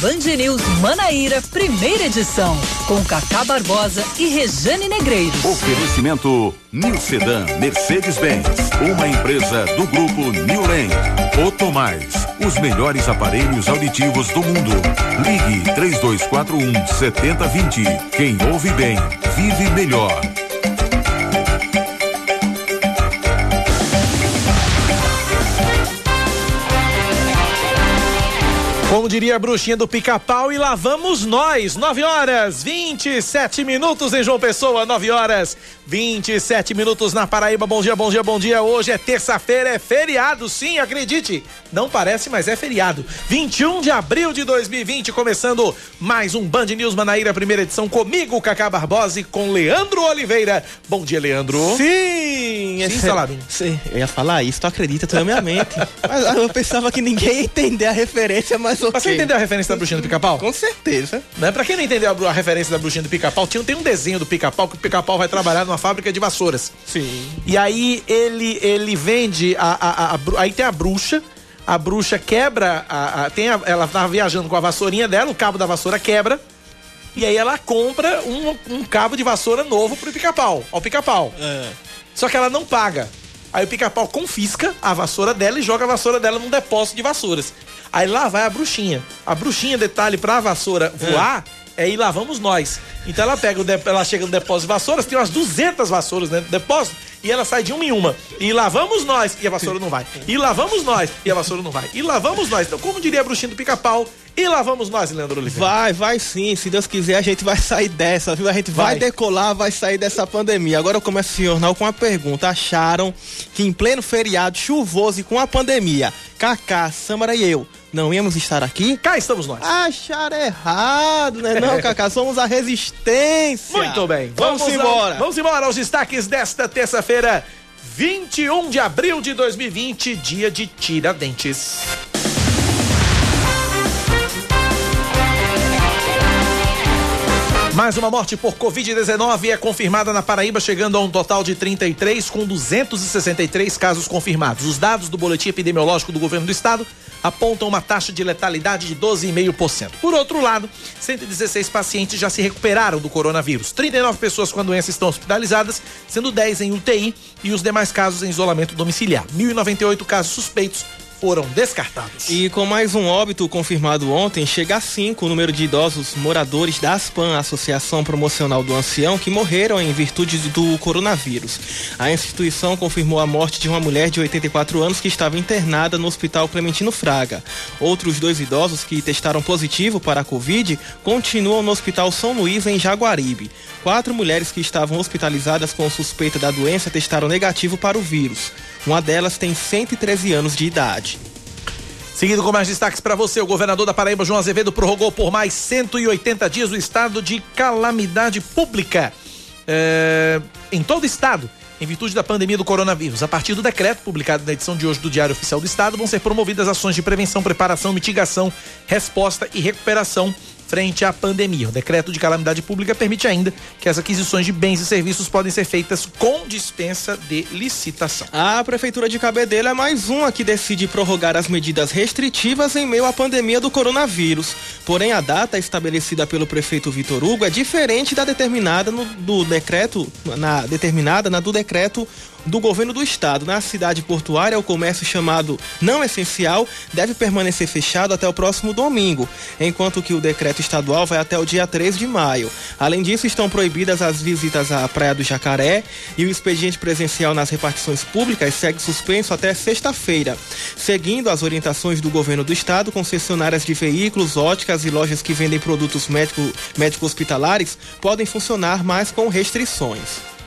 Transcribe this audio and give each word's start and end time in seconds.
Band 0.00 0.36
News 0.36 0.62
Manaíra, 0.80 1.42
primeira 1.50 2.04
edição, 2.04 2.56
com 2.86 3.04
Cacá 3.04 3.42
Barbosa 3.44 4.04
e 4.16 4.28
Rejane 4.28 4.88
Negreiros. 4.88 5.44
Oferecimento 5.44 6.54
New 6.70 6.96
Sedan 7.00 7.44
Mercedes-Benz, 7.58 8.46
uma 8.80 9.08
empresa 9.08 9.64
do 9.74 9.88
grupo 9.88 10.30
New 10.30 10.60
Land. 10.60 10.94
Otomais, 11.44 12.14
os 12.46 12.56
melhores 12.60 13.08
aparelhos 13.08 13.68
auditivos 13.68 14.28
do 14.28 14.40
mundo. 14.40 14.70
Ligue 15.26 15.64
3241 15.74 16.86
7020. 16.86 17.82
Quem 18.16 18.38
ouve 18.52 18.70
bem, 18.74 18.96
vive 19.34 19.68
melhor. 19.70 20.20
Como 28.88 29.06
diria 29.06 29.36
a 29.36 29.38
bruxinha 29.38 29.76
do 29.76 29.86
pica-pau, 29.86 30.50
e 30.50 30.56
lá 30.56 30.74
vamos 30.74 31.26
nós. 31.26 31.76
9 31.76 32.02
horas 32.02 32.62
27 32.62 33.62
minutos 33.62 34.14
em 34.14 34.22
João 34.22 34.40
Pessoa, 34.40 34.86
9 34.86 35.10
horas 35.10 35.58
27 35.86 36.72
minutos 36.72 37.12
na 37.12 37.26
Paraíba. 37.26 37.66
Bom 37.66 37.82
dia, 37.82 37.94
bom 37.94 38.10
dia, 38.10 38.22
bom 38.22 38.38
dia. 38.38 38.62
Hoje 38.62 38.90
é 38.90 38.96
terça-feira, 38.96 39.68
é 39.68 39.78
feriado, 39.78 40.48
sim, 40.48 40.78
acredite. 40.78 41.44
Não 41.70 41.90
parece, 41.90 42.30
mas 42.30 42.48
é 42.48 42.56
feriado. 42.56 43.04
21 43.28 43.82
de 43.82 43.90
abril 43.90 44.32
de 44.32 44.42
2020, 44.44 45.12
começando 45.12 45.76
mais 46.00 46.34
um 46.34 46.42
Band 46.46 46.66
News 46.66 46.94
Manaíra, 46.94 47.34
primeira 47.34 47.64
edição, 47.64 47.90
comigo, 47.90 48.40
Cacá 48.40 48.70
Barbosa 48.70 49.20
e 49.20 49.24
com 49.24 49.52
Leandro 49.52 50.00
Oliveira. 50.02 50.64
Bom 50.88 51.04
dia, 51.04 51.20
Leandro. 51.20 51.58
Sim! 51.76 52.88
Sim, 52.88 53.00
Saladum. 53.00 53.36
Sim, 53.48 53.78
eu 53.90 53.98
ia 53.98 54.06
falar 54.06 54.42
isso, 54.42 54.60
tu 54.60 54.66
acredita, 54.66 55.06
tu 55.06 55.16
na 55.16 55.24
minha 55.24 55.40
mente. 55.42 55.76
Mas 56.08 56.36
eu 56.36 56.48
pensava 56.48 56.90
que 56.90 57.02
ninguém 57.02 57.34
ia 57.34 57.44
entender 57.44 57.86
a 57.86 57.92
referência, 57.92 58.58
mas 58.58 58.77
ok. 58.86 58.92
Mas 58.94 59.02
você 59.02 59.14
entendeu 59.14 59.36
a 59.36 59.38
referência 59.38 59.72
da 59.74 59.76
bruxinha 59.76 59.98
do 60.00 60.02
pica-pau? 60.02 60.38
Com 60.38 60.52
certeza. 60.52 61.22
Né? 61.36 61.50
Pra 61.52 61.64
quem 61.64 61.76
não 61.76 61.82
entendeu 61.84 62.10
a, 62.26 62.28
a 62.28 62.32
referência 62.32 62.70
da 62.70 62.78
bruxinha 62.78 63.02
do 63.02 63.08
pica-pau, 63.08 63.46
tinha- 63.46 63.62
tem 63.64 63.74
um 63.76 63.82
desenho 63.82 64.18
do 64.18 64.26
pica-pau 64.26 64.68
que 64.68 64.76
o 64.76 64.78
pica-pau 64.78 65.18
vai 65.18 65.28
trabalhar 65.28 65.64
numa 65.64 65.78
fábrica 65.78 66.12
de 66.12 66.20
vassouras. 66.20 66.72
Sim. 66.86 67.28
E 67.46 67.56
aí 67.56 68.02
ele, 68.06 68.58
ele 68.62 68.94
vende 68.96 69.56
a, 69.58 69.76
a- 69.80 70.14
a- 70.14 70.18
aí 70.40 70.52
tem 70.52 70.64
a 70.64 70.72
bruxa, 70.72 71.22
a 71.66 71.76
bruxa 71.78 72.18
quebra, 72.18 72.84
a, 72.88 73.24
a- 73.26 73.30
tem 73.30 73.46
ela 73.48 73.86
tava 73.88 74.08
viajando 74.08 74.48
com 74.48 74.56
a 74.56 74.60
vassourinha 74.60 75.06
dela, 75.08 75.30
o 75.30 75.34
cabo 75.34 75.58
da 75.58 75.66
vassoura 75.66 75.98
quebra. 75.98 76.40
E 77.16 77.24
aí 77.26 77.36
ela 77.36 77.58
compra 77.58 78.20
um, 78.22 78.56
um 78.70 78.84
cabo 78.84 79.16
de 79.16 79.22
vassoura 79.24 79.64
novo 79.64 79.96
pro 79.96 80.12
pica-pau, 80.12 80.64
ao 80.70 80.80
pica-pau. 80.80 81.34
Só 82.14 82.28
que 82.28 82.36
ela 82.36 82.48
não 82.50 82.64
paga. 82.64 83.08
Aí 83.52 83.64
o 83.64 83.68
pica-pau 83.68 84.06
confisca 84.06 84.74
a 84.82 84.92
vassoura 84.92 85.32
dela 85.32 85.58
e 85.58 85.62
joga 85.62 85.84
a 85.84 85.86
vassoura 85.86 86.20
dela 86.20 86.38
num 86.38 86.50
depósito 86.50 86.96
de 86.96 87.02
vassouras. 87.02 87.52
Aí 87.92 88.06
lá 88.06 88.28
vai 88.28 88.42
a 88.42 88.50
bruxinha. 88.50 89.02
A 89.24 89.34
bruxinha, 89.34 89.78
detalhe, 89.78 90.18
pra 90.18 90.40
vassoura 90.40 90.92
voar, 90.94 91.44
é 91.76 91.88
ir 91.88 91.96
lá 91.96 92.10
vamos 92.10 92.38
nós. 92.38 92.80
Então 93.06 93.24
ela 93.24 93.36
pega, 93.36 93.60
ela 93.86 94.04
chega 94.04 94.26
no 94.26 94.32
depósito 94.32 94.62
de 94.62 94.74
vassouras, 94.74 95.06
tem 95.06 95.16
umas 95.16 95.30
200 95.30 95.88
vassouras 95.88 96.28
dentro 96.28 96.46
do 96.46 96.50
depósito, 96.50 96.96
e 97.22 97.30
ela 97.30 97.44
sai 97.44 97.62
de 97.62 97.72
uma 97.72 97.84
em 97.84 97.92
uma. 97.92 98.14
E 98.38 98.52
lá 98.52 98.68
vamos 98.68 99.04
nós, 99.04 99.38
e 99.40 99.46
a 99.46 99.50
vassoura 99.50 99.78
não 99.78 99.88
vai. 99.88 100.06
E 100.26 100.36
lá 100.36 100.52
vamos 100.52 100.84
nós, 100.84 101.10
e 101.24 101.30
a 101.30 101.34
vassoura 101.34 101.62
não 101.62 101.70
vai. 101.70 101.88
E 101.94 102.02
lá 102.02 102.18
vamos 102.18 102.50
nós. 102.50 102.66
Então, 102.66 102.78
como 102.78 103.00
diria 103.00 103.20
a 103.20 103.24
bruxinha 103.24 103.48
do 103.48 103.56
pica-pau, 103.56 104.06
e 104.40 104.48
lá 104.48 104.62
vamos 104.62 104.88
nós, 104.88 105.10
Leandro 105.10 105.40
Oliveira. 105.40 105.66
Vai, 105.68 105.92
vai 105.92 106.18
sim. 106.18 106.54
Se 106.56 106.70
Deus 106.70 106.86
quiser, 106.86 107.16
a 107.16 107.20
gente 107.22 107.44
vai 107.44 107.56
sair 107.56 107.88
dessa, 107.88 108.34
viu? 108.34 108.48
A 108.48 108.52
gente 108.52 108.70
vai, 108.70 108.86
Vai. 108.86 108.98
decolar, 108.98 109.54
vai 109.54 109.70
sair 109.70 109.98
dessa 109.98 110.26
pandemia. 110.26 110.78
Agora 110.78 110.96
eu 110.96 111.00
começo 111.00 111.40
o 111.40 111.44
jornal 111.44 111.74
com 111.74 111.84
uma 111.84 111.92
pergunta. 111.92 112.48
Acharam 112.48 113.12
que 113.54 113.62
em 113.62 113.72
pleno 113.72 114.02
feriado 114.02 114.56
chuvoso 114.56 115.20
e 115.20 115.22
com 115.24 115.38
a 115.38 115.46
pandemia, 115.46 116.12
Kaká, 116.38 116.90
Samara 116.92 117.34
e 117.34 117.42
eu 117.50 117.66
não 117.92 118.12
íamos 118.12 118.36
estar 118.36 118.62
aqui? 118.62 118.96
Cá 118.98 119.16
estamos 119.18 119.46
nós. 119.46 119.60
Acharam 119.62 120.36
errado, 120.36 121.40
né? 121.42 121.58
Não, 121.58 121.80
Kaká, 121.80 122.08
somos 122.10 122.38
a 122.38 122.44
resistência. 122.46 123.76
Muito 123.76 124.06
bem. 124.06 124.32
Vamos, 124.36 124.62
ao- 124.62 124.70
embora. 124.70 125.14
vamos 125.16 125.36
embora 125.38 125.66
aos 125.66 125.74
destaques 125.76 126.26
desta 126.26 126.68
terça-feira, 126.68 127.44
21 127.96 128.70
de 128.70 128.78
abril 128.78 129.20
de 129.20 129.32
2020, 129.34 130.14
dia 130.16 130.50
de 130.50 130.66
Tiradentes. 130.66 131.78
Mais 137.78 137.96
uma 137.96 138.10
morte 138.10 138.36
por 138.36 138.54
Covid-19 138.54 139.50
é 139.50 139.56
confirmada 139.56 140.12
na 140.12 140.20
Paraíba, 140.20 140.58
chegando 140.58 140.96
a 140.96 141.00
um 141.00 141.08
total 141.08 141.44
de 141.44 141.54
33, 141.54 142.28
com 142.28 142.44
263 142.44 143.78
casos 143.78 144.08
confirmados. 144.08 144.66
Os 144.66 144.78
dados 144.78 145.08
do 145.08 145.16
boletim 145.16 145.50
epidemiológico 145.50 146.10
do 146.10 146.18
governo 146.18 146.46
do 146.46 146.50
estado 146.50 146.84
apontam 147.22 147.68
uma 147.68 147.80
taxa 147.80 148.12
de 148.12 148.24
letalidade 148.24 148.88
de 148.88 148.96
12,5%. 148.96 149.92
Por 150.00 150.12
outro 150.12 150.42
lado, 150.42 150.68
116 151.00 151.68
pacientes 151.68 152.18
já 152.18 152.28
se 152.28 152.42
recuperaram 152.42 152.98
do 152.98 153.08
coronavírus. 153.08 153.70
39 153.70 154.18
pessoas 154.18 154.50
com 154.50 154.58
a 154.58 154.64
doença 154.64 154.90
estão 154.90 155.08
hospitalizadas, 155.08 155.80
sendo 156.08 156.32
10 156.32 156.62
em 156.62 156.72
UTI 156.72 157.14
e 157.44 157.52
os 157.52 157.62
demais 157.62 157.92
casos 157.92 158.24
em 158.24 158.28
isolamento 158.28 158.74
domiciliar. 158.74 159.24
1.098 159.36 160.04
casos 160.04 160.32
suspeitos 160.32 160.84
foram 161.20 161.42
descartados. 161.48 162.28
E 162.28 162.48
com 162.48 162.64
mais 162.64 162.94
um 162.94 163.06
óbito 163.06 163.48
confirmado 163.48 164.12
ontem, 164.12 164.46
chega 164.46 164.76
a 164.76 164.80
cinco 164.80 165.26
o 165.26 165.28
número 165.28 165.52
de 165.52 165.64
idosos 165.64 166.14
moradores 166.16 166.78
da 166.78 166.92
ASPAN, 166.92 167.36
Associação 167.38 168.04
Promocional 168.04 168.62
do 168.62 168.74
Ancião, 168.74 169.18
que 169.18 169.30
morreram 169.30 169.80
em 169.80 169.92
virtude 169.92 170.38
do 170.50 170.78
coronavírus. 170.78 171.58
A 171.98 172.10
instituição 172.12 172.76
confirmou 172.76 173.18
a 173.18 173.26
morte 173.26 173.60
de 173.60 173.68
uma 173.68 173.80
mulher 173.80 174.10
de 174.10 174.20
84 174.20 174.82
anos 174.82 175.00
que 175.00 175.08
estava 175.08 175.38
internada 175.38 175.98
no 175.98 176.06
Hospital 176.06 176.48
Clementino 176.48 176.92
Fraga. 176.92 177.42
Outros 177.80 178.20
dois 178.20 178.40
idosos 178.40 178.84
que 178.84 179.02
testaram 179.02 179.42
positivo 179.42 179.98
para 179.98 180.20
a 180.20 180.24
Covid 180.24 180.78
continuam 181.02 181.62
no 181.62 181.70
Hospital 181.70 182.12
São 182.12 182.32
Luís, 182.32 182.66
em 182.66 182.78
Jaguaribe. 182.78 183.50
Quatro 183.82 184.14
mulheres 184.14 184.52
que 184.52 184.60
estavam 184.60 184.98
hospitalizadas 184.98 185.72
com 185.72 185.88
suspeita 185.90 186.38
da 186.38 186.50
doença 186.50 186.90
testaram 186.90 187.28
negativo 187.28 187.76
para 187.76 187.98
o 187.98 188.02
vírus. 188.02 188.52
Uma 188.86 189.02
delas 189.02 189.38
tem 189.38 189.54
113 189.54 190.32
anos 190.32 190.56
de 190.56 190.64
idade. 190.64 191.18
Seguindo 192.14 192.42
com 192.42 192.50
mais 192.50 192.66
destaques 192.66 193.00
para 193.00 193.14
você, 193.14 193.40
o 193.40 193.46
governador 193.46 193.86
da 193.86 193.94
Paraíba, 193.94 194.24
João 194.24 194.40
Azevedo, 194.40 194.72
prorrogou 194.72 195.12
por 195.12 195.30
mais 195.30 195.52
180 195.52 196.50
dias 196.50 196.70
o 196.72 196.76
estado 196.76 197.22
de 197.22 197.40
calamidade 197.54 198.40
pública 198.40 199.12
é, 199.68 200.40
em 200.72 200.82
todo 200.82 201.04
o 201.04 201.06
estado, 201.06 201.48
em 201.80 201.86
virtude 201.86 202.14
da 202.14 202.24
pandemia 202.24 202.56
do 202.56 202.64
coronavírus. 202.64 203.22
A 203.22 203.28
partir 203.28 203.54
do 203.54 203.62
decreto 203.62 204.02
publicado 204.02 204.42
na 204.44 204.52
edição 204.52 204.76
de 204.76 204.84
hoje 204.84 204.98
do 204.98 205.08
Diário 205.08 205.32
Oficial 205.32 205.60
do 205.60 205.66
Estado, 205.66 205.96
vão 205.96 206.08
ser 206.08 206.18
promovidas 206.18 206.66
ações 206.66 206.96
de 206.96 207.02
prevenção, 207.02 207.40
preparação, 207.40 207.92
mitigação, 207.92 208.52
resposta 208.86 209.48
e 209.54 209.60
recuperação 209.60 210.34
frente 210.68 211.04
à 211.04 211.12
pandemia. 211.12 211.68
O 211.68 211.72
decreto 211.72 212.12
de 212.12 212.20
calamidade 212.20 212.60
pública 212.60 212.94
permite 212.94 213.26
ainda 213.26 213.52
que 213.80 213.88
as 213.88 213.98
aquisições 213.98 214.44
de 214.44 214.52
bens 214.52 214.80
e 214.80 214.86
serviços 214.86 215.28
podem 215.28 215.50
ser 215.50 215.64
feitas 215.64 216.06
com 216.18 216.46
dispensa 216.46 217.18
de 217.28 217.42
licitação. 217.50 218.26
A 218.30 218.62
Prefeitura 218.62 219.08
de 219.08 219.18
Cabedelo 219.18 219.68
é 219.68 219.74
mais 219.74 220.10
uma 220.10 220.30
que 220.30 220.44
decide 220.44 220.86
prorrogar 220.86 221.36
as 221.36 221.48
medidas 221.48 221.90
restritivas 221.90 222.76
em 222.76 222.86
meio 222.86 223.06
à 223.06 223.12
pandemia 223.12 223.60
do 223.60 223.70
coronavírus. 223.70 224.54
Porém, 224.84 225.12
a 225.12 225.20
data 225.20 225.58
estabelecida 225.58 226.26
pelo 226.26 226.46
prefeito 226.46 226.90
Vitor 226.90 227.24
Hugo 227.24 227.44
é 227.44 227.50
diferente 227.50 228.14
da 228.14 228.24
determinada 228.24 228.90
no, 228.90 229.04
do 229.04 229.44
decreto, 229.44 230.06
na, 230.36 230.66
determinada 230.66 231.30
na 231.30 231.40
do 231.40 231.52
decreto 231.52 232.06
do 232.48 232.60
governo 232.60 232.92
do 232.92 233.02
estado. 233.02 233.46
Na 233.46 233.60
cidade 233.60 234.02
portuária, 234.02 234.58
o 234.58 234.62
comércio 234.62 235.04
chamado 235.06 235.58
não 235.80 236.02
essencial 236.02 236.66
deve 236.92 237.14
permanecer 237.14 237.68
fechado 237.68 238.14
até 238.14 238.26
o 238.28 238.32
próximo 238.32 238.72
domingo, 238.72 239.28
enquanto 239.60 240.02
que 240.02 240.14
o 240.14 240.20
decreto 240.20 240.60
estadual 240.60 241.06
vai 241.06 241.18
até 241.18 241.38
o 241.38 241.44
dia 241.44 241.66
3 241.66 241.96
de 241.96 242.06
maio. 242.06 242.50
Além 242.78 243.02
disso, 243.02 243.26
estão 243.26 243.48
proibidas 243.48 244.02
as 244.02 244.22
visitas 244.22 244.72
à 244.72 244.88
Praia 244.88 245.14
do 245.14 245.22
Jacaré 245.22 245.84
e 246.16 246.24
o 246.24 246.30
expediente 246.30 246.78
presencial 246.78 247.34
nas 247.34 247.50
repartições 247.50 248.04
públicas 248.04 248.54
segue 248.54 248.80
suspenso 248.80 249.34
até 249.34 249.52
sexta-feira. 249.54 250.36
Seguindo 250.76 251.28
as 251.28 251.42
orientações 251.42 252.00
do 252.00 252.10
governo 252.10 252.44
do 252.44 252.52
estado, 252.52 252.92
concessionárias 252.92 253.64
de 253.64 253.74
veículos, 253.74 254.36
óticas 254.36 254.84
e 254.84 254.90
lojas 254.90 255.22
que 255.22 255.32
vendem 255.32 255.58
produtos 255.58 256.08
médico- 256.08 256.52
médico-hospitalares 256.76 257.76
podem 258.00 258.26
funcionar, 258.26 258.82
mas 258.84 259.10
com 259.10 259.28
restrições. 259.28 260.37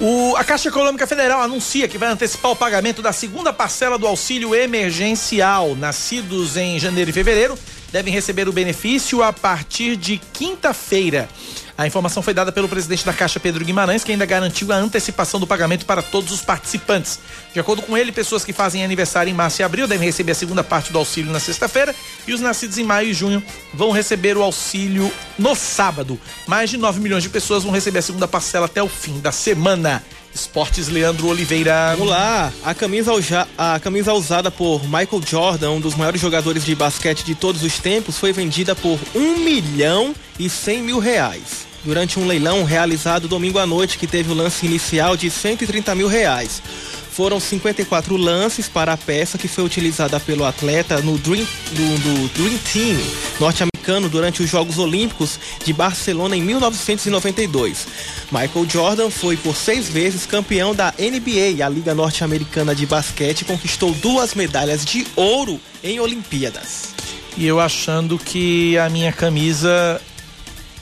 O- 0.00 0.36
a 0.36 0.44
Caixa 0.44 0.68
Econômica 0.68 1.06
Federal 1.08 1.40
anuncia 1.40 1.88
que 1.88 1.98
vai 1.98 2.08
antecipar 2.08 2.52
o 2.52 2.56
pagamento 2.56 3.02
da 3.02 3.12
segunda 3.12 3.52
parcela 3.52 3.98
do 3.98 4.06
auxílio 4.06 4.54
emergencial. 4.54 5.74
Nascidos 5.74 6.56
em 6.56 6.78
janeiro 6.78 7.10
e 7.10 7.12
fevereiro 7.12 7.58
devem 7.90 8.12
receber 8.12 8.48
o 8.48 8.52
benefício 8.52 9.22
a 9.22 9.32
partir 9.32 9.96
de 9.96 10.18
quinta-feira. 10.32 11.28
A 11.78 11.86
informação 11.86 12.20
foi 12.20 12.34
dada 12.34 12.50
pelo 12.50 12.68
presidente 12.68 13.06
da 13.06 13.12
Caixa, 13.12 13.38
Pedro 13.38 13.64
Guimarães, 13.64 14.02
que 14.02 14.10
ainda 14.10 14.26
garantiu 14.26 14.72
a 14.72 14.74
antecipação 14.74 15.38
do 15.38 15.46
pagamento 15.46 15.86
para 15.86 16.02
todos 16.02 16.32
os 16.32 16.40
participantes. 16.40 17.20
De 17.54 17.60
acordo 17.60 17.82
com 17.82 17.96
ele, 17.96 18.10
pessoas 18.10 18.44
que 18.44 18.52
fazem 18.52 18.84
aniversário 18.84 19.30
em 19.30 19.32
março 19.32 19.62
e 19.62 19.64
abril 19.64 19.86
devem 19.86 20.04
receber 20.04 20.32
a 20.32 20.34
segunda 20.34 20.64
parte 20.64 20.92
do 20.92 20.98
auxílio 20.98 21.30
na 21.30 21.38
sexta-feira 21.38 21.94
e 22.26 22.34
os 22.34 22.40
nascidos 22.40 22.78
em 22.78 22.82
maio 22.82 23.10
e 23.10 23.14
junho 23.14 23.40
vão 23.72 23.92
receber 23.92 24.36
o 24.36 24.42
auxílio 24.42 25.08
no 25.38 25.54
sábado. 25.54 26.18
Mais 26.48 26.68
de 26.68 26.76
9 26.76 26.98
milhões 26.98 27.22
de 27.22 27.28
pessoas 27.28 27.62
vão 27.62 27.70
receber 27.70 28.00
a 28.00 28.02
segunda 28.02 28.26
parcela 28.26 28.66
até 28.66 28.82
o 28.82 28.88
fim 28.88 29.20
da 29.20 29.30
semana. 29.30 30.02
Esportes 30.34 30.88
Leandro 30.88 31.28
Oliveira. 31.28 31.92
Vamos 31.92 32.08
lá, 32.08 32.52
a 32.64 32.74
camisa, 32.74 33.12
a 33.56 33.78
camisa 33.78 34.12
usada 34.12 34.50
por 34.50 34.82
Michael 34.82 35.22
Jordan, 35.24 35.70
um 35.70 35.80
dos 35.80 35.94
maiores 35.94 36.20
jogadores 36.20 36.64
de 36.64 36.74
basquete 36.74 37.22
de 37.22 37.36
todos 37.36 37.62
os 37.62 37.78
tempos, 37.78 38.18
foi 38.18 38.32
vendida 38.32 38.74
por 38.74 38.98
um 39.14 39.36
milhão 39.38 40.12
e 40.40 40.50
cem 40.50 40.82
mil 40.82 40.98
reais. 40.98 41.67
Durante 41.88 42.20
um 42.20 42.26
leilão 42.26 42.64
realizado 42.64 43.26
domingo 43.26 43.58
à 43.58 43.64
noite, 43.64 43.96
que 43.96 44.06
teve 44.06 44.30
o 44.30 44.34
lance 44.34 44.66
inicial 44.66 45.16
de 45.16 45.30
130 45.30 45.94
mil 45.94 46.06
reais. 46.06 46.62
Foram 47.10 47.40
54 47.40 48.14
lances 48.14 48.68
para 48.68 48.92
a 48.92 48.96
peça 48.98 49.38
que 49.38 49.48
foi 49.48 49.64
utilizada 49.64 50.20
pelo 50.20 50.44
atleta 50.44 51.00
no 51.00 51.16
Dream, 51.16 51.46
do, 51.70 52.28
Dream 52.34 52.58
Team 52.58 52.98
norte-americano 53.40 54.06
durante 54.06 54.42
os 54.42 54.50
Jogos 54.50 54.76
Olímpicos 54.76 55.40
de 55.64 55.72
Barcelona 55.72 56.36
em 56.36 56.42
1992. 56.42 57.86
Michael 58.30 58.68
Jordan 58.68 59.08
foi 59.08 59.38
por 59.38 59.56
seis 59.56 59.88
vezes 59.88 60.26
campeão 60.26 60.74
da 60.74 60.92
NBA, 60.98 61.64
a 61.64 61.70
Liga 61.70 61.94
Norte-Americana 61.94 62.74
de 62.74 62.84
Basquete, 62.84 63.46
conquistou 63.46 63.94
duas 63.94 64.34
medalhas 64.34 64.84
de 64.84 65.06
ouro 65.16 65.58
em 65.82 65.98
Olimpíadas. 66.00 66.98
E 67.38 67.46
eu 67.46 67.60
achando 67.60 68.18
que 68.18 68.76
a 68.76 68.90
minha 68.90 69.12
camisa, 69.12 70.00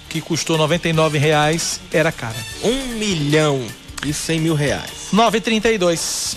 que 0.09 0.21
custou 0.21 0.57
99 0.57 1.19
reais, 1.19 1.81
era 1.93 2.11
cara. 2.13 2.37
Um 2.63 2.99
milhão 2.99 3.65
e 4.05 4.13
100 4.13 4.41
mil 4.41 4.55
reais. 4.55 5.09
9,32. 5.13 6.37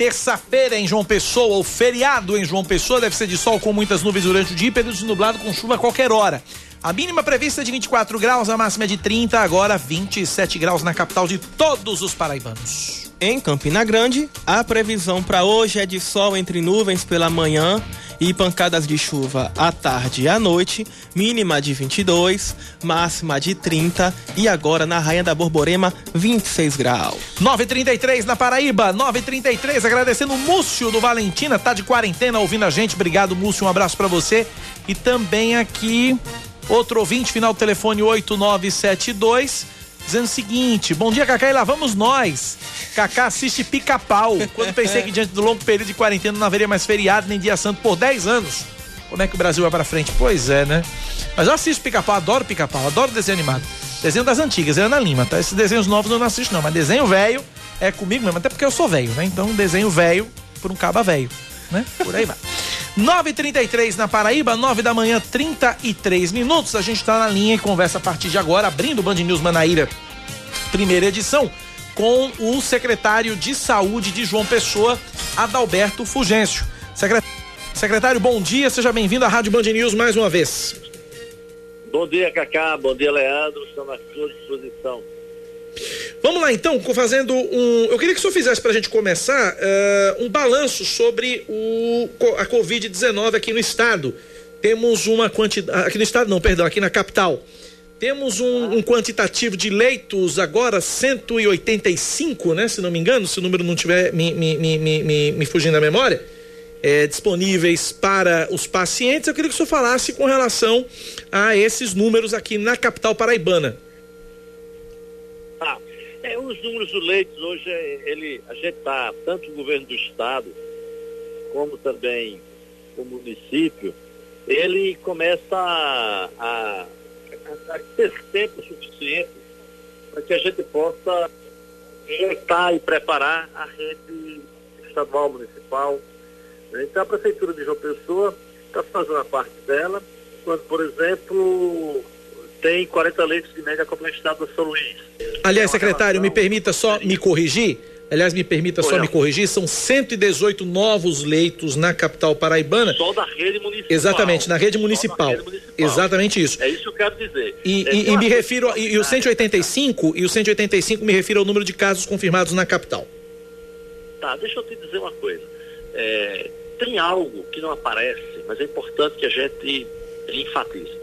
Terça-feira 0.00 0.78
em 0.78 0.88
João 0.88 1.04
Pessoa, 1.04 1.58
o 1.58 1.62
feriado 1.62 2.34
em 2.38 2.42
João 2.42 2.64
Pessoa, 2.64 3.02
deve 3.02 3.14
ser 3.14 3.26
de 3.26 3.36
sol 3.36 3.60
com 3.60 3.70
muitas 3.70 4.02
nuvens 4.02 4.24
durante 4.24 4.54
o 4.54 4.56
dia 4.56 4.68
e 4.68 4.70
período 4.70 4.96
de 4.96 5.04
nublado 5.04 5.38
com 5.38 5.52
chuva 5.52 5.74
a 5.74 5.78
qualquer 5.78 6.10
hora. 6.10 6.42
A 6.82 6.90
mínima 6.90 7.22
prevista 7.22 7.60
é 7.60 7.64
de 7.64 7.70
24 7.70 8.18
graus, 8.18 8.48
a 8.48 8.56
máxima 8.56 8.84
é 8.84 8.86
de 8.86 8.96
30, 8.96 9.38
agora 9.38 9.76
27 9.76 10.58
graus 10.58 10.82
na 10.82 10.94
capital 10.94 11.28
de 11.28 11.36
todos 11.36 12.00
os 12.00 12.14
paraibanos. 12.14 12.99
Em 13.22 13.38
Campina 13.38 13.84
Grande, 13.84 14.30
a 14.46 14.64
previsão 14.64 15.22
para 15.22 15.44
hoje 15.44 15.78
é 15.78 15.84
de 15.84 16.00
sol 16.00 16.34
entre 16.34 16.62
nuvens 16.62 17.04
pela 17.04 17.28
manhã 17.28 17.78
e 18.18 18.32
pancadas 18.32 18.86
de 18.86 18.96
chuva 18.96 19.52
à 19.58 19.70
tarde 19.70 20.22
e 20.22 20.28
à 20.28 20.38
noite, 20.38 20.86
mínima 21.14 21.60
de 21.60 21.74
22, 21.74 22.56
máxima 22.82 23.38
de 23.38 23.54
30 23.54 24.14
e 24.38 24.48
agora 24.48 24.86
na 24.86 24.98
Rainha 24.98 25.22
da 25.22 25.34
Borborema 25.34 25.92
26 26.14 26.76
graus. 26.76 27.18
9:33 27.38 28.24
na 28.24 28.36
Paraíba, 28.36 28.90
9:33 28.90 29.84
agradecendo 29.84 30.32
o 30.32 30.38
Múcio 30.38 30.90
do 30.90 30.98
Valentina, 30.98 31.58
tá 31.58 31.74
de 31.74 31.82
quarentena 31.82 32.38
ouvindo 32.38 32.64
a 32.64 32.70
gente. 32.70 32.94
Obrigado, 32.94 33.36
Múcio, 33.36 33.66
um 33.66 33.68
abraço 33.68 33.98
para 33.98 34.08
você. 34.08 34.46
E 34.88 34.94
também 34.94 35.56
aqui 35.56 36.18
outro 36.70 37.00
ouvinte 37.00 37.30
final 37.30 37.52
do 37.52 37.58
telefone 37.58 38.02
8972 38.02 39.79
dizendo 40.10 40.24
o 40.24 40.28
seguinte: 40.28 40.94
Bom 40.94 41.12
dia, 41.12 41.24
Cacá, 41.24 41.48
e 41.48 41.52
lá 41.52 41.64
vamos 41.64 41.94
nós. 41.94 42.58
Cacá 42.94 43.26
assiste 43.26 43.62
pica-pau. 43.64 44.36
Quando 44.54 44.74
pensei 44.74 45.02
que 45.02 45.10
diante 45.10 45.32
do 45.32 45.40
longo 45.40 45.64
período 45.64 45.86
de 45.86 45.94
quarentena 45.94 46.38
não 46.38 46.46
haveria 46.46 46.68
mais 46.68 46.84
feriado 46.84 47.28
nem 47.28 47.38
dia 47.38 47.56
santo 47.56 47.80
por 47.80 47.96
10 47.96 48.26
anos. 48.26 48.64
Como 49.08 49.22
é 49.22 49.26
que 49.26 49.34
o 49.34 49.38
Brasil 49.38 49.62
vai 49.62 49.70
para 49.70 49.84
frente? 49.84 50.12
Pois 50.18 50.48
é, 50.48 50.64
né? 50.64 50.82
Mas 51.36 51.46
eu 51.48 51.54
assisto 51.54 51.82
pica-pau, 51.82 52.14
adoro 52.14 52.44
pica-pau, 52.44 52.86
adoro 52.86 53.10
desenho 53.10 53.38
animado. 53.38 53.62
Desenho 54.02 54.24
das 54.24 54.38
antigas, 54.38 54.78
é 54.78 54.82
Ana 54.82 54.98
Lima, 54.98 55.26
tá? 55.26 55.38
Esses 55.38 55.52
desenhos 55.52 55.86
novos 55.86 56.10
eu 56.10 56.18
não 56.18 56.26
assisto, 56.26 56.54
não. 56.54 56.62
Mas 56.62 56.72
desenho 56.72 57.06
velho 57.06 57.42
é 57.80 57.90
comigo 57.90 58.24
mesmo, 58.24 58.38
até 58.38 58.48
porque 58.48 58.64
eu 58.64 58.70
sou 58.70 58.88
velho, 58.88 59.10
né? 59.12 59.24
Então, 59.24 59.52
desenho 59.54 59.90
velho 59.90 60.28
por 60.60 60.70
um 60.70 60.76
caba 60.76 61.02
velho, 61.02 61.28
né? 61.70 61.84
Por 61.98 62.14
aí 62.14 62.24
vai. 62.24 62.36
9h33 62.98 63.96
na 63.96 64.08
Paraíba, 64.08 64.56
9 64.56 64.82
da 64.82 64.92
manhã, 64.92 65.20
33 65.20 66.32
minutos. 66.32 66.74
A 66.74 66.82
gente 66.82 66.96
está 66.96 67.18
na 67.18 67.28
linha 67.28 67.54
e 67.54 67.58
conversa 67.58 67.98
a 67.98 68.00
partir 68.00 68.28
de 68.28 68.38
agora, 68.38 68.68
abrindo 68.68 68.98
o 68.98 69.02
Band 69.02 69.14
News 69.14 69.40
Manaíra, 69.40 69.88
primeira 70.72 71.06
edição, 71.06 71.50
com 71.94 72.30
o 72.38 72.60
secretário 72.60 73.36
de 73.36 73.54
Saúde 73.54 74.10
de 74.10 74.24
João 74.24 74.44
Pessoa, 74.44 74.98
Adalberto 75.36 76.04
Fugêncio. 76.04 76.64
Secretário, 77.74 78.20
bom 78.20 78.42
dia, 78.42 78.68
seja 78.68 78.92
bem-vindo 78.92 79.24
à 79.24 79.28
Rádio 79.28 79.52
Band 79.52 79.62
News 79.62 79.94
mais 79.94 80.16
uma 80.16 80.28
vez. 80.28 80.76
Bom 81.90 82.06
dia, 82.06 82.30
Cacá, 82.30 82.76
bom 82.76 82.94
dia, 82.94 83.10
Leandro, 83.10 83.64
estamos 83.64 83.94
à 83.94 83.98
sua 84.14 84.28
disposição. 84.28 85.02
Vamos 86.22 86.42
lá 86.42 86.52
então, 86.52 86.78
fazendo 86.94 87.34
um. 87.34 87.86
Eu 87.90 87.98
queria 87.98 88.14
que 88.14 88.18
o 88.18 88.20
senhor 88.20 88.32
fizesse 88.32 88.60
para 88.60 88.70
a 88.70 88.74
gente 88.74 88.90
começar 88.90 89.54
uh, 89.54 90.24
um 90.24 90.28
balanço 90.28 90.84
sobre 90.84 91.44
o, 91.48 92.08
a 92.36 92.44
Covid-19 92.44 93.34
aqui 93.34 93.52
no 93.52 93.58
estado. 93.58 94.14
Temos 94.60 95.06
uma 95.06 95.30
quantidade. 95.30 95.86
Aqui 95.86 95.96
no 95.96 96.04
estado, 96.04 96.28
não, 96.28 96.40
perdão, 96.40 96.66
aqui 96.66 96.78
na 96.78 96.90
capital. 96.90 97.42
Temos 97.98 98.40
um, 98.40 98.76
um, 98.76 98.82
quantitativo 98.82 99.56
de 99.56 99.70
leitos 99.70 100.38
agora, 100.38 100.80
185, 100.80 102.54
né? 102.54 102.68
Se 102.68 102.80
não 102.80 102.90
me 102.90 102.98
engano, 102.98 103.26
se 103.26 103.38
o 103.38 103.42
número 103.42 103.64
não 103.64 103.74
estiver 103.74 104.12
me, 104.12 104.32
me, 104.32 104.56
me, 104.56 104.78
me, 104.78 105.32
me 105.32 105.46
fugindo 105.46 105.72
da 105.72 105.80
memória, 105.80 106.22
é, 106.82 107.06
disponíveis 107.06 107.92
para 107.92 108.48
os 108.50 108.66
pacientes. 108.66 109.28
Eu 109.28 109.34
queria 109.34 109.48
que 109.48 109.54
o 109.54 109.56
senhor 109.56 109.66
falasse 109.66 110.12
com 110.12 110.26
relação 110.26 110.84
a 111.32 111.56
esses 111.56 111.94
números 111.94 112.34
aqui 112.34 112.58
na 112.58 112.76
capital 112.76 113.14
paraibana. 113.14 113.76
É, 116.22 116.38
os 116.38 116.62
números 116.62 116.92
dos 116.92 117.06
leitos 117.06 117.38
hoje, 117.38 117.70
é, 117.70 118.10
ele, 118.10 118.42
a 118.48 118.54
gente 118.54 118.76
está, 118.78 119.12
tanto 119.24 119.50
o 119.50 119.54
governo 119.54 119.86
do 119.86 119.94
estado, 119.94 120.46
como 121.52 121.78
também 121.78 122.40
o 122.96 123.04
município, 123.04 123.94
ele 124.46 124.96
começa 124.96 125.56
a, 125.56 126.28
a, 126.38 126.86
a 127.70 127.78
ter 127.96 128.12
tempo 128.32 128.62
suficiente 128.62 129.30
para 130.12 130.22
que 130.22 130.34
a 130.34 130.38
gente 130.38 130.62
possa 130.64 131.30
montar 132.20 132.74
e 132.74 132.80
preparar 132.80 133.48
a 133.54 133.64
rede 133.64 134.40
estadual, 134.86 135.30
municipal. 135.30 136.00
Então 136.72 137.02
a 137.02 137.06
Prefeitura 137.06 137.52
de 137.52 137.64
João 137.64 137.76
Pessoa 137.76 138.36
está 138.66 138.82
fazendo 138.82 139.18
a 139.18 139.24
parte 139.24 139.52
dela, 139.66 140.02
quando, 140.44 140.60
por 140.66 140.80
exemplo, 140.84 142.04
tem 142.60 142.86
40 142.86 143.24
leitos 143.24 143.54
de 143.54 143.62
média 143.62 143.84
complexidade 143.84 144.38
do 144.38 144.48
São 144.54 144.64
Luís. 144.64 144.96
Aliás, 145.42 145.70
secretário, 145.70 146.20
me 146.20 146.30
permita 146.30 146.72
só 146.72 146.98
me 147.00 147.16
corrigir. 147.16 147.78
Aliás, 148.10 148.34
me 148.34 148.42
permita 148.42 148.82
só 148.82 148.98
me 148.98 149.06
corrigir, 149.06 149.46
são 149.46 149.68
118 149.68 150.64
novos 150.64 151.22
leitos 151.22 151.76
na 151.76 151.94
capital 151.94 152.34
paraibana. 152.34 152.92
Só 152.94 153.12
da 153.12 153.24
rede 153.24 153.60
municipal. 153.60 153.86
Exatamente, 153.88 154.48
na 154.48 154.56
rede 154.56 154.78
municipal. 154.78 155.30
Rede 155.30 155.44
municipal. 155.44 155.74
Exatamente 155.78 156.42
isso. 156.42 156.60
É 156.60 156.68
isso 156.68 156.82
que 156.82 156.88
eu 156.88 156.92
quero 156.92 157.14
dizer. 157.14 157.54
E, 157.64 157.88
é, 157.88 157.94
e, 157.94 158.08
e 158.08 158.16
me 158.16 158.28
refiro, 158.28 158.76
e, 158.76 158.94
e 158.94 158.98
o 158.98 159.04
185, 159.04 160.14
e 160.16 160.24
o 160.24 160.28
185 160.28 161.04
me 161.04 161.12
refiro 161.12 161.38
ao 161.38 161.46
número 161.46 161.64
de 161.64 161.72
casos 161.72 162.04
confirmados 162.04 162.52
na 162.52 162.66
capital. 162.66 163.06
Tá, 164.20 164.34
deixa 164.36 164.58
eu 164.58 164.64
te 164.64 164.74
dizer 164.74 164.98
uma 164.98 165.12
coisa. 165.12 165.42
É, 165.94 166.50
tem 166.80 166.98
algo 166.98 167.44
que 167.52 167.60
não 167.60 167.70
aparece, 167.70 168.40
mas 168.48 168.58
é 168.60 168.64
importante 168.64 169.16
que 169.18 169.26
a 169.26 169.30
gente 169.30 169.86
enfatize. 170.32 170.99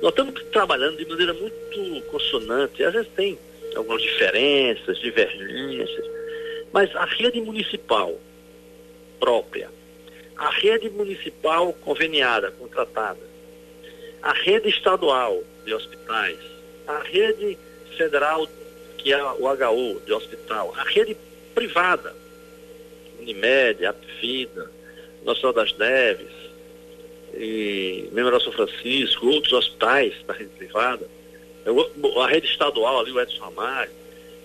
Nós 0.00 0.10
estamos 0.10 0.42
trabalhando 0.44 0.96
de 0.96 1.04
maneira 1.04 1.34
muito 1.34 2.02
consonante, 2.10 2.82
às 2.82 2.92
vezes 2.92 3.08
tem 3.14 3.38
algumas 3.76 4.00
diferenças, 4.00 4.98
divergências, 4.98 6.06
mas 6.72 6.94
a 6.96 7.04
rede 7.04 7.40
municipal 7.40 8.18
própria, 9.18 9.68
a 10.36 10.50
rede 10.50 10.88
municipal 10.88 11.72
conveniada, 11.74 12.50
contratada, 12.52 13.20
a 14.22 14.32
rede 14.32 14.70
estadual 14.70 15.42
de 15.64 15.74
hospitais, 15.74 16.38
a 16.86 17.00
rede 17.00 17.58
federal, 17.98 18.48
que 18.96 19.12
é 19.12 19.22
o 19.22 19.46
HU 19.46 20.00
de 20.06 20.12
hospital, 20.12 20.74
a 20.76 20.82
rede 20.84 21.16
privada, 21.54 22.14
Unimed, 23.18 23.84
Apfida, 23.84 24.70
Nossa 25.24 25.52
das 25.52 25.76
Neves, 25.76 26.39
e 27.34 28.08
Memorial 28.12 28.40
São 28.40 28.52
Francisco, 28.52 29.26
outros 29.26 29.52
hospitais 29.52 30.14
da 30.26 30.34
rede 30.34 30.50
privada, 30.56 31.06
a 32.22 32.26
rede 32.26 32.46
estadual 32.46 33.00
ali, 33.00 33.12
o 33.12 33.20
Edson 33.20 33.40
Ramalho, 33.40 33.90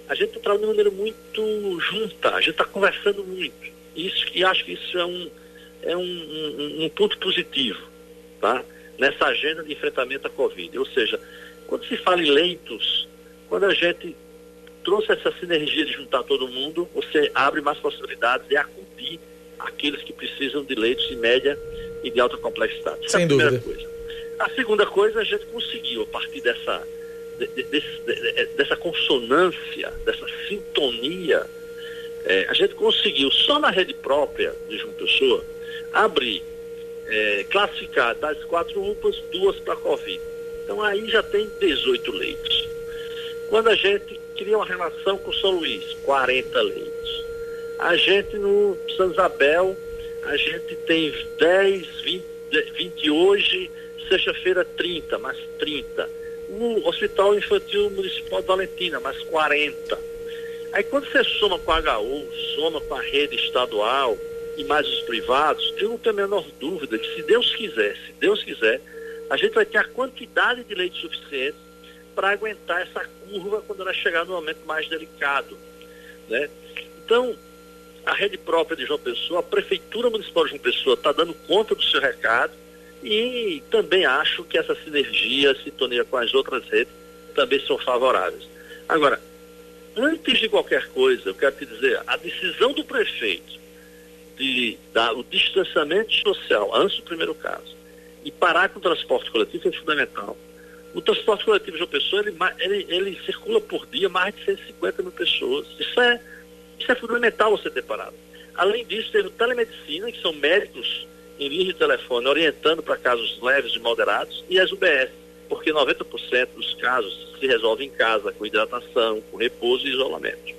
a 0.07 0.15
gente 0.15 0.29
está 0.29 0.39
trabalhando 0.39 0.71
de 0.71 0.77
maneira 0.77 0.91
muito 0.91 1.79
junta, 1.79 2.29
a 2.29 2.39
gente 2.39 2.51
está 2.51 2.65
conversando 2.65 3.23
muito. 3.23 3.73
Isso, 3.95 4.25
e 4.33 4.43
acho 4.43 4.65
que 4.65 4.73
isso 4.73 4.97
é 4.97 5.05
um, 5.05 5.31
é 5.81 5.97
um, 5.97 6.01
um, 6.01 6.85
um 6.85 6.89
ponto 6.89 7.17
positivo, 7.17 7.81
tá? 8.39 8.63
Nessa 8.99 9.25
agenda 9.25 9.63
de 9.63 9.73
enfrentamento 9.73 10.27
à 10.27 10.29
Covid. 10.29 10.77
Ou 10.77 10.85
seja, 10.85 11.19
quando 11.67 11.85
se 11.85 11.97
fala 11.97 12.21
em 12.21 12.29
leitos, 12.29 13.07
quando 13.49 13.65
a 13.65 13.73
gente 13.73 14.15
trouxe 14.83 15.11
essa 15.11 15.31
sinergia 15.39 15.85
de 15.85 15.93
juntar 15.93 16.23
todo 16.23 16.47
mundo, 16.47 16.87
você 16.93 17.31
abre 17.33 17.61
mais 17.61 17.77
possibilidades 17.79 18.47
de 18.47 18.55
acudir 18.55 19.19
aqueles 19.57 20.03
que 20.03 20.13
precisam 20.13 20.63
de 20.63 20.75
leitos 20.75 21.07
de 21.07 21.15
média 21.15 21.57
e 22.05 22.11
de 22.11 22.19
alta 22.19 22.37
complexidade. 22.37 23.05
Essa 23.05 23.17
Sem 23.17 23.21
é 23.21 23.23
a 23.23 23.27
primeira 23.27 23.51
dúvida. 23.51 23.65
coisa. 23.65 23.95
A 24.37 24.49
segunda 24.51 24.85
coisa, 24.85 25.21
a 25.21 25.23
gente 25.23 25.45
conseguiu, 25.47 26.03
a 26.03 26.05
partir 26.05 26.41
dessa, 26.41 26.87
de, 27.39 27.47
de, 27.47 27.63
de, 27.63 28.45
dessa 28.55 28.75
consonância, 28.75 29.91
dessa 30.05 30.25
sintonia, 30.47 31.45
é, 32.23 32.45
a 32.47 32.53
gente 32.53 32.75
conseguiu, 32.75 33.31
só 33.31 33.59
na 33.59 33.71
rede 33.71 33.93
própria 33.93 34.53
de 34.69 34.77
João 34.77 34.93
Pessoa, 34.93 35.43
abrir, 35.91 36.43
é, 37.07 37.45
classificar 37.49 38.13
das 38.15 38.43
quatro 38.43 38.81
UPAs, 38.91 39.21
duas 39.31 39.55
para 39.57 39.75
Covid. 39.75 40.21
Então 40.63 40.81
aí 40.81 41.09
já 41.09 41.23
tem 41.23 41.49
18 41.59 42.11
leitos. 42.11 42.67
Quando 43.49 43.69
a 43.69 43.75
gente 43.75 44.19
cria 44.35 44.57
uma 44.57 44.65
relação 44.65 45.17
com 45.17 45.31
o 45.31 45.33
São 45.33 45.51
Luís, 45.51 45.83
40 46.03 46.61
leitos. 46.61 47.25
A 47.79 47.95
gente 47.95 48.37
no 48.37 48.77
São 48.95 49.11
Isabel, 49.11 49.77
a 50.25 50.37
gente 50.37 50.75
tem 50.87 51.13
10, 51.39 51.87
20, 52.01 52.23
20 52.77 53.09
hoje, 53.11 53.71
sexta-feira 54.09 54.65
30, 54.65 55.17
mais 55.19 55.37
30. 55.59 56.09
O 56.49 56.87
Hospital 56.87 57.35
Infantil 57.35 57.89
Municipal 57.91 58.41
de 58.41 58.47
Valentina, 58.47 58.99
mais 58.99 59.17
40. 59.23 59.99
Aí 60.73 60.83
quando 60.83 61.09
você 61.09 61.23
soma 61.23 61.59
com 61.59 61.71
a 61.71 61.99
HU, 61.99 62.27
soma 62.55 62.81
com 62.81 62.95
a 62.95 63.01
rede 63.01 63.35
estadual 63.35 64.17
e 64.57 64.63
mais 64.63 64.87
os 64.87 65.01
privados, 65.01 65.73
eu 65.77 65.89
não 65.89 65.97
tenho 65.97 66.15
a 66.15 66.17
menor 66.17 66.45
dúvida 66.59 66.97
que 66.97 67.15
se 67.15 67.23
Deus 67.23 67.55
quiser, 67.55 67.95
se 67.95 68.13
Deus 68.19 68.43
quiser, 68.43 68.81
a 69.29 69.37
gente 69.37 69.53
vai 69.53 69.65
ter 69.65 69.77
a 69.77 69.83
quantidade 69.83 70.63
de 70.63 70.75
leitos 70.75 70.99
suficiente 71.01 71.57
para 72.15 72.29
aguentar 72.29 72.81
essa 72.81 73.05
curva 73.27 73.61
quando 73.67 73.81
ela 73.81 73.93
chegar 73.93 74.25
no 74.25 74.33
momento 74.33 74.65
mais 74.65 74.87
delicado. 74.87 75.57
Né? 76.29 76.49
Então, 77.03 77.35
a 78.05 78.13
rede 78.13 78.37
própria 78.37 78.77
de 78.77 78.85
João 78.85 78.99
Pessoa, 78.99 79.39
a 79.39 79.43
Prefeitura 79.43 80.09
Municipal 80.09 80.43
de 80.43 80.51
João 80.51 80.61
Pessoa 80.61 80.93
está 80.93 81.11
dando 81.11 81.33
conta 81.47 81.73
do 81.73 81.83
seu 81.83 81.99
recado 81.99 82.53
e 83.03 83.61
também 83.69 84.05
acho 84.05 84.43
que 84.43 84.57
essa 84.57 84.75
sinergia, 84.75 85.55
sintonia 85.63 86.03
com 86.03 86.17
as 86.17 86.33
outras 86.33 86.63
redes 86.69 86.93
também 87.33 87.59
são 87.65 87.77
favoráveis. 87.77 88.47
Agora, 88.87 89.19
antes 89.95 90.39
de 90.39 90.47
qualquer 90.47 90.87
coisa, 90.89 91.29
eu 91.29 91.35
quero 91.35 91.55
te 91.55 91.65
dizer, 91.65 92.01
a 92.05 92.15
decisão 92.17 92.73
do 92.73 92.83
prefeito 92.83 93.59
de 94.37 94.77
dar 94.93 95.13
o 95.13 95.23
distanciamento 95.23 96.13
social 96.13 96.73
antes 96.75 96.97
do 96.97 97.03
primeiro 97.03 97.33
caso 97.35 97.75
e 98.23 98.31
parar 98.31 98.69
com 98.69 98.79
o 98.79 98.81
transporte 98.81 99.31
coletivo 99.31 99.69
é 99.69 99.71
fundamental. 99.71 100.37
O 100.93 101.01
transporte 101.01 101.43
coletivo 101.45 101.73
de 101.73 101.77
João 101.77 101.89
Pessoa, 101.89 102.21
ele, 102.21 102.35
ele, 102.59 102.85
ele 102.89 103.19
circula 103.25 103.59
por 103.59 103.85
dia 103.87 104.09
mais 104.09 104.33
de 104.35 104.45
150 104.45 105.03
mil 105.03 105.11
pessoas. 105.11 105.67
Isso 105.79 105.99
é 105.99 106.21
isso 106.79 106.91
é 106.91 106.95
fundamental 106.95 107.51
você 107.51 107.69
ter 107.69 107.83
parado. 107.83 108.15
Além 108.55 108.85
disso, 108.85 109.11
teve 109.11 109.29
telemedicina, 109.31 110.11
que 110.11 110.21
são 110.21 110.33
médicos 110.33 111.07
em 111.39 111.49
linha 111.49 111.65
de 111.65 111.73
telefone 111.73 112.27
orientando 112.27 112.81
para 112.81 112.97
casos 112.97 113.39
leves 113.41 113.73
e 113.73 113.79
moderados, 113.79 114.43
e 114.49 114.59
as 114.59 114.71
UBS, 114.71 115.09
porque 115.49 115.71
90% 115.71 116.47
dos 116.55 116.73
casos 116.75 117.35
se 117.39 117.45
resolvem 117.47 117.87
em 117.87 117.91
casa, 117.91 118.31
com 118.31 118.45
hidratação, 118.45 119.21
com 119.29 119.37
repouso 119.37 119.85
e 119.85 119.91
isolamento. 119.91 120.55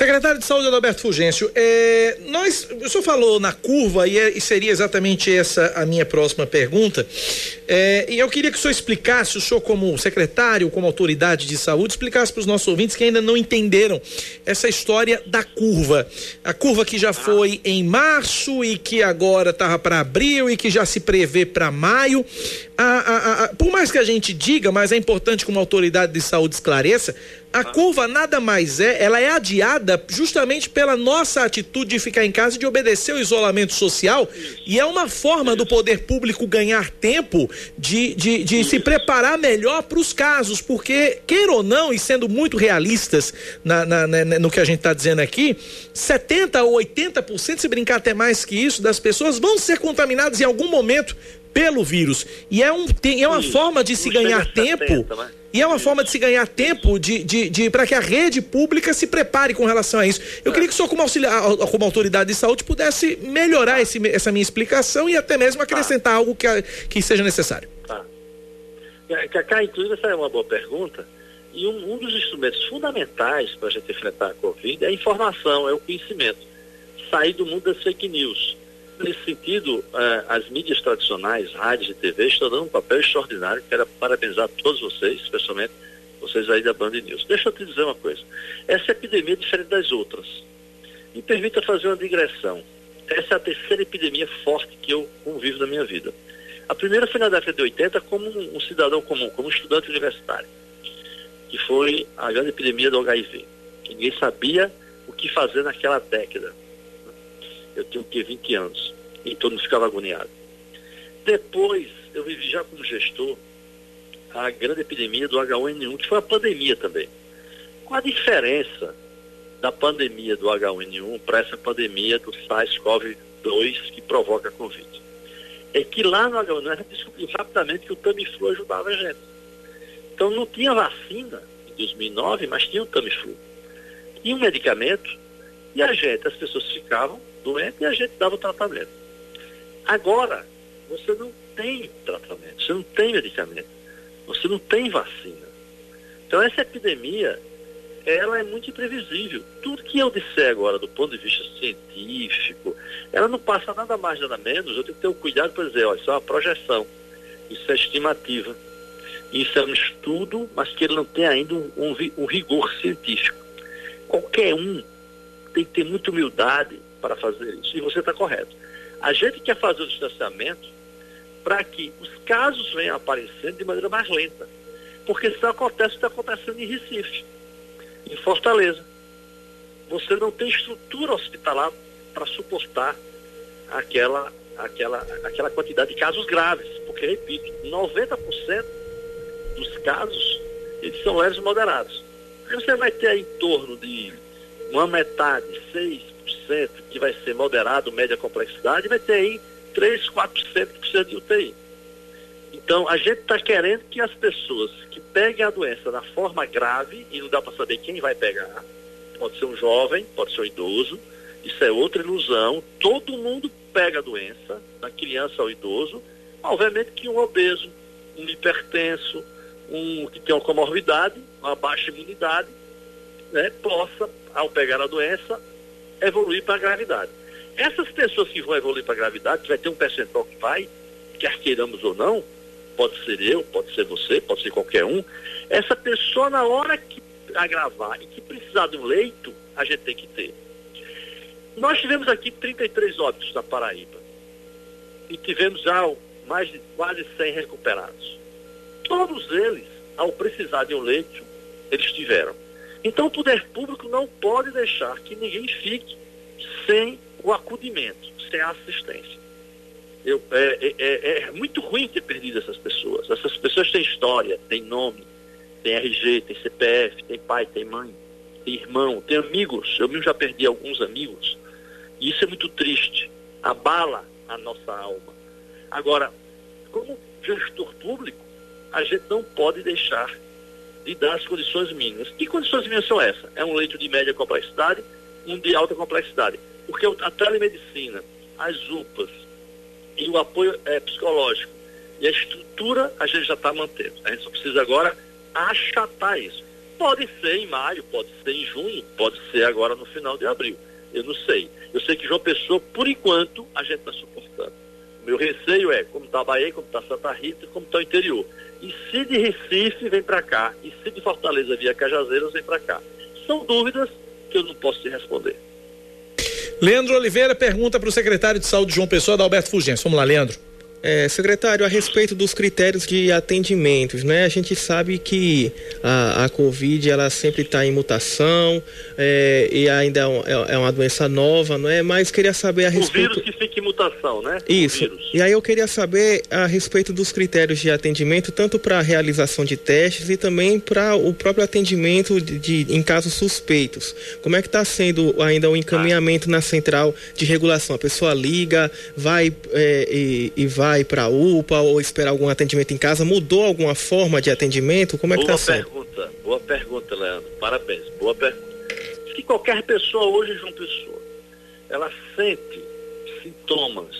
Secretário 0.00 0.40
de 0.40 0.46
Saúde 0.46 0.66
Adalberto 0.66 1.02
Fulgêncio, 1.02 1.50
é, 1.54 2.16
nós, 2.28 2.66
o 2.82 2.88
senhor 2.88 3.04
falou 3.04 3.38
na 3.38 3.52
curva 3.52 4.08
e, 4.08 4.18
é, 4.18 4.30
e, 4.30 4.40
seria 4.40 4.70
exatamente 4.70 5.30
essa 5.30 5.74
a 5.76 5.84
minha 5.84 6.06
próxima 6.06 6.46
pergunta. 6.46 7.06
É, 7.68 8.06
e 8.08 8.18
eu 8.18 8.26
queria 8.30 8.50
que 8.50 8.56
o 8.56 8.58
senhor 8.58 8.72
explicasse, 8.72 9.36
o 9.36 9.42
senhor 9.42 9.60
como 9.60 9.98
secretário, 9.98 10.70
como 10.70 10.86
autoridade 10.86 11.46
de 11.46 11.54
saúde, 11.58 11.92
explicasse 11.92 12.32
para 12.32 12.40
os 12.40 12.46
nossos 12.46 12.66
ouvintes 12.66 12.96
que 12.96 13.04
ainda 13.04 13.20
não 13.20 13.36
entenderam 13.36 14.00
essa 14.46 14.70
história 14.70 15.22
da 15.26 15.44
curva. 15.44 16.08
A 16.42 16.54
curva 16.54 16.82
que 16.82 16.96
já 16.96 17.12
foi 17.12 17.60
em 17.62 17.84
março 17.84 18.64
e 18.64 18.78
que 18.78 19.02
agora 19.02 19.50
estava 19.50 19.78
para 19.78 20.00
abril 20.00 20.48
e 20.48 20.56
que 20.56 20.70
já 20.70 20.86
se 20.86 21.00
prevê 21.00 21.44
para 21.44 21.70
maio. 21.70 22.24
A, 22.82 22.82
a, 22.82 23.44
a, 23.44 23.48
por 23.48 23.70
mais 23.70 23.92
que 23.92 23.98
a 23.98 24.02
gente 24.02 24.32
diga, 24.32 24.72
mas 24.72 24.90
é 24.90 24.96
importante 24.96 25.44
que 25.44 25.50
uma 25.50 25.60
autoridade 25.60 26.14
de 26.14 26.20
saúde 26.22 26.54
esclareça, 26.54 27.14
a 27.52 27.62
curva 27.62 28.08
nada 28.08 28.40
mais 28.40 28.80
é, 28.80 29.02
ela 29.02 29.20
é 29.20 29.28
adiada 29.28 30.02
justamente 30.08 30.70
pela 30.70 30.96
nossa 30.96 31.44
atitude 31.44 31.90
de 31.90 31.98
ficar 31.98 32.24
em 32.24 32.32
casa 32.32 32.56
e 32.56 32.58
de 32.58 32.64
obedecer 32.64 33.14
o 33.14 33.18
isolamento 33.18 33.74
social. 33.74 34.26
E 34.66 34.80
é 34.80 34.84
uma 34.86 35.10
forma 35.10 35.54
do 35.54 35.66
poder 35.66 36.06
público 36.06 36.46
ganhar 36.46 36.88
tempo 36.88 37.50
de, 37.76 38.14
de, 38.14 38.44
de 38.44 38.64
se 38.64 38.80
preparar 38.80 39.36
melhor 39.36 39.82
para 39.82 39.98
os 39.98 40.14
casos, 40.14 40.62
porque, 40.62 41.18
queira 41.26 41.52
ou 41.52 41.62
não, 41.62 41.92
e 41.92 41.98
sendo 41.98 42.30
muito 42.30 42.56
realistas 42.56 43.34
na, 43.62 43.84
na, 43.84 44.06
na 44.06 44.38
no 44.38 44.50
que 44.50 44.60
a 44.60 44.64
gente 44.64 44.78
está 44.78 44.94
dizendo 44.94 45.20
aqui, 45.20 45.54
70% 45.94 46.64
ou 46.64 46.78
80%, 46.78 47.58
se 47.58 47.68
brincar 47.68 47.96
até 47.96 48.14
mais 48.14 48.42
que 48.42 48.56
isso, 48.56 48.80
das 48.80 48.98
pessoas 48.98 49.38
vão 49.38 49.58
ser 49.58 49.78
contaminadas 49.80 50.40
em 50.40 50.44
algum 50.44 50.68
momento 50.68 51.14
pelo 51.52 51.84
vírus. 51.84 52.26
E 52.50 52.62
é, 52.62 52.72
um, 52.72 52.86
é 53.04 53.28
uma 53.28 53.42
forma 53.42 53.82
de 53.84 53.96
se 53.96 54.10
ganhar 54.10 54.46
tempo. 54.52 54.86
70, 54.86 55.16
né? 55.16 55.30
E 55.52 55.60
é 55.60 55.66
uma 55.66 55.80
forma 55.80 56.04
de 56.04 56.10
se 56.10 56.18
ganhar 56.18 56.46
tempo 56.46 56.98
de, 56.98 57.24
de, 57.24 57.50
de 57.50 57.70
para 57.70 57.84
que 57.84 57.94
a 57.94 58.00
rede 58.00 58.40
pública 58.40 58.94
se 58.94 59.06
prepare 59.06 59.52
com 59.52 59.64
relação 59.64 59.98
a 59.98 60.06
isso. 60.06 60.20
Eu 60.44 60.52
é. 60.52 60.54
queria 60.54 60.68
que 60.68 60.74
o 60.74 60.76
senhor, 60.76 60.88
como, 60.88 61.02
auxiliar, 61.02 61.42
como 61.42 61.84
autoridade 61.84 62.28
de 62.28 62.36
saúde, 62.36 62.62
pudesse 62.62 63.16
melhorar 63.16 63.80
esse, 63.80 64.00
essa 64.08 64.30
minha 64.30 64.42
explicação 64.42 65.08
e 65.08 65.16
até 65.16 65.36
mesmo 65.36 65.60
acrescentar 65.60 66.12
tá. 66.12 66.16
algo 66.16 66.36
que, 66.36 66.46
que 66.88 67.02
seja 67.02 67.24
necessário. 67.24 67.68
Tá. 67.86 68.04
Cacá, 69.32 69.64
inclusive, 69.64 69.94
essa 69.94 70.06
é 70.06 70.14
uma 70.14 70.28
boa 70.28 70.44
pergunta. 70.44 71.06
E 71.52 71.66
um, 71.66 71.94
um 71.94 71.98
dos 71.98 72.14
instrumentos 72.14 72.64
fundamentais 72.66 73.56
para 73.56 73.68
a 73.68 73.72
gente 73.72 73.90
enfrentar 73.90 74.28
a 74.28 74.34
Covid 74.34 74.84
é 74.84 74.88
a 74.88 74.92
informação, 74.92 75.68
é 75.68 75.72
o 75.72 75.80
conhecimento. 75.80 76.38
Sair 77.10 77.32
do 77.32 77.44
mundo 77.44 77.72
das 77.72 77.82
fake 77.82 78.08
news. 78.08 78.56
Nesse 79.00 79.24
sentido, 79.24 79.82
eh, 79.94 80.24
as 80.28 80.50
mídias 80.50 80.78
tradicionais, 80.82 81.50
rádios 81.54 81.88
e 81.88 81.94
TV, 81.94 82.26
estão 82.26 82.50
dando 82.50 82.64
um 82.64 82.68
papel 82.68 83.00
extraordinário. 83.00 83.62
Quero 83.66 83.86
parabenizar 83.98 84.46
todos 84.62 84.78
vocês, 84.78 85.22
especialmente 85.22 85.72
vocês 86.20 86.50
aí 86.50 86.62
da 86.62 86.74
Band 86.74 86.90
News. 86.90 87.24
Deixa 87.24 87.48
eu 87.48 87.52
te 87.52 87.64
dizer 87.64 87.82
uma 87.82 87.94
coisa. 87.94 88.20
Essa 88.68 88.92
epidemia 88.92 89.32
é 89.32 89.36
diferente 89.36 89.68
das 89.68 89.90
outras. 89.90 90.26
Me 91.14 91.22
permita 91.22 91.62
fazer 91.62 91.86
uma 91.86 91.96
digressão. 91.96 92.62
Essa 93.08 93.34
é 93.34 93.36
a 93.36 93.40
terceira 93.40 93.82
epidemia 93.82 94.28
forte 94.44 94.76
que 94.82 94.92
eu 94.92 95.08
convivo 95.24 95.60
na 95.60 95.66
minha 95.66 95.84
vida. 95.84 96.12
A 96.68 96.74
primeira 96.74 97.06
foi 97.06 97.18
na 97.18 97.30
década 97.30 97.54
de 97.54 97.62
80 97.62 98.02
como 98.02 98.28
um 98.28 98.60
cidadão 98.60 99.00
comum, 99.00 99.30
como 99.30 99.48
um 99.48 99.50
estudante 99.50 99.88
universitário, 99.88 100.46
que 101.48 101.56
foi 101.56 102.06
a 102.18 102.30
grande 102.30 102.50
epidemia 102.50 102.90
do 102.90 103.00
HIV. 103.00 103.46
Ninguém 103.88 104.12
sabia 104.18 104.70
o 105.08 105.12
que 105.12 105.26
fazer 105.30 105.62
naquela 105.62 105.98
década 105.98 106.54
eu 107.76 107.84
tinha 107.84 108.00
o 108.00 108.04
que, 108.04 108.22
20 108.22 108.54
anos, 108.54 108.94
e 109.24 109.34
todo 109.34 109.52
mundo 109.52 109.62
ficava 109.62 109.86
agoniado. 109.86 110.30
Depois, 111.24 111.88
eu 112.14 112.24
vivi 112.24 112.48
já 112.48 112.64
como 112.64 112.84
gestor 112.84 113.36
a 114.34 114.50
grande 114.50 114.80
epidemia 114.80 115.28
do 115.28 115.38
H1N1, 115.38 115.96
que 115.98 116.08
foi 116.08 116.18
a 116.18 116.22
pandemia 116.22 116.76
também. 116.76 117.08
Qual 117.84 117.98
a 117.98 118.02
diferença 118.02 118.94
da 119.60 119.72
pandemia 119.72 120.36
do 120.36 120.46
H1N1 120.46 121.20
para 121.20 121.40
essa 121.40 121.56
pandemia 121.56 122.18
do 122.18 122.30
SARS-CoV-2 122.30 123.90
que 123.92 124.00
provoca 124.00 124.48
a 124.48 124.52
Covid? 124.52 124.86
É 125.74 125.84
que 125.84 126.02
lá 126.02 126.28
no 126.28 126.36
H1N1 126.38 126.70
a 126.70 126.76
gente 126.76 126.88
descobriu 126.88 127.28
rapidamente 127.36 127.86
que 127.86 127.92
o 127.92 127.96
Tamiflu 127.96 128.48
ajudava 128.48 128.88
a 128.88 128.96
gente. 128.96 129.18
Então 130.14 130.30
não 130.30 130.46
tinha 130.46 130.74
vacina 130.74 131.42
em 131.68 131.74
2009, 131.74 132.46
mas 132.46 132.66
tinha 132.68 132.82
o 132.82 132.86
Tamiflu. 132.86 133.36
Tinha 134.22 134.36
um 134.36 134.40
medicamento 134.40 135.18
e 135.74 135.82
a 135.82 135.92
gente, 135.92 136.26
as 136.26 136.34
pessoas 136.34 136.64
ficavam 136.70 137.20
doente 137.42 137.76
e 137.80 137.86
a 137.86 137.92
gente 137.92 138.12
dava 138.18 138.34
o 138.34 138.38
tratamento. 138.38 138.88
Agora, 139.86 140.46
você 140.88 141.12
não 141.14 141.32
tem 141.56 141.90
tratamento, 142.04 142.62
você 142.62 142.72
não 142.72 142.82
tem 142.82 143.12
medicamento, 143.12 143.68
você 144.26 144.48
não 144.48 144.58
tem 144.58 144.88
vacina. 144.88 145.48
Então 146.26 146.40
essa 146.42 146.60
epidemia, 146.60 147.40
ela 148.06 148.38
é 148.38 148.42
muito 148.42 148.70
imprevisível. 148.70 149.42
Tudo 149.62 149.82
que 149.82 149.98
eu 149.98 150.10
disser 150.10 150.50
agora 150.50 150.78
do 150.78 150.88
ponto 150.88 151.16
de 151.16 151.22
vista 151.22 151.44
científico, 151.58 152.76
ela 153.12 153.28
não 153.28 153.38
passa 153.38 153.74
nada 153.74 153.96
mais, 153.96 154.20
nada 154.20 154.38
menos. 154.38 154.76
Eu 154.76 154.84
tenho 154.84 154.94
que 154.94 155.00
ter 155.00 155.08
o 155.08 155.10
um 155.10 155.14
cuidado 155.14 155.52
para 155.52 155.64
dizer, 155.64 155.84
olha, 155.84 155.98
isso 155.98 156.10
é 156.10 156.14
uma 156.14 156.20
projeção, 156.20 156.86
isso 157.50 157.70
é 157.70 157.74
estimativa, 157.74 158.56
isso 159.32 159.58
é 159.58 159.64
um 159.64 159.72
estudo, 159.72 160.48
mas 160.54 160.68
que 160.70 160.84
ele 160.84 160.94
não 160.94 161.04
tem 161.04 161.26
ainda 161.26 161.54
um, 161.54 161.70
um, 161.76 161.96
um 162.18 162.24
rigor 162.26 162.72
científico. 162.80 163.38
Qualquer 164.08 164.54
um 164.54 164.82
tem 165.52 165.64
que 165.64 165.70
ter 165.72 165.84
muita 165.84 166.10
humildade 166.10 166.80
para 167.00 167.16
fazer 167.16 167.54
isso. 167.54 167.76
E 167.76 167.80
você 167.80 168.00
está 168.00 168.12
correto. 168.12 168.54
A 169.00 169.12
gente 169.12 169.40
quer 169.40 169.56
fazer 169.56 169.82
o 169.82 169.86
distanciamento 169.86 170.68
para 171.42 171.62
que 171.64 171.92
os 172.00 172.10
casos 172.24 172.72
venham 172.74 172.96
aparecendo 172.96 173.56
de 173.56 173.64
maneira 173.64 173.88
mais 173.88 174.08
lenta. 174.08 174.48
Porque 175.06 175.28
isso 175.28 175.46
acontece 175.46 175.94
está 175.94 176.08
acontecendo 176.08 176.60
em 176.60 176.66
Recife, 176.66 177.24
em 178.06 178.16
Fortaleza. 178.16 178.84
Você 179.88 180.14
não 180.16 180.30
tem 180.30 180.48
estrutura 180.48 181.14
hospitalar 181.14 181.72
para 182.12 182.26
suportar 182.26 182.94
aquela, 183.70 184.32
aquela, 184.58 184.98
aquela 185.24 185.50
quantidade 185.50 185.94
de 185.94 185.98
casos 185.98 186.24
graves. 186.26 186.68
Porque, 186.86 187.06
repito, 187.06 187.50
90% 187.64 188.64
dos 189.56 189.78
casos 189.78 190.40
eles 190.82 191.02
são 191.02 191.16
leves 191.16 191.38
e 191.38 191.40
moderados. 191.40 192.04
Você 192.50 192.74
vai 192.74 192.90
ter 192.90 193.18
em 193.18 193.24
torno 193.38 193.76
de 193.76 194.12
uma 194.70 194.86
metade, 194.86 195.46
6, 195.72 196.02
que 196.90 196.98
vai 196.98 197.14
ser 197.24 197.34
moderado, 197.34 197.92
média 197.92 198.16
complexidade, 198.16 198.88
vai 198.88 198.98
ter 198.98 199.12
aí 199.12 199.40
3, 199.74 200.08
4% 200.08 200.66
que 200.66 200.78
precisa 200.78 201.04
de 201.04 201.16
UTI. 201.16 201.54
Então, 202.52 202.88
a 202.88 202.96
gente 202.96 203.20
está 203.20 203.38
querendo 203.38 203.82
que 203.90 204.00
as 204.00 204.12
pessoas 204.12 204.70
que 204.90 205.00
peguem 205.00 205.44
a 205.44 205.50
doença 205.50 205.90
na 205.90 206.02
forma 206.02 206.44
grave, 206.46 207.06
e 207.10 207.20
não 207.20 207.28
dá 207.28 207.40
para 207.40 207.52
saber 207.52 207.78
quem 207.78 208.00
vai 208.00 208.14
pegar, 208.14 208.64
pode 209.18 209.38
ser 209.38 209.44
um 209.44 209.56
jovem, 209.56 210.04
pode 210.16 210.34
ser 210.34 210.40
um 210.40 210.44
idoso, 210.44 210.98
isso 211.44 211.62
é 211.62 211.70
outra 211.70 212.02
ilusão, 212.02 212.62
todo 212.80 213.16
mundo 213.16 213.50
pega 213.72 214.00
a 214.00 214.02
doença, 214.02 214.60
da 214.80 214.90
criança 214.90 215.40
ao 215.40 215.50
idoso, 215.50 216.02
obviamente 216.42 216.90
que 216.92 217.08
um 217.08 217.18
obeso, 217.18 217.70
um 218.16 218.24
hipertenso, 218.24 219.24
um 219.70 220.06
que 220.06 220.20
tem 220.20 220.34
uma 220.34 220.40
comorbidade, 220.40 221.20
uma 221.40 221.54
baixa 221.54 221.90
imunidade, 221.90 222.48
né, 223.32 223.50
possa, 223.62 224.10
ao 224.34 224.50
pegar 224.50 224.80
a 224.80 224.86
doença, 224.86 225.40
evoluir 226.00 226.42
para 226.44 226.54
a 226.54 226.58
gravidade. 226.58 227.10
Essas 227.56 227.88
pessoas 227.90 228.28
que 228.28 228.42
vão 228.42 228.56
evoluir 228.56 228.84
para 228.84 228.94
a 228.94 228.96
gravidade, 228.96 229.48
vai 229.48 229.58
ter 229.58 229.68
um 229.68 229.74
percentual 229.74 230.24
que 230.24 230.36
vai, 230.36 230.68
quer 231.18 231.38
queiramos 231.38 231.82
ou 231.84 231.94
não, 231.94 232.24
pode 232.76 233.04
ser 233.04 233.20
eu, 233.20 233.42
pode 233.44 233.74
ser 233.74 233.84
você, 233.84 234.20
pode 234.20 234.42
ser 234.42 234.50
qualquer 234.50 234.84
um, 234.84 235.04
essa 235.50 235.76
pessoa 235.76 236.30
na 236.30 236.44
hora 236.44 236.78
que 236.78 237.02
agravar 237.34 238.00
e 238.00 238.06
que 238.06 238.20
precisar 238.20 238.66
de 238.68 238.76
um 238.76 238.84
leito, 238.84 239.32
a 239.56 239.64
gente 239.64 239.80
tem 239.80 239.94
que 239.94 240.06
ter. 240.06 240.34
Nós 241.56 241.78
tivemos 241.80 242.08
aqui 242.08 242.30
33 242.30 242.98
óbitos 242.98 243.34
na 243.34 243.42
Paraíba 243.42 243.98
e 245.08 245.16
tivemos 245.16 245.60
já 245.62 245.82
mais 246.26 246.50
de 246.50 246.60
quase 246.76 247.04
100 247.16 247.32
recuperados. 247.32 248.18
Todos 248.84 249.30
eles, 249.30 249.66
ao 249.96 250.10
precisar 250.12 250.64
de 250.64 250.74
um 250.74 250.80
leito, 250.80 251.22
eles 251.70 251.92
tiveram. 251.92 252.34
Então 252.82 253.06
o 253.06 253.10
poder 253.10 253.46
público 253.48 253.88
não 253.88 254.06
pode 254.06 254.50
deixar 254.50 254.98
que 255.00 255.14
ninguém 255.14 255.46
fique 255.46 255.96
sem 256.66 256.98
o 257.22 257.32
acudimento, 257.32 258.08
sem 258.30 258.40
a 258.40 258.50
assistência. 258.50 259.20
Eu, 260.04 260.22
é, 260.30 260.58
é, 260.60 260.74
é, 260.78 261.22
é, 261.22 261.30
muito 261.30 261.60
ruim 261.60 261.86
ter 261.86 262.00
perdido 262.02 262.38
essas 262.38 262.56
pessoas. 262.56 263.10
Essas 263.10 263.36
pessoas 263.36 263.70
têm 263.70 263.82
história, 263.82 264.38
têm 264.48 264.62
nome, 264.62 265.06
têm 265.62 265.74
RG, 265.74 266.22
têm 266.22 266.36
CPF, 266.36 267.04
têm 267.04 267.18
pai, 267.18 267.44
têm 267.44 267.66
mãe, 267.66 267.94
têm 268.44 268.54
irmão, 268.54 269.02
têm 269.02 269.18
amigos. 269.18 269.76
Eu 269.78 269.88
mesmo 269.88 270.02
já 270.02 270.14
perdi 270.14 270.46
alguns 270.46 270.80
amigos. 270.80 271.36
E 272.00 272.10
isso 272.10 272.24
é 272.24 272.26
muito 272.26 272.48
triste. 272.48 273.10
Abala 273.42 274.06
a 274.26 274.38
nossa 274.38 274.72
alma. 274.72 275.12
Agora, 275.70 276.10
como 276.72 276.98
gestor 277.22 277.74
público, 277.74 278.24
a 278.72 278.82
gente 278.84 279.04
não 279.10 279.22
pode 279.22 279.62
deixar 279.62 280.10
de 280.84 280.94
dar 280.94 281.14
as 281.14 281.26
condições 281.26 281.72
mínimas. 281.72 282.08
Que 282.10 282.26
condições 282.26 282.62
mínimas 282.64 282.86
são 282.86 283.00
essas? 283.00 283.30
É 283.36 283.44
um 283.44 283.54
leito 283.54 283.78
de 283.78 283.88
média 283.88 284.14
complexidade, 284.14 284.82
um 285.26 285.38
de 285.38 285.54
alta 285.54 285.74
complexidade. 285.74 286.38
Porque 286.66 286.86
a 286.86 287.10
telemedicina, 287.10 288.02
as 288.38 288.56
UPAs 288.68 289.10
e 289.96 290.08
o 290.08 290.16
apoio 290.16 290.58
é, 290.64 290.80
psicológico 290.80 291.52
e 292.00 292.06
a 292.06 292.10
estrutura 292.10 292.92
a 292.98 293.06
gente 293.06 293.24
já 293.24 293.34
está 293.34 293.52
mantendo. 293.52 293.94
A 294.04 294.10
gente 294.10 294.24
só 294.24 294.30
precisa 294.30 294.62
agora 294.62 294.96
achatar 295.34 296.18
isso. 296.18 296.42
Pode 296.78 297.08
ser 297.20 297.36
em 297.36 297.46
maio, 297.46 297.84
pode 297.84 298.08
ser 298.24 298.32
em 298.32 298.46
junho, 298.46 298.82
pode 298.96 299.20
ser 299.30 299.44
agora 299.44 299.74
no 299.74 299.84
final 299.84 300.16
de 300.16 300.26
abril. 300.26 300.56
Eu 300.94 301.04
não 301.04 301.14
sei. 301.14 301.50
Eu 301.72 301.80
sei 301.80 301.94
que 301.94 302.06
João 302.06 302.18
Pessoa, 302.18 302.58
por 302.58 302.88
enquanto, 302.88 303.46
a 303.54 303.62
gente 303.62 303.80
está 303.80 303.92
suportando. 303.92 304.52
Meu 305.04 305.16
receio 305.16 305.72
é 305.72 305.84
como 305.84 306.04
está 306.04 306.20
a 306.20 306.24
Bahia, 306.24 306.52
como 306.52 306.66
está 306.66 306.82
Santa 306.82 307.12
Rita, 307.12 307.46
como 307.52 307.66
está 307.66 307.78
o 307.78 307.82
interior. 307.82 308.24
E 308.60 308.74
se 308.90 309.04
de 309.04 309.18
Recife 309.18 309.88
vem 309.88 310.02
para 310.02 310.22
cá, 310.22 310.52
e 310.62 310.72
se 310.82 310.90
de 310.90 311.00
Fortaleza 311.00 311.56
via 311.56 311.74
Cajazeiras 311.74 312.32
vem 312.32 312.42
para 312.42 312.58
cá. 312.58 312.80
São 313.26 313.44
dúvidas 313.44 313.88
que 314.30 314.38
eu 314.38 314.42
não 314.42 314.54
posso 314.54 314.80
te 314.82 314.88
responder. 314.88 315.36
Leandro 316.60 316.94
Oliveira 316.94 317.34
pergunta 317.34 317.80
para 317.80 317.88
o 317.88 317.92
secretário 317.92 318.38
de 318.38 318.46
Saúde 318.46 318.74
João 318.74 318.86
Pessoa, 318.86 319.16
da 319.16 319.24
Alberto 319.24 319.50
Fulgêncio. 319.50 319.84
Vamos 319.84 319.96
lá, 319.96 320.04
Leandro. 320.04 320.49
É, 320.82 321.06
secretário, 321.08 321.64
a 321.64 321.68
respeito 321.68 322.14
dos 322.14 322.32
critérios 322.32 322.86
de 322.86 323.12
atendimentos, 323.12 324.02
né? 324.02 324.24
A 324.24 324.28
gente 324.28 324.56
sabe 324.56 324.98
que 324.98 325.52
a, 325.82 326.24
a 326.24 326.28
Covid 326.30 326.88
ela 326.88 327.10
sempre 327.10 327.42
está 327.42 327.66
em 327.66 327.70
mutação 327.70 328.62
é, 328.96 329.50
e 329.52 329.68
ainda 329.68 330.00
é, 330.00 330.04
é, 330.04 330.54
é, 330.54 330.58
uma 330.58 330.72
doença 330.72 331.06
nova, 331.06 331.58
não 331.58 331.68
é? 331.68 331.82
Mas 331.82 332.10
queria 332.10 332.32
saber 332.32 332.64
a 332.64 332.70
respeito. 332.70 333.10
O 333.10 333.14
vírus 333.14 333.30
que 333.30 333.38
fica 333.38 333.60
em 333.60 333.62
mutação, 333.62 334.22
né? 334.22 334.38
Isso. 334.48 334.90
E 335.12 335.20
aí 335.20 335.32
eu 335.32 335.42
queria 335.42 335.66
saber 335.66 336.22
a 336.30 336.46
respeito 336.46 336.94
dos 336.94 337.12
critérios 337.12 337.58
de 337.58 337.70
atendimento, 337.70 338.32
tanto 338.32 338.58
para 338.58 338.78
a 338.78 338.82
realização 338.82 339.44
de 339.44 339.58
testes 339.58 340.08
e 340.08 340.16
também 340.16 340.58
para 340.58 340.96
o 340.96 341.12
próprio 341.12 341.44
atendimento 341.44 342.18
de, 342.18 342.38
de, 342.38 342.74
em 342.74 342.82
casos 342.82 343.12
suspeitos. 343.12 343.94
Como 344.22 344.34
é 344.34 344.40
que 344.40 344.48
está 344.48 344.64
sendo 344.64 345.14
ainda 345.22 345.50
o 345.50 345.54
encaminhamento 345.54 346.26
ah. 346.30 346.32
na 346.32 346.40
central 346.40 346.94
de 347.14 347.26
regulação? 347.26 347.76
A 347.76 347.78
pessoa 347.78 348.14
liga, 348.14 348.70
vai 348.96 349.30
é, 349.52 349.88
e, 349.90 350.32
e 350.34 350.46
vai 350.46 350.69
vai 350.70 350.84
para 350.84 351.04
a 351.04 351.08
UPA 351.08 351.60
ou 351.60 351.80
esperar 351.80 352.10
algum 352.10 352.28
atendimento 352.28 352.72
em 352.72 352.78
casa? 352.78 353.04
Mudou 353.04 353.44
alguma 353.44 353.74
forma 353.74 354.20
de 354.22 354.30
atendimento? 354.30 354.96
Como 354.96 355.12
é 355.12 355.16
que 355.16 355.24
está 355.24 355.36
sendo? 355.36 355.68
Boa 355.68 355.84
pergunta, 355.84 356.12
boa 356.22 356.40
pergunta, 356.40 356.94
Leandro. 356.94 357.30
Parabéns, 357.40 357.82
boa 357.98 358.14
pergunta. 358.14 358.50
Se 359.14 359.22
qualquer 359.22 359.62
pessoa 359.64 360.06
hoje, 360.06 360.34
João 360.34 360.52
Pessoa, 360.52 361.02
ela 361.68 361.92
sente 362.14 362.62
sintomas 363.22 363.96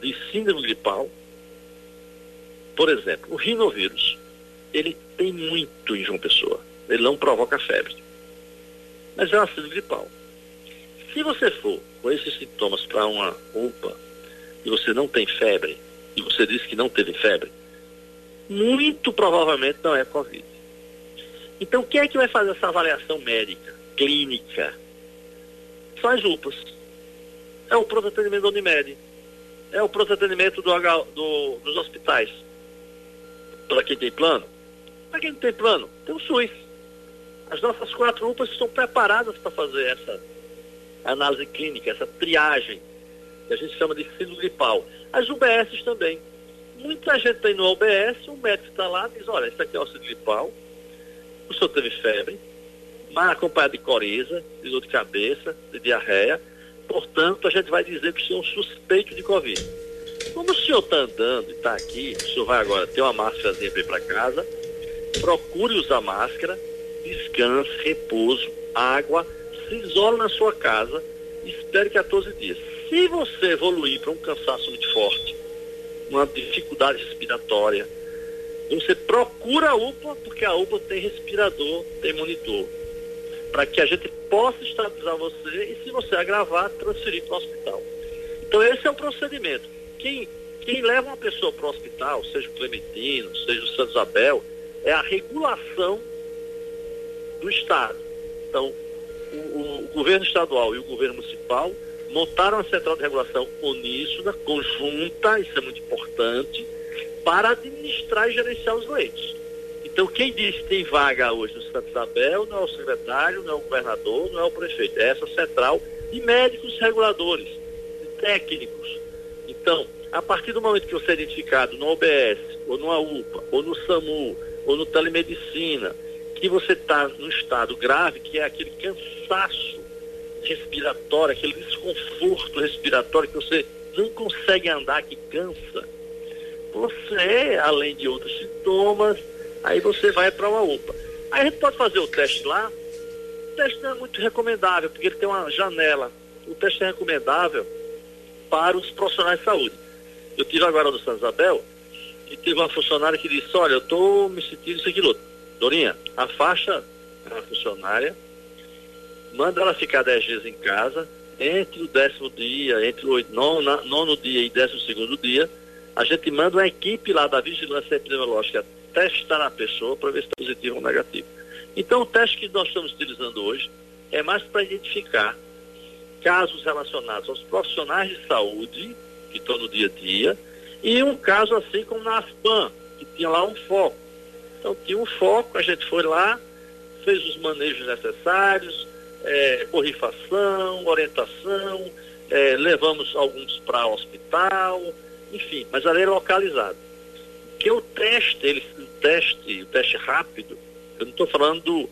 de 0.00 0.16
síndrome 0.32 0.62
gripal, 0.62 1.08
por 2.74 2.88
exemplo, 2.88 3.34
o 3.34 3.36
rinovírus, 3.36 4.18
ele 4.72 4.96
tem 5.16 5.32
muito 5.32 5.94
em 5.94 6.02
João 6.02 6.18
Pessoa. 6.18 6.60
Ele 6.88 7.02
não 7.02 7.16
provoca 7.16 7.58
febre. 7.58 7.94
Mas 9.16 9.32
é 9.32 9.36
uma 9.36 9.46
síndrome 9.46 9.70
gripal. 9.70 10.08
Se 11.12 11.22
você 11.22 11.50
for 11.50 11.78
com 12.02 12.10
esses 12.10 12.36
sintomas 12.38 12.84
para 12.86 13.06
uma 13.06 13.36
UPA, 13.54 14.03
e 14.64 14.70
você 14.70 14.92
não 14.92 15.06
tem 15.06 15.26
febre, 15.26 15.76
e 16.16 16.22
você 16.22 16.46
disse 16.46 16.66
que 16.66 16.76
não 16.76 16.88
teve 16.88 17.12
febre, 17.14 17.52
muito 18.48 19.12
provavelmente 19.12 19.78
não 19.82 19.94
é 19.94 20.04
Covid. 20.04 20.44
Então, 21.60 21.82
quem 21.82 22.00
é 22.00 22.08
que 22.08 22.16
vai 22.16 22.28
fazer 22.28 22.50
essa 22.50 22.68
avaliação 22.68 23.18
médica, 23.18 23.74
clínica? 23.96 24.74
São 26.00 26.10
as 26.10 26.24
UPAs. 26.24 26.54
É 27.70 27.76
o 27.76 27.84
pronto 27.84 28.08
atendimento 28.08 28.42
da 28.42 28.48
Unimed. 28.48 28.96
É 29.72 29.82
o 29.82 29.88
pronto 29.88 30.12
atendimento 30.12 30.60
do, 30.60 30.70
do, 31.14 31.58
dos 31.64 31.76
hospitais. 31.76 32.30
Para 33.68 33.82
quem 33.82 33.96
tem 33.96 34.10
plano? 34.10 34.44
Para 35.10 35.20
quem 35.20 35.32
não 35.32 35.38
tem 35.38 35.52
plano, 35.52 35.88
tem 36.04 36.14
o 36.14 36.20
SUS. 36.20 36.50
As 37.50 37.60
nossas 37.60 37.94
quatro 37.94 38.28
UPAs 38.28 38.50
estão 38.50 38.68
preparadas 38.68 39.36
para 39.38 39.50
fazer 39.50 39.86
essa 39.86 40.20
análise 41.04 41.46
clínica, 41.46 41.90
essa 41.90 42.06
triagem 42.06 42.80
que 43.46 43.54
a 43.54 43.56
gente 43.56 43.76
chama 43.76 43.94
de 43.94 44.04
síndrome 44.16 44.36
gripal. 44.36 44.84
As 45.12 45.28
UBSs 45.28 45.82
também. 45.84 46.18
Muita 46.78 47.18
gente 47.18 47.40
tem 47.40 47.54
no 47.54 47.72
UBS, 47.72 48.28
o 48.28 48.36
médico 48.36 48.68
está 48.68 48.86
lá 48.88 49.08
e 49.14 49.18
diz, 49.18 49.28
olha, 49.28 49.48
isso 49.48 49.62
aqui 49.62 49.76
é 49.76 49.80
o 49.80 49.86
síndrome 49.86 50.06
gripal, 50.06 50.52
o 51.48 51.54
senhor 51.54 51.68
teve 51.68 51.90
febre, 51.90 52.38
mas 53.12 53.30
acompanhado 53.30 53.72
de 53.72 53.78
coriza, 53.78 54.44
de 54.62 54.70
dor 54.70 54.82
de 54.82 54.88
cabeça, 54.88 55.56
de 55.72 55.78
diarreia, 55.78 56.40
portanto, 56.88 57.46
a 57.46 57.50
gente 57.50 57.70
vai 57.70 57.84
dizer 57.84 58.12
que 58.12 58.22
o 58.22 58.26
senhor 58.26 58.38
é 58.38 58.40
um 58.40 58.44
suspeito 58.44 59.14
de 59.14 59.22
Covid. 59.22 59.60
Como 60.34 60.50
o 60.50 60.54
senhor 60.54 60.80
está 60.80 60.96
andando 60.96 61.48
e 61.48 61.52
está 61.52 61.74
aqui, 61.74 62.16
o 62.16 62.22
senhor 62.22 62.44
vai 62.44 62.60
agora 62.60 62.86
ter 62.86 63.00
uma 63.00 63.12
máscarazinha 63.12 63.70
para 63.70 63.80
ir 63.80 63.86
para 63.86 64.00
casa, 64.00 64.46
procure 65.20 65.74
usar 65.74 66.00
máscara, 66.00 66.58
descanse, 67.04 67.70
repouso, 67.82 68.50
água, 68.74 69.26
se 69.68 69.76
isole 69.76 70.18
na 70.18 70.28
sua 70.28 70.52
casa 70.52 71.02
espere 71.50 71.90
14 71.90 72.32
dias. 72.34 72.58
Se 72.88 73.08
você 73.08 73.46
evoluir 73.52 74.00
para 74.00 74.10
um 74.10 74.16
cansaço 74.16 74.70
muito 74.70 74.92
forte, 74.92 75.34
uma 76.10 76.26
dificuldade 76.26 77.02
respiratória, 77.02 77.88
você 78.70 78.94
procura 78.94 79.70
a 79.70 79.74
UPA, 79.74 80.16
porque 80.24 80.44
a 80.44 80.54
UPA 80.54 80.78
tem 80.80 81.00
respirador, 81.00 81.84
tem 82.00 82.12
monitor, 82.12 82.66
para 83.52 83.66
que 83.66 83.80
a 83.80 83.86
gente 83.86 84.08
possa 84.28 84.62
estabilizar 84.62 85.16
você 85.16 85.64
e, 85.64 85.84
se 85.84 85.90
você 85.90 86.16
agravar, 86.16 86.70
transferir 86.70 87.22
para 87.24 87.34
o 87.34 87.36
hospital. 87.38 87.82
Então, 88.42 88.62
esse 88.62 88.86
é 88.86 88.90
o 88.90 88.94
procedimento. 88.94 89.68
Quem, 89.98 90.28
quem 90.60 90.82
leva 90.82 91.08
uma 91.08 91.16
pessoa 91.16 91.52
para 91.52 91.66
o 91.66 91.70
hospital, 91.70 92.24
seja 92.24 92.48
o 92.48 92.52
Clementino, 92.52 93.34
seja 93.36 93.62
o 93.62 93.68
Santo 93.68 93.90
Isabel, 93.90 94.42
é 94.82 94.92
a 94.92 95.02
regulação 95.02 96.00
do 97.40 97.50
Estado. 97.50 97.98
Então, 98.48 98.72
o, 99.32 99.84
o, 99.84 99.88
governo 99.92 100.24
estadual 100.24 100.74
e 100.74 100.78
o 100.78 100.84
governo 100.84 101.14
municipal 101.14 101.72
montaram 102.10 102.58
a 102.58 102.64
central 102.64 102.96
de 102.96 103.02
regulação 103.02 103.48
uníssona, 103.62 104.32
conjunta, 104.32 105.40
isso 105.40 105.58
é 105.58 105.60
muito 105.60 105.80
importante, 105.80 106.66
para 107.24 107.50
administrar 107.50 108.28
e 108.28 108.34
gerenciar 108.34 108.76
os 108.76 108.88
leitos. 108.88 109.34
Então, 109.84 110.06
quem 110.06 110.32
diz 110.32 110.56
que 110.56 110.64
tem 110.64 110.84
vaga 110.84 111.32
hoje 111.32 111.54
no 111.54 111.62
Santa 111.62 111.88
Isabel 111.88 112.46
não 112.46 112.58
é 112.58 112.64
o 112.64 112.68
secretário, 112.68 113.42
não 113.42 113.52
é 113.52 113.56
o 113.56 113.60
governador, 113.60 114.30
não 114.32 114.40
é 114.40 114.44
o 114.44 114.50
prefeito, 114.50 114.98
é 114.98 115.10
essa 115.10 115.26
central 115.28 115.80
de 116.10 116.20
médicos 116.20 116.78
reguladores, 116.78 117.48
de 117.48 118.06
técnicos. 118.20 118.98
Então, 119.48 119.86
a 120.10 120.22
partir 120.22 120.52
do 120.52 120.60
momento 120.60 120.86
que 120.86 120.94
você 120.94 121.12
é 121.12 121.14
identificado 121.14 121.76
no 121.76 121.86
OBS, 121.88 122.38
ou 122.66 122.78
no 122.78 123.18
UPA, 123.18 123.44
ou 123.50 123.62
no 123.62 123.74
SAMU, 123.74 124.36
ou 124.66 124.76
no 124.76 124.86
telemedicina, 124.86 125.94
que 126.44 126.48
você 126.50 126.74
está 126.74 127.08
no 127.08 127.26
estado 127.30 127.74
grave, 127.74 128.20
que 128.20 128.38
é 128.38 128.44
aquele 128.44 128.70
cansaço 128.72 129.80
respiratório, 130.42 131.32
aquele 131.32 131.54
desconforto 131.54 132.60
respiratório 132.60 133.30
que 133.30 133.36
você 133.36 133.64
não 133.96 134.10
consegue 134.10 134.68
andar, 134.68 135.02
que 135.04 135.16
cansa, 135.16 135.88
você, 136.70 137.58
além 137.62 137.96
de 137.96 138.06
outros 138.08 138.30
sintomas, 138.38 139.18
aí 139.62 139.80
você 139.80 140.12
vai 140.12 140.30
para 140.30 140.50
uma 140.50 140.60
UPA. 140.60 140.94
Aí 141.30 141.40
a 141.40 141.44
gente 141.44 141.56
pode 141.56 141.78
fazer 141.78 141.98
o 141.98 142.08
teste 142.08 142.46
lá. 142.46 142.70
O 142.70 143.56
teste 143.56 143.80
não 143.80 143.92
é 143.92 143.94
muito 143.94 144.20
recomendável, 144.20 144.90
porque 144.90 145.06
ele 145.06 145.16
tem 145.16 145.26
uma 145.26 145.50
janela. 145.50 146.12
O 146.46 146.54
teste 146.54 146.84
é 146.84 146.88
recomendável 146.88 147.66
para 148.50 148.76
os 148.76 148.90
profissionais 148.90 149.38
de 149.38 149.46
saúde. 149.46 149.74
Eu 150.36 150.44
tive 150.44 150.66
agora 150.66 150.90
no 150.90 150.98
São 150.98 151.16
Isabel 151.16 151.64
e 152.30 152.36
teve 152.36 152.60
uma 152.60 152.68
funcionária 152.68 153.18
que 153.18 153.30
disse, 153.30 153.56
olha, 153.56 153.72
eu 153.72 153.78
estou 153.78 154.28
me 154.28 154.42
sentindo 154.42 154.78
isso 154.78 154.90
aqui 154.90 155.00
outro. 155.00 155.33
Dorinha, 155.58 155.96
afasta 156.16 156.84
a 157.26 157.42
funcionária, 157.42 158.14
manda 159.32 159.60
ela 159.60 159.74
ficar 159.74 160.02
10 160.02 160.24
dias 160.24 160.46
em 160.46 160.52
casa, 160.54 161.08
entre 161.38 161.82
o 161.82 161.88
décimo 161.88 162.30
dia, 162.30 162.86
entre 162.86 163.06
o 163.06 163.24
nono, 163.30 163.84
nono 163.84 164.16
dia 164.16 164.42
e 164.42 164.50
décimo 164.50 164.80
segundo 164.80 165.16
dia, 165.16 165.50
a 165.96 166.04
gente 166.04 166.30
manda 166.30 166.56
uma 166.56 166.66
equipe 166.66 167.12
lá 167.12 167.26
da 167.26 167.40
vigilância 167.40 167.94
epidemiológica 167.94 168.64
testar 168.92 169.44
a 169.44 169.50
pessoa 169.50 169.96
para 169.96 170.10
ver 170.10 170.22
se 170.22 170.28
está 170.28 170.44
positivo 170.44 170.76
ou 170.76 170.82
negativo. 170.82 171.26
Então 171.76 172.02
o 172.02 172.06
teste 172.06 172.38
que 172.38 172.48
nós 172.48 172.68
estamos 172.68 172.92
utilizando 172.92 173.44
hoje 173.44 173.70
é 174.12 174.22
mais 174.22 174.42
para 174.44 174.62
identificar 174.62 175.36
casos 176.22 176.62
relacionados 176.64 177.28
aos 177.28 177.40
profissionais 177.40 178.08
de 178.08 178.26
saúde 178.26 178.96
que 179.30 179.38
estão 179.38 179.58
no 179.58 179.68
dia 179.68 179.86
a 179.86 180.00
dia 180.00 180.38
e 180.82 181.02
um 181.02 181.16
caso 181.16 181.54
assim 181.56 181.84
como 181.84 182.02
na 182.02 182.18
AFPAN, 182.18 182.70
que 182.98 183.06
tinha 183.16 183.28
lá 183.28 183.44
um 183.44 183.54
foco. 183.54 183.96
Então 184.64 184.74
tinha 184.86 184.96
um 184.96 185.04
foco, 185.04 185.58
a 185.58 185.62
gente 185.62 185.84
foi 185.90 186.02
lá, 186.02 186.40
fez 187.04 187.22
os 187.22 187.36
manejos 187.36 187.86
necessários, 187.86 188.88
é, 189.22 189.66
borrifação, 189.66 190.86
orientação, 190.86 191.92
é, 192.30 192.56
levamos 192.56 193.14
alguns 193.14 193.58
para 193.66 193.86
o 193.86 193.92
hospital, 193.92 194.82
enfim, 195.30 195.66
mas 195.70 195.84
ali 195.84 196.00
é 196.00 196.06
localizado. 196.06 196.78
Que 197.58 197.70
o 197.70 197.82
teste, 197.82 198.38
ele, 198.46 198.64
o 198.78 198.86
teste, 199.02 199.62
o 199.64 199.66
teste 199.66 199.98
rápido, 199.98 200.56
eu 200.98 201.04
não 201.04 201.12
estou 201.12 201.26
falando 201.26 201.60
do, 201.60 201.90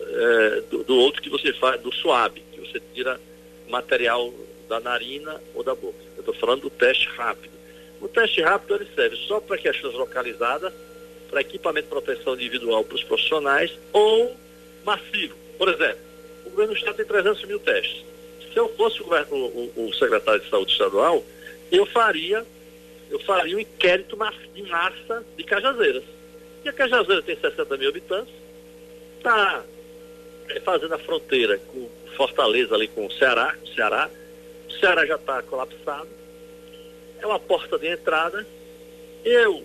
é, 0.00 0.62
do, 0.70 0.84
do, 0.84 0.96
outro 0.98 1.20
que 1.20 1.28
você 1.28 1.52
faz, 1.54 1.80
do 1.80 1.92
suave, 1.92 2.44
que 2.52 2.60
você 2.60 2.80
tira 2.94 3.20
material 3.68 4.32
da 4.68 4.78
narina 4.78 5.42
ou 5.52 5.64
da 5.64 5.74
boca. 5.74 5.98
Eu 6.16 6.20
estou 6.20 6.34
falando 6.34 6.60
do 6.60 6.70
teste 6.70 7.08
rápido. 7.08 7.58
O 8.00 8.06
teste 8.06 8.40
rápido 8.40 8.76
ele 8.76 8.88
serve 8.94 9.16
só 9.26 9.40
para 9.40 9.58
questões 9.58 9.94
localizadas, 9.94 10.72
para 11.28 11.40
equipamento 11.40 11.86
de 11.86 11.90
proteção 11.90 12.34
individual 12.34 12.84
para 12.84 12.96
os 12.96 13.04
profissionais 13.04 13.72
ou 13.92 14.36
massivo. 14.84 15.34
Por 15.56 15.68
exemplo, 15.68 15.98
o 16.46 16.50
governo 16.50 16.72
do 16.72 16.78
estado 16.78 16.96
tem 16.96 17.06
300 17.06 17.44
mil 17.44 17.60
testes. 17.60 18.04
Se 18.52 18.58
eu 18.58 18.68
fosse 18.76 19.00
o, 19.02 19.06
o, 19.06 19.88
o 19.88 19.94
secretário 19.94 20.40
de 20.40 20.48
saúde 20.48 20.72
estadual, 20.72 21.22
eu 21.70 21.84
faria, 21.86 22.44
eu 23.10 23.18
faria 23.20 23.56
um 23.56 23.60
inquérito 23.60 24.16
de 24.54 24.62
massa 24.62 25.24
de 25.36 25.44
Cajazeiras. 25.44 26.04
E 26.64 26.68
a 26.68 26.72
Cajazeira 26.72 27.22
tem 27.22 27.36
60 27.36 27.76
mil 27.76 27.90
habitantes, 27.90 28.32
está 29.18 29.62
é, 30.48 30.60
fazendo 30.60 30.94
a 30.94 30.98
fronteira 30.98 31.58
com 31.58 31.88
Fortaleza 32.18 32.74
ali 32.74 32.88
com 32.88 33.06
o 33.06 33.12
Ceará, 33.12 33.54
o 33.62 33.68
Ceará. 33.68 34.10
O 34.68 34.72
Ceará 34.72 35.06
já 35.06 35.14
está 35.14 35.40
colapsado. 35.42 36.08
É 37.20 37.26
uma 37.26 37.38
porta 37.38 37.78
de 37.78 37.86
entrada. 37.86 38.44
Eu 39.24 39.64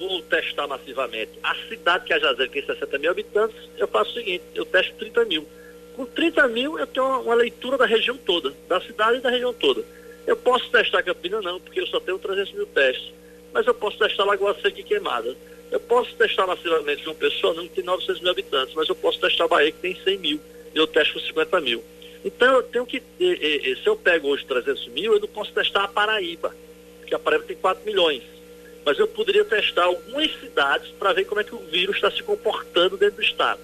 vou 0.00 0.22
testar 0.22 0.66
massivamente 0.66 1.32
a 1.42 1.54
cidade 1.68 2.06
que 2.06 2.12
é 2.14 2.16
a 2.16 2.18
Jazeira, 2.18 2.50
que 2.50 2.62
tem 2.62 2.74
60 2.74 2.98
mil 2.98 3.10
habitantes, 3.10 3.56
eu 3.76 3.86
faço 3.86 4.10
o 4.10 4.14
seguinte, 4.14 4.42
eu 4.54 4.64
testo 4.64 4.94
30 4.94 5.26
mil. 5.26 5.46
Com 5.94 6.06
30 6.06 6.48
mil 6.48 6.78
eu 6.78 6.86
tenho 6.86 7.06
uma, 7.06 7.18
uma 7.18 7.34
leitura 7.34 7.76
da 7.76 7.84
região 7.84 8.16
toda, 8.16 8.54
da 8.66 8.80
cidade 8.80 9.18
e 9.18 9.20
da 9.20 9.28
região 9.28 9.52
toda. 9.52 9.84
Eu 10.26 10.36
posso 10.36 10.70
testar 10.70 11.02
Campina 11.02 11.42
não, 11.42 11.60
porque 11.60 11.80
eu 11.80 11.86
só 11.86 12.00
tenho 12.00 12.18
300 12.18 12.52
mil 12.54 12.66
testes. 12.66 13.12
Mas 13.52 13.66
eu 13.66 13.74
posso 13.74 13.98
testar 13.98 14.24
Lagoa 14.24 14.54
Seca 14.54 14.80
e 14.80 14.82
Queimada. 14.82 15.36
Eu 15.70 15.80
posso 15.80 16.14
testar 16.14 16.46
massivamente 16.46 17.04
uma 17.06 17.14
pessoa 17.14 17.52
não 17.52 17.68
que 17.68 17.74
tem 17.74 17.84
900 17.84 18.22
mil 18.22 18.30
habitantes, 18.30 18.74
mas 18.74 18.88
eu 18.88 18.94
posso 18.94 19.20
testar 19.20 19.48
Bahia 19.48 19.70
que 19.70 19.78
tem 19.78 19.94
100 19.94 20.18
mil 20.18 20.40
e 20.74 20.78
eu 20.78 20.86
testo 20.86 21.14
com 21.14 21.20
50 21.20 21.60
mil. 21.60 21.84
Então 22.24 22.54
eu 22.54 22.62
tenho 22.62 22.86
que, 22.86 23.02
se 23.18 23.86
eu 23.86 23.96
pego 23.96 24.28
hoje 24.28 24.44
300 24.46 24.88
mil, 24.88 25.14
eu 25.14 25.20
não 25.20 25.28
posso 25.28 25.52
testar 25.52 25.84
a 25.84 25.88
Paraíba, 25.88 26.54
porque 26.98 27.14
a 27.14 27.18
Paraíba 27.18 27.44
tem 27.44 27.56
4 27.56 27.84
milhões. 27.84 28.22
Mas 28.84 28.98
eu 28.98 29.06
poderia 29.06 29.44
testar 29.44 29.84
algumas 29.84 30.30
cidades 30.40 30.90
para 30.98 31.12
ver 31.12 31.24
como 31.24 31.40
é 31.40 31.44
que 31.44 31.54
o 31.54 31.58
vírus 31.58 31.96
está 31.96 32.10
se 32.10 32.22
comportando 32.22 32.96
dentro 32.96 33.16
do 33.16 33.22
estado. 33.22 33.60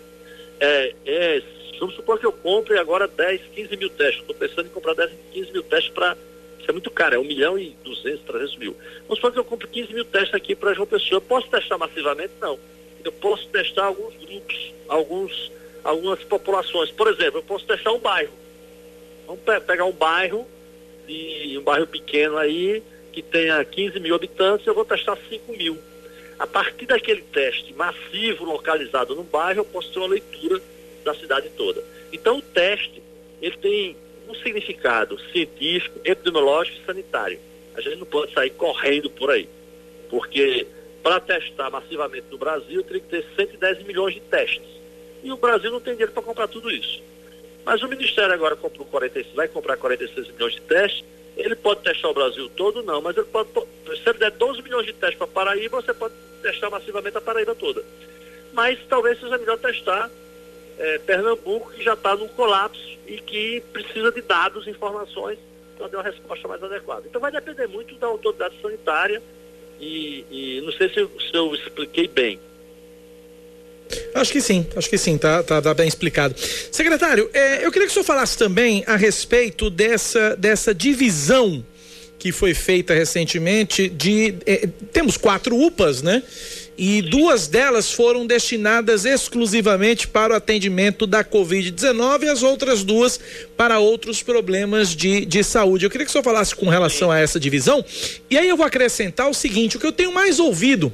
É, 0.60 0.94
é, 1.06 1.42
vamos 1.78 1.94
supor 1.94 2.18
que 2.18 2.26
eu 2.26 2.32
compre 2.32 2.78
agora 2.78 3.08
10, 3.08 3.40
15 3.54 3.76
mil 3.76 3.90
testes. 3.90 4.20
Estou 4.20 4.34
pensando 4.34 4.66
em 4.66 4.70
comprar 4.70 4.94
10, 4.94 5.10
15 5.32 5.52
mil 5.52 5.62
testes 5.62 5.92
para. 5.92 6.16
Isso 6.58 6.70
é 6.70 6.72
muito 6.72 6.90
caro, 6.90 7.14
é 7.14 7.18
1 7.18 7.24
milhão 7.24 7.58
e 7.58 7.76
200, 7.84 8.22
300 8.22 8.56
mil. 8.56 8.76
Vamos 9.02 9.16
supor 9.16 9.32
que 9.32 9.38
eu 9.38 9.44
compre 9.44 9.68
15 9.68 9.94
mil 9.94 10.04
testes 10.04 10.34
aqui 10.34 10.54
para 10.54 10.74
João 10.74 10.86
Pessoa. 10.86 11.18
Eu 11.18 11.22
posso 11.22 11.48
testar 11.48 11.78
massivamente? 11.78 12.32
Não. 12.40 12.58
Eu 13.04 13.12
posso 13.12 13.46
testar 13.48 13.84
alguns 13.84 14.14
grupos, 14.16 14.72
alguns 14.88 15.52
algumas 15.84 16.22
populações. 16.24 16.90
Por 16.90 17.06
exemplo, 17.08 17.38
eu 17.38 17.42
posso 17.44 17.64
testar 17.64 17.92
um 17.92 18.00
bairro. 18.00 18.32
Vamos 19.26 19.42
pe 19.42 19.60
pegar 19.60 19.84
um 19.84 19.92
bairro, 19.92 20.46
e 21.08 21.56
um 21.58 21.62
bairro 21.62 21.86
pequeno 21.86 22.36
aí, 22.36 22.82
que 23.16 23.22
tenha 23.22 23.64
15 23.64 23.98
mil 23.98 24.14
habitantes, 24.14 24.66
eu 24.66 24.74
vou 24.74 24.84
testar 24.84 25.16
5 25.30 25.56
mil. 25.56 25.78
A 26.38 26.46
partir 26.46 26.84
daquele 26.84 27.22
teste 27.22 27.72
massivo 27.72 28.44
localizado 28.44 29.14
no 29.14 29.22
bairro, 29.24 29.60
eu 29.60 29.64
posso 29.64 29.90
ter 29.90 29.98
uma 29.98 30.08
leitura 30.08 30.60
da 31.02 31.14
cidade 31.14 31.48
toda. 31.56 31.82
Então 32.12 32.36
o 32.36 32.42
teste, 32.42 33.02
ele 33.40 33.56
tem 33.56 33.96
um 34.28 34.34
significado 34.34 35.18
científico, 35.32 35.98
epidemiológico 36.04 36.78
e 36.78 36.84
sanitário. 36.84 37.38
A 37.74 37.80
gente 37.80 37.96
não 37.96 38.04
pode 38.04 38.34
sair 38.34 38.50
correndo 38.50 39.08
por 39.08 39.30
aí, 39.30 39.48
porque 40.10 40.66
para 41.02 41.18
testar 41.18 41.70
massivamente 41.70 42.26
no 42.30 42.36
Brasil, 42.36 42.82
teria 42.82 43.00
que 43.00 43.08
ter 43.08 43.24
110 43.34 43.82
milhões 43.84 44.12
de 44.12 44.20
testes 44.20 44.68
e 45.24 45.32
o 45.32 45.38
Brasil 45.38 45.70
não 45.70 45.80
tem 45.80 45.94
dinheiro 45.94 46.12
para 46.12 46.22
comprar 46.22 46.48
tudo 46.48 46.70
isso. 46.70 47.02
Mas 47.64 47.82
o 47.82 47.88
Ministério 47.88 48.34
agora 48.34 48.56
comprou 48.56 48.86
46, 48.86 49.34
vai 49.34 49.48
comprar 49.48 49.78
46 49.78 50.28
milhões 50.32 50.52
de 50.52 50.60
testes. 50.60 51.02
Ele 51.36 51.54
pode 51.54 51.82
testar 51.82 52.08
o 52.08 52.14
Brasil 52.14 52.48
todo? 52.56 52.82
Não, 52.82 53.02
mas 53.02 53.16
ele 53.16 53.26
pode, 53.26 53.50
se 53.50 54.08
ele 54.08 54.18
der 54.18 54.30
12 54.30 54.62
milhões 54.62 54.86
de 54.86 54.92
testes 54.94 55.18
para 55.18 55.26
Paraíba, 55.26 55.82
você 55.82 55.92
pode 55.92 56.14
testar 56.42 56.70
massivamente 56.70 57.16
a 57.18 57.20
Paraíba 57.20 57.54
toda. 57.54 57.84
Mas 58.52 58.78
talvez 58.88 59.20
seja 59.20 59.36
melhor 59.36 59.58
testar 59.58 60.10
é, 60.78 60.98
Pernambuco, 60.98 61.72
que 61.72 61.82
já 61.82 61.94
está 61.94 62.16
num 62.16 62.28
colapso 62.28 62.96
e 63.06 63.18
que 63.18 63.62
precisa 63.72 64.10
de 64.10 64.22
dados, 64.22 64.66
informações 64.66 65.38
para 65.76 65.88
dar 65.88 65.98
uma 65.98 66.04
resposta 66.04 66.48
mais 66.48 66.62
adequada. 66.62 67.02
Então 67.06 67.20
vai 67.20 67.30
depender 67.30 67.66
muito 67.66 67.94
da 67.96 68.06
autoridade 68.06 68.54
sanitária 68.60 69.22
e, 69.78 70.24
e 70.30 70.60
não 70.62 70.72
sei 70.72 70.88
se, 70.88 70.94
se 70.94 71.34
eu 71.34 71.54
expliquei 71.54 72.08
bem. 72.08 72.40
Acho 74.14 74.32
que 74.32 74.40
sim, 74.40 74.66
acho 74.74 74.88
que 74.88 74.98
sim, 74.98 75.16
tá, 75.16 75.42
tá, 75.42 75.62
tá 75.62 75.74
bem 75.74 75.86
explicado. 75.86 76.34
Secretário, 76.72 77.30
é, 77.32 77.64
eu 77.64 77.70
queria 77.70 77.86
que 77.86 77.90
o 77.90 77.94
senhor 77.94 78.04
falasse 78.04 78.36
também 78.36 78.82
a 78.86 78.96
respeito 78.96 79.70
dessa, 79.70 80.34
dessa 80.36 80.74
divisão 80.74 81.64
que 82.18 82.32
foi 82.32 82.54
feita 82.54 82.94
recentemente 82.94 83.88
de. 83.88 84.34
É, 84.46 84.68
temos 84.92 85.16
quatro 85.16 85.56
UPAs, 85.56 86.02
né? 86.02 86.22
E 86.78 87.00
duas 87.00 87.46
delas 87.46 87.90
foram 87.90 88.26
destinadas 88.26 89.04
exclusivamente 89.06 90.06
para 90.06 90.34
o 90.34 90.36
atendimento 90.36 91.06
da 91.06 91.24
Covid-19 91.24 92.24
e 92.24 92.28
as 92.28 92.42
outras 92.42 92.84
duas 92.84 93.18
para 93.56 93.78
outros 93.78 94.22
problemas 94.22 94.94
de, 94.94 95.24
de 95.24 95.42
saúde. 95.42 95.86
Eu 95.86 95.90
queria 95.90 96.04
que 96.04 96.10
o 96.10 96.12
senhor 96.12 96.24
falasse 96.24 96.54
com 96.54 96.68
relação 96.68 97.10
a 97.10 97.18
essa 97.18 97.40
divisão. 97.40 97.82
E 98.28 98.36
aí 98.36 98.48
eu 98.48 98.56
vou 98.56 98.66
acrescentar 98.66 99.28
o 99.28 99.34
seguinte: 99.34 99.76
o 99.76 99.80
que 99.80 99.86
eu 99.86 99.92
tenho 99.92 100.12
mais 100.12 100.38
ouvido 100.38 100.92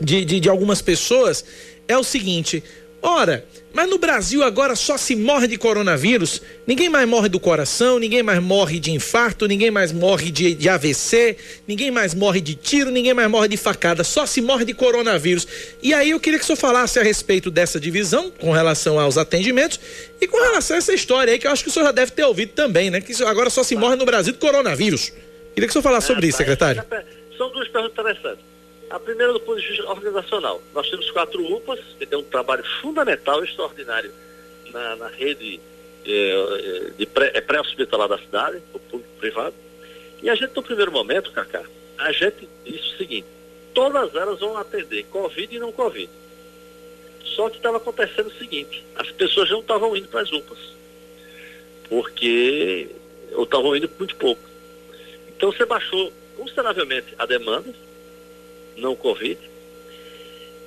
de, 0.00 0.24
de, 0.24 0.40
de 0.40 0.48
algumas 0.48 0.80
pessoas 0.80 1.44
é 1.90 1.98
o 1.98 2.04
seguinte: 2.04 2.62
ora, 3.02 3.44
mas 3.72 3.88
no 3.88 3.98
Brasil 3.98 4.42
agora 4.42 4.74
só 4.74 4.96
se 4.96 5.14
morre 5.16 5.46
de 5.46 5.56
coronavírus, 5.56 6.42
ninguém 6.66 6.88
mais 6.88 7.08
morre 7.08 7.28
do 7.28 7.38
coração, 7.38 7.98
ninguém 7.98 8.22
mais 8.22 8.40
morre 8.40 8.78
de 8.78 8.90
infarto, 8.90 9.46
ninguém 9.46 9.70
mais 9.70 9.92
morre 9.92 10.30
de, 10.30 10.54
de 10.54 10.68
AVC, 10.68 11.36
ninguém 11.66 11.90
mais 11.90 12.14
morre 12.14 12.40
de 12.40 12.54
tiro, 12.54 12.90
ninguém 12.90 13.14
mais 13.14 13.28
morre 13.28 13.48
de 13.48 13.56
facada, 13.56 14.04
só 14.04 14.26
se 14.26 14.40
morre 14.40 14.64
de 14.64 14.74
coronavírus. 14.74 15.46
E 15.82 15.92
aí 15.92 16.10
eu 16.10 16.20
queria 16.20 16.38
que 16.38 16.44
o 16.44 16.46
senhor 16.46 16.56
falasse 16.56 16.98
a 16.98 17.02
respeito 17.02 17.50
dessa 17.50 17.78
divisão 17.78 18.30
com 18.30 18.52
relação 18.52 18.98
aos 18.98 19.18
atendimentos 19.18 19.78
e 20.20 20.26
com 20.26 20.38
relação 20.38 20.76
a 20.76 20.78
essa 20.78 20.92
história 20.92 21.32
aí 21.32 21.38
que 21.38 21.46
eu 21.46 21.50
acho 21.50 21.64
que 21.64 21.70
o 21.70 21.72
senhor 21.72 21.86
já 21.86 21.92
deve 21.92 22.12
ter 22.12 22.24
ouvido 22.24 22.52
também, 22.52 22.90
né? 22.90 23.00
Que 23.00 23.12
agora 23.24 23.50
só 23.50 23.62
se 23.62 23.76
morre 23.76 23.96
no 23.96 24.04
Brasil 24.04 24.32
de 24.32 24.38
coronavírus. 24.38 25.12
Queria 25.54 25.66
que 25.66 25.70
o 25.70 25.72
senhor 25.72 25.82
falasse 25.82 26.06
sobre 26.06 26.26
isso, 26.28 26.38
secretário. 26.38 26.84
São 27.36 27.50
duas 27.52 27.68
perguntas 27.68 27.92
interessantes. 27.92 28.50
A 28.90 28.98
primeira 28.98 29.32
do 29.32 29.40
ponto 29.40 29.60
de 29.60 29.68
vista 29.68 29.88
organizacional. 29.88 30.60
Nós 30.74 30.90
temos 30.90 31.08
quatro 31.12 31.40
UPAs, 31.42 31.78
que 31.96 32.04
tem 32.04 32.18
um 32.18 32.24
trabalho 32.24 32.64
fundamental 32.82 33.42
extraordinário 33.44 34.12
na, 34.72 34.96
na 34.96 35.08
rede 35.08 35.60
é, 36.04 36.90
de 36.98 37.06
pré, 37.06 37.30
é 37.34 37.40
pré-hospitalar 37.40 38.08
da 38.08 38.18
cidade, 38.18 38.60
o 38.74 38.80
público 38.80 39.12
privado. 39.20 39.54
E 40.20 40.28
a 40.28 40.34
gente, 40.34 40.54
no 40.56 40.62
primeiro 40.62 40.90
momento, 40.90 41.30
Cacá, 41.30 41.62
a 41.98 42.10
gente 42.10 42.48
disse 42.64 42.94
o 42.94 42.96
seguinte, 42.98 43.26
todas 43.72 44.12
elas 44.14 44.40
vão 44.40 44.56
atender 44.56 45.04
Covid 45.04 45.54
e 45.54 45.58
não 45.60 45.70
Covid. 45.70 46.10
Só 47.24 47.48
que 47.48 47.58
estava 47.58 47.76
acontecendo 47.76 48.26
o 48.26 48.38
seguinte, 48.38 48.84
as 48.96 49.10
pessoas 49.12 49.48
não 49.50 49.60
estavam 49.60 49.96
indo 49.96 50.08
para 50.08 50.22
as 50.22 50.32
UPAs, 50.32 50.58
porque 51.88 52.88
ou 53.32 53.44
estavam 53.44 53.76
indo 53.76 53.88
muito 53.98 54.16
pouco. 54.16 54.42
Então 55.28 55.52
você 55.52 55.64
baixou 55.64 56.12
consideravelmente 56.36 57.14
a 57.16 57.24
demanda, 57.24 57.72
não 58.76 58.96
Covid, 58.96 59.38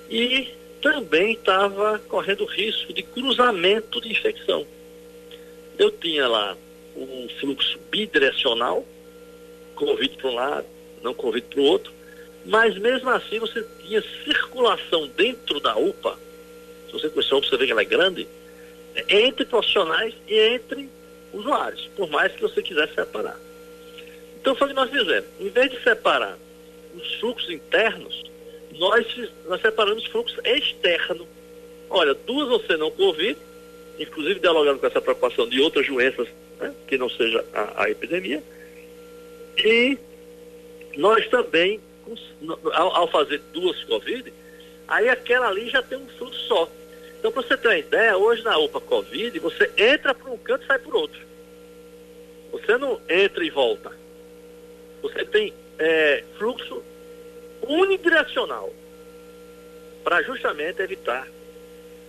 e 0.09 0.47
também 0.81 1.33
estava 1.33 1.99
correndo 2.07 2.45
risco 2.45 2.93
de 2.93 3.03
cruzamento 3.03 4.01
de 4.01 4.11
infecção. 4.11 4.67
Eu 5.77 5.89
tinha 5.91 6.27
lá 6.27 6.57
um 6.95 7.27
fluxo 7.39 7.79
bidirecional, 7.89 8.85
Covid 9.75 10.15
para 10.17 10.29
um 10.29 10.35
lado, 10.35 10.67
não 11.01 11.13
Covid 11.13 11.47
para 11.47 11.59
o 11.59 11.63
outro, 11.63 11.91
mas 12.45 12.77
mesmo 12.77 13.09
assim 13.09 13.39
você 13.39 13.65
tinha 13.79 14.03
circulação 14.23 15.07
dentro 15.07 15.59
da 15.59 15.75
UPA, 15.77 16.19
se 16.87 16.93
você 16.93 17.09
conhecer 17.09 17.33
a 17.33 17.37
UPA, 17.37 17.47
você 17.47 17.57
vê 17.57 17.65
que 17.65 17.71
ela 17.71 17.81
é 17.81 17.85
grande, 17.85 18.27
entre 19.09 19.45
profissionais 19.45 20.13
e 20.27 20.37
entre 20.37 20.89
usuários, 21.33 21.89
por 21.95 22.09
mais 22.09 22.31
que 22.33 22.41
você 22.41 22.61
quisesse 22.61 22.93
separar. 22.93 23.39
Então 24.39 24.55
foi 24.55 24.67
o 24.67 24.69
que 24.69 24.75
nós 24.75 24.89
fizemos. 24.89 25.25
Em 25.39 25.49
vez 25.49 25.71
de 25.71 25.81
separar 25.81 26.37
os 26.95 27.15
fluxos 27.15 27.49
internos, 27.49 28.23
nós, 28.77 29.05
nós 29.45 29.61
separamos 29.61 30.05
fluxos 30.07 30.39
externos. 30.43 31.27
Olha, 31.89 32.13
duas 32.13 32.49
você 32.49 32.75
não 32.77 32.91
Covid, 32.91 33.37
inclusive 33.99 34.39
dialogando 34.39 34.79
com 34.79 34.87
essa 34.87 35.01
preocupação 35.01 35.47
de 35.47 35.61
outras 35.61 35.85
doenças 35.85 36.27
né, 36.59 36.73
que 36.87 36.97
não 36.97 37.09
seja 37.09 37.43
a, 37.53 37.83
a 37.83 37.89
epidemia, 37.89 38.41
e 39.57 39.97
nós 40.97 41.27
também, 41.27 41.79
ao, 42.73 42.95
ao, 42.95 43.07
fazer 43.07 43.41
duas 43.51 43.83
Covid, 43.83 44.33
aí 44.87 45.09
aquela 45.09 45.47
ali 45.47 45.69
já 45.69 45.81
tem 45.83 45.97
um 45.97 46.07
fluxo 46.17 46.39
só. 46.47 46.69
Então, 47.19 47.31
para 47.31 47.41
você 47.41 47.55
ter 47.55 47.67
uma 47.67 47.77
ideia, 47.77 48.17
hoje 48.17 48.43
na 48.43 48.57
UPA 48.57 48.81
Covid, 48.81 49.39
você 49.39 49.71
entra 49.77 50.13
por 50.13 50.29
um 50.29 50.37
canto 50.37 50.63
e 50.63 50.67
sai 50.67 50.79
por 50.79 50.95
outro. 50.95 51.19
Você 52.51 52.77
não 52.77 52.99
entra 53.09 53.45
e 53.45 53.49
volta. 53.49 53.91
Você 55.01 55.23
tem 55.25 55.53
é, 55.79 56.23
fluxo 56.37 56.83
unidirecional 57.67 58.73
para 60.03 60.21
justamente 60.21 60.81
evitar 60.81 61.27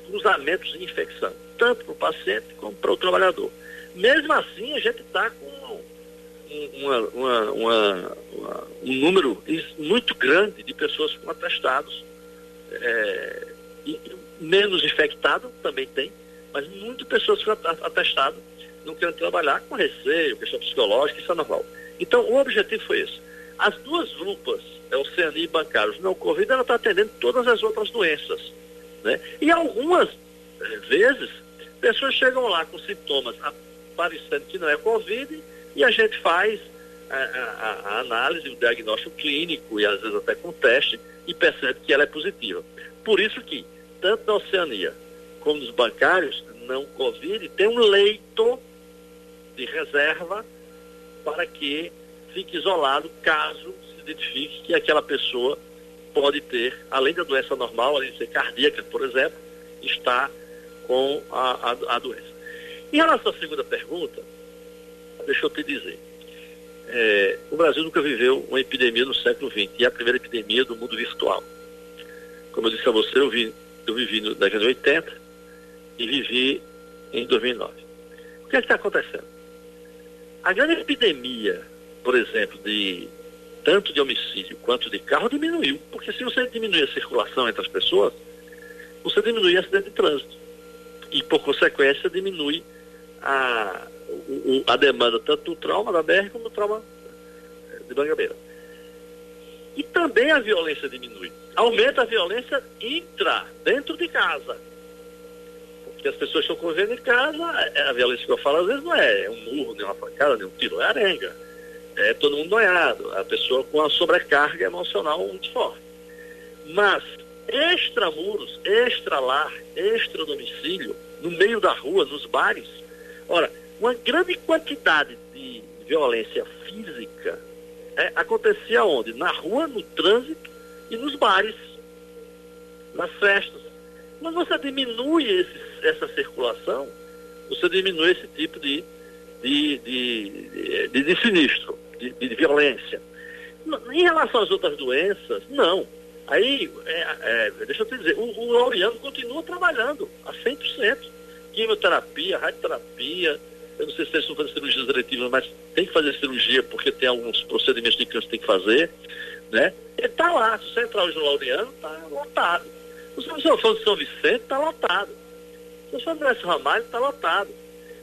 cruzamentos 0.07 0.73
de 0.73 0.85
infecção, 0.85 1.33
tanto 1.57 1.85
para 1.85 1.93
o 1.93 1.97
paciente 1.97 2.47
como 2.57 2.75
para 2.75 2.93
o 2.93 2.97
trabalhador. 2.97 3.51
Mesmo 3.95 4.33
assim, 4.33 4.75
a 4.75 4.81
gente 4.81 5.01
está 5.01 5.31
com 5.31 5.81
uma, 6.75 6.99
uma, 7.09 7.51
uma, 7.53 8.17
um 8.83 8.95
número 8.95 9.43
muito 9.79 10.15
grande 10.15 10.63
de 10.63 10.75
pessoas 10.75 11.17
com 11.17 11.31
atestados, 11.31 12.05
é, 12.73 13.47
menos 14.41 14.85
infectado 14.85 15.51
também 15.63 15.87
tem, 15.87 16.13
mas 16.53 16.69
muitas 16.69 17.07
pessoas 17.07 17.43
com 17.43 17.51
atestado 17.51 18.37
não 18.85 18.95
querem 18.95 19.15
trabalhar 19.15 19.61
com 19.69 19.75
receio, 19.75 20.37
questão 20.37 20.61
psicológica, 20.61 21.21
isso 21.21 21.33
é 21.33 21.35
normal. 21.35 21.65
Então, 21.99 22.21
o 22.21 22.39
objetivo 22.39 22.85
foi 22.85 23.01
esse. 23.01 23.21
As 23.59 23.75
duas 23.79 24.11
UPAs, 24.21 24.63
é 24.91 24.97
Oceania 24.97 25.45
e 25.45 25.49
Bancários, 25.49 25.99
não 26.01 26.15
Covid, 26.15 26.51
ela 26.51 26.63
está 26.63 26.75
atendendo 26.75 27.11
todas 27.21 27.47
as 27.47 27.63
outras 27.63 27.91
doenças. 27.91 28.53
Né? 29.03 29.21
E 29.41 29.51
algumas 29.51 30.09
eh, 30.61 30.77
vezes, 30.89 31.31
pessoas 31.81 32.15
chegam 32.15 32.47
lá 32.49 32.65
com 32.65 32.79
sintomas 32.79 33.37
parecendo 33.97 34.45
que 34.49 34.59
não 34.59 34.69
é 34.69 34.77
Covid 34.77 35.43
e 35.77 35.85
a 35.85 35.91
gente 35.91 36.19
faz 36.19 36.61
a, 37.11 37.17
a, 37.17 37.81
a, 37.85 38.01
análise, 38.01 38.49
o 38.49 38.57
diagnóstico 38.57 39.17
clínico 39.17 39.79
e 39.79 39.87
às 39.87 40.01
vezes 40.01 40.17
até 40.17 40.35
com 40.35 40.53
teste 40.53 40.99
e 41.27 41.35
percebe 41.35 41.81
que 41.85 41.93
ela 41.93 42.03
é 42.03 42.07
positiva. 42.07 42.65
Por 43.05 43.21
isso 43.21 43.41
que, 43.43 43.65
tanto 44.01 44.27
na 44.27 44.35
Oceania 44.35 44.95
como 45.41 45.61
nos 45.61 45.71
bancários, 45.71 46.43
não 46.67 46.87
Covid, 46.87 47.49
tem 47.51 47.69
um 47.69 47.79
leito 47.79 48.59
de 49.57 49.67
reserva 49.67 50.45
para 51.25 51.47
que 51.47 51.93
fique 52.35 52.57
isolado 52.57 53.09
caso 53.23 53.73
se 53.95 54.03
identifique 54.03 54.63
que 54.65 54.75
aquela 54.75 55.01
pessoa 55.01 55.57
pode 56.13 56.41
ter, 56.41 56.77
além 56.91 57.15
da 57.15 57.23
doença 57.23 57.57
normal, 57.57 57.97
além 57.97 58.13
de 58.13 58.19
ser 58.19 58.27
cardíaca, 58.27 58.83
por 58.83 59.03
exemplo, 59.05 59.39
está 59.81 60.31
com 60.87 61.23
a, 61.31 61.71
a, 61.71 61.97
a 61.97 61.99
doença. 61.99 62.35
Em 62.93 62.97
relação 62.97 63.33
à 63.33 63.35
segunda 63.39 63.65
pergunta, 63.65 64.23
deixa 65.25 65.47
eu 65.47 65.51
te 65.51 65.63
dizer. 65.63 65.99
É, 66.89 67.39
o 67.51 67.57
Brasil 67.57 67.83
nunca 67.83 68.03
viveu 68.03 68.45
uma 68.49 68.61
epidemia 68.61 69.05
no 69.05 69.15
século 69.15 69.51
XX, 69.51 69.71
e 69.79 69.85
é 69.85 69.87
a 69.87 69.91
primeira 69.91 70.17
epidemia 70.17 70.65
do 70.65 70.77
mundo 70.77 70.97
virtual. 70.97 71.43
Como 72.53 72.67
eu 72.67 72.71
disse 72.71 72.89
a 72.89 72.93
você, 72.93 73.19
eu, 73.19 73.31
vi, 73.31 73.53
eu 73.87 73.95
vivi 73.95 74.21
na 74.21 74.35
década 74.35 74.61
de 74.61 74.67
80 74.67 75.13
e 75.99 76.07
vivi 76.07 76.63
em 77.13 77.27
2009. 77.27 77.73
O 78.45 78.49
que 78.49 78.57
é 78.57 78.61
está 78.61 78.75
acontecendo? 78.75 79.25
A 80.43 80.53
grande 80.53 80.75
epidemia, 80.75 81.63
por 82.05 82.15
exemplo, 82.15 82.59
de 82.63 83.09
tanto 83.65 83.93
de 83.95 84.01
homicídio 84.01 84.57
quanto 84.59 84.91
de 84.91 84.99
carro 84.99 85.31
diminuiu, 85.31 85.81
porque 85.91 86.13
se 86.13 86.23
você 86.23 86.47
diminuir 86.49 86.85
a 86.85 86.93
circulação 86.93 87.49
entre 87.49 87.63
as 87.63 87.69
pessoas, 87.69 88.13
você 89.03 89.23
diminui 89.23 89.57
o 89.57 89.61
acidente 89.61 89.85
de 89.85 89.91
trânsito. 89.91 90.37
E, 91.11 91.23
por 91.23 91.41
consequência, 91.41 92.11
diminui 92.11 92.63
a, 93.23 93.87
a 94.67 94.77
demanda 94.77 95.19
tanto 95.19 95.45
do 95.45 95.57
trauma 95.57 95.91
da 95.93 96.03
BR 96.03 96.29
como 96.31 96.45
do 96.45 96.51
trauma 96.51 96.83
de 97.89 97.95
Bangabeira. 97.95 98.37
E 99.77 99.83
também 99.83 100.31
a 100.31 100.41
violência 100.41 100.89
diminui. 100.89 101.33
Aumenta 101.57 102.03
a 102.03 102.05
violência 102.05 102.63
intra, 102.81 103.47
dentro 103.65 103.97
de 103.97 104.09
casa. 104.09 104.59
Porque 105.85 106.09
as 106.09 106.17
pessoas 106.17 106.45
estão 106.45 106.57
convivendo 106.57 106.93
em 106.93 106.99
casa, 106.99 107.71
é, 107.75 107.83
a 107.83 107.93
violência 107.93 108.27
que 108.27 108.33
eu 108.33 108.39
falo 108.39 108.59
às 108.59 108.67
vezes 108.67 108.85
não 108.85 108.95
é 108.95 109.31
um 109.31 109.55
murro, 109.55 109.75
nem 109.75 109.85
uma 109.85 109.95
facada, 109.95 110.37
nem 110.37 110.47
um 110.47 110.51
tiro, 110.51 110.81
é 110.81 110.85
arenga. 110.85 111.44
É 111.97 112.15
todo 112.15 112.37
mundo 112.37 112.51
noiado, 112.51 113.13
a 113.17 113.25
pessoa 113.25 113.65
com 113.65 113.81
a 113.83 113.91
sobrecarga 113.91 114.65
emocional 114.65 115.19
muito 115.19 115.51
forte. 115.53 115.81
Mas 116.67 117.03
extramuros, 117.49 118.59
extra 118.65 119.21
lar, 119.21 119.53
extra 119.77 120.25
domicílio, 120.25 120.97
no 121.21 121.31
meio 121.31 121.61
da 121.61 121.73
rua, 121.73 122.05
nos 122.05 122.27
bares, 122.27 122.69
ora, 123.29 123.51
uma 123.81 123.95
grande 123.95 124.35
quantidade 124.39 125.17
de 125.33 125.63
violência 125.87 126.45
física 126.67 127.39
é, 127.97 128.13
acontecia 128.17 128.85
onde? 128.85 129.13
Na 129.15 129.31
rua, 129.31 129.67
no 129.67 129.83
trânsito 129.83 130.51
e 130.91 130.97
nos 130.97 131.15
bares, 131.15 131.55
nas 132.95 133.11
festas. 133.13 133.63
Mas 134.21 134.35
você 134.35 134.59
diminui 134.59 135.25
esse, 135.25 135.87
essa 135.87 136.09
circulação, 136.09 136.89
você 137.49 137.69
diminui 137.69 138.13
esse 138.13 138.27
tipo 138.29 138.59
de, 138.59 138.83
de, 139.43 139.79
de, 139.79 140.89
de, 140.89 141.03
de 141.05 141.21
sinistro, 141.21 141.79
de, 142.11 142.29
de, 142.29 142.35
violência. 142.35 143.01
Em 143.93 144.03
relação 144.03 144.43
às 144.43 144.51
outras 144.51 144.77
doenças, 144.77 145.43
não. 145.49 145.87
Aí, 146.27 146.71
é, 146.87 147.17
é, 147.23 147.53
deixa 147.67 147.83
eu 147.83 147.87
te 147.87 147.99
dizer, 147.99 148.15
o, 148.17 148.23
o 148.23 148.53
Laureano 148.53 148.99
continua 148.99 149.43
trabalhando 149.43 150.09
a 150.25 150.33
100%. 150.33 150.99
Quimioterapia, 151.53 152.39
radioterapia, 152.39 153.41
eu 153.79 153.87
não 153.87 153.95
sei 153.95 154.05
se 154.05 154.13
eles 154.13 154.25
estão 154.25 154.37
fazendo 154.37 154.55
cirurgias 154.55 154.89
eletivas, 154.89 155.31
mas 155.31 155.51
tem 155.75 155.87
que 155.87 155.93
fazer 155.93 156.15
cirurgia 156.19 156.63
porque 156.63 156.93
tem 156.93 157.09
alguns 157.09 157.43
procedimentos 157.43 157.99
de 157.99 158.07
câncer 158.07 158.25
que 158.25 158.31
tem 158.31 158.41
que 158.41 158.47
fazer, 158.47 158.91
né? 159.51 159.73
Ele 159.97 160.07
está 160.07 160.33
lá, 160.33 160.61
entrar 160.77 161.05
hoje 161.05 161.17
no 161.17 161.25
Laureano, 161.25 161.73
está 161.73 162.07
lotado. 162.11 162.65
Se 163.17 163.29
você 163.29 163.57
for 163.59 163.77
de 163.77 163.85
São 163.85 163.97
Vicente, 163.97 164.43
está 164.43 164.59
lotado. 164.59 165.11
Você 165.93 166.05
for 166.05 166.15
no 166.15 166.49
Ramalho, 166.49 166.85
está 166.85 166.99
lotado. 166.99 167.49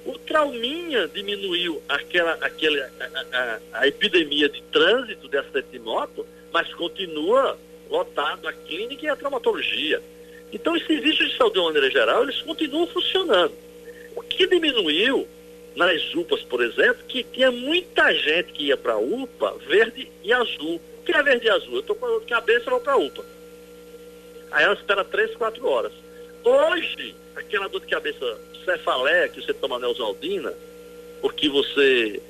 O 0.06 0.18
trauminha 0.18 1.08
diminuiu 1.08 1.82
aquela, 1.88 2.34
aquele, 2.42 2.82
a, 2.82 2.90
a, 3.34 3.60
a, 3.74 3.88
epidemia 3.88 4.50
de 4.50 4.62
trânsito 4.64 5.30
de 5.30 5.38
acidente 5.38 5.68
de 5.72 5.80
moto, 5.80 6.26
mas 6.52 6.74
continua 6.74 7.58
lotado 7.90 8.48
a 8.48 8.54
clínica 8.54 9.06
e 9.06 9.10
a 9.10 9.16
traumatologia. 9.16 10.02
Então, 10.52 10.74
os 10.74 10.86
serviços 10.86 11.30
de 11.30 11.38
saúde 11.38 11.54
de 11.54 11.60
uma 11.60 11.68
maneira 11.68 11.92
geral, 11.92 12.24
eles 12.24 12.42
continuam 12.42 12.88
funcionando. 12.88 13.54
O 14.16 14.22
que 14.22 14.48
diminuiu 14.48 15.28
nas 15.76 16.14
UPAs, 16.14 16.42
por 16.42 16.62
exemplo, 16.62 17.04
que 17.08 17.24
tinha 17.24 17.52
muita 17.52 18.14
gente 18.14 18.52
que 18.52 18.66
ia 18.66 18.78
para 18.78 18.94
a 18.94 19.00
UPA 19.00 19.56
verde 19.68 20.12
e 20.24 20.34
azul. 20.34 20.82
O 21.00 21.04
que 21.04 21.14
é 21.14 21.24
verde 21.24 21.46
e 21.46 21.50
azul? 21.50 21.76
Eu 21.76 21.80
estou 21.80 21.96
com 21.96 22.06
a 22.06 22.10
dor 22.10 22.22
de 22.22 22.28
cabeça, 22.28 22.70
vou 22.70 22.80
para 22.80 22.94
a 22.94 22.98
UPA. 22.98 23.24
Aí 24.52 24.66
ela 24.66 24.74
espera 24.74 25.06
3, 25.06 25.36
4 25.36 25.66
horas. 25.66 25.94
Hoje, 26.44 27.16
aquela 27.36 27.70
dor 27.70 27.82
de 27.82 27.88
cabeça 27.88 28.38
cefaleia 28.64 29.30
que 29.30 29.42
você 29.42 29.54
toma 29.54 29.80
neosaldina, 29.80 30.54
porque 31.22 31.50
você, 31.50 32.22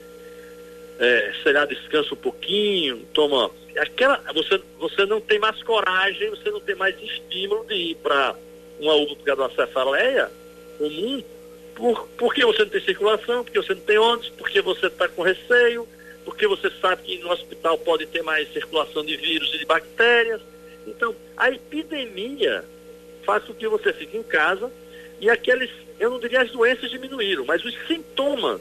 é, 1.00 1.34
sei 1.44 1.54
lá, 1.54 1.66
descansa 1.66 2.14
um 2.14 2.18
pouquinho, 2.18 3.06
toma. 3.14 3.52
Aquela, 3.78 4.22
você, 4.34 4.62
você 4.80 5.06
não 5.06 5.22
tem 5.22 5.40
mais 5.40 5.62
coragem, 5.64 6.30
você 6.30 6.50
não 6.50 6.60
tem 6.60 6.76
mais 6.76 6.96
estímulo 7.02 7.66
de 7.66 7.76
ir 7.76 7.96
para 7.96 8.36
uma 8.80 8.96
UPA 8.96 9.36
da 9.36 9.50
cefaleia 9.50 10.30
comum, 10.78 11.24
por, 11.76 12.08
porque 12.18 12.44
você 12.44 12.64
não 12.64 12.70
tem 12.70 12.82
circulação, 12.82 13.44
porque 13.44 13.62
você 13.62 13.74
não 13.74 13.82
tem 13.82 13.98
ônibus, 13.98 14.30
porque 14.38 14.62
você 14.62 14.88
está 14.88 15.08
com 15.08 15.22
receio, 15.22 15.88
porque 16.26 16.48
você 16.48 16.70
sabe 16.82 17.04
que 17.04 17.18
no 17.20 17.32
hospital 17.32 17.78
pode 17.78 18.06
ter 18.08 18.24
mais 18.24 18.52
circulação 18.52 19.06
de 19.06 19.16
vírus 19.16 19.54
e 19.54 19.60
de 19.60 19.66
bactérias. 19.66 20.42
Então, 20.88 21.16
a 21.38 21.52
epidemia 21.52 22.66
faz 23.24 23.44
com 23.44 23.54
que 23.54 23.68
você 23.68 23.94
fique 23.94 24.18
em 24.18 24.24
casa 24.24 24.72
e 25.20 25.30
aqueles, 25.30 25.70
eu 26.02 26.10
não 26.10 26.20
diria 26.20 26.42
as 26.42 26.52
doenças 26.52 26.90
diminuíram, 26.90 27.46
mas 27.46 27.64
os 27.64 27.76
sintomas 27.88 28.60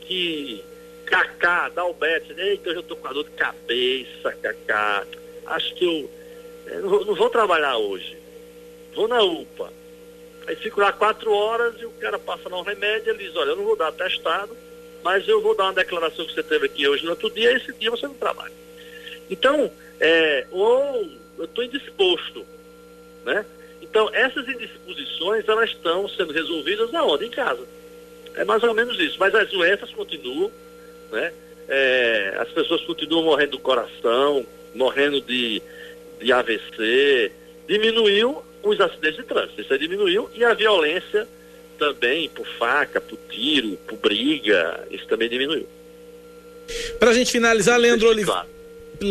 que 0.00 0.62
Cacá, 1.06 1.68
Dalbete, 1.68 2.34
eita, 2.36 2.70
eu 2.70 2.74
já 2.74 2.80
estou 2.80 2.96
com 2.96 3.06
a 3.06 3.12
dor 3.12 3.24
de 3.24 3.30
cabeça, 3.30 4.32
Cacá, 4.42 5.06
acho 5.46 5.74
que 5.76 5.84
eu, 5.84 6.10
eu 6.66 6.78
eh, 6.78 6.80
não, 6.80 7.04
não 7.04 7.14
vou 7.14 7.30
trabalhar 7.30 7.76
hoje, 7.76 8.16
vou 8.94 9.06
na 9.06 9.22
UPA 9.22 9.72
Aí 10.46 10.56
fico 10.56 10.80
lá 10.80 10.92
quatro 10.92 11.32
horas 11.32 11.74
e 11.80 11.84
o 11.84 11.90
cara 11.92 12.18
passa 12.18 12.48
no 12.48 12.62
remédio, 12.62 13.10
ele 13.12 13.24
diz, 13.24 13.36
olha, 13.36 13.50
eu 13.50 13.56
não 13.56 13.64
vou 13.64 13.76
dar 13.76 13.88
atestado, 13.88 14.56
mas 15.02 15.26
eu 15.28 15.40
vou 15.40 15.56
dar 15.56 15.64
uma 15.64 15.72
declaração 15.72 16.26
que 16.26 16.34
você 16.34 16.42
teve 16.42 16.66
aqui 16.66 16.88
hoje 16.88 17.04
no 17.04 17.10
outro 17.10 17.30
dia, 17.30 17.52
esse 17.56 17.72
dia 17.74 17.90
você 17.90 18.06
não 18.06 18.14
trabalha. 18.14 18.52
Então, 19.30 19.70
é, 20.00 20.46
ou 20.50 21.08
eu 21.38 21.44
estou 21.44 21.62
indisposto, 21.62 22.44
né? 23.24 23.46
Então, 23.82 24.08
essas 24.14 24.48
indisposições, 24.48 25.46
elas 25.46 25.70
estão 25.70 26.08
sendo 26.08 26.32
resolvidas 26.32 26.94
aonde? 26.94 27.26
Em 27.26 27.30
casa. 27.30 27.66
É 28.34 28.44
mais 28.44 28.62
ou 28.62 28.72
menos 28.72 28.98
isso. 28.98 29.16
Mas 29.18 29.34
as 29.34 29.50
doenças 29.50 29.90
continuam, 29.90 30.50
né? 31.10 31.32
É, 31.68 32.36
as 32.38 32.48
pessoas 32.48 32.80
continuam 32.82 33.24
morrendo 33.24 33.52
do 33.52 33.58
coração, 33.58 34.46
morrendo 34.74 35.20
de, 35.20 35.62
de 36.20 36.32
AVC, 36.32 37.32
diminuiu 37.68 38.42
os 38.62 38.80
acidentes 38.80 39.16
de 39.16 39.24
trânsito, 39.24 39.60
isso 39.60 39.72
aí 39.72 39.78
diminuiu, 39.78 40.30
e 40.34 40.44
a 40.44 40.54
violência 40.54 41.26
também, 41.78 42.28
por 42.28 42.46
faca, 42.58 43.00
por 43.00 43.18
tiro, 43.28 43.76
por 43.88 43.96
briga, 43.98 44.86
isso 44.90 45.06
também 45.06 45.28
diminuiu. 45.28 45.66
Para 46.98 47.10
a 47.10 47.14
gente 47.14 47.32
finalizar, 47.32 47.78
Leandro 47.78 48.08
Oliveira. 48.08 48.46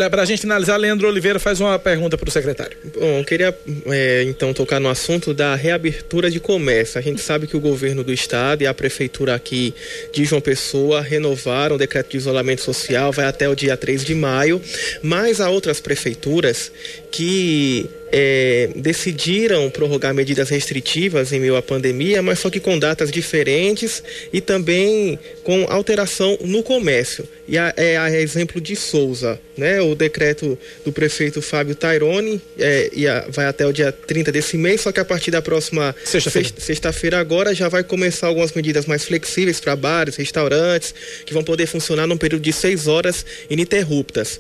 Para 0.10 0.22
a 0.22 0.26
gente 0.26 0.42
finalizar, 0.42 0.80
Leandro 0.80 1.08
Oliveira 1.08 1.38
faz 1.38 1.60
uma 1.60 1.78
pergunta 1.78 2.18
para 2.18 2.28
o 2.28 2.32
secretário. 2.32 2.78
Bom, 2.98 3.20
eu 3.20 3.26
queria 3.26 3.58
é, 3.88 4.24
então 4.24 4.54
tocar 4.54 4.80
no 4.80 4.88
assunto 4.90 5.34
da 5.34 5.54
reabertura 5.56 6.32
de 6.32 6.40
comércio. 6.40 6.98
A 6.98 7.02
gente 7.02 7.20
sabe 7.22 7.46
que 7.46 7.58
o 7.58 7.60
governo 7.60 8.04
do 8.04 8.14
estado 8.14 8.62
e 8.62 8.68
a 8.68 8.74
prefeitura 8.74 9.36
aqui 9.36 9.74
de 10.14 10.24
João 10.24 10.40
Pessoa 10.40 11.02
renovaram 11.02 11.76
o 11.76 11.80
decreto 11.80 12.12
de 12.12 12.18
isolamento 12.18 12.62
social, 12.62 13.12
vai 13.12 13.26
até 13.26 13.50
o 13.50 13.56
dia 13.56 13.76
3 13.76 14.06
de 14.06 14.16
maio, 14.16 14.62
mas 15.02 15.42
há 15.42 15.50
outras 15.50 15.82
prefeituras 15.82 16.72
que 17.12 17.90
é, 18.12 18.70
decidiram 18.76 19.70
prorrogar 19.70 20.14
medidas 20.14 20.50
restritivas 20.50 21.32
em 21.32 21.40
meio 21.40 21.56
à 21.56 21.62
pandemia, 21.62 22.22
mas 22.22 22.40
só 22.40 22.50
que 22.50 22.60
com 22.60 22.78
datas 22.78 23.10
diferentes 23.10 24.04
e 24.34 24.42
também 24.42 25.18
com 25.44 25.66
alteração 25.70 26.38
no 26.42 26.62
comércio. 26.62 27.28
E 27.48 27.58
a, 27.58 27.74
é 27.76 27.98
a 27.98 28.10
exemplo 28.12 28.62
de 28.62 28.76
Souza, 28.76 29.40
né? 29.58 29.82
O 29.82 29.96
decreto 29.96 30.58
do 30.86 30.92
prefeito 30.92 31.42
Fábio 31.42 31.76
Taironi 31.76 32.42
é, 32.58 32.90
a, 33.08 33.30
vai 33.30 33.46
até 33.46 33.66
o 33.66 33.74
dia 33.74 33.92
30 33.92 34.32
desse 34.32 34.58
mês, 34.58 34.82
só 34.82 34.92
que 34.92 35.00
a 35.00 35.06
partir 35.06 35.32
da 35.32 35.42
próxima 35.42 35.96
sexta-feira 36.04 36.52
sexta 36.58 36.92
agora 37.20 37.54
já 37.54 37.68
vai 37.68 37.84
começar 37.84 38.28
algumas 38.28 38.52
medidas 38.54 38.86
mais 38.86 39.04
flexíveis 39.04 39.60
para 39.60 39.76
bares, 39.76 40.16
restaurantes, 40.16 40.94
que 41.26 41.34
vão 41.34 41.44
poder 41.44 41.66
funcionar 41.66 42.08
num 42.08 42.18
período 42.18 42.44
de 42.44 42.54
seis 42.54 42.88
horas 42.88 43.26
ininterruptas. 43.50 44.40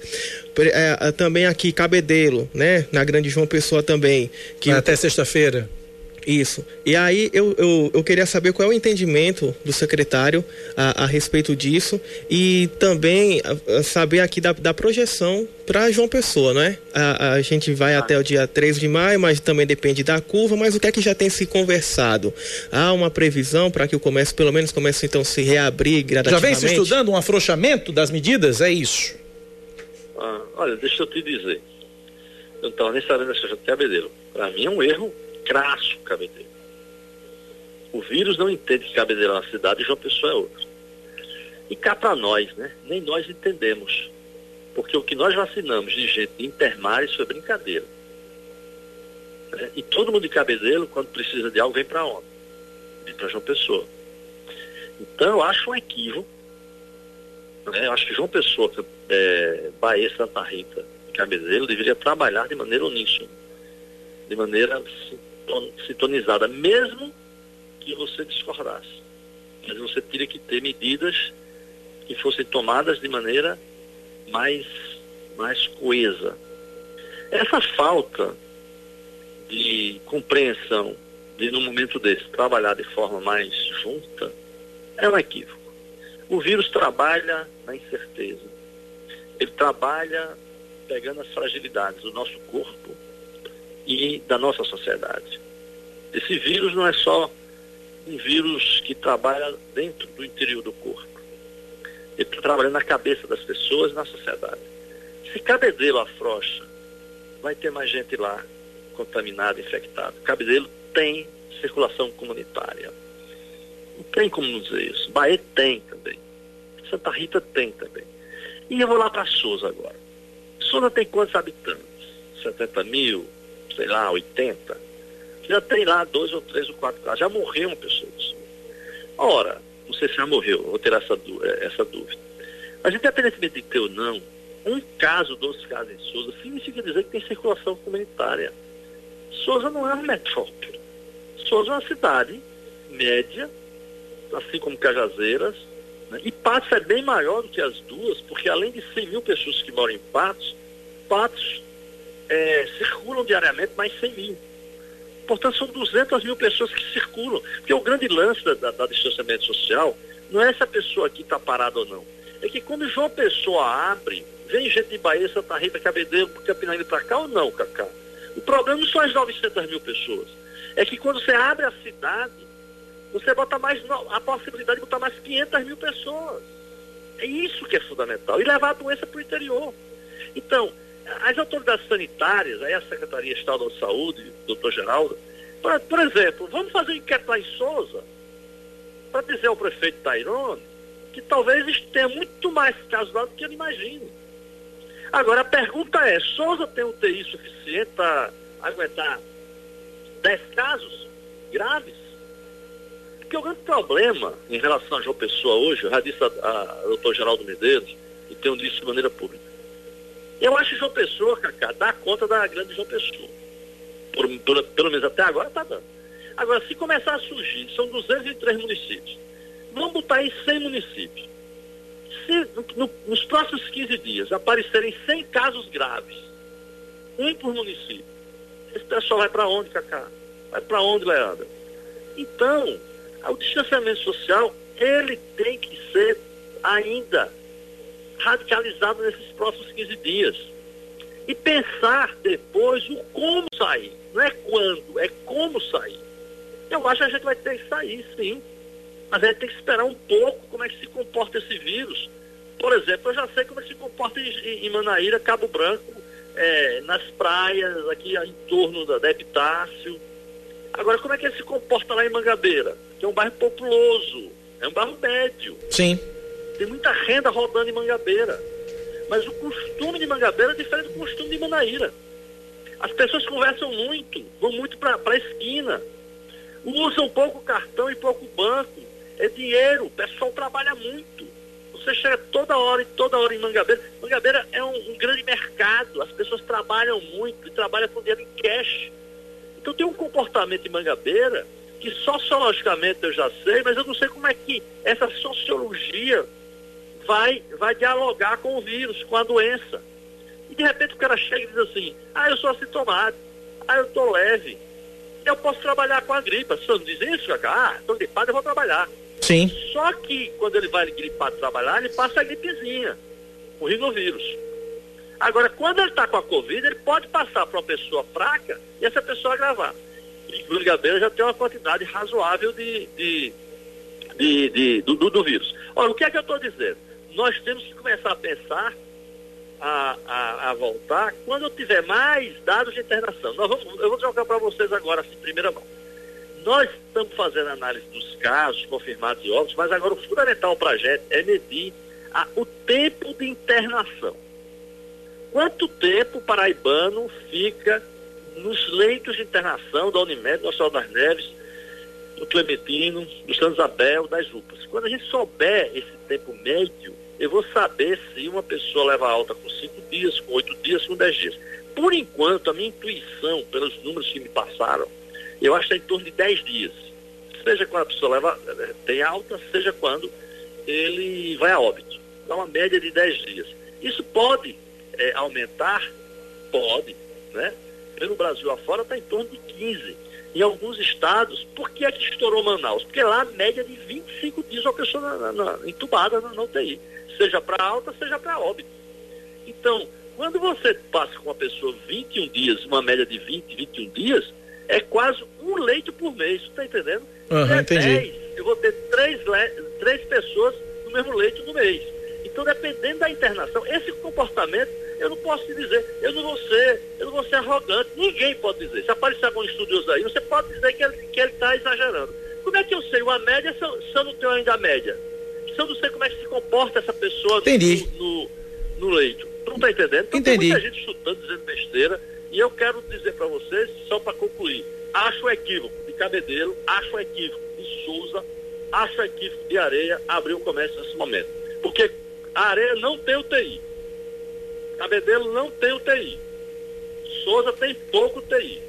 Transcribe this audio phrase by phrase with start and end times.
[0.57, 2.85] É, também aqui Cabedelo, né?
[2.91, 4.29] Na Grande João Pessoa também.
[4.59, 5.69] Que até sexta-feira.
[6.25, 6.65] Isso.
[6.85, 10.43] E aí eu, eu, eu, queria saber qual é o entendimento do secretário
[10.75, 16.07] a, a respeito disso e também a, a saber aqui da, da projeção para João
[16.07, 16.77] Pessoa, né?
[16.93, 20.55] A, a gente vai até o dia 3 de maio, mas também depende da curva,
[20.55, 22.33] mas o que é que já tem se conversado?
[22.71, 26.61] Há uma previsão para que o comércio pelo menos comece então a se reabrir gradativamente?
[26.61, 28.61] Já vem se estudando um afrouxamento das medidas?
[28.61, 29.20] É isso?
[30.23, 31.59] Ah, olha, deixa eu te dizer.
[32.57, 34.11] Eu não estava nem sabendo dessa de Cabedelo.
[34.31, 35.11] Para mim é um erro
[35.43, 36.45] crasso Cabedelo.
[37.91, 40.63] O vírus não entende que Cabedelo é uma cidade e João Pessoa é outra.
[41.71, 42.71] E cá para nós, né?
[42.85, 44.11] Nem nós entendemos.
[44.75, 47.85] Porque o que nós vacinamos de gente de Intermares foi brincadeira.
[49.53, 52.27] É, e todo mundo de Cabedelo, quando precisa de algo, vem para onde?
[53.05, 53.87] Vem para João Pessoa.
[54.99, 56.29] Então eu acho um equívoco
[57.65, 57.87] né?
[57.87, 58.71] Eu acho que João Pessoa,
[59.09, 63.29] é, Bahia, Santa Rita Cabedelo deveria trabalhar de maneira uníssona,
[64.27, 64.81] de maneira
[65.85, 67.13] sintonizada, mesmo
[67.79, 69.01] que você discordasse.
[69.67, 71.31] Mas você teria que ter medidas
[72.07, 73.59] que fossem tomadas de maneira
[74.29, 74.65] mais,
[75.37, 76.35] mais coesa.
[77.29, 78.35] Essa falta
[79.49, 80.95] de compreensão
[81.37, 84.31] de, num momento desse, trabalhar de forma mais junta,
[84.97, 85.60] é um equívoco.
[86.31, 88.49] O vírus trabalha na incerteza.
[89.37, 90.29] Ele trabalha
[90.87, 92.95] pegando as fragilidades do nosso corpo
[93.85, 95.41] e da nossa sociedade.
[96.13, 97.29] Esse vírus não é só
[98.07, 101.19] um vírus que trabalha dentro do interior do corpo.
[102.17, 104.61] Ele está trabalhando na cabeça das pessoas e na sociedade.
[105.33, 106.63] Se cabedelo afrouxa,
[107.41, 108.41] vai ter mais gente lá
[108.93, 110.15] contaminada, infectada.
[110.23, 111.27] Cabedelo tem
[111.59, 112.89] circulação comunitária.
[113.97, 115.11] Não tem como dizer isso.
[115.11, 116.20] Bahia tem também.
[116.91, 118.03] Santa Rita tem também.
[118.69, 119.95] E eu vou lá para Souza agora.
[120.59, 121.81] Souza tem quantos habitantes?
[122.43, 123.25] 70 mil,
[123.75, 124.77] sei lá, 80.
[125.47, 127.19] Já tem lá dois ou três ou quatro casos.
[127.19, 128.41] Já morreu uma pessoa de Souza.
[129.17, 132.21] Ora, não sei se já morreu, vou ter essa, eh, essa dúvida.
[132.83, 134.21] Mas independentemente de ter ou não,
[134.65, 138.53] um caso, dois casos em Souza, significa dizer que tem circulação comunitária.
[139.43, 140.79] Souza não é uma metrópole.
[141.45, 142.39] Souza é uma cidade
[142.89, 143.49] média,
[144.33, 145.55] assim como Cajazeiras?
[146.23, 149.61] E Patos é bem maior do que as duas, porque além de 100 mil pessoas
[149.61, 150.55] que moram em Patos,
[151.07, 151.61] Patos
[152.29, 154.37] é, circulam diariamente mais 100 mil.
[155.27, 157.41] Portanto, são 200 mil pessoas que circulam.
[157.57, 159.95] Porque o grande lance da, da, da distanciamento social
[160.29, 162.05] não é se a pessoa aqui está parada ou não.
[162.41, 167.01] É que quando João Pessoa abre, vem gente de Bahia, Santa Rita, Cabedelo, Campina para
[167.01, 167.87] cá ou não, Cacá?
[168.35, 170.27] O problema não são as 900 mil pessoas.
[170.75, 172.33] É que quando você abre a cidade,
[173.11, 176.43] você bota mais a possibilidade de botar mais 500 mil pessoas.
[177.17, 178.39] É isso que é fundamental.
[178.41, 179.73] E levar a doença para o interior.
[180.35, 180.71] Então,
[181.21, 185.17] as autoridades sanitárias, aí a Secretaria Estadual de Saúde, doutor Geraldo,
[185.61, 188.03] por, por exemplo, vamos fazer um enquete lá em Souza,
[189.11, 190.61] para dizer ao prefeito Tairone
[191.13, 194.05] que talvez tenha muito mais casos lá do que ele imagina.
[195.11, 198.31] Agora, a pergunta é, Souza tem um TI suficiente para
[198.61, 199.19] aguentar
[200.21, 201.07] 10 casos
[201.51, 202.10] graves?
[203.31, 206.63] Porque o grande problema em relação a João Pessoa hoje, eu já disse a, a,
[206.83, 207.95] doutor Geraldo Medeiros,
[208.29, 209.45] e tenho dito de maneira pública.
[210.41, 213.29] Eu acho que João Pessoa, Cacá, dá conta da grande João Pessoa.
[214.11, 215.83] Por, por, pelo menos até agora está dando.
[216.35, 219.17] Agora, se começar a surgir, são 203 municípios.
[219.71, 221.29] Vamos botar aí 100 municípios.
[222.25, 226.17] Se no, nos próximos 15 dias aparecerem 100 casos graves,
[227.17, 228.03] um por município,
[228.75, 230.05] esse pessoal vai para onde, Cacá?
[230.51, 231.47] Vai para onde, Leandro?
[232.17, 232.77] Então,
[233.29, 236.17] o distanciamento social, ele tem que ser
[236.63, 237.31] ainda
[238.17, 240.37] radicalizado nesses próximos 15 dias.
[241.27, 243.93] E pensar depois o como sair.
[244.13, 245.99] Não é quando, é como sair.
[246.69, 248.41] Eu acho que a gente vai ter que sair, sim.
[249.09, 252.09] Mas a gente tem que esperar um pouco como é que se comporta esse vírus.
[252.59, 256.01] Por exemplo, eu já sei como é que se comporta em, em Manaíra, Cabo Branco,
[256.35, 259.99] é, nas praias, aqui em torno da, da Epitácio.
[260.73, 262.77] Agora, como é que ele se comporta lá em Mangabeira?
[262.99, 265.57] Que é um bairro populoso, é um bairro médio.
[265.69, 265.99] Sim.
[266.57, 268.39] Tem muita renda rodando em Mangabeira.
[269.09, 271.93] Mas o costume de Mangabeira é diferente do costume de Manaíra.
[272.79, 275.81] As pessoas conversam muito, vão muito para a esquina,
[276.63, 278.81] usam pouco cartão e pouco banco.
[279.19, 281.27] É dinheiro, o pessoal trabalha muito.
[281.73, 283.81] Você chega toda hora e toda hora em Mangabeira.
[284.01, 288.41] Mangabeira é um, um grande mercado, as pessoas trabalham muito e trabalham com dinheiro em
[288.41, 288.91] cash.
[289.61, 291.45] Então tem um comportamento em Mangabeira
[291.79, 296.25] que sociologicamente eu já sei, mas eu não sei como é que essa sociologia
[297.05, 299.81] vai, vai dialogar com o vírus, com a doença.
[300.49, 303.23] E de repente o cara chega e diz assim, ah, eu sou assintomático,
[303.67, 304.57] ah, eu estou leve,
[305.25, 306.53] eu posso trabalhar com a gripe.
[306.53, 307.69] As pessoas não dizem isso, cara?
[307.69, 308.89] Ah, estou gripado, eu vou trabalhar.
[309.21, 309.49] Sim.
[309.71, 312.97] Só que quando ele vai gripado trabalhar, ele passa a gripezinha,
[313.59, 314.23] o rinovírus.
[315.21, 318.85] Agora, quando ele está com a Covid, ele pode passar para uma pessoa fraca e
[318.85, 319.75] essa pessoa gravar.
[320.27, 323.33] E o Gabeira já tem uma quantidade razoável de, de,
[324.17, 325.53] de, de do, do, vírus.
[325.75, 326.77] Olha, o que é que eu estou dizendo?
[327.13, 328.73] Nós temos que começar a pensar
[329.59, 333.35] a, a, a, voltar quando eu tiver mais dados de internação.
[333.35, 335.63] Nós vamos, eu vou trocar para vocês agora, assim, primeira mão.
[336.43, 340.77] Nós estamos fazendo análise dos casos confirmados e óbitos, mas agora o fundamental para a
[340.77, 341.71] gente é medir
[342.11, 344.15] a, o tempo de internação.
[345.31, 347.81] Quanto tempo o paraibano fica
[348.35, 351.29] nos leitos de internação da Unimed, do Hospital das Neves,
[352.17, 354.65] do Clementino, do São Isabel, das UPAs.
[354.65, 359.33] Quando a gente souber esse tempo médio, eu vou saber se uma pessoa leva alta
[359.33, 361.37] com cinco dias, com oito dias, com dez dias.
[361.75, 364.87] Por enquanto, a minha intuição, pelos números que me passaram,
[365.41, 366.71] eu acho que é em torno de 10 dias.
[367.43, 370.11] Seja quando a pessoa leva, eh, tem alta, seja quando
[370.67, 371.99] ele vai a óbito.
[372.27, 373.47] Dá uma média de 10 dias.
[373.81, 374.55] Isso pode
[374.97, 375.91] é, aumentar?
[376.51, 376.95] Pode,
[377.33, 377.53] né?
[377.95, 379.97] Pelo Brasil afora está em torno de 15.
[380.33, 382.83] Em alguns estados, por que é que estourou Manaus?
[382.83, 386.41] Porque lá a média de 25 dias uma pessoa na, na, na, entubada na, na
[386.43, 386.79] UTI.
[387.17, 388.69] Seja para alta, seja para óbito.
[389.45, 394.33] Então, quando você passa com uma pessoa 21 dias, uma média de 20, 21 dias,
[394.67, 397.03] é quase um leito por mês, está entendendo?
[397.29, 397.87] Uhum, é entendi.
[397.87, 399.19] 10, eu vou ter três,
[399.79, 401.81] três pessoas no mesmo leito no mês.
[402.31, 404.69] Então, dependendo da internação, esse comportamento,
[404.99, 408.35] eu não posso te dizer, eu não vou ser, eu não vou ser arrogante, ninguém
[408.35, 408.83] pode dizer.
[408.85, 412.13] Se aparecer algum estudioso aí, você pode dizer que ele está que ele tá exagerando.
[412.43, 414.57] Como é que eu sei uma média se eu, se eu não tenho ainda a
[414.57, 414.97] média?
[415.53, 418.29] Se eu não sei como é que se comporta essa pessoa no, no,
[418.79, 419.27] no, leito.
[419.43, 420.05] Tu não está entendendo?
[420.07, 420.39] Então, Entendi.
[420.39, 422.01] Tem muita gente chutando, dizendo besteira.
[422.31, 424.63] E eu quero dizer para vocês, só para concluir,
[424.93, 428.23] acho equívoco de Cabedelo, acho equívoco de Souza,
[428.71, 431.27] acho equívoco de Areia abrir o comércio nesse momento.
[431.61, 431.91] Porque
[432.33, 433.61] a Areia não tem UTI.
[434.77, 436.19] Cabedelo não tem UTI.
[437.23, 438.61] Souza tem pouco UTI.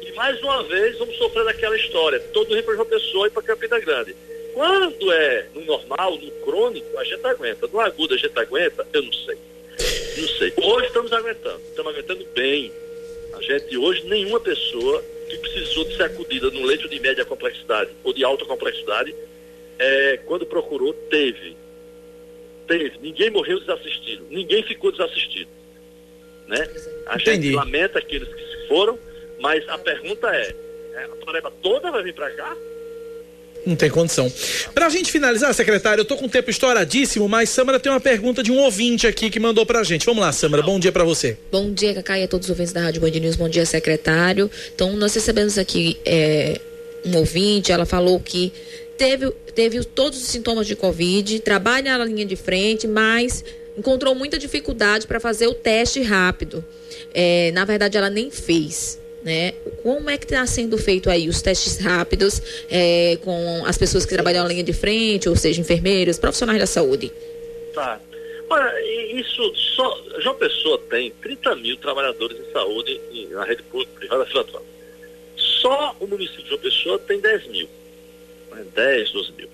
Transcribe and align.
E 0.00 0.12
mais 0.12 0.40
uma 0.42 0.62
vez 0.64 0.98
vamos 0.98 1.16
sofrer 1.16 1.44
daquela 1.44 1.76
história, 1.76 2.18
todo 2.32 2.50
mundo 2.50 2.62
para 2.64 2.74
João 2.74 2.86
Pessoa 2.86 3.26
e 3.26 3.30
para 3.30 3.42
Campina 3.42 3.78
Grande. 3.78 4.16
Quando 4.52 5.12
é 5.12 5.46
no 5.54 5.64
normal, 5.64 6.18
no 6.18 6.30
crônico, 6.44 6.98
a 6.98 7.04
gente 7.04 7.24
aguenta. 7.26 7.66
No 7.68 7.80
agudo 7.80 8.14
a 8.14 8.18
gente 8.18 8.38
aguenta, 8.38 8.86
eu 8.92 9.02
não 9.02 9.12
sei. 9.12 9.38
Não 10.18 10.28
sei. 10.28 10.52
Hoje 10.56 10.86
estamos 10.88 11.12
aguentando. 11.12 11.60
Estamos 11.68 11.92
aguentando 11.92 12.26
bem. 12.34 12.72
A 13.34 13.40
gente 13.40 13.76
hoje, 13.78 14.04
nenhuma 14.06 14.40
pessoa 14.40 15.02
que 15.28 15.38
precisou 15.38 15.84
de 15.84 15.96
ser 15.96 16.02
acudida 16.02 16.50
no 16.50 16.66
leito 16.66 16.88
de 16.88 17.00
média 17.00 17.24
complexidade 17.24 17.90
ou 18.04 18.12
de 18.12 18.22
alta 18.24 18.44
complexidade, 18.44 19.14
é, 19.78 20.18
quando 20.26 20.44
procurou, 20.44 20.92
teve. 20.92 21.56
Teve. 22.66 22.92
Ninguém 23.00 23.30
morreu 23.30 23.60
desassistido. 23.60 24.26
Ninguém 24.30 24.62
ficou 24.62 24.92
desassistido. 24.92 25.50
Né? 26.48 26.68
A 27.06 27.16
Entendi. 27.16 27.48
gente 27.48 27.56
lamenta 27.56 27.98
aqueles 27.98 28.28
que 28.28 28.40
se 28.40 28.68
foram, 28.68 28.98
mas 29.40 29.66
a 29.68 29.78
pergunta 29.78 30.28
é, 30.28 30.54
é 30.94 31.04
a 31.04 31.24
Paraíba 31.24 31.52
toda 31.62 31.90
vai 31.90 32.02
vir 32.02 32.14
para 32.14 32.30
cá? 32.30 32.56
Não 33.64 33.76
tem 33.76 33.88
condição. 33.88 34.30
Pra 34.74 34.88
gente 34.88 35.10
finalizar, 35.10 35.54
secretário, 35.54 36.00
eu 36.00 36.04
tô 36.04 36.16
com 36.16 36.26
o 36.26 36.28
tempo 36.28 36.50
estouradíssimo, 36.50 37.28
mas 37.28 37.48
Samara 37.48 37.78
tem 37.78 37.92
uma 37.92 38.00
pergunta 38.00 38.42
de 38.42 38.50
um 38.50 38.58
ouvinte 38.58 39.06
aqui 39.06 39.30
que 39.30 39.38
mandou 39.38 39.64
pra 39.64 39.84
gente. 39.84 40.04
Vamos 40.04 40.20
lá, 40.20 40.32
Samara, 40.32 40.62
bom 40.62 40.80
dia 40.80 40.90
para 40.90 41.04
você. 41.04 41.36
Bom 41.50 41.72
dia, 41.72 41.94
Cacá, 41.94 42.18
e 42.18 42.24
a 42.24 42.28
todos 42.28 42.46
os 42.46 42.50
ouvintes 42.50 42.72
da 42.72 42.82
Rádio 42.82 43.00
Band 43.00 43.10
News. 43.10 43.36
Bom 43.36 43.48
dia, 43.48 43.64
secretário. 43.64 44.50
Então, 44.74 44.96
nós 44.96 45.14
recebemos 45.14 45.58
aqui 45.58 45.96
é, 46.04 46.60
um 47.04 47.16
ouvinte, 47.16 47.70
ela 47.70 47.86
falou 47.86 48.18
que 48.18 48.52
teve, 49.02 49.30
teve 49.52 49.84
todos 49.84 50.16
os 50.16 50.28
sintomas 50.28 50.64
de 50.64 50.76
Covid, 50.76 51.40
trabalha 51.40 51.98
na 51.98 52.04
linha 52.04 52.24
de 52.24 52.36
frente, 52.36 52.86
mas 52.86 53.44
encontrou 53.76 54.14
muita 54.14 54.38
dificuldade 54.38 55.08
para 55.08 55.18
fazer 55.18 55.48
o 55.48 55.54
teste 55.54 56.00
rápido. 56.02 56.64
É, 57.12 57.50
na 57.50 57.64
verdade, 57.64 57.98
ela 57.98 58.08
nem 58.08 58.30
fez 58.30 59.02
né? 59.24 59.52
Como 59.84 60.10
é 60.10 60.18
que 60.18 60.24
está 60.24 60.44
sendo 60.46 60.76
feito 60.76 61.08
aí 61.08 61.28
os 61.28 61.40
testes 61.40 61.78
rápidos 61.78 62.42
é, 62.68 63.16
com 63.22 63.64
as 63.64 63.78
pessoas 63.78 64.04
que 64.04 64.12
trabalham 64.12 64.42
na 64.42 64.48
linha 64.48 64.64
de 64.64 64.72
frente, 64.72 65.28
ou 65.28 65.36
seja, 65.36 65.60
enfermeiros, 65.60 66.18
profissionais 66.18 66.58
da 66.58 66.66
saúde? 66.66 67.12
Tá. 67.72 68.00
Olha, 68.50 68.72
isso 69.14 69.54
só. 69.76 70.02
João 70.18 70.34
Pessoa 70.34 70.76
tem 70.90 71.12
30 71.22 71.54
mil 71.54 71.76
trabalhadores 71.76 72.36
de 72.36 72.52
saúde 72.52 73.00
na 73.30 73.44
rede 73.44 73.62
pública 73.62 73.92
privada 73.94 74.26
filatória. 74.26 74.66
Só 75.36 75.94
o 76.00 76.06
município 76.08 76.42
de 76.42 76.48
João 76.48 76.60
Pessoa 76.60 76.98
tem 76.98 77.20
10 77.20 77.46
mil. 77.46 77.68
10, 78.64 79.08
né? 79.08 79.12
12 79.12 79.32
mil. 79.32 79.48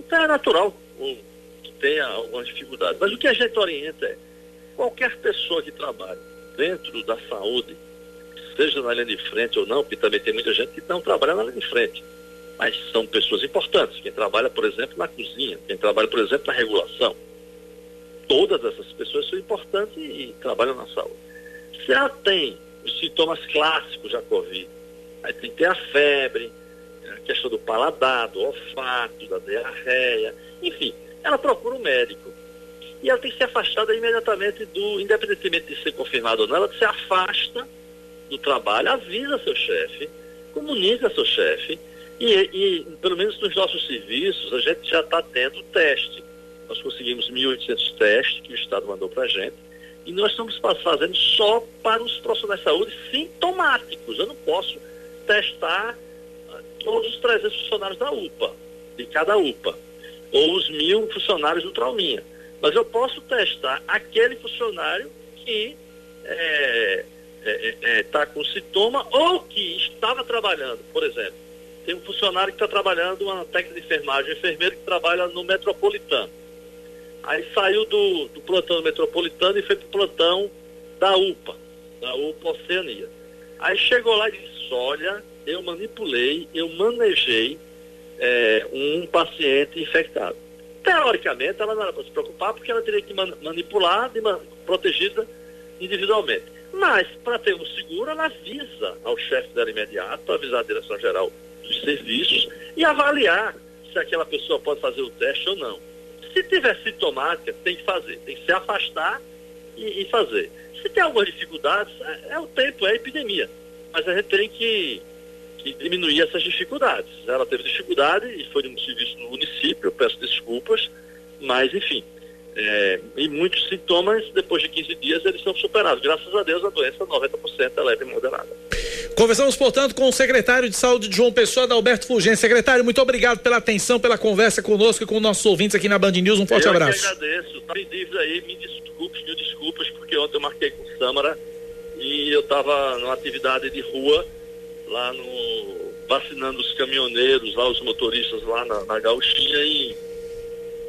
Então 0.00 0.22
é 0.22 0.26
natural 0.26 0.74
tenha 1.80 2.06
algumas 2.06 2.46
dificuldades. 2.46 2.98
Mas 3.00 3.12
o 3.12 3.18
que 3.18 3.26
a 3.26 3.32
gente 3.32 3.58
orienta 3.58 4.06
é 4.06 4.16
qualquer 4.76 5.16
pessoa 5.18 5.62
que 5.62 5.72
trabalhe 5.72 6.20
dentro 6.56 7.02
da 7.04 7.16
saúde, 7.28 7.76
seja 8.56 8.82
na 8.82 8.92
linha 8.92 9.06
de 9.06 9.16
frente 9.30 9.58
ou 9.58 9.66
não, 9.66 9.82
porque 9.82 9.96
também 9.96 10.20
tem 10.20 10.32
muita 10.32 10.52
gente 10.52 10.72
que 10.72 10.82
não 10.88 11.00
trabalha 11.00 11.34
na 11.34 11.44
linha 11.44 11.60
de 11.60 11.66
frente. 11.66 12.02
Mas 12.58 12.76
são 12.90 13.06
pessoas 13.06 13.42
importantes. 13.44 14.00
Quem 14.00 14.10
trabalha, 14.10 14.50
por 14.50 14.64
exemplo, 14.64 14.98
na 14.98 15.06
cozinha, 15.06 15.58
quem 15.66 15.76
trabalha, 15.76 16.08
por 16.08 16.18
exemplo, 16.18 16.46
na 16.48 16.52
regulação. 16.52 17.14
Todas 18.26 18.62
essas 18.64 18.92
pessoas 18.92 19.28
são 19.28 19.38
importantes 19.38 19.96
e 19.96 20.34
trabalham 20.40 20.74
na 20.74 20.86
saúde. 20.88 21.14
Se 21.86 21.92
ela 21.92 22.08
tem 22.08 22.58
os 22.84 22.98
sintomas 22.98 23.38
clássicos 23.46 24.10
da 24.10 24.20
Covid, 24.22 24.68
aí 25.22 25.32
tem 25.34 25.50
que 25.50 25.56
ter 25.56 25.66
a 25.66 25.74
febre, 25.74 26.52
a 27.12 27.20
questão 27.20 27.50
do 27.50 27.58
paladar, 27.58 28.28
do 28.28 28.40
olfato, 28.40 29.26
da 29.26 29.38
diarreia, 29.38 30.34
enfim, 30.62 30.94
ela 31.22 31.38
procura 31.38 31.74
um 31.74 31.80
médico. 31.80 32.32
E 33.02 33.08
ela 33.08 33.18
tem 33.18 33.30
que 33.30 33.38
ser 33.38 33.44
afastada 33.44 33.94
imediatamente 33.94 34.64
do, 34.66 35.00
independentemente 35.00 35.74
de 35.74 35.82
ser 35.82 35.92
confirmado 35.92 36.42
ou 36.42 36.48
não, 36.48 36.56
ela 36.56 36.72
se 36.72 36.84
afasta 36.84 37.66
do 38.28 38.38
trabalho, 38.38 38.90
avisa 38.90 39.38
seu 39.38 39.54
chefe, 39.54 40.08
comunica 40.52 41.08
seu 41.10 41.24
chefe, 41.24 41.78
e, 42.20 42.32
e, 42.52 42.86
pelo 43.00 43.16
menos 43.16 43.38
nos 43.40 43.54
nossos 43.54 43.86
serviços 43.86 44.52
a 44.52 44.58
gente 44.60 44.90
já 44.90 45.00
está 45.00 45.22
tendo 45.22 45.62
teste. 45.64 46.24
Nós 46.68 46.82
conseguimos 46.82 47.30
1.800 47.30 47.96
testes 47.96 48.40
que 48.42 48.52
o 48.52 48.56
Estado 48.56 48.86
mandou 48.86 49.08
para 49.08 49.22
a 49.22 49.28
gente, 49.28 49.54
e 50.04 50.12
nós 50.12 50.30
estamos 50.30 50.58
fazendo 50.82 51.14
só 51.14 51.62
para 51.82 52.02
os 52.02 52.18
profissionais 52.18 52.60
de 52.60 52.64
saúde 52.64 52.92
sintomáticos. 53.10 54.18
Eu 54.18 54.26
não 54.26 54.34
posso 54.36 54.78
testar 55.26 55.96
todos 56.88 57.06
os 57.06 57.20
300 57.20 57.54
funcionários 57.60 57.98
da 57.98 58.10
UPA, 58.10 58.56
de 58.96 59.04
cada 59.04 59.36
UPA, 59.36 59.78
ou 60.32 60.54
os 60.54 60.70
mil 60.70 61.06
funcionários 61.12 61.62
do 61.62 61.70
Trauminha. 61.70 62.24
Mas 62.62 62.74
eu 62.74 62.82
posso 62.82 63.20
testar 63.20 63.82
aquele 63.86 64.36
funcionário 64.36 65.12
que 65.36 65.76
está 66.22 66.32
é, 66.34 67.04
é, 67.44 67.76
é, 67.82 68.02
tá 68.04 68.24
com 68.24 68.42
sintoma 68.42 69.06
ou 69.10 69.40
que 69.40 69.76
estava 69.76 70.24
trabalhando, 70.24 70.78
por 70.90 71.02
exemplo. 71.04 71.34
Tem 71.84 71.94
um 71.94 72.00
funcionário 72.00 72.54
que 72.54 72.62
está 72.62 72.66
trabalhando, 72.66 73.22
uma 73.22 73.44
técnica 73.44 73.78
de 73.78 73.86
enfermagem, 73.86 74.32
um 74.32 74.36
enfermeiro 74.38 74.76
que 74.76 74.82
trabalha 74.84 75.26
no 75.28 75.44
metropolitano. 75.44 76.30
Aí 77.22 77.46
saiu 77.52 77.84
do, 77.84 78.28
do 78.28 78.40
plantão 78.40 78.80
metropolitano 78.80 79.58
e 79.58 79.62
foi 79.62 79.76
para 79.76 79.86
o 79.86 79.90
plantão 79.90 80.50
da 80.98 81.14
UPA, 81.14 81.54
da 82.00 82.14
UPA 82.14 82.50
Oceania. 82.52 83.10
Aí 83.58 83.76
chegou 83.76 84.16
lá 84.16 84.30
e 84.30 84.32
disse, 84.32 84.72
olha, 84.72 85.22
eu 85.48 85.62
manipulei, 85.62 86.46
eu 86.54 86.68
manejei 86.68 87.58
é, 88.18 88.66
um 88.72 89.06
paciente 89.06 89.80
infectado. 89.80 90.36
Teoricamente, 90.84 91.60
ela 91.60 91.74
não 91.74 91.82
era 91.82 91.92
para 91.92 92.04
se 92.04 92.10
preocupar 92.10 92.52
porque 92.52 92.70
ela 92.70 92.82
teria 92.82 93.00
que 93.00 93.14
man 93.14 93.32
manipular, 93.42 94.10
de 94.10 94.20
man 94.20 94.40
protegida 94.66 95.26
individualmente. 95.80 96.44
Mas, 96.72 97.08
para 97.24 97.38
ter 97.38 97.54
um 97.54 97.64
seguro, 97.64 98.10
ela 98.10 98.26
avisa 98.26 98.98
ao 99.04 99.16
chefe 99.16 99.48
dela 99.48 99.70
imediato, 99.70 100.30
avisar 100.30 100.60
a 100.60 100.64
direção-geral 100.64 101.32
dos 101.62 101.80
serviços 101.80 102.48
e 102.76 102.84
avaliar 102.84 103.54
se 103.90 103.98
aquela 103.98 104.26
pessoa 104.26 104.58
pode 104.58 104.80
fazer 104.80 105.00
o 105.00 105.10
teste 105.10 105.48
ou 105.48 105.56
não. 105.56 105.78
Se 106.32 106.42
tiver 106.42 106.76
sintomática, 106.84 107.54
tem 107.64 107.76
que 107.76 107.84
fazer, 107.84 108.18
tem 108.18 108.36
que 108.36 108.44
se 108.44 108.52
afastar 108.52 109.20
e, 109.76 110.02
e 110.02 110.04
fazer. 110.10 110.50
Se 110.82 110.88
tem 110.90 111.02
algumas 111.02 111.26
dificuldades, 111.26 111.92
é, 112.00 112.34
é, 112.34 112.38
o 112.38 112.46
tempo, 112.46 112.86
é 112.86 112.92
a 112.92 112.94
epidemia. 112.94 113.48
Mas 113.92 114.06
a 114.06 114.14
gente 114.14 114.26
tem 114.26 114.48
que 114.48 115.02
que 115.58 115.74
diminuir 115.74 116.22
essas 116.22 116.42
dificuldades. 116.42 117.10
Ela 117.26 117.44
teve 117.44 117.62
dificuldade 117.62 118.26
e 118.26 118.44
foi 118.52 118.66
um 118.66 118.78
serviço 118.78 119.18
no 119.18 119.30
município, 119.30 119.88
eu 119.88 119.92
peço 119.92 120.18
desculpas, 120.18 120.90
mas 121.40 121.72
enfim. 121.74 122.02
É, 122.56 123.00
e 123.16 123.28
muitos 123.28 123.68
sintomas, 123.68 124.24
depois 124.34 124.62
de 124.62 124.68
15 124.68 124.94
dias, 124.96 125.24
eles 125.24 125.42
são 125.42 125.54
superados. 125.54 126.02
Graças 126.02 126.34
a 126.34 126.42
Deus, 126.42 126.64
a 126.64 126.70
doença 126.70 127.06
90% 127.06 127.72
é 127.76 127.80
leve 127.80 128.04
e 128.04 128.08
moderada. 128.08 128.48
Conversamos, 129.14 129.56
portanto, 129.56 129.94
com 129.94 130.08
o 130.08 130.12
secretário 130.12 130.68
de 130.68 130.76
Saúde 130.76 131.08
de 131.08 131.16
João 131.16 131.32
Pessoa, 131.32 131.66
Adalberto 131.66 132.06
Fulgêncio. 132.06 132.38
Secretário, 132.38 132.84
muito 132.84 133.00
obrigado 133.00 133.40
pela 133.40 133.58
atenção, 133.58 134.00
pela 134.00 134.18
conversa 134.18 134.62
conosco 134.62 135.04
e 135.04 135.06
com 135.06 135.20
nossos 135.20 135.44
ouvintes 135.46 135.76
aqui 135.76 135.88
na 135.88 135.98
Band 135.98 136.12
News. 136.12 136.40
Um 136.40 136.46
forte 136.46 136.66
eu 136.66 136.72
abraço. 136.72 137.04
Eu 137.04 137.10
agradeço. 137.12 137.60
Tá 137.60 137.78
em 137.78 137.84
dívida 137.84 138.18
aí, 138.20 138.42
me 138.42 138.56
desculpe, 138.56 139.22
mil 139.24 139.36
desculpas, 139.36 139.90
porque 139.90 140.16
ontem 140.18 140.36
eu 140.36 140.40
marquei 140.40 140.70
com 140.70 140.82
o 140.82 140.98
Sâmara 140.98 141.38
e 141.98 142.30
eu 142.30 142.40
estava 142.40 142.98
numa 142.98 143.12
atividade 143.12 143.70
de 143.70 143.80
rua 143.80 144.26
lá 144.90 145.12
no. 145.12 145.92
vacinando 146.08 146.60
os 146.60 146.72
caminhoneiros, 146.74 147.54
lá, 147.54 147.68
os 147.68 147.80
motoristas 147.80 148.42
lá 148.44 148.64
na, 148.64 148.84
na 148.84 148.98
gauchinha 148.98 149.58
e. 149.58 149.96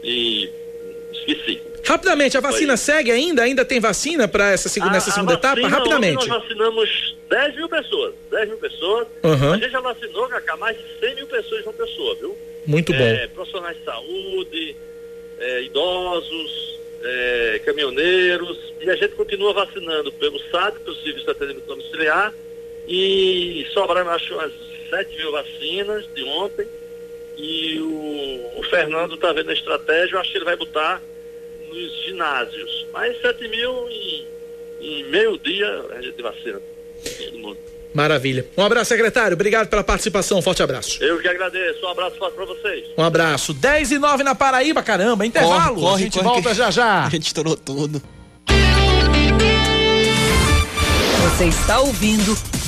e 0.04 0.50
esqueci. 1.12 1.62
Rapidamente, 1.84 2.38
a 2.38 2.42
vacina 2.42 2.78
Foi. 2.78 2.86
segue 2.86 3.12
ainda? 3.12 3.44
Ainda 3.44 3.66
tem 3.66 3.80
vacina 3.80 4.28
para 4.28 4.52
essa 4.52 4.70
segunda, 4.70 4.94
nessa 4.94 5.12
segunda 5.12 5.34
etapa? 5.34 5.68
Rapidamente. 5.68 6.28
Nós 6.28 6.42
vacinamos 6.42 7.16
10 7.30 7.56
mil 7.56 7.70
pessoas. 7.70 8.14
10 8.30 8.50
mil 8.50 8.58
pessoas. 8.58 9.08
Uhum. 9.24 9.54
A 9.54 9.58
gente 9.58 9.72
já 9.72 9.80
vacinou, 9.80 10.28
Cacá, 10.28 10.58
mais 10.58 10.78
de 10.78 10.84
100 11.00 11.16
mil 11.16 11.28
pessoas 11.28 11.64
uma 11.64 11.74
pessoa, 11.74 12.16
viu? 12.16 12.38
Muito 12.68 12.94
bom. 12.94 13.00
É, 13.00 13.28
profissionais 13.28 13.78
de 13.78 13.84
saúde, 13.86 14.76
é, 15.40 15.64
idosos, 15.64 16.80
é, 17.02 17.62
caminhoneiros. 17.66 18.60
E 18.82 18.90
a 18.90 18.96
gente 18.96 19.16
continua 19.16 19.54
vacinando 19.54 20.12
pelo 20.12 20.40
SAD, 20.52 20.80
pelo 20.82 20.96
Serviço 20.98 21.26
de 21.26 21.32
Atendimento 21.32 21.66
Domiciliar 21.66 22.34
e 22.90 23.68
sobraram, 23.72 24.10
acho, 24.10 24.34
umas 24.34 24.52
7 24.90 25.16
mil 25.16 25.32
vacinas 25.32 26.06
de 26.16 26.24
ontem. 26.24 26.68
E 27.38 27.80
o, 27.80 28.60
o 28.60 28.64
Fernando 28.70 29.14
está 29.14 29.32
vendo 29.32 29.52
a 29.52 29.54
estratégia, 29.54 30.16
eu 30.16 30.20
acho 30.20 30.32
que 30.32 30.38
ele 30.40 30.46
vai 30.46 30.56
botar 30.56 31.00
nos 31.70 32.04
ginásios. 32.04 32.88
Mas 32.92 33.22
7 33.22 33.48
mil 33.48 33.88
em, 33.88 34.28
em 34.82 35.04
meio 35.06 35.38
dia 35.38 35.86
a 35.96 36.02
gente 36.02 36.20
vacina 36.22 36.60
todo 37.04 37.38
mundo. 37.38 37.58
Maravilha. 37.94 38.46
Um 38.58 38.64
abraço, 38.64 38.90
secretário. 38.90 39.34
Obrigado 39.36 39.68
pela 39.68 39.84
participação. 39.84 40.42
Forte 40.42 40.62
abraço. 40.62 41.04
Eu 41.04 41.20
que 41.20 41.28
agradeço. 41.28 41.86
Um 41.86 41.90
abraço 41.90 42.18
forte 42.18 42.36
para 42.36 42.46
vocês. 42.46 42.86
Um 42.98 43.04
abraço. 43.04 43.54
10 43.54 43.92
e 43.92 44.00
9 44.00 44.24
na 44.24 44.36
Paraíba, 44.36 44.84
caramba. 44.84 45.26
Intervalo. 45.26 45.76
Corre, 45.76 45.82
corre, 45.82 45.96
a 45.96 45.98
gente 45.98 46.20
corre, 46.20 46.26
volta 46.26 46.54
já 46.54 46.72
já. 46.72 47.06
A 47.08 47.10
gente 47.10 47.28
estourou 47.28 47.56
tudo. 47.56 48.02
Você 51.38 51.46
está 51.46 51.80
ouvindo 51.80 52.59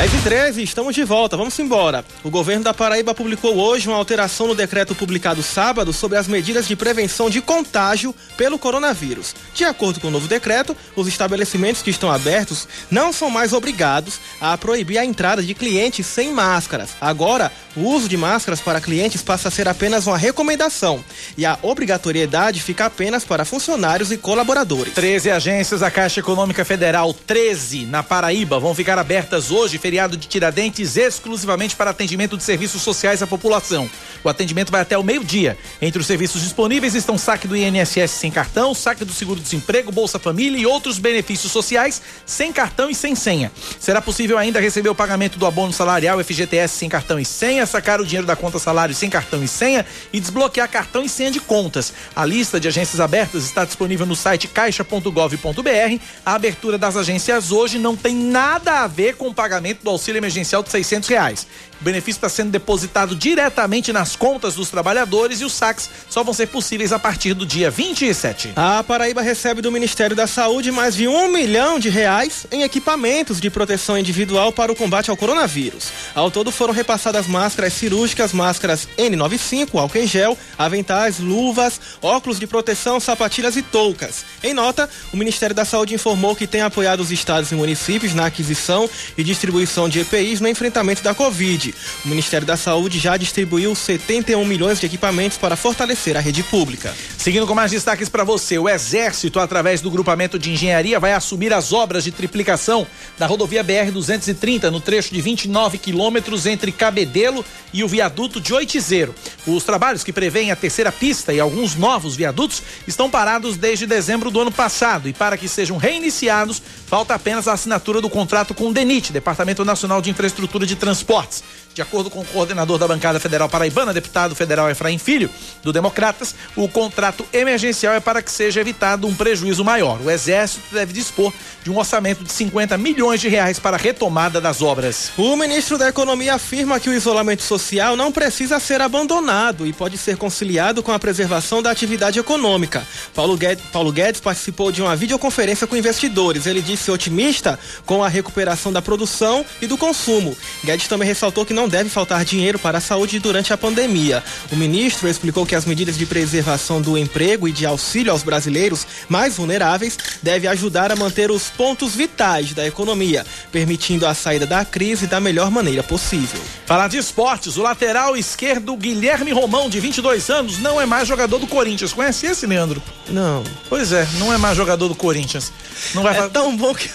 10 0.00 0.14
e 0.14 0.18
13, 0.22 0.62
estamos 0.62 0.94
de 0.94 1.04
volta, 1.04 1.36
vamos 1.36 1.58
embora. 1.58 2.02
O 2.24 2.30
governo 2.30 2.64
da 2.64 2.72
Paraíba 2.72 3.14
publicou 3.14 3.58
hoje 3.58 3.86
uma 3.86 3.98
alteração 3.98 4.46
no 4.46 4.54
decreto 4.54 4.94
publicado 4.94 5.42
sábado 5.42 5.92
sobre 5.92 6.16
as 6.16 6.26
medidas 6.26 6.66
de 6.66 6.74
prevenção 6.74 7.28
de 7.28 7.42
contágio 7.42 8.14
pelo 8.34 8.58
coronavírus. 8.58 9.34
De 9.52 9.62
acordo 9.62 10.00
com 10.00 10.08
o 10.08 10.10
novo 10.10 10.26
decreto, 10.26 10.74
os 10.96 11.06
estabelecimentos 11.06 11.82
que 11.82 11.90
estão 11.90 12.10
abertos 12.10 12.66
não 12.90 13.12
são 13.12 13.28
mais 13.28 13.52
obrigados 13.52 14.18
a 14.40 14.56
proibir 14.56 14.96
a 14.96 15.04
entrada 15.04 15.42
de 15.42 15.52
clientes 15.52 16.06
sem 16.06 16.32
máscaras. 16.32 16.92
Agora, 16.98 17.52
o 17.76 17.82
uso 17.82 18.08
de 18.08 18.16
máscaras 18.16 18.60
para 18.60 18.80
clientes 18.80 19.20
passa 19.20 19.48
a 19.48 19.50
ser 19.50 19.68
apenas 19.68 20.06
uma 20.06 20.16
recomendação 20.16 21.04
e 21.36 21.44
a 21.44 21.58
obrigatoriedade 21.60 22.62
fica 22.62 22.86
apenas 22.86 23.22
para 23.22 23.44
funcionários 23.44 24.10
e 24.10 24.16
colaboradores. 24.16 24.94
13 24.94 25.30
agências 25.30 25.80
da 25.80 25.90
Caixa 25.90 26.20
Econômica 26.20 26.64
Federal, 26.64 27.12
13 27.12 27.84
na 27.84 28.02
Paraíba, 28.02 28.58
vão 28.58 28.74
ficar 28.74 28.98
abertas 28.98 29.50
hoje 29.50 29.76
feriado 29.90 30.16
de 30.16 30.28
Tiradentes 30.28 30.96
exclusivamente 30.96 31.74
para 31.74 31.90
atendimento 31.90 32.36
de 32.36 32.44
serviços 32.44 32.80
sociais 32.80 33.24
à 33.24 33.26
população. 33.26 33.90
O 34.22 34.28
atendimento 34.28 34.70
vai 34.70 34.82
até 34.82 34.96
o 34.96 35.02
meio-dia. 35.02 35.58
Entre 35.82 36.00
os 36.00 36.06
serviços 36.06 36.42
disponíveis 36.42 36.94
estão 36.94 37.18
saque 37.18 37.48
do 37.48 37.56
INSS 37.56 38.12
sem 38.12 38.30
cartão, 38.30 38.72
saque 38.72 39.04
do 39.04 39.12
seguro-desemprego, 39.12 39.90
Bolsa 39.90 40.16
Família 40.16 40.60
e 40.60 40.64
outros 40.64 41.00
benefícios 41.00 41.50
sociais 41.50 42.00
sem 42.24 42.52
cartão 42.52 42.88
e 42.88 42.94
sem 42.94 43.16
senha. 43.16 43.50
Será 43.80 44.00
possível 44.00 44.38
ainda 44.38 44.60
receber 44.60 44.90
o 44.90 44.94
pagamento 44.94 45.40
do 45.40 45.46
abono 45.46 45.72
salarial 45.72 46.22
FGTS 46.22 46.78
sem 46.78 46.88
cartão 46.88 47.18
e 47.18 47.24
senha, 47.24 47.66
sacar 47.66 48.00
o 48.00 48.06
dinheiro 48.06 48.28
da 48.28 48.36
conta 48.36 48.60
salário 48.60 48.94
sem 48.94 49.10
cartão 49.10 49.42
e 49.42 49.48
senha 49.48 49.84
e 50.12 50.20
desbloquear 50.20 50.68
cartão 50.70 51.04
e 51.04 51.08
senha 51.08 51.32
de 51.32 51.40
contas. 51.40 51.92
A 52.14 52.24
lista 52.24 52.60
de 52.60 52.68
agências 52.68 53.00
abertas 53.00 53.42
está 53.42 53.64
disponível 53.64 54.06
no 54.06 54.14
site 54.14 54.46
caixa.gov.br. 54.46 56.00
A 56.24 56.34
abertura 56.34 56.78
das 56.78 56.96
agências 56.96 57.50
hoje 57.50 57.76
não 57.76 57.96
tem 57.96 58.14
nada 58.14 58.84
a 58.84 58.86
ver 58.86 59.16
com 59.16 59.26
o 59.26 59.34
pagamento 59.34 59.79
do 59.82 59.90
auxílio 59.90 60.18
emergencial 60.18 60.62
de 60.62 60.70
600 60.70 61.08
reais. 61.08 61.46
O 61.80 61.84
benefício 61.84 62.18
está 62.18 62.28
sendo 62.28 62.50
depositado 62.50 63.16
diretamente 63.16 63.90
nas 63.90 64.14
contas 64.14 64.54
dos 64.54 64.68
trabalhadores 64.68 65.40
e 65.40 65.44
os 65.46 65.54
saques 65.54 65.88
só 66.10 66.22
vão 66.22 66.34
ser 66.34 66.48
possíveis 66.48 66.92
a 66.92 66.98
partir 66.98 67.32
do 67.32 67.46
dia 67.46 67.70
27. 67.70 68.52
A 68.54 68.84
Paraíba 68.84 69.22
recebe 69.22 69.62
do 69.62 69.72
Ministério 69.72 70.14
da 70.14 70.26
Saúde 70.26 70.70
mais 70.70 70.94
de 70.94 71.08
um 71.08 71.28
milhão 71.28 71.78
de 71.78 71.88
reais 71.88 72.46
em 72.52 72.64
equipamentos 72.64 73.40
de 73.40 73.48
proteção 73.48 73.96
individual 73.96 74.52
para 74.52 74.70
o 74.70 74.76
combate 74.76 75.10
ao 75.10 75.16
coronavírus. 75.16 75.90
Ao 76.14 76.30
todo 76.30 76.52
foram 76.52 76.74
repassadas 76.74 77.26
máscaras 77.26 77.72
cirúrgicas, 77.72 78.34
máscaras 78.34 78.86
N95, 78.98 79.80
álcool 79.80 79.98
em 79.98 80.06
gel, 80.06 80.36
aventais, 80.58 81.18
luvas, 81.18 81.80
óculos 82.02 82.38
de 82.38 82.46
proteção, 82.46 83.00
sapatilhas 83.00 83.56
e 83.56 83.62
toucas. 83.62 84.26
Em 84.42 84.52
nota, 84.52 84.88
o 85.14 85.16
Ministério 85.16 85.56
da 85.56 85.64
Saúde 85.64 85.94
informou 85.94 86.36
que 86.36 86.46
tem 86.46 86.60
apoiado 86.60 87.00
os 87.00 87.10
estados 87.10 87.50
e 87.50 87.54
municípios 87.54 88.12
na 88.12 88.26
aquisição 88.26 88.88
e 89.16 89.24
distribuição 89.24 89.88
de 89.88 90.00
EPIs 90.00 90.40
no 90.40 90.48
enfrentamento 90.48 91.02
da 91.02 91.14
Covid. 91.14 91.69
Covid. 91.70 91.74
O 92.04 92.08
Ministério 92.08 92.46
da 92.46 92.56
Saúde 92.56 92.98
já 92.98 93.16
distribuiu 93.16 93.74
71 93.74 94.44
milhões 94.44 94.80
de 94.80 94.86
equipamentos 94.86 95.38
para 95.38 95.56
fortalecer 95.56 96.16
a 96.16 96.20
rede 96.20 96.42
pública. 96.42 96.94
Seguindo 97.16 97.46
com 97.46 97.54
mais 97.54 97.70
destaques 97.70 98.08
para 98.08 98.24
você, 98.24 98.58
o 98.58 98.68
Exército, 98.68 99.38
através 99.38 99.80
do 99.80 99.90
grupamento 99.90 100.38
de 100.38 100.50
engenharia, 100.50 100.98
vai 100.98 101.12
assumir 101.12 101.52
as 101.52 101.72
obras 101.72 102.04
de 102.04 102.10
triplicação 102.10 102.86
da 103.18 103.26
rodovia 103.26 103.64
BR-230 103.64 104.70
no 104.70 104.80
trecho 104.80 105.14
de 105.14 105.20
29 105.20 105.78
quilômetros 105.78 106.46
entre 106.46 106.72
Cabedelo 106.72 107.44
e 107.72 107.84
o 107.84 107.88
viaduto 107.88 108.40
de 108.40 108.52
Oitizeiro. 108.52 109.14
Os 109.46 109.64
trabalhos 109.64 110.02
que 110.02 110.12
prevêem 110.12 110.50
a 110.50 110.56
terceira 110.56 110.90
pista 110.90 111.32
e 111.32 111.40
alguns 111.40 111.74
novos 111.76 112.16
viadutos 112.16 112.62
estão 112.86 113.10
parados 113.10 113.56
desde 113.56 113.86
dezembro 113.86 114.30
do 114.30 114.40
ano 114.40 114.52
passado 114.52 115.08
e 115.08 115.12
para 115.12 115.36
que 115.36 115.48
sejam 115.48 115.76
reiniciados, 115.76 116.60
falta 116.86 117.14
apenas 117.14 117.46
a 117.46 117.52
assinatura 117.52 118.00
do 118.00 118.10
contrato 118.10 118.54
com 118.54 118.68
o 118.68 118.72
DENIT, 118.72 119.12
Departamento 119.12 119.64
Nacional 119.64 120.02
de 120.02 120.10
Infraestrutura 120.10 120.66
de 120.66 120.76
Transportes. 120.76 121.42
De 121.72 121.80
acordo 121.80 122.10
com 122.10 122.20
o 122.20 122.24
coordenador 122.24 122.78
da 122.78 122.88
bancada 122.88 123.20
federal 123.20 123.48
paraibana, 123.48 123.94
deputado 123.94 124.34
federal 124.34 124.68
Efraim 124.68 124.98
Filho, 124.98 125.30
do 125.62 125.72
Democratas, 125.72 126.34
o 126.56 126.68
contrato 126.68 127.24
emergencial 127.32 127.94
é 127.94 128.00
para 128.00 128.20
que 128.20 128.30
seja 128.30 128.60
evitado 128.60 129.06
um 129.06 129.14
prejuízo 129.14 129.64
maior. 129.64 130.00
O 130.00 130.10
Exército 130.10 130.74
deve 130.74 130.92
dispor 130.92 131.32
de 131.62 131.70
um 131.70 131.78
orçamento 131.78 132.24
de 132.24 132.32
50 132.32 132.76
milhões 132.76 133.20
de 133.20 133.28
reais 133.28 133.60
para 133.60 133.76
a 133.76 133.80
retomada 133.80 134.40
das 134.40 134.62
obras. 134.62 135.12
O 135.16 135.36
ministro 135.36 135.78
da 135.78 135.88
Economia 135.88 136.34
afirma 136.34 136.80
que 136.80 136.90
o 136.90 136.92
isolamento 136.92 137.42
social 137.42 137.96
não 137.96 138.10
precisa 138.10 138.58
ser 138.58 138.80
abandonado 138.80 139.64
e 139.64 139.72
pode 139.72 139.96
ser 139.96 140.16
conciliado 140.16 140.82
com 140.82 140.90
a 140.90 140.98
preservação 140.98 141.62
da 141.62 141.70
atividade 141.70 142.18
econômica. 142.18 142.84
Paulo 143.14 143.36
Guedes, 143.36 143.64
Paulo 143.72 143.92
Guedes 143.92 144.20
participou 144.20 144.72
de 144.72 144.82
uma 144.82 144.96
videoconferência 144.96 145.66
com 145.68 145.76
investidores. 145.76 146.46
Ele 146.46 146.60
disse 146.60 146.90
otimista 146.90 147.58
com 147.86 148.02
a 148.02 148.08
recuperação 148.08 148.72
da 148.72 148.82
produção 148.82 149.44
e 149.62 149.68
do 149.68 149.78
consumo. 149.78 150.36
Guedes 150.64 150.88
também 150.88 151.06
ressaltou 151.06 151.46
que 151.46 151.54
não 151.54 151.59
deve 151.68 151.90
faltar 151.90 152.24
dinheiro 152.24 152.58
para 152.58 152.78
a 152.78 152.80
saúde 152.80 153.18
durante 153.18 153.52
a 153.52 153.58
pandemia. 153.58 154.22
O 154.52 154.56
ministro 154.56 155.08
explicou 155.08 155.46
que 155.46 155.54
as 155.54 155.64
medidas 155.64 155.96
de 155.96 156.06
preservação 156.06 156.80
do 156.80 156.96
emprego 156.96 157.48
e 157.48 157.52
de 157.52 157.66
auxílio 157.66 158.12
aos 158.12 158.22
brasileiros 158.22 158.86
mais 159.08 159.36
vulneráveis 159.36 159.98
devem 160.22 160.48
ajudar 160.50 160.92
a 160.92 160.96
manter 160.96 161.30
os 161.30 161.48
pontos 161.48 161.94
vitais 161.94 162.52
da 162.52 162.66
economia, 162.66 163.26
permitindo 163.50 164.06
a 164.06 164.14
saída 164.14 164.46
da 164.46 164.64
crise 164.64 165.06
da 165.06 165.20
melhor 165.20 165.50
maneira 165.50 165.82
possível. 165.82 166.40
Falar 166.66 166.88
de 166.88 166.98
esportes, 166.98 167.56
o 167.56 167.62
lateral 167.62 168.16
esquerdo 168.16 168.76
Guilherme 168.76 169.32
Romão, 169.32 169.68
de 169.68 169.80
22 169.80 170.30
anos, 170.30 170.58
não 170.58 170.80
é 170.80 170.86
mais 170.86 171.08
jogador 171.08 171.38
do 171.38 171.46
Corinthians. 171.46 171.92
Conhece 171.92 172.26
esse, 172.26 172.46
Leandro? 172.46 172.82
Não. 173.08 173.42
Pois 173.68 173.92
é, 173.92 174.06
não 174.18 174.32
é 174.32 174.38
mais 174.38 174.56
jogador 174.56 174.88
do 174.88 174.94
Corinthians. 174.94 175.52
Não 175.94 176.02
vai 176.02 176.18
É 176.18 176.28
tão 176.28 176.56
bom 176.56 176.74
que 176.74 176.88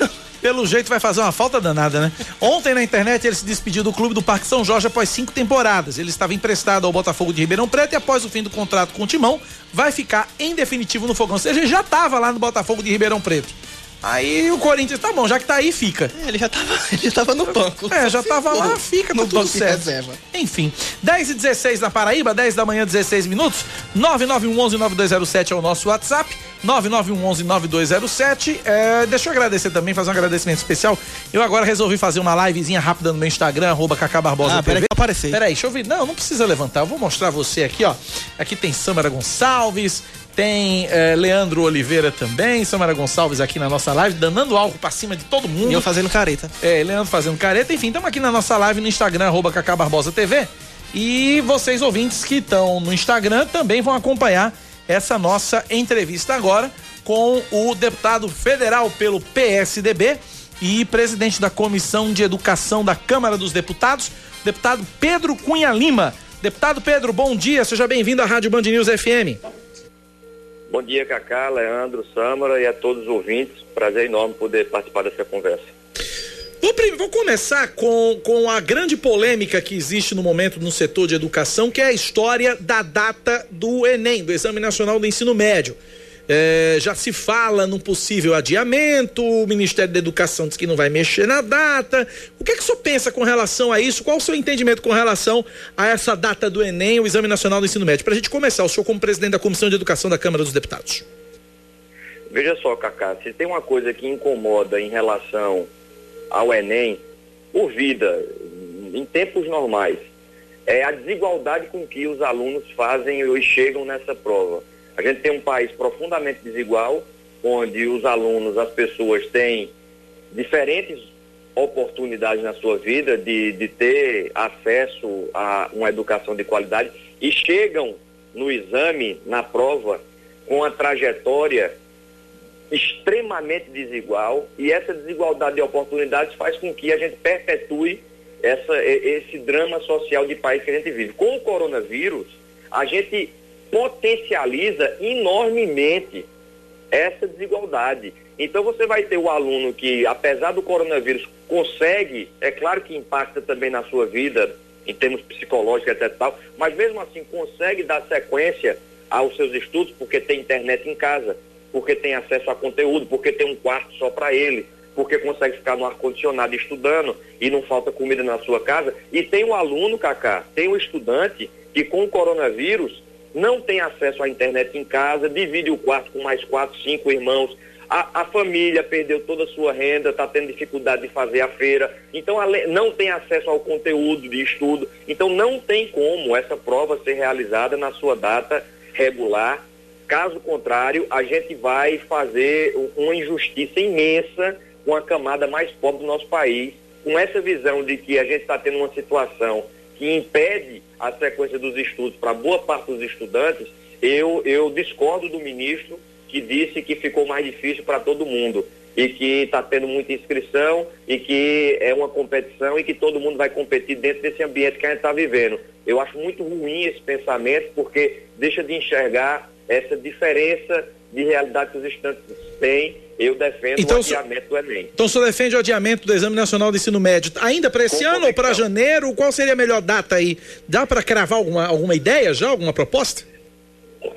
pelo 0.45 0.63
jeito 0.67 0.87
vai 0.89 0.99
fazer 0.99 1.21
uma 1.21 1.31
falta 1.31 1.59
danada, 1.59 1.99
né? 1.99 2.11
Ontem 2.39 2.75
na 2.75 2.83
internet 2.83 3.25
ele 3.25 3.35
se 3.35 3.43
despediu 3.43 3.83
do 3.83 3.91
clube 3.91 4.13
do 4.13 4.21
Parque 4.21 4.45
São 4.45 4.63
Jorge 4.63 4.85
após 4.85 5.09
cinco 5.09 5.31
temporadas. 5.31 5.97
Ele 5.97 6.11
estava 6.11 6.35
emprestado 6.35 6.85
ao 6.85 6.93
Botafogo 6.93 7.33
de 7.33 7.41
Ribeirão 7.41 7.67
Preto 7.67 7.93
e 7.93 7.95
após 7.95 8.23
o 8.23 8.29
fim 8.29 8.43
do 8.43 8.49
contrato 8.51 8.93
com 8.93 9.01
o 9.01 9.07
Timão, 9.07 9.41
vai 9.73 9.91
ficar 9.91 10.27
em 10.37 10.53
definitivo 10.53 11.07
no 11.07 11.15
Fogão. 11.15 11.33
Ou 11.33 11.39
seja, 11.39 11.59
ele 11.59 11.65
já 11.65 11.79
estava 11.79 12.19
lá 12.19 12.31
no 12.31 12.37
Botafogo 12.37 12.83
de 12.83 12.91
Ribeirão 12.91 13.19
Preto. 13.19 13.51
Aí 14.01 14.51
o 14.51 14.57
Corinthians, 14.59 14.99
tá 14.99 15.11
bom, 15.11 15.27
já 15.27 15.39
que 15.39 15.45
tá 15.45 15.55
aí, 15.55 15.71
fica. 15.71 16.11
É, 16.23 16.27
ele 16.27 16.37
já 16.37 16.47
tava, 16.47 16.79
ele 16.91 17.01
já 17.03 17.11
tava 17.11 17.35
no 17.35 17.45
banco. 17.45 17.93
É, 17.93 18.09
já 18.09 18.21
tava 18.21 18.53
lá, 18.53 18.77
fica, 18.77 19.09
tá 19.09 19.13
no 19.15 19.21
tudo 19.21 19.39
banco 19.39 19.47
certo. 19.47 19.77
reserva. 19.77 20.13
Enfim, 20.33 20.71
10 21.01 21.29
e 21.31 21.33
16 21.33 21.79
na 21.79 21.89
Paraíba, 21.89 22.33
10 22.33 22.55
da 22.55 22.65
manhã, 22.65 22.85
16 22.85 23.25
minutos. 23.25 23.65
9911-9207 23.97 25.51
é 25.51 25.55
o 25.55 25.61
nosso 25.61 25.89
WhatsApp. 25.89 26.35
9911-9207. 26.65 28.59
É, 28.65 29.05
deixa 29.05 29.29
eu 29.29 29.31
agradecer 29.31 29.69
também, 29.69 29.93
fazer 29.93 30.09
um 30.09 30.13
agradecimento 30.13 30.57
especial. 30.57 30.97
Eu 31.31 31.41
agora 31.43 31.65
resolvi 31.65 31.97
fazer 31.97 32.19
uma 32.19 32.47
livezinha 32.47 32.79
rápida 32.79 33.13
no 33.13 33.19
meu 33.19 33.27
Instagram, 33.27 33.69
arroba 33.69 33.95
Cacá 33.95 34.21
Barbosa 34.21 34.57
Ah, 34.57 34.63
peraí 34.63 34.81
que. 34.81 34.87
Peraí, 35.31 35.53
deixa 35.53 35.67
eu 35.67 35.71
ver. 35.71 35.85
Não, 35.85 36.05
não 36.05 36.15
precisa 36.15 36.45
levantar. 36.45 36.81
Eu 36.81 36.85
vou 36.85 36.97
mostrar 36.97 37.29
você 37.29 37.63
aqui, 37.63 37.83
ó. 37.85 37.93
Aqui 38.39 38.55
tem 38.55 38.73
Samara 38.73 39.09
Gonçalves, 39.09 40.03
tem 40.35 40.87
eh, 40.87 41.15
Leandro 41.15 41.61
Oliveira 41.61 42.11
também, 42.11 42.65
Samara 42.65 42.93
Gonçalves 42.93 43.39
aqui 43.39 43.57
na 43.57 43.69
nossa 43.69 43.93
live, 43.93 44.17
danando 44.17 44.57
algo 44.57 44.77
pra 44.77 44.91
cima 44.91 45.15
de 45.15 45.23
todo 45.23 45.47
mundo. 45.47 45.71
E 45.71 45.73
eu 45.73 45.81
fazendo 45.81 46.09
careta. 46.09 46.51
É, 46.61 46.83
Leandro 46.83 47.05
fazendo 47.05 47.37
careta. 47.37 47.73
Enfim, 47.73 47.87
estamos 47.87 48.07
aqui 48.07 48.19
na 48.19 48.31
nossa 48.31 48.57
live 48.57 48.81
no 48.81 48.87
Instagram, 48.87 49.27
arroba 49.27 49.51
Cacá 49.51 49.75
Barbosa 49.75 50.11
TV. 50.11 50.47
E 50.93 51.41
vocês, 51.41 51.81
ouvintes 51.81 52.23
que 52.23 52.35
estão 52.35 52.79
no 52.79 52.93
Instagram, 52.93 53.45
também 53.47 53.81
vão 53.81 53.95
acompanhar 53.95 54.53
essa 54.87 55.17
nossa 55.17 55.63
entrevista 55.69 56.35
agora 56.35 56.69
com 57.03 57.41
o 57.51 57.73
deputado 57.73 58.27
federal 58.27 58.89
pelo 58.89 59.21
PSDB 59.21 60.17
e 60.61 60.85
presidente 60.85 61.39
da 61.39 61.49
Comissão 61.49 62.11
de 62.11 62.23
Educação 62.23 62.83
da 62.83 62.95
Câmara 62.95 63.37
dos 63.37 63.51
Deputados, 63.51 64.11
deputado 64.43 64.85
Pedro 64.99 65.35
Cunha 65.35 65.71
Lima. 65.71 66.13
Deputado 66.41 66.81
Pedro, 66.81 67.11
bom 67.13 67.35
dia, 67.35 67.63
seja 67.65 67.87
bem-vindo 67.87 68.21
à 68.21 68.25
Rádio 68.25 68.49
Band 68.49 68.61
News 68.61 68.87
FM. 68.87 69.64
Bom 70.75 70.83
dia, 70.83 71.05
Cacá, 71.05 71.47
Leandro, 71.47 72.05
Sâmara 72.13 72.59
e 72.59 72.67
a 72.67 72.73
todos 72.73 73.03
os 73.03 73.07
ouvintes. 73.07 73.63
Prazer 73.73 74.07
enorme 74.07 74.33
poder 74.33 74.65
participar 74.65 75.03
dessa 75.03 75.23
conversa. 75.23 75.63
Vou, 76.61 76.73
vou 76.97 77.07
começar 77.07 77.69
com, 77.69 78.19
com 78.21 78.49
a 78.49 78.59
grande 78.59 78.97
polêmica 78.97 79.61
que 79.61 79.73
existe 79.73 80.13
no 80.13 80.21
momento 80.21 80.59
no 80.59 80.69
setor 80.73 81.07
de 81.07 81.15
educação, 81.15 81.71
que 81.71 81.79
é 81.79 81.85
a 81.85 81.93
história 81.93 82.57
da 82.59 82.81
data 82.81 83.47
do 83.49 83.87
Enem, 83.87 84.25
do 84.25 84.33
Exame 84.33 84.59
Nacional 84.59 84.99
do 84.99 85.07
Ensino 85.07 85.33
Médio. 85.33 85.77
É, 86.27 86.77
já 86.79 86.95
se 86.95 87.13
fala 87.13 87.67
num 87.67 87.77
possível 87.77 88.33
adiamento, 88.33 89.23
o 89.23 89.45
Ministério 89.45 89.93
da 89.93 89.99
Educação 89.99 90.47
diz 90.47 90.57
que 90.57 90.65
não 90.65 90.75
vai 90.75 90.89
mexer 90.89 91.27
na 91.27 91.41
data. 91.41 92.07
O 92.39 92.43
que 92.43 92.51
é 92.51 92.55
que 92.55 92.61
o 92.61 92.63
senhor 92.63 92.77
pensa 92.77 93.11
com 93.11 93.23
relação 93.23 93.71
a 93.71 93.79
isso? 93.79 94.03
Qual 94.03 94.17
o 94.17 94.21
seu 94.21 94.33
entendimento 94.33 94.81
com 94.81 94.91
relação 94.91 95.45
a 95.77 95.87
essa 95.87 96.15
data 96.15 96.49
do 96.49 96.63
Enem, 96.63 96.99
o 96.99 97.05
Exame 97.05 97.27
Nacional 97.27 97.59
do 97.59 97.65
Ensino 97.65 97.85
Médio? 97.85 98.03
Para 98.03 98.13
a 98.13 98.15
gente 98.15 98.29
começar, 98.29 98.63
o 98.63 98.69
senhor 98.69 98.83
como 98.83 98.99
presidente 98.99 99.31
da 99.31 99.39
Comissão 99.39 99.69
de 99.69 99.75
Educação 99.75 100.09
da 100.09 100.17
Câmara 100.17 100.43
dos 100.43 100.51
Deputados. 100.51 101.05
Veja 102.31 102.55
só, 102.57 102.75
Cacá, 102.75 103.15
se 103.23 103.31
tem 103.31 103.45
uma 103.45 103.61
coisa 103.61 103.93
que 103.93 104.07
incomoda 104.07 104.81
em 104.81 104.89
relação 104.89 105.67
ao 106.29 106.51
Enem, 106.51 106.99
por 107.53 107.71
vida, 107.71 108.25
em 108.93 109.05
tempos 109.05 109.47
normais, 109.47 109.97
é 110.65 110.83
a 110.83 110.91
desigualdade 110.91 111.67
com 111.67 111.85
que 111.85 112.07
os 112.07 112.21
alunos 112.21 112.63
fazem 112.75 113.21
e 113.21 113.41
chegam 113.43 113.85
nessa 113.85 114.15
prova. 114.15 114.63
A 114.97 115.01
gente 115.01 115.21
tem 115.21 115.31
um 115.31 115.41
país 115.41 115.71
profundamente 115.71 116.39
desigual, 116.43 117.03
onde 117.43 117.85
os 117.87 118.05
alunos, 118.05 118.57
as 118.57 118.69
pessoas 118.71 119.27
têm 119.27 119.69
diferentes 120.31 120.99
oportunidades 121.53 122.43
na 122.43 122.53
sua 122.53 122.77
vida 122.77 123.17
de, 123.17 123.53
de 123.53 123.67
ter 123.67 124.31
acesso 124.35 125.29
a 125.33 125.69
uma 125.73 125.89
educação 125.89 126.35
de 126.35 126.43
qualidade 126.43 126.91
e 127.21 127.31
chegam 127.31 127.95
no 128.33 128.51
exame, 128.51 129.19
na 129.25 129.41
prova, 129.41 130.01
com 130.45 130.63
a 130.63 130.71
trajetória 130.71 131.73
extremamente 132.71 133.69
desigual 133.69 134.47
e 134.57 134.71
essa 134.71 134.93
desigualdade 134.93 135.55
de 135.55 135.61
oportunidades 135.61 136.35
faz 136.35 136.57
com 136.57 136.73
que 136.73 136.91
a 136.91 136.97
gente 136.97 137.15
perpetue 137.17 138.01
essa, 138.43 138.83
esse 138.83 139.37
drama 139.39 139.79
social 139.81 140.25
de 140.27 140.35
país 140.35 140.63
que 140.63 140.71
a 140.71 140.75
gente 140.75 140.91
vive. 140.91 141.13
Com 141.13 141.37
o 141.37 141.39
coronavírus, 141.39 142.27
a 142.69 142.85
gente 142.85 143.29
potencializa 143.71 144.97
enormemente 144.99 146.25
essa 146.91 147.27
desigualdade. 147.27 148.13
Então 148.37 148.63
você 148.63 148.85
vai 148.85 149.03
ter 149.03 149.17
o 149.17 149.29
aluno 149.29 149.73
que, 149.73 150.05
apesar 150.05 150.51
do 150.51 150.61
coronavírus, 150.61 151.27
consegue, 151.47 152.29
é 152.41 152.51
claro 152.51 152.81
que 152.81 152.95
impacta 152.95 153.41
também 153.41 153.69
na 153.69 153.83
sua 153.83 154.05
vida, 154.05 154.55
em 154.85 154.93
termos 154.93 155.21
psicológicos, 155.21 155.93
etc. 155.93 156.13
Tal, 156.17 156.37
mas 156.57 156.75
mesmo 156.75 156.99
assim 156.99 157.23
consegue 157.23 157.83
dar 157.83 158.05
sequência 158.07 158.77
aos 159.09 159.35
seus 159.35 159.53
estudos 159.53 159.93
porque 159.97 160.19
tem 160.19 160.39
internet 160.39 160.87
em 160.87 160.95
casa, 160.95 161.37
porque 161.71 161.95
tem 161.95 162.15
acesso 162.15 162.49
a 162.49 162.55
conteúdo, 162.55 163.05
porque 163.05 163.31
tem 163.31 163.51
um 163.51 163.55
quarto 163.55 163.93
só 163.95 164.09
para 164.09 164.33
ele, 164.33 164.65
porque 164.95 165.17
consegue 165.17 165.57
ficar 165.57 165.75
no 165.75 165.85
ar-condicionado 165.85 166.55
estudando 166.55 167.15
e 167.39 167.49
não 167.49 167.61
falta 167.61 167.91
comida 167.91 168.23
na 168.23 168.39
sua 168.39 168.59
casa. 168.59 168.93
E 169.11 169.23
tem 169.23 169.43
um 169.43 169.53
aluno, 169.53 169.97
Cacá, 169.97 170.45
tem 170.55 170.67
um 170.67 170.77
estudante 170.77 171.49
que 171.73 171.83
com 171.83 172.03
o 172.03 172.09
coronavírus 172.09 173.03
não 173.35 173.59
tem 173.59 173.81
acesso 173.81 174.23
à 174.23 174.29
internet 174.29 174.75
em 174.77 174.85
casa, 174.85 175.29
divide 175.29 175.69
o 175.69 175.77
quarto 175.77 176.09
com 176.11 176.23
mais 176.23 176.43
quatro, 176.45 176.79
cinco 176.81 177.11
irmãos. 177.11 177.55
A, 177.87 178.21
a 178.21 178.25
família 178.25 178.81
perdeu 178.81 179.19
toda 179.19 179.43
a 179.43 179.47
sua 179.47 179.71
renda, 179.71 180.09
está 180.09 180.25
tendo 180.25 180.47
dificuldade 180.47 181.03
de 181.03 181.09
fazer 181.09 181.41
a 181.41 181.47
feira, 181.47 181.95
então 182.11 182.39
ale- 182.39 182.65
não 182.65 182.91
tem 182.91 183.11
acesso 183.11 183.47
ao 183.49 183.59
conteúdo 183.59 184.27
de 184.27 184.41
estudo. 184.41 184.89
Então 185.07 185.29
não 185.29 185.59
tem 185.59 185.89
como 185.89 186.35
essa 186.35 186.57
prova 186.57 186.97
ser 187.03 187.13
realizada 187.13 187.77
na 187.77 187.91
sua 187.91 188.15
data 188.15 188.65
regular. 188.93 189.63
Caso 190.07 190.39
contrário, 190.39 191.05
a 191.09 191.21
gente 191.21 191.53
vai 191.53 191.97
fazer 191.99 192.75
uma 192.95 193.15
injustiça 193.15 193.79
imensa 193.79 194.57
com 194.85 194.95
a 194.95 195.01
camada 195.01 195.45
mais 195.45 195.69
pobre 195.71 196.01
do 196.01 196.07
nosso 196.07 196.27
país, 196.27 196.73
com 197.03 197.19
essa 197.19 197.41
visão 197.41 197.83
de 197.83 197.97
que 197.97 198.17
a 198.17 198.23
gente 198.23 198.41
está 198.41 198.57
tendo 198.57 198.77
uma 198.77 198.93
situação 198.93 199.63
que 199.97 200.15
impede 200.15 200.81
a 200.99 201.11
sequência 201.11 201.57
dos 201.57 201.75
estudos 201.77 202.15
para 202.17 202.33
boa 202.33 202.59
parte 202.59 202.91
dos 202.91 203.01
estudantes, 203.01 203.67
eu, 204.01 204.41
eu 204.45 204.69
discordo 204.69 205.29
do 205.29 205.39
ministro 205.39 205.99
que 206.27 206.41
disse 206.41 206.81
que 206.81 206.95
ficou 206.95 207.25
mais 207.25 207.45
difícil 207.45 207.83
para 207.83 207.99
todo 207.99 208.25
mundo. 208.25 208.65
e 208.95 209.09
que 209.09 209.43
está 209.43 209.61
tendo 209.61 209.87
muita 209.87 210.13
inscrição 210.13 210.87
e 211.07 211.19
que 211.19 211.77
é 211.81 211.93
uma 211.93 212.07
competição 212.07 212.79
e 212.79 212.83
que 212.83 212.93
todo 212.93 213.19
mundo 213.19 213.37
vai 213.37 213.49
competir 213.49 213.97
dentro 213.97 214.21
desse 214.21 214.41
ambiente 214.41 214.77
que 214.77 214.85
a 214.85 214.89
gente 214.89 214.99
está 214.99 215.11
vivendo. 215.11 215.59
Eu 215.85 215.99
acho 215.99 216.17
muito 216.17 216.43
ruim 216.43 216.85
esse 216.85 217.01
pensamento 217.01 217.71
porque 217.75 218.21
deixa 218.37 218.63
de 218.63 218.73
enxergar 218.73 219.51
essa 219.67 219.97
diferença 219.97 220.87
de 221.11 221.23
realidade 221.23 221.71
que 221.71 221.77
os 221.77 221.85
estudantes 221.85 222.21
têm. 222.59 222.97
Eu 223.17 223.33
defendo 223.35 223.79
Então, 223.79 223.97
o 223.97 224.01
adiamento 224.01 224.49
do 224.49 224.57
Enem. 224.57 224.89
Então 224.93 225.05
o 225.05 225.09
senhor 225.09 225.23
defende 225.25 225.55
o 225.55 225.59
adiamento 225.59 226.05
do 226.05 226.13
Exame 226.13 226.35
Nacional 226.35 226.69
do 226.69 226.75
Ensino 226.75 226.99
Médio 226.99 227.31
ainda 227.39 227.69
para 227.69 227.85
esse 227.85 228.03
Com 228.03 228.09
ano 228.09 228.27
ou 228.27 228.33
para 228.33 228.51
janeiro? 228.51 229.13
Qual 229.13 229.31
seria 229.31 229.53
a 229.53 229.55
melhor 229.55 229.81
data 229.81 230.15
aí? 230.15 230.37
Dá 230.67 230.85
para 230.85 231.01
cravar 231.01 231.39
alguma, 231.39 231.65
alguma 231.65 231.95
ideia 231.95 232.33
já, 232.33 232.49
alguma 232.49 232.73
proposta? 232.73 233.23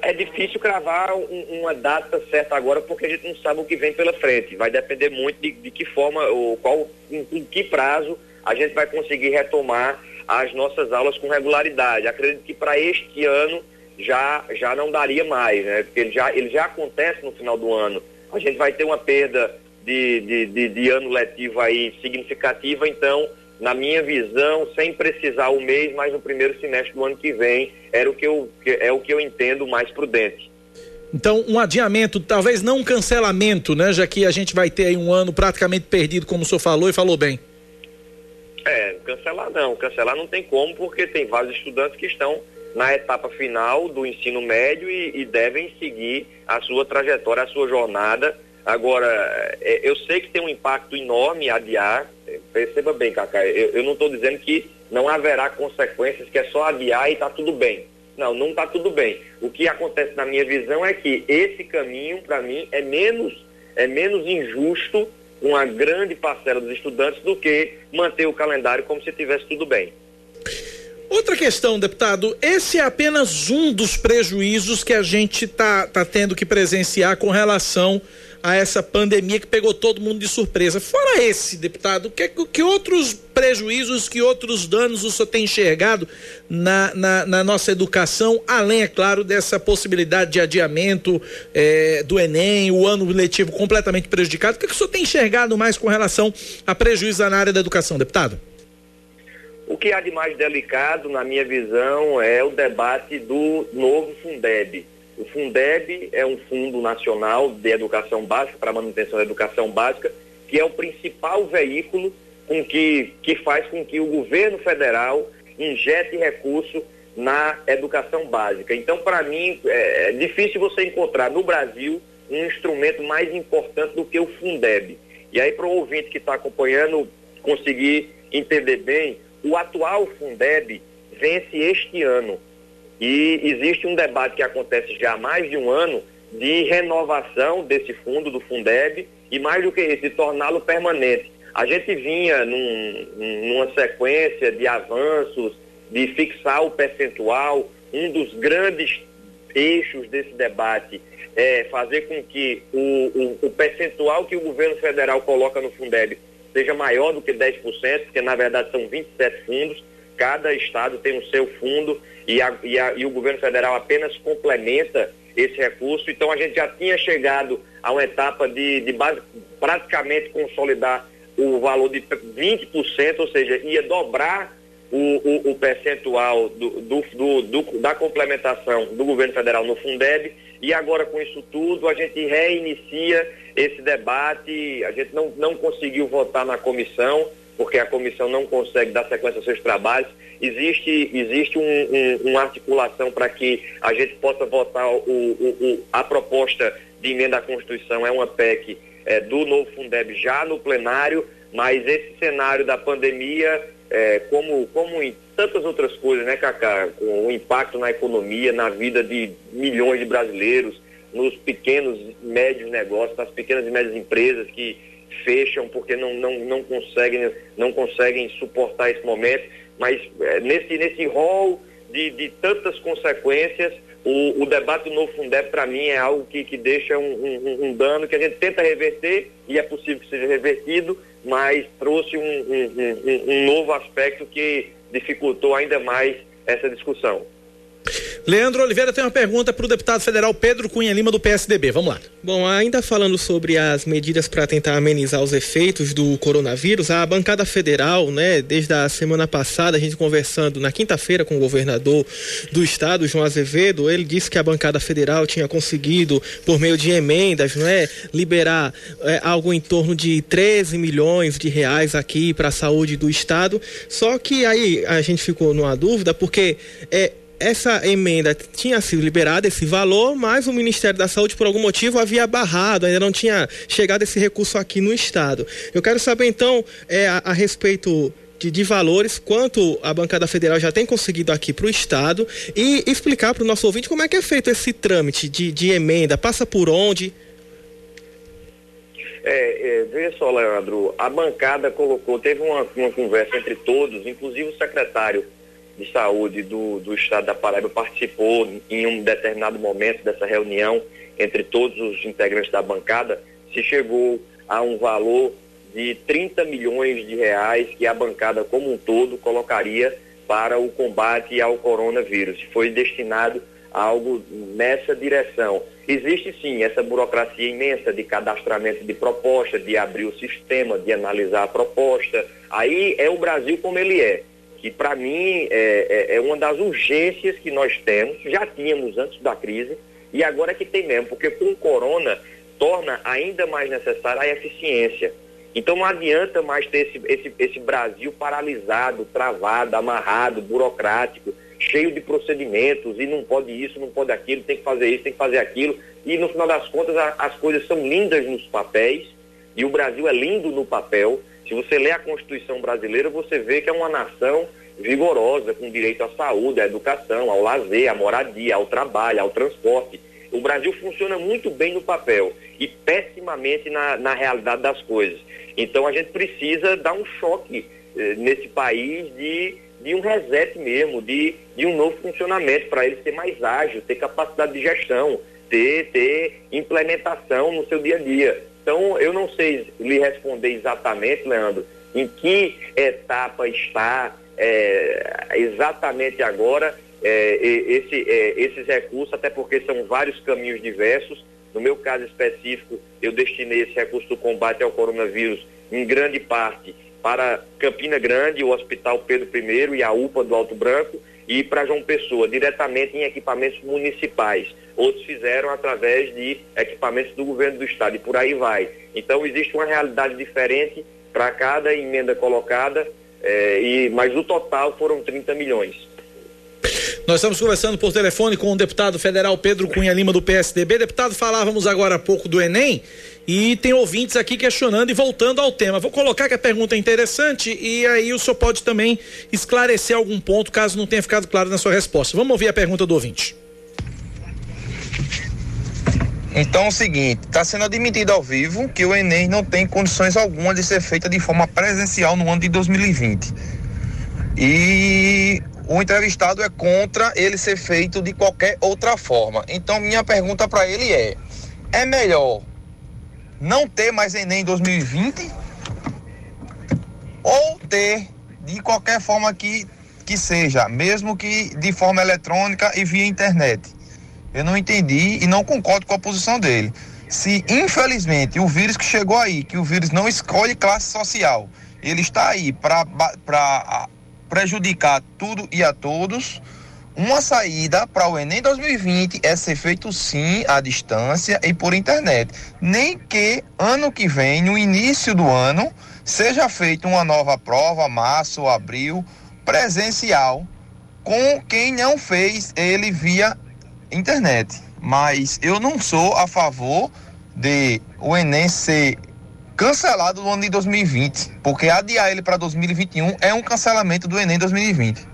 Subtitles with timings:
[0.02, 3.76] É difícil cravar um- uma data certa agora porque a gente não sabe o que
[3.76, 4.56] vem pela frente.
[4.56, 8.74] Vai depender muito de, de que forma, ou qual, em, em que prazo a gente
[8.74, 12.08] vai conseguir retomar as nossas aulas com regularidade.
[12.08, 13.62] Acredito que para este ano
[13.98, 15.82] já, já não daria mais, né?
[15.82, 18.02] Porque ele já, ele já acontece no final do ano.
[18.32, 23.28] A gente vai ter uma perda de, de, de, de ano letivo aí significativa, então,
[23.58, 27.72] na minha visão, sem precisar o mês, mas no primeiro semestre do ano que vem,
[27.92, 30.50] era o que eu, é o que eu entendo mais prudente.
[31.12, 33.92] Então, um adiamento, talvez não um cancelamento, né?
[33.92, 36.88] Já que a gente vai ter aí um ano praticamente perdido, como o senhor falou
[36.88, 37.40] e falou bem.
[38.66, 39.74] É, cancelar não.
[39.74, 42.42] Cancelar não tem como, porque tem vários estudantes que estão
[42.78, 47.68] na etapa final do ensino médio e, e devem seguir a sua trajetória, a sua
[47.68, 48.38] jornada.
[48.64, 49.08] Agora,
[49.60, 52.08] é, eu sei que tem um impacto enorme adiar.
[52.52, 56.68] Perceba bem, Cacá, eu, eu não estou dizendo que não haverá consequências, que é só
[56.68, 57.86] adiar e está tudo bem.
[58.16, 59.20] Não, não está tudo bem.
[59.42, 63.88] O que acontece na minha visão é que esse caminho, para mim, é menos, é
[63.88, 65.08] menos injusto
[65.40, 69.66] com uma grande parcela dos estudantes do que manter o calendário como se tivesse tudo
[69.66, 69.92] bem.
[71.08, 76.36] Outra questão, deputado, esse é apenas um dos prejuízos que a gente está tá tendo
[76.36, 78.00] que presenciar com relação
[78.42, 80.78] a essa pandemia que pegou todo mundo de surpresa.
[80.78, 86.06] Fora esse, deputado, que, que outros prejuízos, que outros danos o senhor tem enxergado
[86.48, 91.20] na, na, na nossa educação, além, é claro, dessa possibilidade de adiamento
[91.54, 94.56] eh, do Enem, o ano letivo completamente prejudicado?
[94.56, 96.32] O que, que o senhor tem enxergado mais com relação
[96.66, 98.38] a prejuízo na área da educação, deputado?
[99.68, 104.86] O que há de mais delicado, na minha visão, é o debate do novo Fundeb.
[105.18, 110.10] O Fundeb é um fundo nacional de educação básica, para manutenção da educação básica,
[110.48, 112.10] que é o principal veículo
[112.46, 116.82] com que, que faz com que o governo federal injete recurso
[117.14, 118.74] na educação básica.
[118.74, 122.00] Então, para mim, é, é difícil você encontrar no Brasil
[122.30, 124.96] um instrumento mais importante do que o Fundeb.
[125.30, 127.06] E aí, para o ouvinte que está acompanhando
[127.42, 130.80] conseguir entender bem, o atual Fundeb
[131.20, 132.38] vence este ano.
[133.00, 137.92] E existe um debate que acontece já há mais de um ano de renovação desse
[137.94, 141.30] fundo, do Fundeb, e mais do que isso, de torná-lo permanente.
[141.54, 145.56] A gente vinha num- numa sequência de avanços,
[145.90, 149.00] de fixar o percentual, um dos grandes
[149.54, 151.00] eixos desse debate
[151.34, 152.78] é fazer com que o,
[153.42, 156.18] o, o percentual que o governo federal coloca no Fundeb
[156.58, 159.84] seja maior do que 10%, porque na verdade são 27 fundos,
[160.16, 164.16] cada estado tem o seu fundo e, a- e a- e o governo federal apenas
[164.18, 166.10] complementa esse recurso.
[166.10, 169.22] Então a gente já tinha chegado a uma etapa de, de base-
[169.60, 174.57] praticamente consolidar o valor de 20%, ou seja, ia dobrar
[174.90, 174.96] o,
[175.48, 180.32] o, o percentual do, do, do- da complementação do governo federal no Fundeb.
[180.60, 186.06] E agora com isso tudo a gente reinicia esse debate, a gente não, não conseguiu
[186.08, 190.08] votar na comissão, porque a comissão não consegue dar sequência aos seus trabalhos.
[190.40, 195.84] Existe, existe um- um- uma articulação para que a gente possa votar o, o- o-
[195.92, 200.58] a proposta de emenda à Constituição, é uma PEC é, do novo Fundeb já no
[200.58, 206.88] plenário, mas esse cenário da pandemia, é, como, como em tantas outras coisas, né, Cacá,
[206.98, 210.80] com o impacto na economia, na vida de milhões de brasileiros,
[211.12, 214.76] nos pequenos e médios negócios, nas pequenas e médias empresas que
[215.24, 219.44] fecham porque não, não, não, conseguem, não conseguem suportar esse momento,
[219.78, 221.60] mas é, nesse, nesse rol
[221.90, 223.72] de, de tantas consequências,
[224.04, 227.64] o, o debate do novo Fundeb, para mim, é algo que, que deixa um, um-
[227.66, 232.16] um dano que a gente tenta reverter, e é possível que seja revertido, mas trouxe
[232.16, 236.16] um, um- um- um novo aspecto que dificultou ainda mais
[236.46, 237.26] essa discussão.
[238.26, 241.72] Leandro Oliveira tem uma pergunta para o deputado federal Pedro Cunha Lima, do PSDB.
[241.72, 242.00] Vamos lá.
[242.22, 247.44] Bom, ainda falando sobre as medidas para tentar amenizar os efeitos do coronavírus, a bancada
[247.44, 252.04] federal, né, desde a semana passada, a gente conversando na quinta-feira com o governador
[252.52, 256.90] do estado, João Azevedo, ele disse que a bancada federal tinha conseguido, por meio de
[256.90, 262.48] emendas, não é, liberar é, algo em torno de 13 milhões de reais aqui para
[262.48, 263.60] a saúde do estado.
[263.88, 266.56] Só que aí a gente ficou numa dúvida, porque
[266.90, 271.60] é essa emenda tinha sido liberada, esse valor, mas o Ministério da Saúde, por algum
[271.60, 275.46] motivo, havia barrado, ainda não tinha chegado esse recurso aqui no Estado.
[275.72, 280.58] Eu quero saber, então, é, a, a respeito de, de, valores, quanto a bancada federal
[280.58, 284.08] já tem conseguido aqui para o Estado e explicar para o nosso ouvinte como é
[284.08, 287.12] que é feito esse trâmite de, de emenda, passa por onde?
[289.24, 294.48] É, é, veja só, Leandro, a bancada colocou, teve uma, uma conversa entre todos, inclusive
[294.48, 295.24] o secretário
[295.78, 300.82] de Saúde do, do Estado da Paraíba participou em um determinado momento dessa reunião
[301.18, 303.20] entre todos os integrantes da bancada,
[303.52, 305.32] se chegou a um valor
[305.74, 311.40] de 30 milhões de reais que a bancada como um todo colocaria para o combate
[311.40, 312.40] ao coronavírus.
[312.52, 315.62] Foi destinado a algo nessa direção.
[315.86, 321.44] Existe sim essa burocracia imensa de cadastramento de proposta, de abrir o sistema, de analisar
[321.44, 322.26] a proposta.
[322.50, 324.22] Aí é o Brasil como ele é,
[324.60, 329.20] que para mim é, é, é, uma das urgências que nós temos, já tínhamos antes
[329.20, 329.76] da crise,
[330.12, 332.18] e agora é que tem mesmo, porque com o corona
[332.58, 335.12] torna ainda mais necessária a eficiência.
[335.54, 342.00] Então não adianta mais ter esse, esse, esse Brasil paralisado, travado, amarrado, burocrático cheio de
[342.00, 345.38] procedimentos e não pode isso, não pode aquilo, tem que fazer isso, tem que fazer
[345.38, 345.76] aquilo.
[346.06, 349.08] E no final das contas a, as coisas são lindas nos papéis
[349.56, 351.20] e o Brasil é lindo no papel.
[351.48, 354.46] Se você lê a Constituição brasileira, você vê que é uma nação
[354.78, 360.00] vigorosa, com direito à saúde, à educação, ao lazer, à moradia, ao trabalho, ao transporte.
[360.30, 365.18] O Brasil funciona muito bem no papel e pessimamente na, na realidade das coisas.
[365.56, 367.64] Então a gente precisa dar um choque
[367.96, 373.00] eh, nesse país de de um reset mesmo, de, de um novo funcionamento, para ele
[373.02, 378.47] ser mais ágil, ter capacidade de gestão, ter, ter implementação no seu dia a dia.
[378.68, 381.64] Então, eu não sei lhe responder exatamente, Leandro,
[381.94, 389.86] em que etapa está é, exatamente agora é, esse, é, esses recursos, até porque são
[389.86, 391.24] vários caminhos diversos.
[391.54, 396.74] No meu caso específico, eu destinei esse recurso do combate ao coronavírus em grande parte
[397.02, 401.64] para Campina Grande, o Hospital Pedro I e a UPA do Alto Branco, e para
[401.64, 404.54] João Pessoa, diretamente em equipamentos municipais.
[404.78, 408.68] Outros fizeram através de equipamentos do governo do estado e por aí vai.
[408.94, 412.86] Então existe uma realidade diferente para cada emenda colocada,
[413.20, 415.74] eh, e, mas o total foram 30 milhões.
[417.08, 420.78] Nós estamos conversando por telefone com o deputado federal Pedro Cunha Lima do PSDB.
[420.78, 422.80] Deputado, falávamos agora há pouco do Enem
[423.26, 425.80] e tem ouvintes aqui questionando e voltando ao tema.
[425.80, 428.96] Vou colocar que a pergunta é interessante e aí o senhor pode também
[429.32, 432.16] esclarecer algum ponto, caso não tenha ficado claro na sua resposta.
[432.16, 433.34] Vamos ouvir a pergunta do ouvinte.
[436.34, 440.16] Então é o seguinte, está sendo admitido ao vivo que o Enem não tem condições
[440.16, 443.34] alguma de ser feita de forma presencial no ano de 2020.
[444.36, 449.44] E o entrevistado é contra ele ser feito de qualquer outra forma.
[449.48, 451.16] Então minha pergunta para ele é:
[451.72, 452.42] é melhor
[453.40, 455.30] não ter mais Enem em 2020
[457.22, 458.06] ou ter
[458.44, 459.66] de qualquer forma que,
[460.06, 463.77] que seja, mesmo que de forma eletrônica e via internet.
[464.38, 466.72] Eu não entendi e não concordo com a posição dele.
[467.08, 471.48] Se infelizmente o vírus que chegou aí, que o vírus não escolhe classe social,
[471.82, 473.88] ele está aí para
[474.28, 476.40] prejudicar tudo e a todos
[476.94, 482.32] uma saída para o Enem 2020 é ser feito sim à distância e por internet.
[482.60, 485.72] Nem que ano que vem, no início do ano,
[486.04, 489.04] seja feita uma nova prova, março ou abril,
[489.44, 490.46] presencial,
[491.02, 493.36] com quem não fez ele via
[493.90, 494.60] internet.
[494.80, 496.90] Mas eu não sou a favor
[497.34, 498.98] de o Enem ser
[499.56, 504.38] cancelado no ano de 2020, porque adiar ele para 2021 é um cancelamento do Enem
[504.38, 505.06] 2020.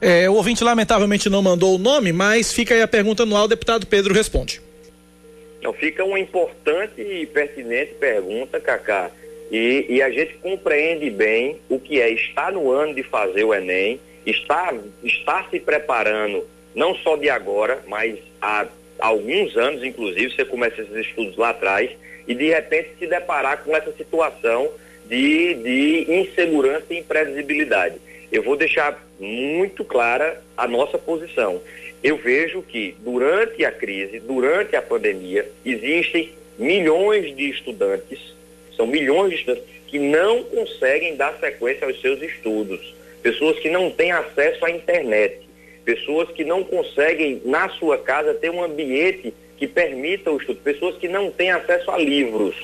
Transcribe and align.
É, 0.00 0.30
o 0.30 0.34
ouvinte 0.34 0.62
lamentavelmente 0.62 1.28
não 1.28 1.42
mandou 1.42 1.74
o 1.74 1.78
nome, 1.78 2.12
mas 2.12 2.52
fica 2.52 2.74
aí 2.74 2.82
a 2.82 2.88
pergunta 2.88 3.26
no 3.26 3.36
ar, 3.36 3.44
o 3.44 3.48
deputado 3.48 3.86
Pedro 3.86 4.14
responde. 4.14 4.60
Então 5.58 5.72
fica 5.72 6.04
uma 6.04 6.18
importante 6.18 7.00
e 7.00 7.26
pertinente 7.26 7.94
pergunta, 7.94 8.60
Cacá. 8.60 9.10
E, 9.50 9.86
e, 9.88 10.02
a 10.02 10.10
gente 10.10 10.34
compreende 10.42 11.08
bem 11.10 11.58
o 11.68 11.80
que 11.80 12.00
é 12.00 12.10
estar 12.10 12.52
no 12.52 12.70
ano 12.70 12.94
de 12.94 13.02
fazer 13.02 13.44
o 13.44 13.54
Enem, 13.54 13.98
estar, 14.26 14.74
estar 15.02 15.48
se 15.50 15.58
preparando, 15.58 16.44
não 16.74 16.94
só 16.96 17.16
de 17.16 17.28
agora, 17.28 17.82
mas 17.86 18.18
há 18.40 18.66
alguns 18.98 19.56
anos, 19.56 19.82
inclusive, 19.82 20.34
você 20.34 20.44
começa 20.44 20.82
esses 20.82 20.94
estudos 20.94 21.36
lá 21.36 21.50
atrás, 21.50 21.90
e 22.26 22.34
de 22.34 22.48
repente 22.48 22.90
se 22.98 23.06
deparar 23.06 23.64
com 23.64 23.74
essa 23.74 23.90
situação 23.92 24.70
de, 25.08 25.54
de 25.54 26.06
insegurança 26.12 26.86
e 26.90 26.98
imprevisibilidade. 26.98 27.96
Eu 28.30 28.42
vou 28.42 28.56
deixar 28.56 29.02
muito 29.18 29.84
clara 29.84 30.42
a 30.56 30.68
nossa 30.68 30.98
posição. 30.98 31.60
Eu 32.02 32.16
vejo 32.16 32.62
que 32.62 32.94
durante 33.00 33.64
a 33.64 33.72
crise, 33.72 34.20
durante 34.20 34.76
a 34.76 34.82
pandemia, 34.82 35.48
existem 35.64 36.32
milhões 36.58 37.34
de 37.34 37.50
estudantes, 37.50 38.34
são 38.76 38.86
milhões 38.86 39.30
de 39.30 39.36
estudantes 39.36 39.64
que 39.86 39.98
não 39.98 40.44
conseguem 40.44 41.16
dar 41.16 41.38
sequência 41.40 41.86
aos 41.86 42.00
seus 42.00 42.20
estudos, 42.20 42.94
pessoas 43.22 43.58
que 43.58 43.70
não 43.70 43.90
têm 43.90 44.12
acesso 44.12 44.64
à 44.64 44.70
internet, 44.70 45.47
pessoas 45.88 46.30
que 46.32 46.44
não 46.44 46.62
conseguem 46.62 47.40
na 47.46 47.70
sua 47.70 47.96
casa 47.96 48.34
ter 48.34 48.50
um 48.50 48.62
ambiente 48.62 49.32
que 49.56 49.66
permita 49.66 50.30
o 50.30 50.36
estudo, 50.36 50.60
pessoas 50.60 50.98
que 50.98 51.08
não 51.08 51.30
têm 51.30 51.50
acesso 51.50 51.90
a 51.90 51.96
livros, 51.96 52.54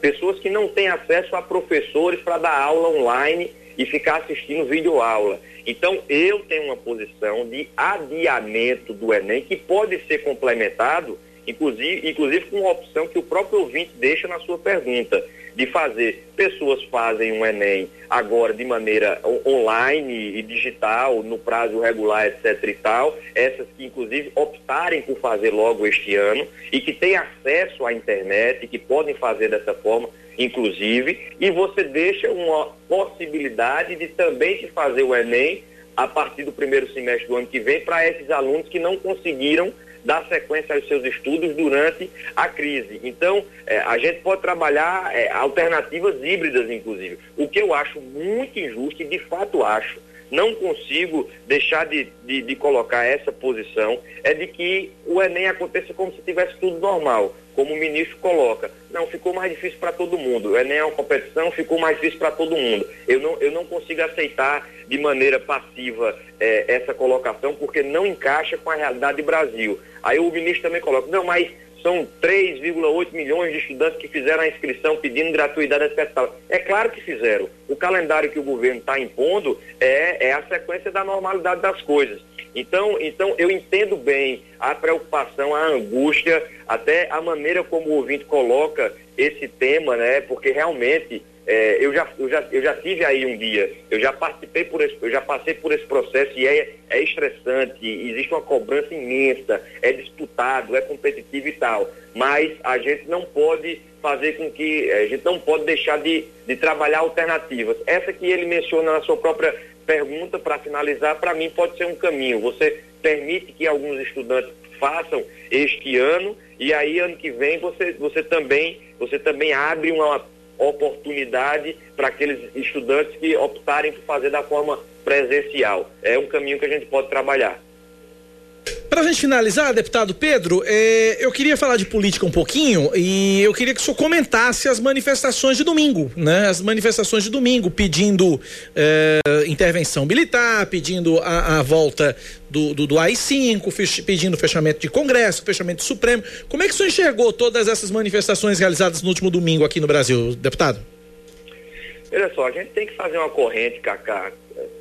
pessoas 0.00 0.40
que 0.40 0.50
não 0.50 0.66
têm 0.66 0.88
acesso 0.88 1.36
a 1.36 1.40
professores 1.40 2.18
para 2.22 2.38
dar 2.38 2.58
aula 2.58 2.88
online 2.88 3.52
e 3.78 3.86
ficar 3.86 4.16
assistindo 4.16 4.64
vídeo 4.64 5.00
aula. 5.00 5.38
Então, 5.64 6.02
eu 6.08 6.40
tenho 6.40 6.64
uma 6.64 6.76
posição 6.76 7.48
de 7.48 7.68
adiamento 7.76 8.92
do 8.92 9.14
Enem 9.14 9.42
que 9.42 9.54
pode 9.54 10.00
ser 10.08 10.24
complementado, 10.24 11.16
inclusive, 11.46 12.08
inclusive 12.08 12.46
com 12.46 12.60
uma 12.60 12.70
opção 12.72 13.06
que 13.06 13.18
o 13.18 13.22
próprio 13.22 13.60
ouvinte 13.60 13.92
deixa 13.98 14.28
na 14.28 14.38
sua 14.40 14.58
pergunta 14.58 15.22
de 15.54 15.66
fazer. 15.66 16.24
Pessoas 16.34 16.82
fazem 16.84 17.32
um 17.32 17.44
Enem 17.44 17.88
agora 18.08 18.52
de 18.52 18.64
maneira 18.64 19.20
online 19.46 20.38
e 20.38 20.42
digital, 20.42 21.22
no 21.22 21.38
prazo 21.38 21.80
regular, 21.80 22.26
etc. 22.26 22.68
e 22.68 22.74
tal. 22.74 23.16
Essas 23.34 23.66
que, 23.76 23.84
inclusive, 23.84 24.32
optarem 24.34 25.02
por 25.02 25.18
fazer 25.18 25.50
logo 25.50 25.86
este 25.86 26.14
ano 26.16 26.46
e 26.70 26.80
que 26.80 26.92
têm 26.92 27.16
acesso 27.16 27.84
à 27.86 27.92
internet 27.92 28.64
e 28.64 28.68
que 28.68 28.78
podem 28.78 29.14
fazer 29.14 29.48
dessa 29.48 29.74
forma, 29.74 30.08
inclusive. 30.38 31.18
E 31.38 31.50
você 31.50 31.84
deixa 31.84 32.30
uma 32.30 32.72
possibilidade 32.88 33.96
de 33.96 34.08
também 34.08 34.58
se 34.58 34.68
fazer 34.68 35.02
o 35.02 35.14
Enem 35.14 35.64
a 35.94 36.08
partir 36.08 36.44
do 36.44 36.52
primeiro 36.52 36.90
semestre 36.92 37.28
do 37.28 37.36
ano 37.36 37.46
que 37.46 37.60
vem 37.60 37.80
para 37.80 38.08
esses 38.08 38.30
alunos 38.30 38.68
que 38.68 38.78
não 38.78 38.96
conseguiram 38.96 39.72
dar 40.04 40.26
sequência 40.28 40.74
aos 40.74 40.86
seus 40.88 41.04
estudos 41.04 41.54
durante 41.54 42.10
a 42.34 42.48
crise. 42.48 43.00
Então, 43.02 43.44
é, 43.66 43.78
a 43.78 43.98
gente 43.98 44.20
pode 44.20 44.42
trabalhar 44.42 45.14
é, 45.14 45.30
alternativas 45.30 46.16
híbridas, 46.22 46.70
inclusive. 46.70 47.18
O 47.36 47.48
que 47.48 47.60
eu 47.60 47.74
acho 47.74 48.00
muito 48.00 48.58
injusto 48.58 49.02
e 49.02 49.06
de 49.06 49.18
fato 49.18 49.64
acho, 49.64 50.00
não 50.30 50.54
consigo 50.54 51.28
deixar 51.46 51.84
de, 51.86 52.08
de, 52.24 52.42
de 52.42 52.56
colocar 52.56 53.04
essa 53.04 53.30
posição, 53.30 53.98
é 54.24 54.32
de 54.32 54.46
que 54.46 54.90
o 55.06 55.22
Enem 55.22 55.46
aconteça 55.46 55.92
como 55.92 56.12
se 56.12 56.22
tivesse 56.22 56.56
tudo 56.56 56.78
normal 56.78 57.34
como 57.54 57.74
o 57.74 57.76
ministro 57.76 58.16
coloca. 58.18 58.70
Não, 58.90 59.06
ficou 59.06 59.32
mais 59.32 59.52
difícil 59.52 59.78
para 59.78 59.92
todo 59.92 60.18
mundo. 60.18 60.50
O 60.50 60.58
Enem 60.58 60.78
é 60.78 60.84
uma 60.84 60.94
competição, 60.94 61.50
ficou 61.50 61.78
mais 61.78 61.96
difícil 61.96 62.18
para 62.18 62.30
todo 62.30 62.56
mundo. 62.56 62.86
Eu 63.06 63.20
não, 63.20 63.36
eu 63.40 63.50
não 63.52 63.64
consigo 63.64 64.02
aceitar 64.02 64.68
de 64.92 64.98
maneira 64.98 65.40
passiva 65.40 66.14
é, 66.38 66.66
essa 66.68 66.92
colocação, 66.92 67.54
porque 67.54 67.82
não 67.82 68.06
encaixa 68.06 68.58
com 68.58 68.68
a 68.68 68.74
realidade 68.74 69.22
do 69.22 69.24
Brasil. 69.24 69.80
Aí 70.02 70.18
o 70.18 70.30
ministro 70.30 70.64
também 70.64 70.82
coloca, 70.82 71.10
não, 71.10 71.24
mas 71.24 71.50
são 71.82 72.06
3,8 72.20 73.10
milhões 73.12 73.52
de 73.52 73.58
estudantes 73.58 73.98
que 73.98 74.06
fizeram 74.06 74.42
a 74.42 74.48
inscrição 74.48 74.98
pedindo 74.98 75.32
gratuidade, 75.32 75.84
etc. 75.84 76.28
É 76.50 76.58
claro 76.58 76.90
que 76.90 77.00
fizeram. 77.00 77.48
O 77.66 77.74
calendário 77.74 78.30
que 78.30 78.38
o 78.38 78.42
governo 78.42 78.80
está 78.80 79.00
impondo 79.00 79.58
é, 79.80 80.28
é 80.28 80.32
a 80.34 80.42
sequência 80.42 80.92
da 80.92 81.02
normalidade 81.02 81.62
das 81.62 81.80
coisas. 81.80 82.20
Então, 82.54 82.98
então, 83.00 83.34
eu 83.38 83.50
entendo 83.50 83.96
bem 83.96 84.42
a 84.60 84.74
preocupação, 84.74 85.54
a 85.54 85.68
angústia, 85.68 86.44
até 86.68 87.10
a 87.10 87.22
maneira 87.22 87.64
como 87.64 87.88
o 87.88 87.94
ouvinte 87.94 88.26
coloca 88.26 88.92
esse 89.16 89.48
tema, 89.48 89.96
né? 89.96 90.20
Porque 90.20 90.50
realmente 90.50 91.22
é, 91.46 91.78
eu, 91.80 91.92
já, 91.92 92.08
eu, 92.18 92.28
já, 92.28 92.44
eu 92.52 92.62
já 92.62 92.74
tive 92.74 93.04
aí 93.04 93.26
um 93.26 93.36
dia, 93.36 93.72
eu 93.90 93.98
já 93.98 94.12
participei 94.12 94.64
por 94.64 94.80
esse, 94.80 94.96
eu 95.02 95.10
já 95.10 95.20
passei 95.20 95.54
por 95.54 95.72
esse 95.72 95.84
processo 95.84 96.32
e 96.36 96.46
é, 96.46 96.74
é 96.88 97.02
estressante, 97.02 97.84
existe 97.84 98.32
uma 98.32 98.40
cobrança 98.40 98.94
imensa, 98.94 99.60
é 99.80 99.92
disputado, 99.92 100.76
é 100.76 100.80
competitivo 100.80 101.48
e 101.48 101.52
tal. 101.52 101.90
Mas 102.14 102.52
a 102.62 102.78
gente 102.78 103.08
não 103.08 103.22
pode 103.22 103.80
fazer 104.00 104.34
com 104.34 104.50
que, 104.50 104.90
a 104.92 105.06
gente 105.06 105.24
não 105.24 105.38
pode 105.38 105.64
deixar 105.64 105.98
de, 105.98 106.24
de 106.46 106.56
trabalhar 106.56 107.00
alternativas. 107.00 107.76
Essa 107.86 108.12
que 108.12 108.26
ele 108.26 108.46
menciona 108.46 108.92
na 108.92 109.00
sua 109.02 109.16
própria 109.16 109.54
pergunta 109.84 110.38
para 110.38 110.58
finalizar, 110.58 111.18
para 111.18 111.34
mim 111.34 111.50
pode 111.50 111.76
ser 111.76 111.86
um 111.86 111.94
caminho. 111.94 112.40
Você 112.40 112.80
permite 113.00 113.52
que 113.52 113.66
alguns 113.66 114.00
estudantes 114.00 114.52
façam 114.78 115.24
este 115.50 115.96
ano 115.96 116.36
e 116.58 116.72
aí 116.72 116.98
ano 116.98 117.16
que 117.16 117.30
vem 117.30 117.58
você, 117.58 117.92
você 117.92 118.22
também 118.22 118.80
você 118.98 119.18
também 119.18 119.52
abre 119.52 119.90
uma 119.90 120.24
oportunidade 120.58 121.76
para 121.96 122.08
aqueles 122.08 122.50
estudantes 122.54 123.16
que 123.18 123.36
optarem 123.36 123.92
por 123.92 124.02
fazer 124.04 124.30
da 124.30 124.42
forma 124.42 124.78
presencial. 125.04 125.90
É 126.02 126.18
um 126.18 126.26
caminho 126.26 126.58
que 126.58 126.66
a 126.66 126.68
gente 126.68 126.86
pode 126.86 127.08
trabalhar. 127.08 127.60
Para 128.88 129.00
a 129.00 129.04
gente 129.04 129.22
finalizar, 129.22 129.72
deputado 129.72 130.14
Pedro, 130.14 130.62
é, 130.66 131.16
eu 131.18 131.32
queria 131.32 131.56
falar 131.56 131.78
de 131.78 131.86
política 131.86 132.26
um 132.26 132.30
pouquinho 132.30 132.90
e 132.94 133.40
eu 133.42 133.52
queria 133.54 133.74
que 133.74 133.80
o 133.80 133.82
senhor 133.82 133.96
comentasse 133.96 134.68
as 134.68 134.78
manifestações 134.78 135.56
de 135.56 135.64
domingo, 135.64 136.12
né? 136.14 136.46
As 136.46 136.60
manifestações 136.60 137.24
de 137.24 137.30
domingo 137.30 137.70
pedindo 137.70 138.38
é, 138.76 139.18
intervenção 139.46 140.04
militar, 140.04 140.66
pedindo 140.66 141.18
a, 141.20 141.58
a 141.58 141.62
volta 141.62 142.14
do, 142.52 142.74
do, 142.74 142.86
do 142.86 142.98
AI-5, 142.98 143.70
fech, 143.70 144.02
pedindo 144.02 144.36
fechamento 144.36 144.80
de 144.80 144.90
Congresso, 144.90 145.42
fechamento 145.42 145.82
Supremo. 145.82 146.22
Como 146.50 146.62
é 146.62 146.66
que 146.66 146.74
o 146.74 146.76
senhor 146.76 146.88
enxergou 146.88 147.32
todas 147.32 147.66
essas 147.66 147.90
manifestações 147.90 148.58
realizadas 148.58 149.02
no 149.02 149.08
último 149.08 149.30
domingo 149.30 149.64
aqui 149.64 149.80
no 149.80 149.86
Brasil, 149.86 150.36
deputado? 150.36 150.78
Olha 152.12 152.30
só, 152.34 152.48
a 152.48 152.50
gente 152.50 152.68
tem 152.72 152.86
que 152.86 152.94
fazer 152.94 153.16
uma 153.16 153.30
corrente, 153.30 153.80
Cacá, 153.80 154.30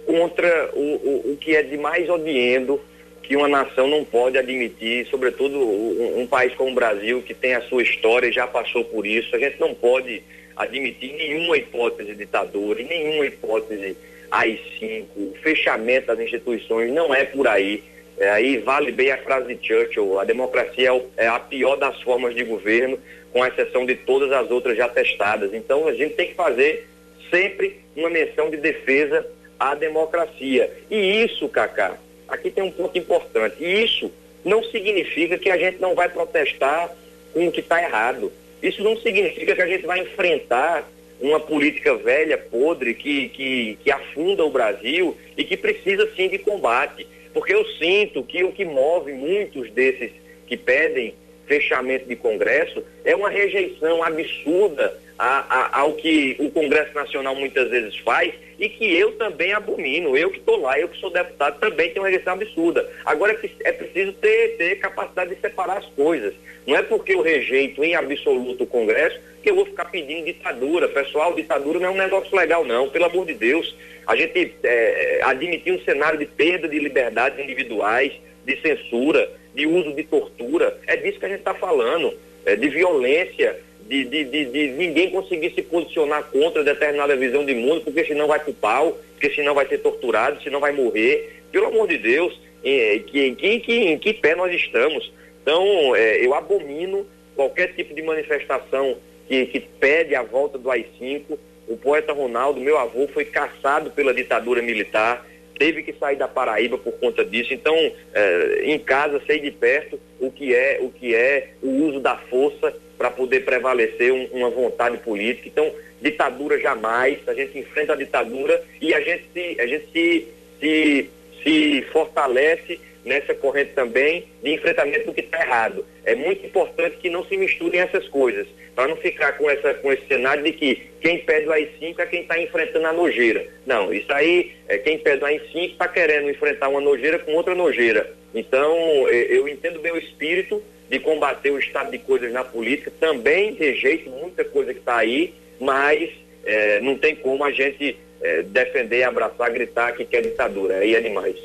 contra 0.06 0.70
o, 0.74 0.82
o, 0.82 1.32
o 1.32 1.38
que 1.38 1.56
é 1.56 1.64
de 1.64 1.78
mais 1.78 2.10
odiando 2.10 2.82
que 3.24 3.38
uma 3.38 3.48
nação 3.48 3.88
não 3.88 4.04
pode 4.04 4.38
admitir, 4.38 5.08
sobretudo 5.08 5.58
um, 5.58 6.22
um, 6.22 6.28
país 6.28 6.54
como 6.56 6.72
o 6.72 6.76
Brasil, 6.76 7.22
que 7.22 7.34
tem 7.34 7.54
a 7.54 7.62
sua 7.62 7.82
história 7.82 8.28
e 8.28 8.34
já 8.34 8.46
passou 8.46 8.84
por 8.84 9.08
isso, 9.08 9.34
a 9.34 9.40
gente 9.40 9.58
não 9.58 9.74
pode 9.74 10.22
admitir 10.58 11.14
nenhuma 11.14 11.56
hipótese 11.56 12.10
de 12.10 12.18
ditadura, 12.18 12.84
nenhuma 12.84 13.26
hipótese 13.26 13.96
AI-5, 14.32 15.06
o 15.16 15.34
fechamento 15.44 16.08
das 16.08 16.20
instituições 16.20 16.92
não 16.92 17.14
é 17.14 17.26
por 17.26 17.48
aí. 17.48 17.84
É, 18.18 18.30
aí 18.30 18.58
vale 18.58 18.92
bem 18.92 19.12
a 19.12 19.18
frase 19.18 19.54
de 19.54 19.68
Churchill, 19.68 20.20
a 20.20 20.24
democracia 20.24 20.92
é, 21.18 21.26
é 21.26 21.28
a 21.28 21.40
pior 21.40 21.76
das 21.76 22.02
formas 22.02 22.36
de 22.36 22.44
governo, 22.44 22.98
com 23.34 23.46
exceção 23.46 23.86
de 23.86 23.96
todas 23.96 24.32
as 24.32 24.50
outras 24.52 24.78
já 24.78 24.88
testadas. 24.88 25.54
Então 25.54 25.88
a 25.88 25.94
gente 25.94 26.16
tem 26.16 26.28
que 26.28 26.36
fazer 26.36 26.88
sempre 27.30 27.80
uma 27.96 28.10
menção 28.10 28.50
de 28.50 28.58
defesa 28.58 29.26
à 29.60 29.74
democracia. 29.76 30.72
E 30.90 31.24
isso, 31.24 31.48
Cacá, 31.50 31.98
aqui 32.28 32.50
tem 32.50 32.64
um 32.64 32.72
ponto 32.72 32.98
importante. 32.98 33.56
E 33.60 33.84
isso 33.84 34.12
não 34.44 34.64
significa 34.64 35.38
que 35.38 35.50
a 35.50 35.58
gente 35.58 35.80
não 35.80 35.96
vai 35.96 36.10
protestar 36.10 36.92
com 37.34 37.48
o 37.48 37.52
que 37.52 37.62
está 37.62 37.82
errado. 37.82 38.32
Isso 38.62 38.84
não 38.84 38.96
significa 38.98 39.56
que 39.56 39.62
a 39.62 39.68
gente 39.68 39.86
vai 39.86 40.00
enfrentar 40.00 40.88
uma 41.22 41.40
política 41.40 41.96
velha, 41.96 42.38
podre, 42.38 42.94
que, 42.94 43.30
que, 43.30 43.78
que 43.84 43.92
afunda 43.92 44.44
o 44.44 44.50
Brasil 44.50 45.16
e 45.38 45.44
que 45.44 45.56
precisa 45.56 46.10
sim 46.16 46.28
de 46.28 46.40
combate. 46.40 47.08
Porque 47.34 47.54
eu 47.54 47.66
sinto 47.78 48.24
que 48.24 48.44
o 48.44 48.52
que 48.52 48.66
move 48.66 49.14
muitos 49.14 49.72
desses 49.72 50.12
que 50.48 50.58
pedem 50.58 51.14
fechamento 51.46 52.08
de 52.08 52.16
Congresso 52.16 52.84
é 53.06 53.16
uma 53.16 53.30
rejeição 53.30 54.04
absurda 54.04 55.00
a, 55.18 55.40
a, 55.56 55.80
ao 55.82 55.94
que 55.94 56.36
o 56.40 56.50
Congresso 56.50 56.94
Nacional 56.96 57.36
muitas 57.36 57.70
vezes 57.70 57.98
faz 58.00 58.34
e 58.58 58.68
que 58.68 58.86
eu 58.96 59.12
também 59.14 59.54
abomino. 59.54 60.18
Eu 60.18 60.32
que 60.32 60.40
estou 60.40 60.60
lá, 60.60 60.80
eu 60.80 60.88
que 60.88 61.00
sou 61.00 61.12
deputado, 61.12 61.60
também 61.60 61.90
tenho 61.90 62.02
uma 62.02 62.10
rejeição 62.10 62.34
absurda. 62.34 62.90
Agora 63.06 63.34
é, 63.34 63.70
é 63.70 63.72
preciso 63.72 64.14
ter, 64.14 64.58
ter 64.58 64.80
capacidade 64.80 65.36
de 65.36 65.42
separar 65.42 65.78
as 65.78 65.86
coisas. 65.88 66.34
Não 66.66 66.76
é 66.76 66.82
porque 66.82 67.14
eu 67.14 67.22
rejeito 67.22 67.84
em 67.84 67.96
absoluto 67.96 68.64
o 68.64 68.68
Congresso 68.68 69.20
que 69.42 69.50
eu 69.50 69.56
vou 69.56 69.66
ficar 69.66 69.86
pedindo 69.86 70.26
ditadura. 70.26 70.88
Pessoal, 70.88 71.34
ditadura 71.34 71.80
não 71.80 71.88
é 71.88 71.92
um 71.92 71.98
negócio 71.98 72.36
legal, 72.36 72.64
não, 72.64 72.90
pelo 72.90 73.06
amor 73.06 73.26
de 73.26 73.34
Deus. 73.34 73.76
A 74.06 74.16
gente 74.16 74.54
é, 74.64 75.22
admitir 75.24 75.74
um 75.74 75.82
cenário 75.82 76.20
de 76.20 76.26
perda 76.26 76.68
de 76.68 76.80
liberdades 76.80 77.40
individuais, 77.40 78.14
de 78.46 78.60
censura, 78.62 79.30
de 79.54 79.68
uso 79.68 79.94
de 79.94 80.04
tortura, 80.04 80.80
é 80.88 80.96
disso 80.96 81.20
que 81.20 81.26
a 81.26 81.30
gente 81.30 81.40
está 81.40 81.54
falando, 81.54 82.14
é, 82.46 82.56
de 82.56 82.70
violência, 82.70 83.60
de, 83.88 84.06
de, 84.06 84.24
de, 84.24 84.46
de, 84.46 84.68
ninguém 84.70 85.10
conseguir 85.10 85.54
se 85.54 85.62
posicionar 85.62 86.24
contra 86.32 86.64
determinada 86.64 87.16
visão 87.16 87.46
de 87.46 87.54
mundo, 87.54 87.82
porque 87.82 88.06
senão 88.06 88.28
vai 88.28 88.40
pro 88.40 88.54
pau, 88.54 88.98
porque 89.14 89.36
senão 89.36 89.54
vai 89.54 89.68
ser 89.68 89.80
torturado, 89.80 90.42
senão 90.42 90.60
vai 90.60 90.72
morrer. 90.72 91.42
Pelo 91.52 91.68
amor 91.68 91.88
de 91.88 91.98
Deus, 91.98 92.40
em, 92.64 93.04
em, 93.14 93.38
em, 93.42 93.92
em 93.92 93.98
que 93.98 94.14
pé 94.14 94.36
nós 94.36 94.54
estamos? 94.54 95.12
Então, 95.42 95.96
é, 95.96 96.26
eu 96.26 96.34
abomino 96.34 97.06
qualquer 97.36 97.74
tipo 97.74 97.94
de 97.94 98.02
manifestação 98.02 98.98
que, 99.28 99.46
que 99.46 99.60
pede 99.60 100.16
a 100.16 100.24
volta 100.24 100.58
do 100.58 100.70
AI-5. 100.70 101.38
O 101.68 101.78
poeta 101.78 102.14
Ronaldo, 102.14 102.60
meu 102.60 102.78
avô, 102.78 103.08
foi 103.08 103.26
caçado 103.26 103.92
pela 103.92 104.14
ditadura 104.14 104.62
militar 104.62 105.26
teve 105.62 105.84
que 105.84 105.94
sair 105.94 106.16
da 106.16 106.28
Paraíba 106.28 106.76
por 106.76 106.94
conta 106.94 107.24
disso. 107.24 107.54
Então, 107.54 107.76
é, 108.16 108.62
em 108.64 108.80
casa, 108.80 109.22
sei 109.28 109.40
de 109.40 109.52
perto 109.52 110.00
o 110.20 110.32
que 110.32 110.56
é 110.56 110.80
o 110.82 110.90
que 110.90 111.14
é 111.14 111.50
o 111.62 111.70
uso 111.70 112.00
da 112.00 112.18
força 112.18 112.74
para 112.98 113.12
poder 113.12 113.46
prevalecer 113.46 114.12
um, 114.12 114.26
uma 114.32 114.50
vontade 114.50 114.98
política. 114.98 115.48
Então, 115.48 115.72
ditadura 116.02 116.60
jamais. 116.60 117.20
A 117.28 117.36
gente 117.36 117.60
enfrenta 117.60 117.94
a 117.94 117.96
ditadura 117.96 118.60
e 118.82 118.92
a 118.92 119.02
gente 119.02 119.26
se, 119.32 119.62
a 119.62 119.68
gente 119.68 119.86
se, 119.94 120.28
se, 120.60 121.10
se 121.44 121.82
fortalece 121.94 122.80
nessa 123.06 123.34
corrente 123.34 123.72
também 123.74 124.26
de 124.44 124.54
enfrentamento 124.54 125.06
do 125.06 125.14
que 125.14 125.22
está 125.22 125.42
errado. 125.42 125.86
É 126.06 126.16
muito 126.16 126.46
importante 126.46 126.98
que 126.98 127.10
não 127.10 127.26
se 127.26 127.38
misturem 127.38 127.80
essas 127.80 128.08
coisas, 128.08 128.48
para 128.76 128.88
não 128.88 128.96
ficar 128.96 129.38
com, 129.38 129.50
essa, 129.50 129.74
com 129.76 129.92
esse 129.92 130.06
cenário 130.08 130.44
de 130.44 130.52
que 130.54 130.82
quem 131.02 131.20
pede 131.20 131.48
o 131.48 131.52
AI-5 131.52 132.00
é 132.00 132.06
quem 132.06 132.22
está 132.22 132.40
enfrentando 132.40 132.88
a 132.88 132.94
nojeira. 132.94 133.46
Não, 133.66 133.94
isso 133.94 134.12
aí, 134.14 134.52
é, 134.68 134.78
quem 134.78 134.98
pede 134.98 135.24
o 135.24 135.26
AI-5 135.26 135.72
está 135.72 135.88
querendo 135.88 136.30
enfrentar 136.30 136.70
uma 136.70 136.82
nojeira 136.82 137.20
com 137.20 137.34
outra 137.34 137.56
nojeira. 137.56 138.14
Então, 138.34 139.08
eu 139.10 139.48
entendo 139.48 139.80
bem 139.80 139.92
o 139.92 139.98
espírito 139.98 140.64
de 140.90 141.00
combater 141.00 141.52
o 141.52 141.60
estado 141.60 141.92
de 141.92 141.98
coisas 141.98 142.32
na 142.32 142.44
política, 142.44 142.92
também 143.00 143.54
rejeito 143.54 144.10
muita 144.10 144.44
coisa 144.44 144.74
que 144.74 144.80
está 144.80 144.98
aí, 144.98 145.34
mas 145.60 146.10
é, 146.44 146.80
não 146.82 146.98
tem 146.98 147.16
como 147.16 147.44
a 147.44 147.52
gente 147.52 147.98
é, 148.22 148.44
defender, 148.44 149.04
abraçar, 149.04 149.52
gritar 149.52 149.92
que 149.94 150.06
quer 150.06 150.22
ditadura. 150.22 150.76
Aí 150.78 150.96
é 150.96 151.02
demais. 151.02 151.36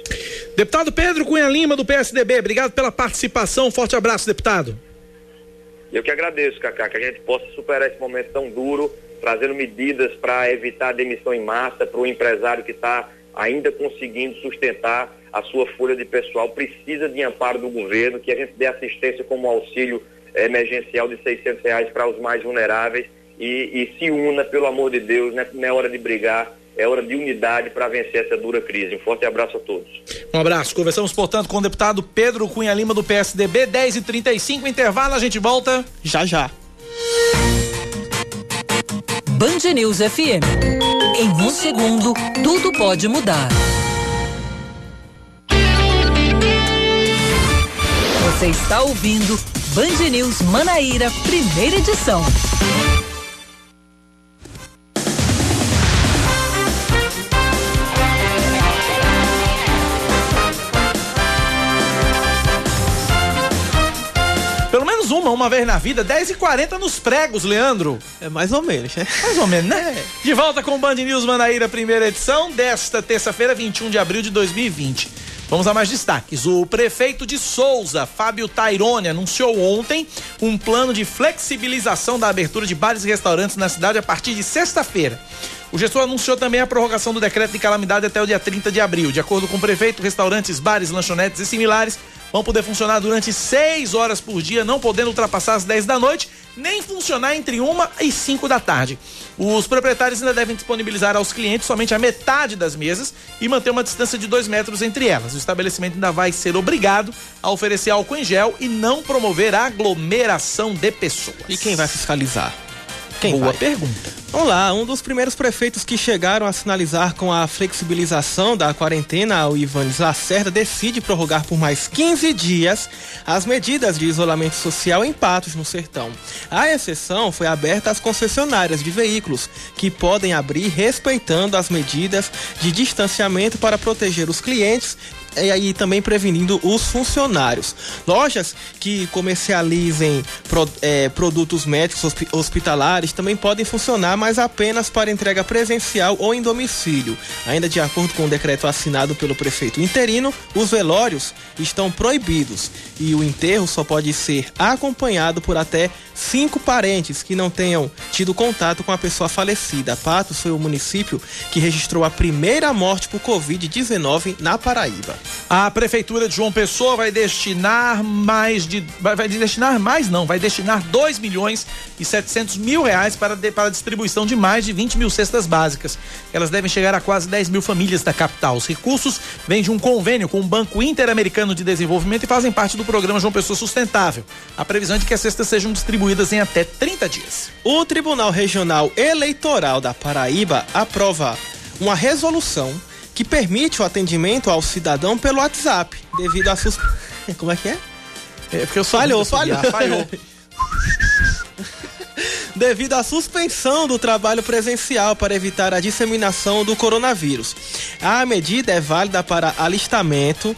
Deputado 0.57 0.93
Pedro 0.93 1.25
Cunha 1.25 1.49
Lima, 1.49 1.77
do 1.77 1.85
PSDB, 1.85 2.39
obrigado 2.39 2.73
pela 2.73 2.93
participação. 2.93 3.71
Forte 3.71 3.97
abraço, 3.97 4.27
deputado. 4.27 4.77
Eu 5.93 6.03
que 6.03 6.11
agradeço, 6.11 6.61
Cacá, 6.61 6.89
que 6.89 6.97
a 6.97 7.01
gente 7.01 7.21
possa 7.21 7.47
superar 7.55 7.89
esse 7.89 7.99
momento 7.99 8.31
tão 8.33 8.51
duro, 8.51 8.93
trazendo 9.21 9.55
medidas 9.55 10.13
para 10.15 10.51
evitar 10.51 10.89
a 10.89 10.93
demissão 10.93 11.33
em 11.33 11.41
massa 11.41 11.87
para 11.87 12.01
o 12.01 12.07
empresário 12.07 12.65
que 12.65 12.73
está 12.73 13.09
ainda 13.35 13.71
conseguindo 13.71 14.35
sustentar 14.37 15.15
a 15.33 15.43
sua 15.43 15.67
folha 15.67 15.95
de 15.95 16.05
pessoal, 16.05 16.49
precisa 16.49 17.09
de 17.09 17.23
amparo 17.23 17.59
do 17.59 17.69
governo, 17.69 18.19
que 18.19 18.33
a 18.33 18.37
gente 18.37 18.55
dê 18.57 18.67
assistência 18.67 19.23
como 19.23 19.47
auxílio 19.47 20.03
emergencial 20.35 21.09
de 21.09 21.23
600 21.23 21.63
reais 21.63 21.89
para 21.91 22.09
os 22.09 22.19
mais 22.19 22.43
vulneráveis 22.43 23.07
e, 23.39 23.47
e, 23.47 23.99
se 23.99 24.11
una, 24.11 24.45
pelo 24.45 24.67
amor 24.67 24.91
de 24.91 25.01
Deus, 25.01 25.35
né? 25.35 25.47
não 25.53 25.69
é 25.69 25.73
hora 25.73 25.89
de 25.89 25.99
brigar, 25.99 26.57
é 26.77 26.87
hora 26.87 27.03
de 27.03 27.15
unidade 27.15 27.71
para 27.71 27.89
vencer 27.89 28.27
essa 28.27 28.37
dura 28.37 28.61
crise. 28.61 28.97
Um 28.97 28.99
forte 28.99 29.25
abraço 29.25 29.57
a 29.57 29.61
todos. 29.61 29.89
Um 30.33 30.39
abraço. 30.39 30.75
Conversamos, 30.75 31.13
portanto, 31.13 31.49
com 31.49 31.57
o 31.57 31.63
deputado 31.63 32.03
Pedro 32.03 32.47
Cunha 32.49 32.75
Lima 32.75 32.93
do 32.93 33.03
PSDB, 33.03 33.67
10 33.67 33.97
e 33.97 34.03
35 34.03 34.69
intervalo, 34.69 35.15
a 35.15 35.19
gente 35.19 35.39
volta 35.39 35.85
já 36.03 36.27
já. 36.27 36.51
Band 39.31 39.73
News 39.75 39.99
FM. 39.99 40.45
Em 41.19 41.29
um 41.29 41.51
segundo, 41.51 42.13
tudo 42.43 42.73
pode 42.73 43.09
mudar. 43.09 43.49
Você 48.39 48.49
está 48.49 48.83
ouvindo 48.83 49.39
Band 49.75 50.11
News 50.11 50.43
Manaíra, 50.43 51.11
primeira 51.27 51.77
edição. 51.77 52.23
Uma, 65.11 65.31
uma 65.31 65.49
vez 65.49 65.67
na 65.67 65.79
vida, 65.79 66.05
10 66.05 66.31
e 66.31 66.35
40 66.35 66.79
nos 66.79 66.99
pregos, 66.99 67.45
Leandro. 67.45 67.99
É 68.21 68.29
mais 68.29 68.53
ou 68.53 68.63
menos, 68.63 68.95
né? 68.97 69.07
Mais 69.23 69.39
ou 69.39 69.47
menos, 69.47 69.71
né? 69.71 69.97
É. 69.97 70.05
De 70.25 70.35
volta 70.35 70.63
com 70.63 70.75
o 70.75 70.79
Band 70.79 70.95
News 70.95 71.25
Manaíra, 71.25 71.69
primeira 71.69 72.09
edição 72.09 72.51
desta 72.51 73.03
terça-feira, 73.03 73.55
21 73.55 73.91
de 73.91 73.99
abril 73.99 74.23
de 74.23 74.31
2020. 74.31 75.27
Vamos 75.49 75.69
a 75.69 75.75
mais 75.75 75.89
destaques. 75.89 76.45
O 76.45 76.67
prefeito 76.67 77.25
de 77.25 77.39
Souza, 77.39 78.05
Fábio 78.05 78.49
Tairone, 78.49 79.09
anunciou 79.09 79.57
ontem 79.61 80.07
um 80.43 80.59
plano 80.59 80.93
de 80.93 81.05
flexibilização 81.05 82.19
da 82.19 82.29
abertura 82.29 82.67
de 82.67 82.75
bares 82.75 83.05
e 83.05 83.09
restaurantes 83.09 83.57
na 83.57 83.69
cidade 83.69 83.97
a 83.97 84.03
partir 84.03 84.35
de 84.35 84.43
sexta-feira. 84.43 85.21
O 85.71 85.79
gestor 85.79 86.03
anunciou 86.03 86.37
também 86.37 86.61
a 86.61 86.67
prorrogação 86.67 87.13
do 87.15 87.21
decreto 87.21 87.53
de 87.53 87.59
calamidade 87.59 88.07
até 88.07 88.21
o 88.21 88.27
dia 88.27 88.41
30 88.41 88.73
de 88.73 88.81
abril. 88.81 89.13
De 89.13 89.21
acordo 89.21 89.47
com 89.47 89.57
o 89.57 89.61
prefeito, 89.61 90.03
restaurantes, 90.03 90.59
bares, 90.59 90.91
lanchonetes 90.91 91.41
e 91.41 91.47
similares 91.47 91.99
vão 92.37 92.45
poder 92.45 92.63
funcionar 92.63 92.99
durante 92.99 93.33
6 93.33 93.95
horas 93.95 94.21
por 94.21 94.43
dia, 94.43 94.63
não 94.63 94.79
podendo 94.79 95.09
ultrapassar 95.09 95.55
as 95.55 95.65
10 95.65 95.87
da 95.87 95.99
noite, 95.99 96.29
nem 96.55 96.83
funcionar 96.83 97.35
entre 97.35 97.63
1 97.63 97.67
e 98.01 98.13
5 98.13 98.47
da 98.47 98.61
tarde. 98.61 98.99
Os 99.39 99.67
proprietários 99.67 100.21
ainda 100.21 100.35
devem 100.35 100.55
disponibilizar 100.55 101.17
aos 101.17 101.33
clientes 101.33 101.67
somente 101.67 101.95
a 101.95 101.99
metade 101.99 102.55
das 102.55 102.77
mesas 102.77 103.15
e 103.41 103.49
manter 103.49 103.71
uma 103.71 103.83
distância 103.83 104.19
de 104.19 104.27
2 104.27 104.49
metros 104.49 104.83
entre 104.83 105.09
elas. 105.09 105.33
O 105.33 105.39
estabelecimento 105.39 105.95
ainda 105.95 106.13
vai 106.13 106.31
ser 106.31 106.57
obrigado 106.57 107.13
a 107.43 107.51
oferecer 107.51 107.91
álcool 107.91 108.17
em 108.17 108.25
gel 108.25 108.55
e 108.61 108.69
não 108.69 109.03
promover 109.03 109.55
aglomeração 109.55 110.75
de 110.75 110.93
pessoas. 110.93 111.37
E 111.49 111.57
quem 111.57 111.75
vai 111.75 111.89
fiscalizar? 111.89 112.66
Quem 113.21 113.33
Boa 113.33 113.47
vai? 113.47 113.55
pergunta. 113.55 114.17
Vamos 114.33 114.49
lá, 114.49 114.73
um 114.75 114.85
dos 114.85 115.01
primeiros 115.01 115.35
prefeitos 115.35 115.83
que 115.83 115.97
chegaram 115.97 116.47
a 116.47 116.53
sinalizar 116.53 117.15
com 117.15 117.33
a 117.33 117.47
flexibilização 117.47 118.57
da 118.57 118.75
quarentena, 118.75 119.49
o 119.49 119.57
Ivanes 119.57 119.99
Lacerda, 119.99 120.51
decide 120.51 121.01
prorrogar 121.01 121.47
por 121.47 121.57
mais 121.57 121.89
15 121.89 122.33
dias 122.35 122.91
as 123.25 123.47
medidas 123.47 123.99
de 123.99 124.05
isolamento 124.05 124.57
social 124.57 125.05
em 125.05 125.13
Patos, 125.13 125.55
no 125.55 125.65
Sertão. 125.65 126.11
A 126.51 126.69
exceção 126.69 127.33
foi 127.33 127.47
aberta 127.47 127.91
às 127.91 128.01
concessionárias 128.01 128.83
de 128.83 128.91
veículos, 128.91 129.49
que 129.77 129.91
podem 129.91 130.35
abrir 130.35 130.69
respeitando 130.69 131.57
as 131.57 131.71
medidas 131.71 132.31
de 132.61 132.71
distanciamento 132.71 133.57
para 133.57 133.79
proteger 133.79 134.29
os 134.29 134.41
clientes 134.41 134.99
e 135.37 135.51
aí 135.51 135.75
também 135.75 136.01
prevenindo 136.01 136.61
os 136.63 136.83
funcionários. 136.83 137.75
Lojas 138.07 138.55
que 138.81 139.07
comercializem 139.09 140.25
pro, 140.49 140.69
é, 140.83 141.09
produtos 141.09 141.67
médicos 141.67 142.15
hospitalares 142.33 143.13
também 143.13 143.37
podem 143.37 143.65
funcionar, 143.65 144.17
mas 144.17 144.39
apenas 144.39 144.89
para 144.89 145.11
entrega 145.11 145.45
presencial 145.45 146.17
ou 146.19 146.35
em 146.35 146.43
domicílio. 146.43 147.17
Ainda 147.47 147.69
de 147.69 147.81
acordo 147.81 148.15
com 148.15 148.25
o 148.25 148.29
decreto 148.29 148.67
assinado 148.67 149.15
pelo 149.15 149.35
prefeito 149.35 149.81
interino, 149.81 150.33
os 150.55 150.71
velórios 150.71 151.35
estão 151.59 151.91
proibidos 151.91 152.71
e 152.99 153.15
o 153.15 153.23
enterro 153.23 153.67
só 153.67 153.85
pode 153.85 154.13
ser 154.13 154.47
acompanhado 154.59 155.41
por 155.41 155.57
até 155.57 155.91
cinco 156.15 156.59
parentes 156.59 157.23
que 157.23 157.37
não 157.37 157.51
tenham 157.51 157.91
tido 158.11 158.35
contato 158.35 158.83
com 158.83 158.93
a 158.93 158.99
pessoa 158.99 159.29
falecida. 159.29 159.97
Patos 159.97 160.41
foi 160.41 160.51
o 160.51 160.59
município 160.59 161.21
que 161.51 161.61
registrou 161.61 162.05
a 162.05 162.11
primeira 162.11 162.73
morte 162.73 163.09
por 163.09 163.21
Covid-19 163.21 164.37
na 164.41 164.57
Paraíba. 164.57 165.17
A 165.49 165.71
prefeitura 165.71 166.29
de 166.29 166.37
João 166.37 166.51
Pessoa 166.51 166.97
vai 166.97 167.11
destinar 167.11 168.03
mais 168.03 168.67
de. 168.67 168.85
Vai, 169.01 169.29
destinar 169.29 169.79
mais, 169.79 170.09
não, 170.09 170.27
vai 170.27 170.39
destinar 170.39 170.83
2 170.83 171.19
milhões 171.19 171.67
e 171.99 172.05
700 172.05 172.57
mil 172.57 172.83
reais 172.83 173.17
para, 173.17 173.35
de, 173.35 173.51
para 173.51 173.69
a 173.69 173.71
distribuição 173.71 174.27
de 174.27 174.35
mais 174.35 174.65
de 174.65 174.73
20 174.73 174.99
mil 174.99 175.11
cestas 175.11 175.47
básicas. 175.47 175.99
Elas 176.33 176.51
devem 176.51 176.69
chegar 176.69 176.95
a 176.95 177.01
quase 177.01 177.29
10 177.29 177.49
mil 177.49 177.63
famílias 177.63 178.03
da 178.03 178.13
capital. 178.13 178.57
Os 178.57 178.67
recursos 178.67 179.21
vêm 179.47 179.63
de 179.63 179.71
um 179.71 179.79
convênio 179.79 180.29
com 180.29 180.41
o 180.41 180.45
Banco 180.45 180.83
Interamericano 180.83 181.55
de 181.55 181.65
Desenvolvimento 181.65 182.25
e 182.25 182.27
fazem 182.27 182.53
parte 182.53 182.77
do 182.77 182.85
programa 182.85 183.21
João 183.21 183.33
Pessoa 183.33 183.57
Sustentável. 183.57 184.25
A 184.57 184.65
previsão 184.65 184.97
é 184.97 184.99
de 184.99 185.07
que 185.07 185.15
as 185.15 185.21
cestas 185.21 185.49
sejam 185.49 185.73
distribuídas 185.73 186.33
em 186.33 186.41
até 186.41 186.65
30 186.65 187.09
dias. 187.09 187.51
O 187.65 187.85
Tribunal 187.85 188.31
Regional 188.31 188.93
Eleitoral 188.97 189.81
da 189.81 189.95
Paraíba 189.95 190.67
aprova 190.73 191.39
uma 191.81 191.95
resolução 191.95 192.73
que 193.17 193.25
permite 193.25 193.81
o 193.81 193.85
atendimento 193.85 194.51
ao 194.51 194.61
cidadão 194.61 195.17
pelo 195.17 195.39
WhatsApp, 195.39 195.97
devido 196.19 196.49
a 196.49 196.55
sus... 196.55 196.79
Como 197.39 197.51
é 197.51 197.57
que 197.57 197.71
é? 197.71 197.79
É 198.53 198.67
porque 198.67 198.79
eu 198.79 198.85
falhou, 198.85 199.25
falhou. 199.25 199.59
falhou. 199.71 200.07
devido 202.55 202.93
à 202.93 203.03
suspensão 203.03 203.89
do 203.89 203.99
trabalho 203.99 204.43
presencial 204.43 205.17
para 205.17 205.35
evitar 205.35 205.73
a 205.73 205.81
disseminação 205.81 206.63
do 206.63 206.77
coronavírus. 206.77 207.57
A 208.03 208.27
medida 208.27 208.73
é 208.73 208.81
válida 208.81 209.23
para 209.23 209.55
alistamento, 209.59 210.55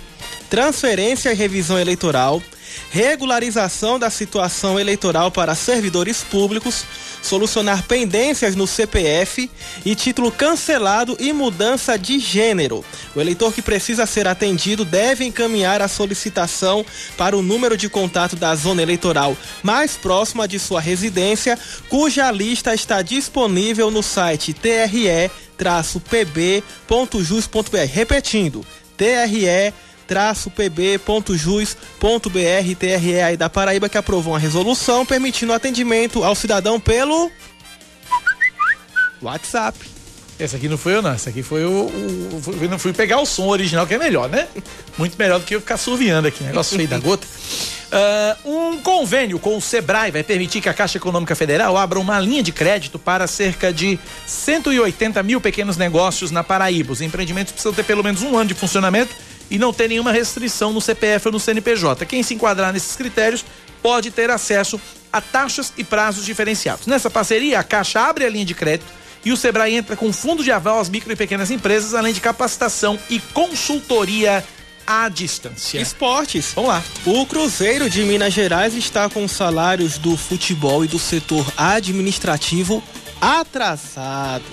transferência 0.51 1.33
e 1.33 1.37
revisão 1.37 1.79
eleitoral, 1.79 2.43
regularização 2.91 4.01
da 4.01 4.11
situação 4.11 4.81
eleitoral 4.81 5.31
para 5.31 5.55
servidores 5.55 6.25
públicos, 6.25 6.85
solucionar 7.23 7.83
pendências 7.85 8.55
no 8.55 8.67
CPF 8.67 9.51
e 9.85 9.95
título 9.95 10.31
cancelado 10.31 11.17
e 11.19 11.33
mudança 11.33 11.99
de 11.99 12.19
gênero. 12.19 12.85
O 13.15 13.21
eleitor 13.21 13.53
que 13.53 13.63
precisa 13.63 14.07
ser 14.07 14.27
atendido 14.27 14.85
deve 14.85 15.25
encaminhar 15.25 15.83
a 15.83 15.89
solicitação 15.89 16.85
para 17.17 17.37
o 17.37 17.43
número 17.43 17.77
de 17.77 17.89
contato 17.89 18.37
da 18.37 18.55
zona 18.55 18.83
eleitoral 18.83 19.37
mais 19.63 19.97
próxima 19.97 20.49
de 20.49 20.59
sua 20.59 20.81
residência, 20.81 21.59
cuja 21.89 22.31
lista 22.31 22.75
está 22.75 23.03
disponível 23.03 23.91
no 23.91 24.03
site 24.03 24.53
tre-pb.jus.br. 24.53 25.29
Repetindo, 27.93 28.65
TRE 28.97 29.73
pb.jus.br 30.51 31.67
TRE 32.79 33.21
aí 33.21 33.37
da 33.37 33.51
Paraíba 33.51 33.89
que 33.89 33.99
aprovou 33.99 34.33
uma 34.33 34.39
resolução 34.39 35.05
permitindo 35.05 35.53
atendimento 35.53 36.25
ao 36.25 36.35
cidadão 36.35 36.81
pelo 36.81 37.31
WhatsApp. 39.21 39.79
Esse 40.39 40.55
aqui 40.55 40.69
não 40.69 40.79
foi 40.79 40.95
eu, 40.95 41.03
não. 41.03 41.15
Esse 41.15 41.29
aqui 41.29 41.43
foi 41.43 41.65
o. 41.65 41.87
o 41.87 42.43
eu 42.61 42.69
não 42.69 42.79
fui 42.79 42.93
pegar 42.93 43.21
o 43.21 43.27
som 43.27 43.49
original, 43.49 43.87
que 43.87 43.95
é 43.95 43.99
melhor, 43.99 44.29
né? 44.29 44.47
Muito 44.97 45.17
melhor 45.19 45.41
do 45.41 45.45
que 45.45 45.57
eu 45.57 45.61
ficar 45.61 45.77
surviando 45.77 46.27
aqui. 46.27 46.45
Negócio 46.45 46.77
feio 46.77 46.89
da 46.89 46.99
gota. 47.01 47.27
Uh, 47.91 48.51
um 48.51 48.79
convênio 48.79 49.39
com 49.39 49.57
o 49.57 49.61
Sebrae 49.61 50.11
vai 50.11 50.23
permitir 50.23 50.61
que 50.61 50.69
a 50.69 50.75
Caixa 50.75 50.99
Econômica 50.99 51.35
Federal 51.35 51.77
abra 51.77 51.99
uma 51.99 52.21
linha 52.21 52.43
de 52.43 52.53
crédito 52.53 52.99
para 52.99 53.27
cerca 53.27 53.73
de 53.73 53.99
180 54.27 55.23
mil 55.23 55.41
pequenos 55.41 55.77
negócios 55.77 56.31
na 56.31 56.45
Paraíba. 56.45 56.93
Os 56.93 57.01
empreendimentos 57.01 57.53
precisam 57.53 57.73
ter 57.73 57.85
pelo 57.85 58.05
menos 58.05 58.23
um 58.23 58.37
ano 58.37 58.49
de 58.49 58.55
funcionamento 58.55 59.13
e 59.51 59.59
não 59.59 59.73
ter 59.73 59.89
nenhuma 59.89 60.13
restrição 60.13 60.73
no 60.73 60.81
CPF 60.81 61.29
ou 61.29 61.33
no 61.33 61.41
CNPJ. 61.41 62.05
Quem 62.07 62.23
se 62.23 62.35
enquadrar 62.35 62.73
nesses 62.73 62.97
critérios 62.97 63.45
pode 63.83 64.11
ter 64.11 64.31
acesso 64.31 64.81
a 65.13 65.21
taxas 65.21 65.73
e 65.77 65.85
prazos 65.85 66.25
diferenciados. 66.25 66.87
Nessa 66.87 67.09
parceria, 67.09 67.59
a 67.59 67.65
Caixa 67.65 68.01
abre 68.01 68.25
a 68.25 68.29
linha 68.29 68.45
de 68.45 68.55
crédito 68.55 68.93
e 69.25 69.33
o 69.33 69.37
Sebrae 69.37 69.75
entra 69.75 69.97
com 69.97 70.13
fundo 70.13 70.45
de 70.45 70.53
aval 70.53 70.81
às 70.81 70.89
micro 70.89 71.13
e 71.13 71.17
pequenas 71.17 71.51
empresas, 71.51 71.95
além 71.95 72.13
de 72.13 72.21
capacitação 72.21 72.99
e 73.11 73.19
consultoria 73.19 74.45
à 74.87 75.09
distância. 75.09 75.81
Esportes. 75.81 76.53
Vamos 76.55 76.71
lá. 76.71 76.83
O 77.05 77.27
Cruzeiro 77.27 77.91
de 77.91 78.03
Minas 78.03 78.33
Gerais 78.33 78.75
está 78.75 79.09
com 79.09 79.29
salários 79.29 79.99
do 79.99 80.17
futebol 80.17 80.85
e 80.85 80.89
do 80.89 80.99
setor 80.99 81.47
administrativo 81.57 82.83
atrasados. 83.21 84.47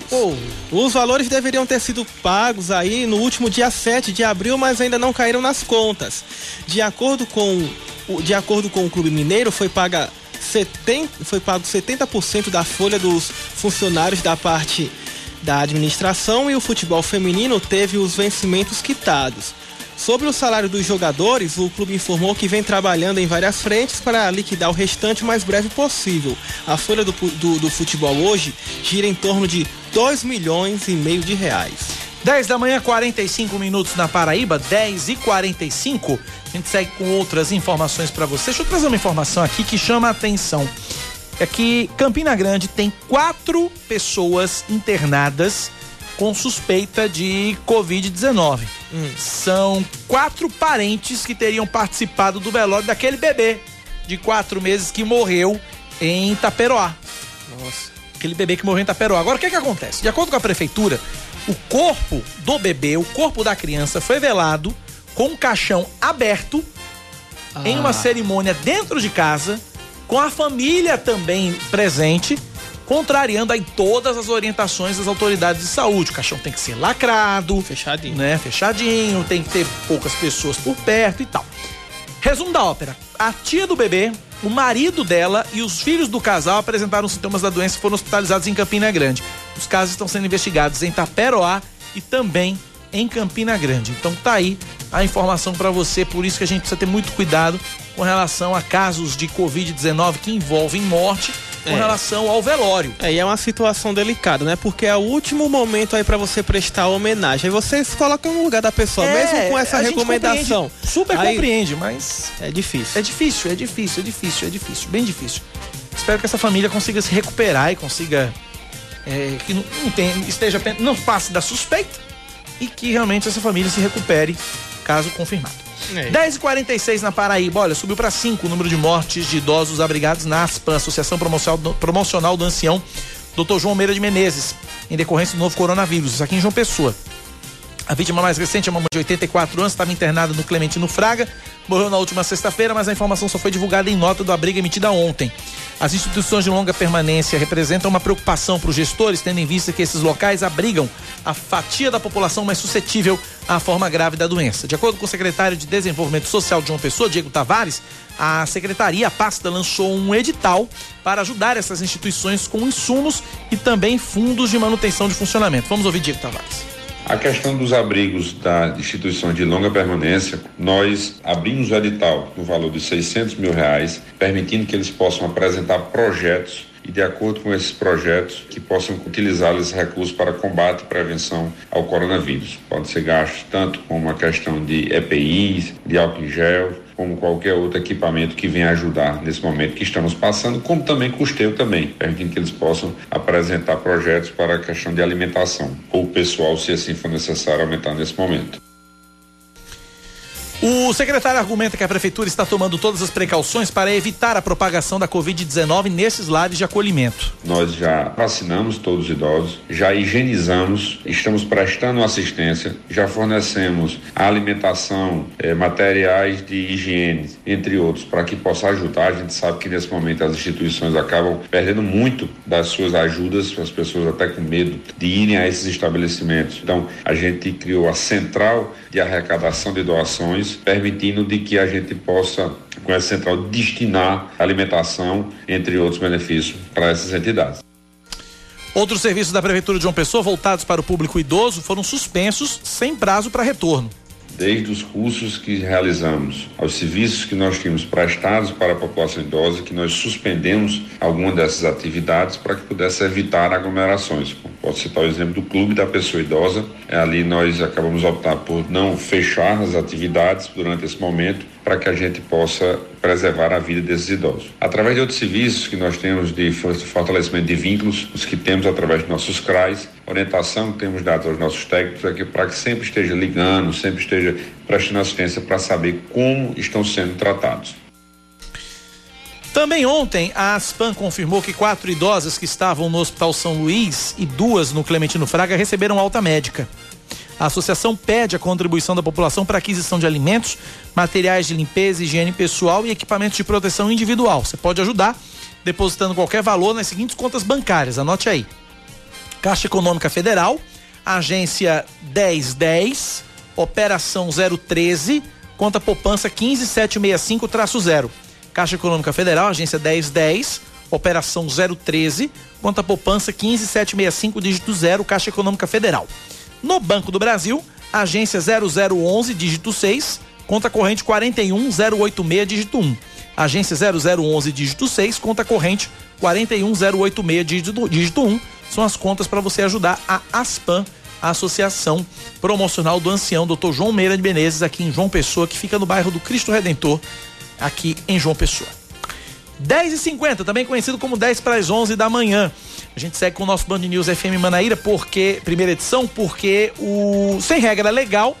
Os 0.70 0.92
valores 0.92 1.28
deveriam 1.28 1.66
ter 1.66 1.80
sido 1.80 2.04
pagos 2.22 2.70
aí 2.70 3.06
no 3.06 3.16
último 3.16 3.48
dia 3.50 3.70
7 3.70 4.12
de 4.12 4.24
abril, 4.24 4.56
mas 4.58 4.80
ainda 4.80 4.98
não 4.98 5.12
caíram 5.12 5.40
nas 5.40 5.62
contas. 5.62 6.24
De 6.66 6.80
acordo 6.80 7.26
com, 7.26 7.68
o- 8.08 8.22
de 8.22 8.34
acordo 8.34 8.68
com 8.70 8.84
o 8.84 8.90
Clube 8.90 9.10
Mineiro, 9.10 9.50
foi 9.52 9.68
paga 9.68 10.08
70, 10.40 11.24
foi 11.24 11.40
pago 11.40 11.64
70% 11.64 12.50
da 12.50 12.64
folha 12.64 12.98
dos 12.98 13.24
funcionários 13.30 14.22
da 14.22 14.36
parte 14.36 14.90
da 15.42 15.60
administração 15.60 16.50
e 16.50 16.56
o 16.56 16.60
futebol 16.60 17.02
feminino 17.02 17.60
teve 17.60 17.98
os 17.98 18.16
vencimentos 18.16 18.80
quitados. 18.82 19.54
Sobre 19.96 20.26
o 20.28 20.32
salário 20.32 20.68
dos 20.68 20.84
jogadores, 20.84 21.56
o 21.56 21.70
clube 21.70 21.94
informou 21.94 22.34
que 22.34 22.46
vem 22.46 22.62
trabalhando 22.62 23.18
em 23.18 23.26
várias 23.26 23.62
frentes 23.62 23.98
para 23.98 24.30
liquidar 24.30 24.68
o 24.68 24.72
restante 24.72 25.22
o 25.22 25.26
mais 25.26 25.42
breve 25.42 25.68
possível. 25.70 26.36
A 26.66 26.76
folha 26.76 27.02
do, 27.04 27.12
do- 27.12 27.58
do 27.58 27.70
futebol 27.70 28.14
hoje 28.14 28.54
gira 28.82 29.06
em 29.06 29.14
torno 29.14 29.48
de 29.48 29.66
2 29.94 30.22
milhões 30.22 30.86
e 30.88 30.92
meio 30.92 31.22
de 31.22 31.34
reais. 31.34 31.96
10 32.24 32.46
da 32.46 32.58
manhã, 32.58 32.80
45 32.80 33.58
minutos 33.58 33.94
na 33.96 34.06
Paraíba, 34.06 34.58
10 34.58 35.08
e 35.10 35.16
45. 35.16 36.18
A 36.46 36.56
gente 36.56 36.68
segue 36.68 36.90
com 36.98 37.08
outras 37.12 37.50
informações 37.50 38.10
para 38.10 38.26
você. 38.26 38.46
Deixa 38.46 38.62
eu 38.62 38.66
trazer 38.66 38.88
uma 38.88 38.96
informação 38.96 39.42
aqui 39.42 39.64
que 39.64 39.78
chama 39.78 40.08
a 40.08 40.10
atenção. 40.10 40.68
É 41.38 41.46
que 41.46 41.88
Campina 41.96 42.34
Grande 42.34 42.66
tem 42.68 42.92
quatro 43.08 43.70
pessoas 43.88 44.64
internadas 44.68 45.70
com 46.16 46.34
suspeita 46.34 47.08
de 47.08 47.56
Covid-19. 47.66 48.60
São 49.16 49.84
quatro 50.08 50.48
parentes 50.48 51.24
que 51.26 51.34
teriam 51.34 51.66
participado 51.66 52.40
do 52.40 52.50
velório 52.50 52.86
daquele 52.86 53.16
bebê 53.16 53.58
de 54.06 54.16
quatro 54.16 54.60
meses 54.60 54.90
que 54.90 55.04
morreu 55.04 55.60
em 56.00 56.32
Itaperoá. 56.32 56.94
Nossa. 57.58 57.90
Aquele 58.14 58.34
bebê 58.34 58.56
que 58.56 58.64
morreu 58.64 58.80
em 58.80 58.82
Itaperoá. 58.82 59.20
Agora, 59.20 59.36
o 59.36 59.40
que 59.40 59.50
que 59.50 59.56
acontece? 59.56 60.02
De 60.02 60.08
acordo 60.08 60.30
com 60.30 60.36
a 60.36 60.40
prefeitura, 60.40 61.00
o 61.46 61.54
corpo 61.68 62.22
do 62.38 62.58
bebê, 62.58 62.96
o 62.96 63.04
corpo 63.04 63.44
da 63.44 63.54
criança 63.54 64.00
foi 64.00 64.18
velado 64.18 64.74
com 65.14 65.28
um 65.28 65.36
caixão 65.36 65.86
aberto 66.00 66.64
em 67.64 67.78
uma 67.78 67.92
cerimônia 67.92 68.54
dentro 68.54 69.00
de 69.00 69.08
casa, 69.08 69.58
com 70.06 70.20
a 70.20 70.30
família 70.30 70.98
também 70.98 71.52
presente, 71.70 72.38
contrariando 72.86 73.52
aí 73.52 73.60
todas 73.60 74.16
as 74.16 74.28
orientações 74.28 74.96
das 74.96 75.08
autoridades 75.08 75.62
de 75.62 75.68
saúde. 75.68 76.12
O 76.12 76.14
caixão 76.14 76.38
tem 76.38 76.52
que 76.52 76.60
ser 76.60 76.74
lacrado, 76.76 77.60
Fechadinho. 77.60 78.16
né? 78.16 78.38
Fechadinho, 78.38 79.24
tem 79.24 79.42
que 79.42 79.50
ter 79.50 79.66
poucas 79.86 80.14
pessoas 80.14 80.56
por 80.56 80.74
perto 80.76 81.22
e 81.22 81.26
tal. 81.26 81.44
Resumo 82.20 82.52
da 82.52 82.64
ópera. 82.64 82.96
A 83.18 83.32
tia 83.32 83.66
do 83.66 83.76
bebê, 83.76 84.12
o 84.42 84.48
marido 84.48 85.04
dela 85.04 85.46
e 85.52 85.62
os 85.62 85.80
filhos 85.80 86.08
do 86.08 86.20
casal 86.20 86.58
apresentaram 86.58 87.08
sintomas 87.08 87.42
da 87.42 87.50
doença 87.50 87.76
e 87.76 87.80
foram 87.80 87.94
hospitalizados 87.94 88.46
em 88.46 88.54
Campina 88.54 88.90
Grande. 88.90 89.22
Os 89.56 89.66
casos 89.66 89.90
estão 89.90 90.08
sendo 90.08 90.26
investigados 90.26 90.82
em 90.82 90.90
Taperoá 90.90 91.62
e 91.94 92.00
também 92.00 92.58
em 92.92 93.08
Campina 93.08 93.56
Grande. 93.56 93.90
Então 93.92 94.14
tá 94.22 94.34
aí 94.34 94.58
a 94.92 95.04
informação 95.04 95.52
para 95.52 95.70
você, 95.70 96.04
por 96.04 96.24
isso 96.24 96.38
que 96.38 96.44
a 96.44 96.46
gente 96.46 96.60
precisa 96.60 96.78
ter 96.78 96.86
muito 96.86 97.12
cuidado 97.12 97.60
com 97.94 98.02
relação 98.02 98.54
a 98.54 98.62
casos 98.62 99.16
de 99.16 99.26
Covid-19 99.28 100.18
que 100.22 100.30
envolvem 100.30 100.82
morte 100.82 101.32
com 101.66 101.72
É. 101.76 101.78
relação 101.78 102.30
ao 102.30 102.42
velório. 102.42 102.94
É, 102.98 103.12
e 103.12 103.18
é 103.18 103.24
uma 103.24 103.36
situação 103.36 103.92
delicada, 103.92 104.44
né? 104.44 104.56
Porque 104.56 104.86
é 104.86 104.94
o 104.96 105.00
último 105.00 105.48
momento 105.48 105.96
aí 105.96 106.04
pra 106.04 106.16
você 106.16 106.42
prestar 106.42 106.88
homenagem. 106.88 107.48
Aí 107.48 107.50
você 107.52 107.84
se 107.84 107.96
coloca 107.96 108.28
no 108.30 108.42
lugar 108.42 108.62
da 108.62 108.72
pessoa, 108.72 109.06
mesmo 109.08 109.50
com 109.50 109.58
essa 109.58 109.78
É, 109.78 109.82
recomendação. 109.82 110.64
compreende, 110.70 110.88
super 110.92 111.18
aí 111.18 111.34
compreende, 111.34 111.76
mas 111.76 112.32
É 112.40 112.50
difícil. 112.50 112.98
É 112.98 113.02
difícil, 113.02 113.50
é 113.50 113.54
difícil, 113.54 114.00
é 114.00 114.04
difícil, 114.04 114.48
é 114.48 114.50
difícil, 114.50 114.88
bem 114.88 115.04
difícil. 115.04 115.42
Espero 115.96 116.18
que 116.18 116.26
essa 116.26 116.38
família 116.38 116.68
consiga 116.70 117.00
se 117.02 117.12
recuperar 117.12 117.72
e 117.72 117.76
consiga 117.76 118.32
é, 119.06 119.36
que 119.46 119.54
não, 119.54 119.64
não 119.84 119.90
tenha- 119.90 120.14
esteja 120.28 120.60
não 120.80 120.94
passe 120.96 121.32
da 121.32 121.40
suspeita 121.40 121.98
e 122.60 122.66
que 122.66 122.90
realmente 122.92 123.28
essa 123.28 123.40
família 123.40 123.70
se 123.70 123.80
recupere 123.80 124.36
caso 124.84 125.10
confirmado. 125.10 125.54
É. 125.94 126.10
10h46 126.10 127.02
na 127.02 127.12
Paraíba, 127.12 127.60
olha, 127.60 127.74
subiu 127.74 127.96
para 127.96 128.10
5 128.10 128.46
o 128.46 128.50
número 128.50 128.68
de 128.68 128.76
mortes 128.76 129.28
de 129.28 129.38
idosos 129.38 129.80
abrigados 129.80 130.24
na 130.24 130.42
ASPAN, 130.42 130.76
Associação 130.76 131.18
Promocional 131.18 132.36
do, 132.36 132.44
Ancião, 132.44 132.82
Dr. 133.36 133.58
João 133.58 133.74
Meira 133.74 133.94
de 133.94 134.00
Menezes, 134.00 134.54
em 134.90 134.96
decorrência 134.96 135.36
do 135.36 135.40
novo 135.40 135.56
coronavírus, 135.56 136.22
aqui 136.22 136.36
em 136.36 136.40
João 136.40 136.52
Pessoa. 136.52 136.94
A 137.88 137.94
vítima 137.94 138.20
mais 138.20 138.36
recente 138.36 138.68
é 138.68 138.72
uma 138.72 138.80
mulher 138.80 138.88
de 138.90 138.98
84 138.98 139.60
anos, 139.60 139.72
estava 139.72 139.92
internada 139.92 140.32
no 140.32 140.42
Clementino 140.42 140.88
Fraga, 140.88 141.28
morreu 141.68 141.88
na 141.88 141.98
última 141.98 142.24
sexta-feira, 142.24 142.74
mas 142.74 142.88
a 142.88 142.92
informação 142.92 143.28
só 143.28 143.38
foi 143.38 143.50
divulgada 143.50 143.88
em 143.88 143.94
nota 143.94 144.24
do 144.24 144.32
abrigo 144.32 144.58
emitida 144.58 144.90
ontem. 144.90 145.30
As 145.78 145.92
instituições 145.92 146.44
de 146.44 146.48
longa 146.48 146.72
permanência 146.72 147.38
representam 147.38 147.90
uma 147.90 148.00
preocupação 148.00 148.58
para 148.58 148.70
os 148.70 148.76
gestores, 148.76 149.20
tendo 149.20 149.40
em 149.40 149.46
vista 149.46 149.72
que 149.72 149.82
esses 149.82 150.00
locais 150.00 150.42
abrigam 150.42 150.88
a 151.22 151.34
fatia 151.34 151.90
da 151.90 152.00
população 152.00 152.46
mais 152.46 152.56
suscetível 152.56 153.18
à 153.46 153.60
forma 153.60 153.88
grave 153.90 154.16
da 154.16 154.26
doença. 154.26 154.66
De 154.66 154.74
acordo 154.74 154.98
com 154.98 155.04
o 155.04 155.08
secretário 155.08 155.56
de 155.56 155.66
Desenvolvimento 155.66 156.28
Social 156.28 156.62
de 156.62 156.68
João 156.68 156.78
Pessoa, 156.78 157.10
Diego 157.10 157.28
Tavares, 157.28 157.82
a 158.18 158.46
secretaria, 158.46 159.08
a 159.08 159.10
pasta, 159.10 159.50
lançou 159.50 159.94
um 159.94 160.14
edital 160.14 160.66
para 161.04 161.20
ajudar 161.20 161.58
essas 161.58 161.82
instituições 161.82 162.48
com 162.48 162.60
insumos 162.60 163.22
e 163.50 163.56
também 163.56 163.98
fundos 163.98 164.50
de 164.50 164.58
manutenção 164.58 165.08
de 165.08 165.14
funcionamento. 165.14 165.68
Vamos 165.68 165.84
ouvir 165.84 166.00
Diego 166.00 166.20
Tavares. 166.20 166.75
A 167.08 167.16
questão 167.16 167.56
dos 167.56 167.72
abrigos 167.72 168.32
da 168.32 168.74
instituições 168.76 169.36
de 169.36 169.44
longa 169.44 169.70
permanência, 169.70 170.40
nós 170.58 171.20
abrimos 171.22 171.70
o 171.70 171.76
edital 171.76 172.32
no 172.36 172.42
valor 172.42 172.68
de 172.68 172.80
600 172.80 173.36
mil 173.36 173.52
reais, 173.52 174.02
permitindo 174.18 174.66
que 174.66 174.74
eles 174.74 174.90
possam 174.90 175.24
apresentar 175.24 175.78
projetos 175.92 176.66
e, 176.84 176.90
de 176.90 177.00
acordo 177.00 177.38
com 177.38 177.54
esses 177.54 177.70
projetos, 177.70 178.44
que 178.50 178.58
possam 178.58 178.96
utilizar 179.06 179.54
esses 179.54 179.70
recursos 179.70 180.12
para 180.12 180.32
combate 180.32 180.80
e 180.82 180.86
prevenção 180.86 181.52
ao 181.70 181.84
coronavírus. 181.84 182.58
Pode 182.68 182.88
ser 182.88 183.02
gasto 183.02 183.46
tanto 183.52 183.78
com 183.86 183.96
uma 183.96 184.14
questão 184.14 184.64
de 184.64 184.92
EPIs, 184.92 185.74
de 185.86 185.96
álcool 185.96 186.24
em 186.24 186.28
gel, 186.28 186.72
como 186.96 187.16
qualquer 187.16 187.52
outro 187.52 187.78
equipamento 187.78 188.34
que 188.34 188.48
venha 188.48 188.70
ajudar 188.70 189.22
nesse 189.22 189.42
momento 189.42 189.74
que 189.74 189.82
estamos 189.82 190.14
passando, 190.14 190.60
como 190.60 190.82
também 190.82 191.10
custeio 191.10 191.52
também, 191.52 191.88
permitindo 191.88 192.30
que 192.32 192.38
eles 192.38 192.50
possam 192.50 192.94
apresentar 193.10 193.76
projetos 193.76 194.30
para 194.30 194.54
a 194.54 194.58
questão 194.58 194.94
de 194.94 195.02
alimentação, 195.02 195.76
ou 195.92 196.06
pessoal, 196.06 196.56
se 196.56 196.72
assim 196.72 196.94
for 196.94 197.10
necessário, 197.10 197.62
aumentar 197.62 197.94
nesse 197.94 198.18
momento. 198.18 198.60
O 200.62 200.90
secretário 200.94 201.38
argumenta 201.38 201.76
que 201.76 201.84
a 201.84 201.88
prefeitura 201.88 202.28
está 202.28 202.46
tomando 202.46 202.78
todas 202.78 203.02
as 203.02 203.10
precauções 203.10 203.70
para 203.70 203.94
evitar 203.94 204.38
a 204.38 204.42
propagação 204.42 204.98
da 204.98 205.06
Covid-19 205.06 205.90
nesses 205.90 206.28
lares 206.28 206.56
de 206.56 206.64
acolhimento. 206.64 207.34
Nós 207.44 207.74
já 207.74 208.08
vacinamos 208.16 208.78
todos 208.78 209.04
os 209.04 209.10
idosos, 209.10 209.60
já 209.68 209.92
higienizamos, 209.94 211.00
estamos 211.04 211.44
prestando 211.44 212.02
assistência, 212.02 212.74
já 212.88 213.06
fornecemos 213.06 214.00
alimentação, 214.14 215.26
eh, 215.38 215.52
materiais 215.52 216.44
de 216.44 216.56
higiene, 216.56 217.30
entre 217.46 217.76
outros, 217.76 218.04
para 218.04 218.24
que 218.24 218.34
possa 218.34 218.68
ajudar. 218.68 219.08
A 219.08 219.12
gente 219.12 219.34
sabe 219.34 219.58
que 219.58 219.68
nesse 219.68 219.88
momento 219.88 220.24
as 220.24 220.32
instituições 220.32 220.96
acabam 220.96 221.38
perdendo 221.50 221.82
muito 221.82 222.28
das 222.46 222.68
suas 222.68 222.94
ajudas, 222.94 223.54
as 223.58 223.70
pessoas 223.70 224.08
até 224.08 224.28
com 224.28 224.40
medo 224.40 224.80
de 224.96 225.06
irem 225.06 225.36
a 225.36 225.46
esses 225.46 225.66
estabelecimentos. 225.66 226.60
Então, 226.62 226.88
a 227.04 227.14
gente 227.14 227.52
criou 227.52 227.88
a 227.88 227.94
central 227.94 228.74
de 228.90 229.00
arrecadação 229.00 229.74
de 229.74 229.82
doações, 229.82 230.45
permitindo 230.52 231.24
de 231.24 231.38
que 231.38 231.58
a 231.58 231.66
gente 231.66 231.94
possa 231.94 232.52
com 232.84 232.92
essa 232.92 233.16
central 233.16 233.36
destinar 233.44 234.32
alimentação, 234.38 235.30
entre 235.48 235.78
outros 235.78 236.00
benefícios, 236.00 236.56
para 236.72 236.90
essas 236.90 237.12
entidades. 237.12 237.60
Outros 238.74 239.00
serviços 239.00 239.32
da 239.32 239.40
Prefeitura 239.40 239.78
de 239.78 239.82
João 239.82 239.94
Pessoa 239.94 240.22
voltados 240.22 240.64
para 240.64 240.80
o 240.80 240.84
público 240.84 241.18
idoso 241.18 241.62
foram 241.62 241.82
suspensos 241.82 242.60
sem 242.62 242.94
prazo 242.94 243.30
para 243.30 243.42
retorno. 243.42 243.88
Desde 244.38 244.70
os 244.70 244.82
cursos 244.82 245.38
que 245.38 245.56
realizamos, 245.56 246.48
aos 246.58 246.74
serviços 246.74 247.24
que 247.24 247.34
nós 247.34 247.58
tínhamos 247.58 247.86
prestados 247.86 248.50
para 248.50 248.72
a 248.72 248.76
população 248.76 249.22
idosa, 249.22 249.62
que 249.62 249.72
nós 249.72 249.92
suspendemos 249.92 250.82
alguma 251.00 251.32
dessas 251.32 251.64
atividades 251.64 252.36
para 252.36 252.54
que 252.54 252.62
pudesse 252.62 253.02
evitar 253.02 253.50
aglomerações. 253.54 254.36
Posso 254.60 254.80
citar 254.80 255.04
o 255.04 255.06
exemplo 255.06 255.34
do 255.34 255.42
Clube 255.42 255.74
da 255.74 255.86
Pessoa 255.86 256.22
Idosa. 256.22 256.66
Ali 256.88 257.24
nós 257.24 257.62
acabamos 257.62 258.04
optar 258.04 258.36
por 258.36 258.70
não 258.70 258.94
fechar 258.96 259.62
as 259.62 259.74
atividades 259.74 260.48
durante 260.54 260.84
esse 260.84 261.00
momento 261.00 261.46
para 261.66 261.78
que 261.78 261.88
a 261.88 261.92
gente 261.92 262.20
possa 262.20 262.78
preservar 263.02 263.52
a 263.52 263.58
vida 263.58 263.80
desses 263.80 264.08
idosos. 264.10 264.52
Através 264.60 264.94
de 264.94 265.00
outros 265.00 265.18
serviços 265.18 265.66
que 265.66 265.74
nós 265.74 265.96
temos 265.96 266.32
de 266.32 266.52
fortalecimento 266.52 267.48
de 267.48 267.56
vínculos, 267.56 268.06
os 268.14 268.24
que 268.24 268.36
temos 268.36 268.66
através 268.66 269.02
de 269.02 269.08
nossos 269.08 269.40
CRAs, 269.40 269.88
orientação 270.06 270.70
que 270.70 270.78
temos 270.78 271.02
dado 271.02 271.28
aos 271.28 271.40
nossos 271.40 271.64
técnicos 271.64 272.04
aqui 272.04 272.24
para 272.24 272.46
que 272.46 272.54
sempre 272.54 272.84
esteja 272.84 273.16
ligando, 273.16 273.72
sempre 273.72 274.00
esteja 274.00 274.36
prestando 274.64 275.00
assistência 275.00 275.42
para 275.42 275.58
saber 275.58 276.04
como 276.12 276.54
estão 276.56 276.84
sendo 276.84 277.16
tratados. 277.16 277.74
Também 279.52 279.84
ontem, 279.86 280.30
a 280.36 280.54
Aspan 280.54 280.94
confirmou 280.94 281.42
que 281.42 281.52
quatro 281.52 281.90
idosas 281.90 282.38
que 282.38 282.44
estavam 282.44 282.88
no 282.88 282.98
Hospital 282.98 283.32
São 283.32 283.54
Luís 283.54 284.14
e 284.16 284.24
duas 284.24 284.70
no 284.70 284.84
Clementino 284.84 285.26
Fraga 285.26 285.56
receberam 285.56 285.98
alta 285.98 286.22
médica. 286.22 286.68
A 287.38 287.46
associação 287.46 287.94
pede 287.94 288.34
a 288.34 288.38
contribuição 288.38 288.94
da 288.94 289.02
população 289.02 289.44
para 289.44 289.58
aquisição 289.58 289.98
de 289.98 290.06
alimentos, 290.06 290.56
materiais 290.94 291.46
de 291.46 291.54
limpeza, 291.54 292.02
higiene 292.02 292.32
pessoal 292.32 292.86
e 292.86 292.90
equipamentos 292.90 293.36
de 293.36 293.44
proteção 293.44 293.92
individual. 293.92 294.44
Você 294.44 294.56
pode 294.56 294.80
ajudar 294.80 295.16
depositando 295.64 296.14
qualquer 296.14 296.42
valor 296.42 296.72
nas 296.74 296.86
seguintes 296.86 297.14
contas 297.14 297.42
bancárias. 297.42 297.98
Anote 297.98 298.28
aí. 298.28 298.46
Caixa 299.42 299.66
Econômica 299.66 300.08
Federal, 300.08 300.58
agência 301.04 301.84
1010, 302.02 303.24
operação 303.54 304.28
013, 304.30 305.22
conta 305.56 305.78
poupança 305.78 306.30
15765-0. 306.30 308.08
Caixa 308.54 308.76
Econômica 308.76 309.12
Federal, 309.12 309.48
agência 309.48 309.78
1010, 309.78 310.62
operação 310.90 311.46
013, 311.46 312.30
conta 312.62 312.82
poupança 312.82 313.32
15765, 313.32 314.40
dígito 314.40 314.72
0, 314.72 315.04
Caixa 315.04 315.28
Econômica 315.30 315.66
Federal. 315.66 316.08
No 316.66 316.80
Banco 316.80 317.12
do 317.12 317.18
Brasil, 317.20 317.62
agência 317.92 318.40
0011, 318.40 319.32
dígito 319.34 319.72
6, 319.72 320.20
conta 320.48 320.68
corrente 320.68 321.04
41086, 321.04 322.48
dígito 322.48 322.78
1. 322.80 322.96
Agência 323.36 323.76
0011, 323.76 324.50
dígito 324.50 324.88
6, 324.88 325.16
conta 325.20 325.44
corrente 325.44 325.88
41086, 326.18 327.46
dígito, 327.46 327.88
dígito 327.88 328.20
1. 328.20 328.40
São 328.68 328.82
as 328.82 328.96
contas 328.96 329.28
para 329.28 329.40
você 329.40 329.62
ajudar 329.62 330.00
a 330.08 330.20
ASPAN, 330.32 330.84
a 331.22 331.30
Associação 331.30 332.04
Promocional 332.40 332.98
do 332.98 333.10
Ancião, 333.10 333.46
Dr. 333.46 333.70
João 333.70 333.92
Meira 333.92 334.16
de 334.16 334.22
Menezes, 334.24 334.60
aqui 334.60 334.82
em 334.82 334.92
João 334.92 335.08
Pessoa, 335.08 335.46
que 335.46 335.56
fica 335.56 335.78
no 335.78 335.86
bairro 335.86 336.10
do 336.10 336.18
Cristo 336.18 336.50
Redentor, 336.50 336.98
aqui 337.60 337.96
em 338.08 338.18
João 338.18 338.34
Pessoa. 338.34 338.68
10 339.58 339.92
e 339.92 339.98
50 339.98 340.44
também 340.44 340.64
conhecido 340.64 340.98
como 340.98 341.16
10 341.16 341.40
para 341.40 341.56
as 341.56 341.70
11 341.70 341.96
da 341.96 342.08
manhã. 342.08 342.50
A 342.94 343.00
gente 343.00 343.16
segue 343.16 343.36
com 343.36 343.42
o 343.42 343.46
nosso 343.46 343.66
Band 343.66 343.78
News 343.78 344.06
FM 344.06 344.38
Manaíra, 344.38 344.76
porque, 344.76 345.40
primeira 345.44 345.72
edição, 345.72 346.06
porque 346.06 346.72
o 346.78 347.38
Sem 347.40 347.60
Regra 347.60 347.90
Legal, 347.90 348.36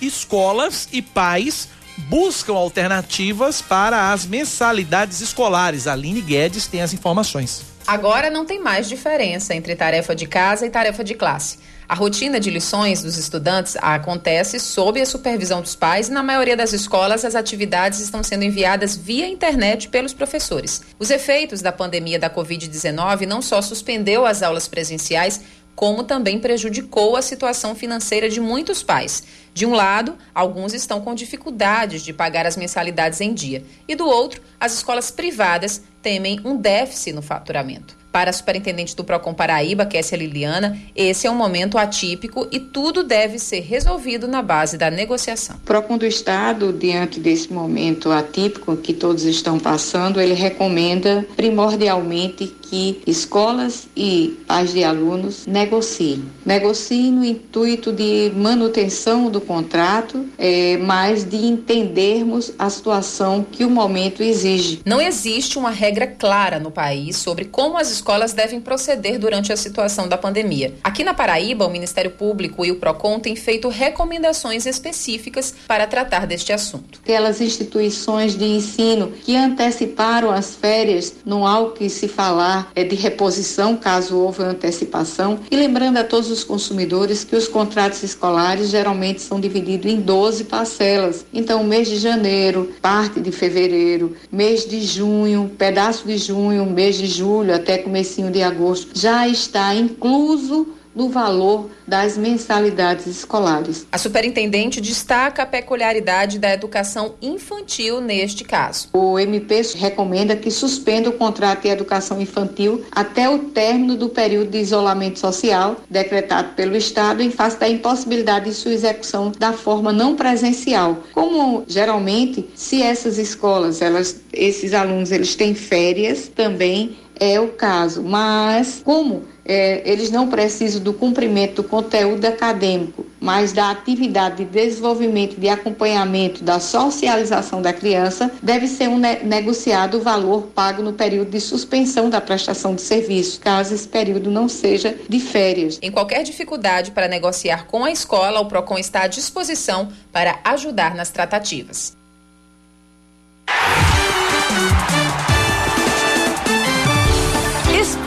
escolas 0.00 0.88
e 0.92 1.02
pais 1.02 1.68
buscam 2.08 2.54
alternativas 2.54 3.60
para 3.60 4.12
as 4.12 4.24
mensalidades 4.24 5.20
escolares. 5.20 5.86
Aline 5.86 6.20
Guedes 6.20 6.66
tem 6.66 6.80
as 6.82 6.92
informações. 6.92 7.62
Agora 7.90 8.30
não 8.30 8.44
tem 8.44 8.60
mais 8.60 8.88
diferença 8.88 9.52
entre 9.52 9.74
tarefa 9.74 10.14
de 10.14 10.24
casa 10.24 10.64
e 10.64 10.70
tarefa 10.70 11.02
de 11.02 11.12
classe. 11.12 11.58
A 11.88 11.94
rotina 11.96 12.38
de 12.38 12.48
lições 12.48 13.02
dos 13.02 13.18
estudantes 13.18 13.74
acontece 13.80 14.60
sob 14.60 15.00
a 15.00 15.04
supervisão 15.04 15.60
dos 15.60 15.74
pais 15.74 16.06
e, 16.06 16.12
na 16.12 16.22
maioria 16.22 16.56
das 16.56 16.72
escolas, 16.72 17.24
as 17.24 17.34
atividades 17.34 17.98
estão 17.98 18.22
sendo 18.22 18.44
enviadas 18.44 18.96
via 18.96 19.26
internet 19.26 19.88
pelos 19.88 20.14
professores. 20.14 20.82
Os 21.00 21.10
efeitos 21.10 21.62
da 21.62 21.72
pandemia 21.72 22.16
da 22.16 22.30
Covid-19 22.30 23.26
não 23.26 23.42
só 23.42 23.60
suspendeu 23.60 24.24
as 24.24 24.40
aulas 24.40 24.68
presenciais, 24.68 25.40
como 25.80 26.04
também 26.04 26.38
prejudicou 26.38 27.16
a 27.16 27.22
situação 27.22 27.74
financeira 27.74 28.28
de 28.28 28.38
muitos 28.38 28.82
pais. 28.82 29.22
De 29.54 29.64
um 29.64 29.72
lado, 29.72 30.14
alguns 30.34 30.74
estão 30.74 31.00
com 31.00 31.14
dificuldades 31.14 32.02
de 32.02 32.12
pagar 32.12 32.44
as 32.44 32.54
mensalidades 32.54 33.18
em 33.22 33.32
dia, 33.32 33.64
e 33.88 33.94
do 33.94 34.06
outro, 34.06 34.42
as 34.60 34.74
escolas 34.74 35.10
privadas 35.10 35.82
temem 36.02 36.38
um 36.44 36.54
déficit 36.54 37.14
no 37.14 37.22
faturamento. 37.22 37.99
Para 38.12 38.30
a 38.30 38.32
superintendente 38.32 38.96
do 38.96 39.04
Procon 39.04 39.32
Paraíba, 39.32 39.86
Kessia 39.86 40.18
Liliana, 40.18 40.76
esse 40.96 41.26
é 41.26 41.30
um 41.30 41.34
momento 41.34 41.78
atípico 41.78 42.48
e 42.50 42.58
tudo 42.58 43.04
deve 43.04 43.38
ser 43.38 43.60
resolvido 43.60 44.26
na 44.26 44.42
base 44.42 44.76
da 44.76 44.90
negociação. 44.90 45.56
O 45.56 45.60
Procon 45.60 45.96
do 45.96 46.04
Estado, 46.04 46.72
diante 46.72 47.20
desse 47.20 47.52
momento 47.52 48.10
atípico 48.10 48.76
que 48.76 48.92
todos 48.92 49.24
estão 49.24 49.58
passando, 49.58 50.20
ele 50.20 50.34
recomenda 50.34 51.24
primordialmente 51.36 52.52
que 52.62 53.00
escolas 53.06 53.88
e 53.96 54.38
pais 54.46 54.72
de 54.72 54.84
alunos 54.84 55.46
negociem. 55.46 56.24
Negociem 56.46 57.12
no 57.12 57.24
intuito 57.24 57.92
de 57.92 58.32
manutenção 58.34 59.30
do 59.30 59.40
contrato, 59.40 60.26
é, 60.38 60.76
mas 60.78 61.24
de 61.24 61.36
entendermos 61.36 62.52
a 62.58 62.70
situação 62.70 63.44
que 63.50 63.64
o 63.64 63.70
momento 63.70 64.22
exige. 64.22 64.80
Não 64.84 65.00
existe 65.00 65.58
uma 65.58 65.70
regra 65.70 66.06
clara 66.06 66.58
no 66.58 66.70
país 66.70 67.16
sobre 67.16 67.44
como 67.44 67.76
as 67.76 67.90
escolas 68.00 68.32
devem 68.32 68.60
proceder 68.60 69.18
durante 69.18 69.52
a 69.52 69.56
situação 69.56 70.08
da 70.08 70.16
pandemia. 70.16 70.74
Aqui 70.82 71.04
na 71.04 71.12
Paraíba, 71.12 71.66
o 71.66 71.70
Ministério 71.70 72.10
Público 72.10 72.64
e 72.64 72.72
o 72.72 72.76
PROCON 72.76 73.20
têm 73.20 73.36
feito 73.36 73.68
recomendações 73.68 74.64
específicas 74.64 75.54
para 75.68 75.86
tratar 75.86 76.26
deste 76.26 76.52
assunto. 76.52 76.98
Aquelas 77.02 77.40
instituições 77.42 78.36
de 78.36 78.44
ensino 78.44 79.08
que 79.08 79.36
anteciparam 79.36 80.30
as 80.30 80.56
férias, 80.56 81.14
não 81.24 81.46
há 81.46 81.60
o 81.60 81.72
que 81.72 81.90
se 81.90 82.08
falar 82.08 82.72
é 82.74 82.82
de 82.82 82.96
reposição 82.96 83.76
caso 83.76 84.16
houve 84.16 84.42
antecipação. 84.42 85.38
E 85.50 85.56
lembrando 85.56 85.98
a 85.98 86.04
todos 86.04 86.30
os 86.30 86.42
consumidores 86.42 87.22
que 87.22 87.36
os 87.36 87.46
contratos 87.46 88.02
escolares 88.02 88.70
geralmente 88.70 89.20
são 89.20 89.38
divididos 89.38 89.92
em 89.92 90.00
12 90.00 90.44
parcelas. 90.44 91.26
Então, 91.32 91.62
mês 91.62 91.88
de 91.88 91.98
janeiro, 91.98 92.72
parte 92.80 93.20
de 93.20 93.30
fevereiro, 93.30 94.16
mês 94.32 94.64
de 94.64 94.80
junho, 94.82 95.52
pedaço 95.58 96.06
de 96.06 96.16
junho, 96.16 96.64
mês 96.64 96.96
de 96.96 97.06
julho 97.06 97.54
até 97.54 97.76
comecinho 97.90 98.30
de 98.30 98.40
agosto 98.40 98.96
já 98.96 99.26
está 99.26 99.74
incluso 99.74 100.68
no 100.94 101.08
valor 101.08 101.70
das 101.86 102.16
mensalidades 102.16 103.06
escolares. 103.06 103.86
A 103.90 103.98
superintendente 103.98 104.80
destaca 104.80 105.42
a 105.42 105.46
peculiaridade 105.46 106.38
da 106.38 106.52
educação 106.52 107.14
infantil 107.20 108.00
neste 108.00 108.44
caso. 108.44 108.88
O 108.92 109.18
MP 109.18 109.62
recomenda 109.76 110.36
que 110.36 110.50
suspenda 110.50 111.08
o 111.08 111.12
contrato 111.12 111.62
de 111.62 111.68
educação 111.68 112.20
infantil 112.20 112.84
até 112.92 113.28
o 113.28 113.38
término 113.38 113.96
do 113.96 114.08
período 114.08 114.50
de 114.50 114.58
isolamento 114.58 115.18
social 115.18 115.76
decretado 115.88 116.54
pelo 116.54 116.76
Estado 116.76 117.22
em 117.22 117.30
face 117.30 117.58
da 117.58 117.68
impossibilidade 117.68 118.46
de 118.46 118.54
sua 118.54 118.72
execução 118.72 119.32
da 119.38 119.52
forma 119.52 119.92
não 119.92 120.16
presencial. 120.16 120.98
Como 121.12 121.64
geralmente, 121.66 122.48
se 122.54 122.82
essas 122.82 123.18
escolas, 123.18 123.82
elas, 123.82 124.20
esses 124.32 124.72
alunos, 124.72 125.12
eles 125.12 125.34
têm 125.34 125.54
férias, 125.54 126.28
também 126.28 126.96
é 127.20 127.38
o 127.38 127.48
caso. 127.48 128.02
Mas 128.02 128.80
como 128.82 129.24
é, 129.44 129.82
eles 129.84 130.10
não 130.10 130.28
precisam 130.28 130.82
do 130.82 130.92
cumprimento 130.92 131.62
do 131.62 131.64
conteúdo 131.64 132.24
acadêmico, 132.24 133.06
mas 133.20 133.52
da 133.52 133.70
atividade 133.70 134.36
de 134.36 134.44
desenvolvimento, 134.44 135.38
de 135.38 135.48
acompanhamento, 135.48 136.42
da 136.42 136.58
socialização 136.58 137.60
da 137.60 137.72
criança, 137.72 138.30
deve 138.42 138.66
ser 138.66 138.88
um 138.88 138.98
ne 138.98 139.20
negociado 139.22 139.98
o 139.98 140.00
valor 140.00 140.48
pago 140.54 140.82
no 140.82 140.92
período 140.92 141.30
de 141.30 141.40
suspensão 141.40 142.08
da 142.08 142.20
prestação 142.20 142.74
de 142.74 142.82
serviço, 142.82 143.40
caso 143.40 143.74
esse 143.74 143.86
período 143.86 144.30
não 144.30 144.48
seja 144.48 144.96
de 145.08 145.20
férias. 145.20 145.78
Em 145.82 145.90
qualquer 145.90 146.22
dificuldade 146.22 146.90
para 146.90 147.08
negociar 147.08 147.66
com 147.66 147.84
a 147.84 147.90
escola, 147.90 148.40
o 148.40 148.46
PROCON 148.46 148.78
está 148.78 149.02
à 149.02 149.06
disposição 149.06 149.88
para 150.12 150.38
ajudar 150.44 150.94
nas 150.94 151.10
tratativas. 151.10 151.99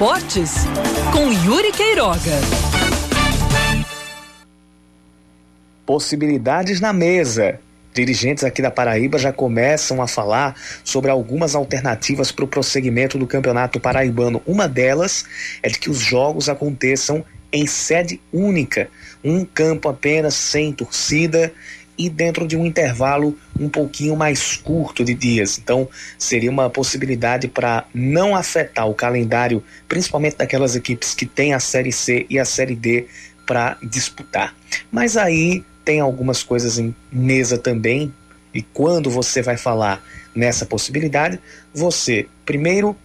Esportes 0.04 0.52
com 1.14 1.32
Yuri 1.32 1.72
Queiroga. 1.72 2.20
Possibilidades 5.86 6.82
na 6.82 6.92
mesa. 6.92 7.58
Dirigentes 7.94 8.44
aqui 8.44 8.62
da 8.62 8.70
Paraíba 8.70 9.18
já 9.18 9.32
começam 9.32 10.02
a 10.02 10.08
falar 10.08 10.58
sobre 10.84 11.10
algumas 11.10 11.56
alternativas 11.56 12.34
para 12.34 12.44
o 12.44 12.48
prosseguimento 12.50 13.18
do 13.18 13.26
Campeonato 13.26 13.80
Paraibano. 13.80 14.42
Uma 14.46 14.68
delas 14.68 15.24
é 15.62 15.70
de 15.70 15.80
que 15.80 15.90
os 15.90 16.00
jogos 16.00 16.50
aconteçam 16.50 17.24
em 17.54 17.66
sede 17.66 18.20
única, 18.34 18.90
um 19.24 19.46
campo 19.46 19.88
apenas 19.88 20.34
sem 20.34 20.74
torcida 20.74 21.54
e 21.98 22.10
dentro 22.10 22.48
de 22.48 22.58
um 22.58 22.66
intervalo 22.66 23.38
um 23.60 23.70
pouquinho 23.70 24.16
mais 24.16 24.58
curto 24.58 25.04
de 25.04 25.14
dias. 25.14 25.58
Então, 25.58 25.88
seria 26.18 26.50
uma 26.50 26.70
possibilidade 26.70 27.48
para 27.48 27.86
não 27.94 28.36
afetar 28.36 28.90
o 28.90 28.94
calendário, 28.94 29.64
principalmente 29.88 30.38
daquelas 30.38 30.76
equipes 30.76 31.14
que 31.14 31.26
têm 31.26 31.54
a 31.54 31.60
Série 31.60 31.92
C 31.92 32.26
e 32.30 32.40
a 32.40 32.46
Série 32.46 32.76
D 32.76 33.08
para 33.46 33.78
disputar. 33.84 34.56
Mas 34.92 35.18
aí 35.18 35.64
tem 35.84 36.00
algumas 36.00 36.44
coisas 36.44 36.80
em 36.80 36.96
mesa 37.12 37.58
também, 37.58 38.14
e 38.54 38.62
quando 38.62 39.10
você 39.10 39.42
vai 39.42 39.58
falar 39.58 40.04
nessa 40.36 40.66
possibilidade, 40.66 41.40
você 41.74 42.28
primeiro 42.46 42.96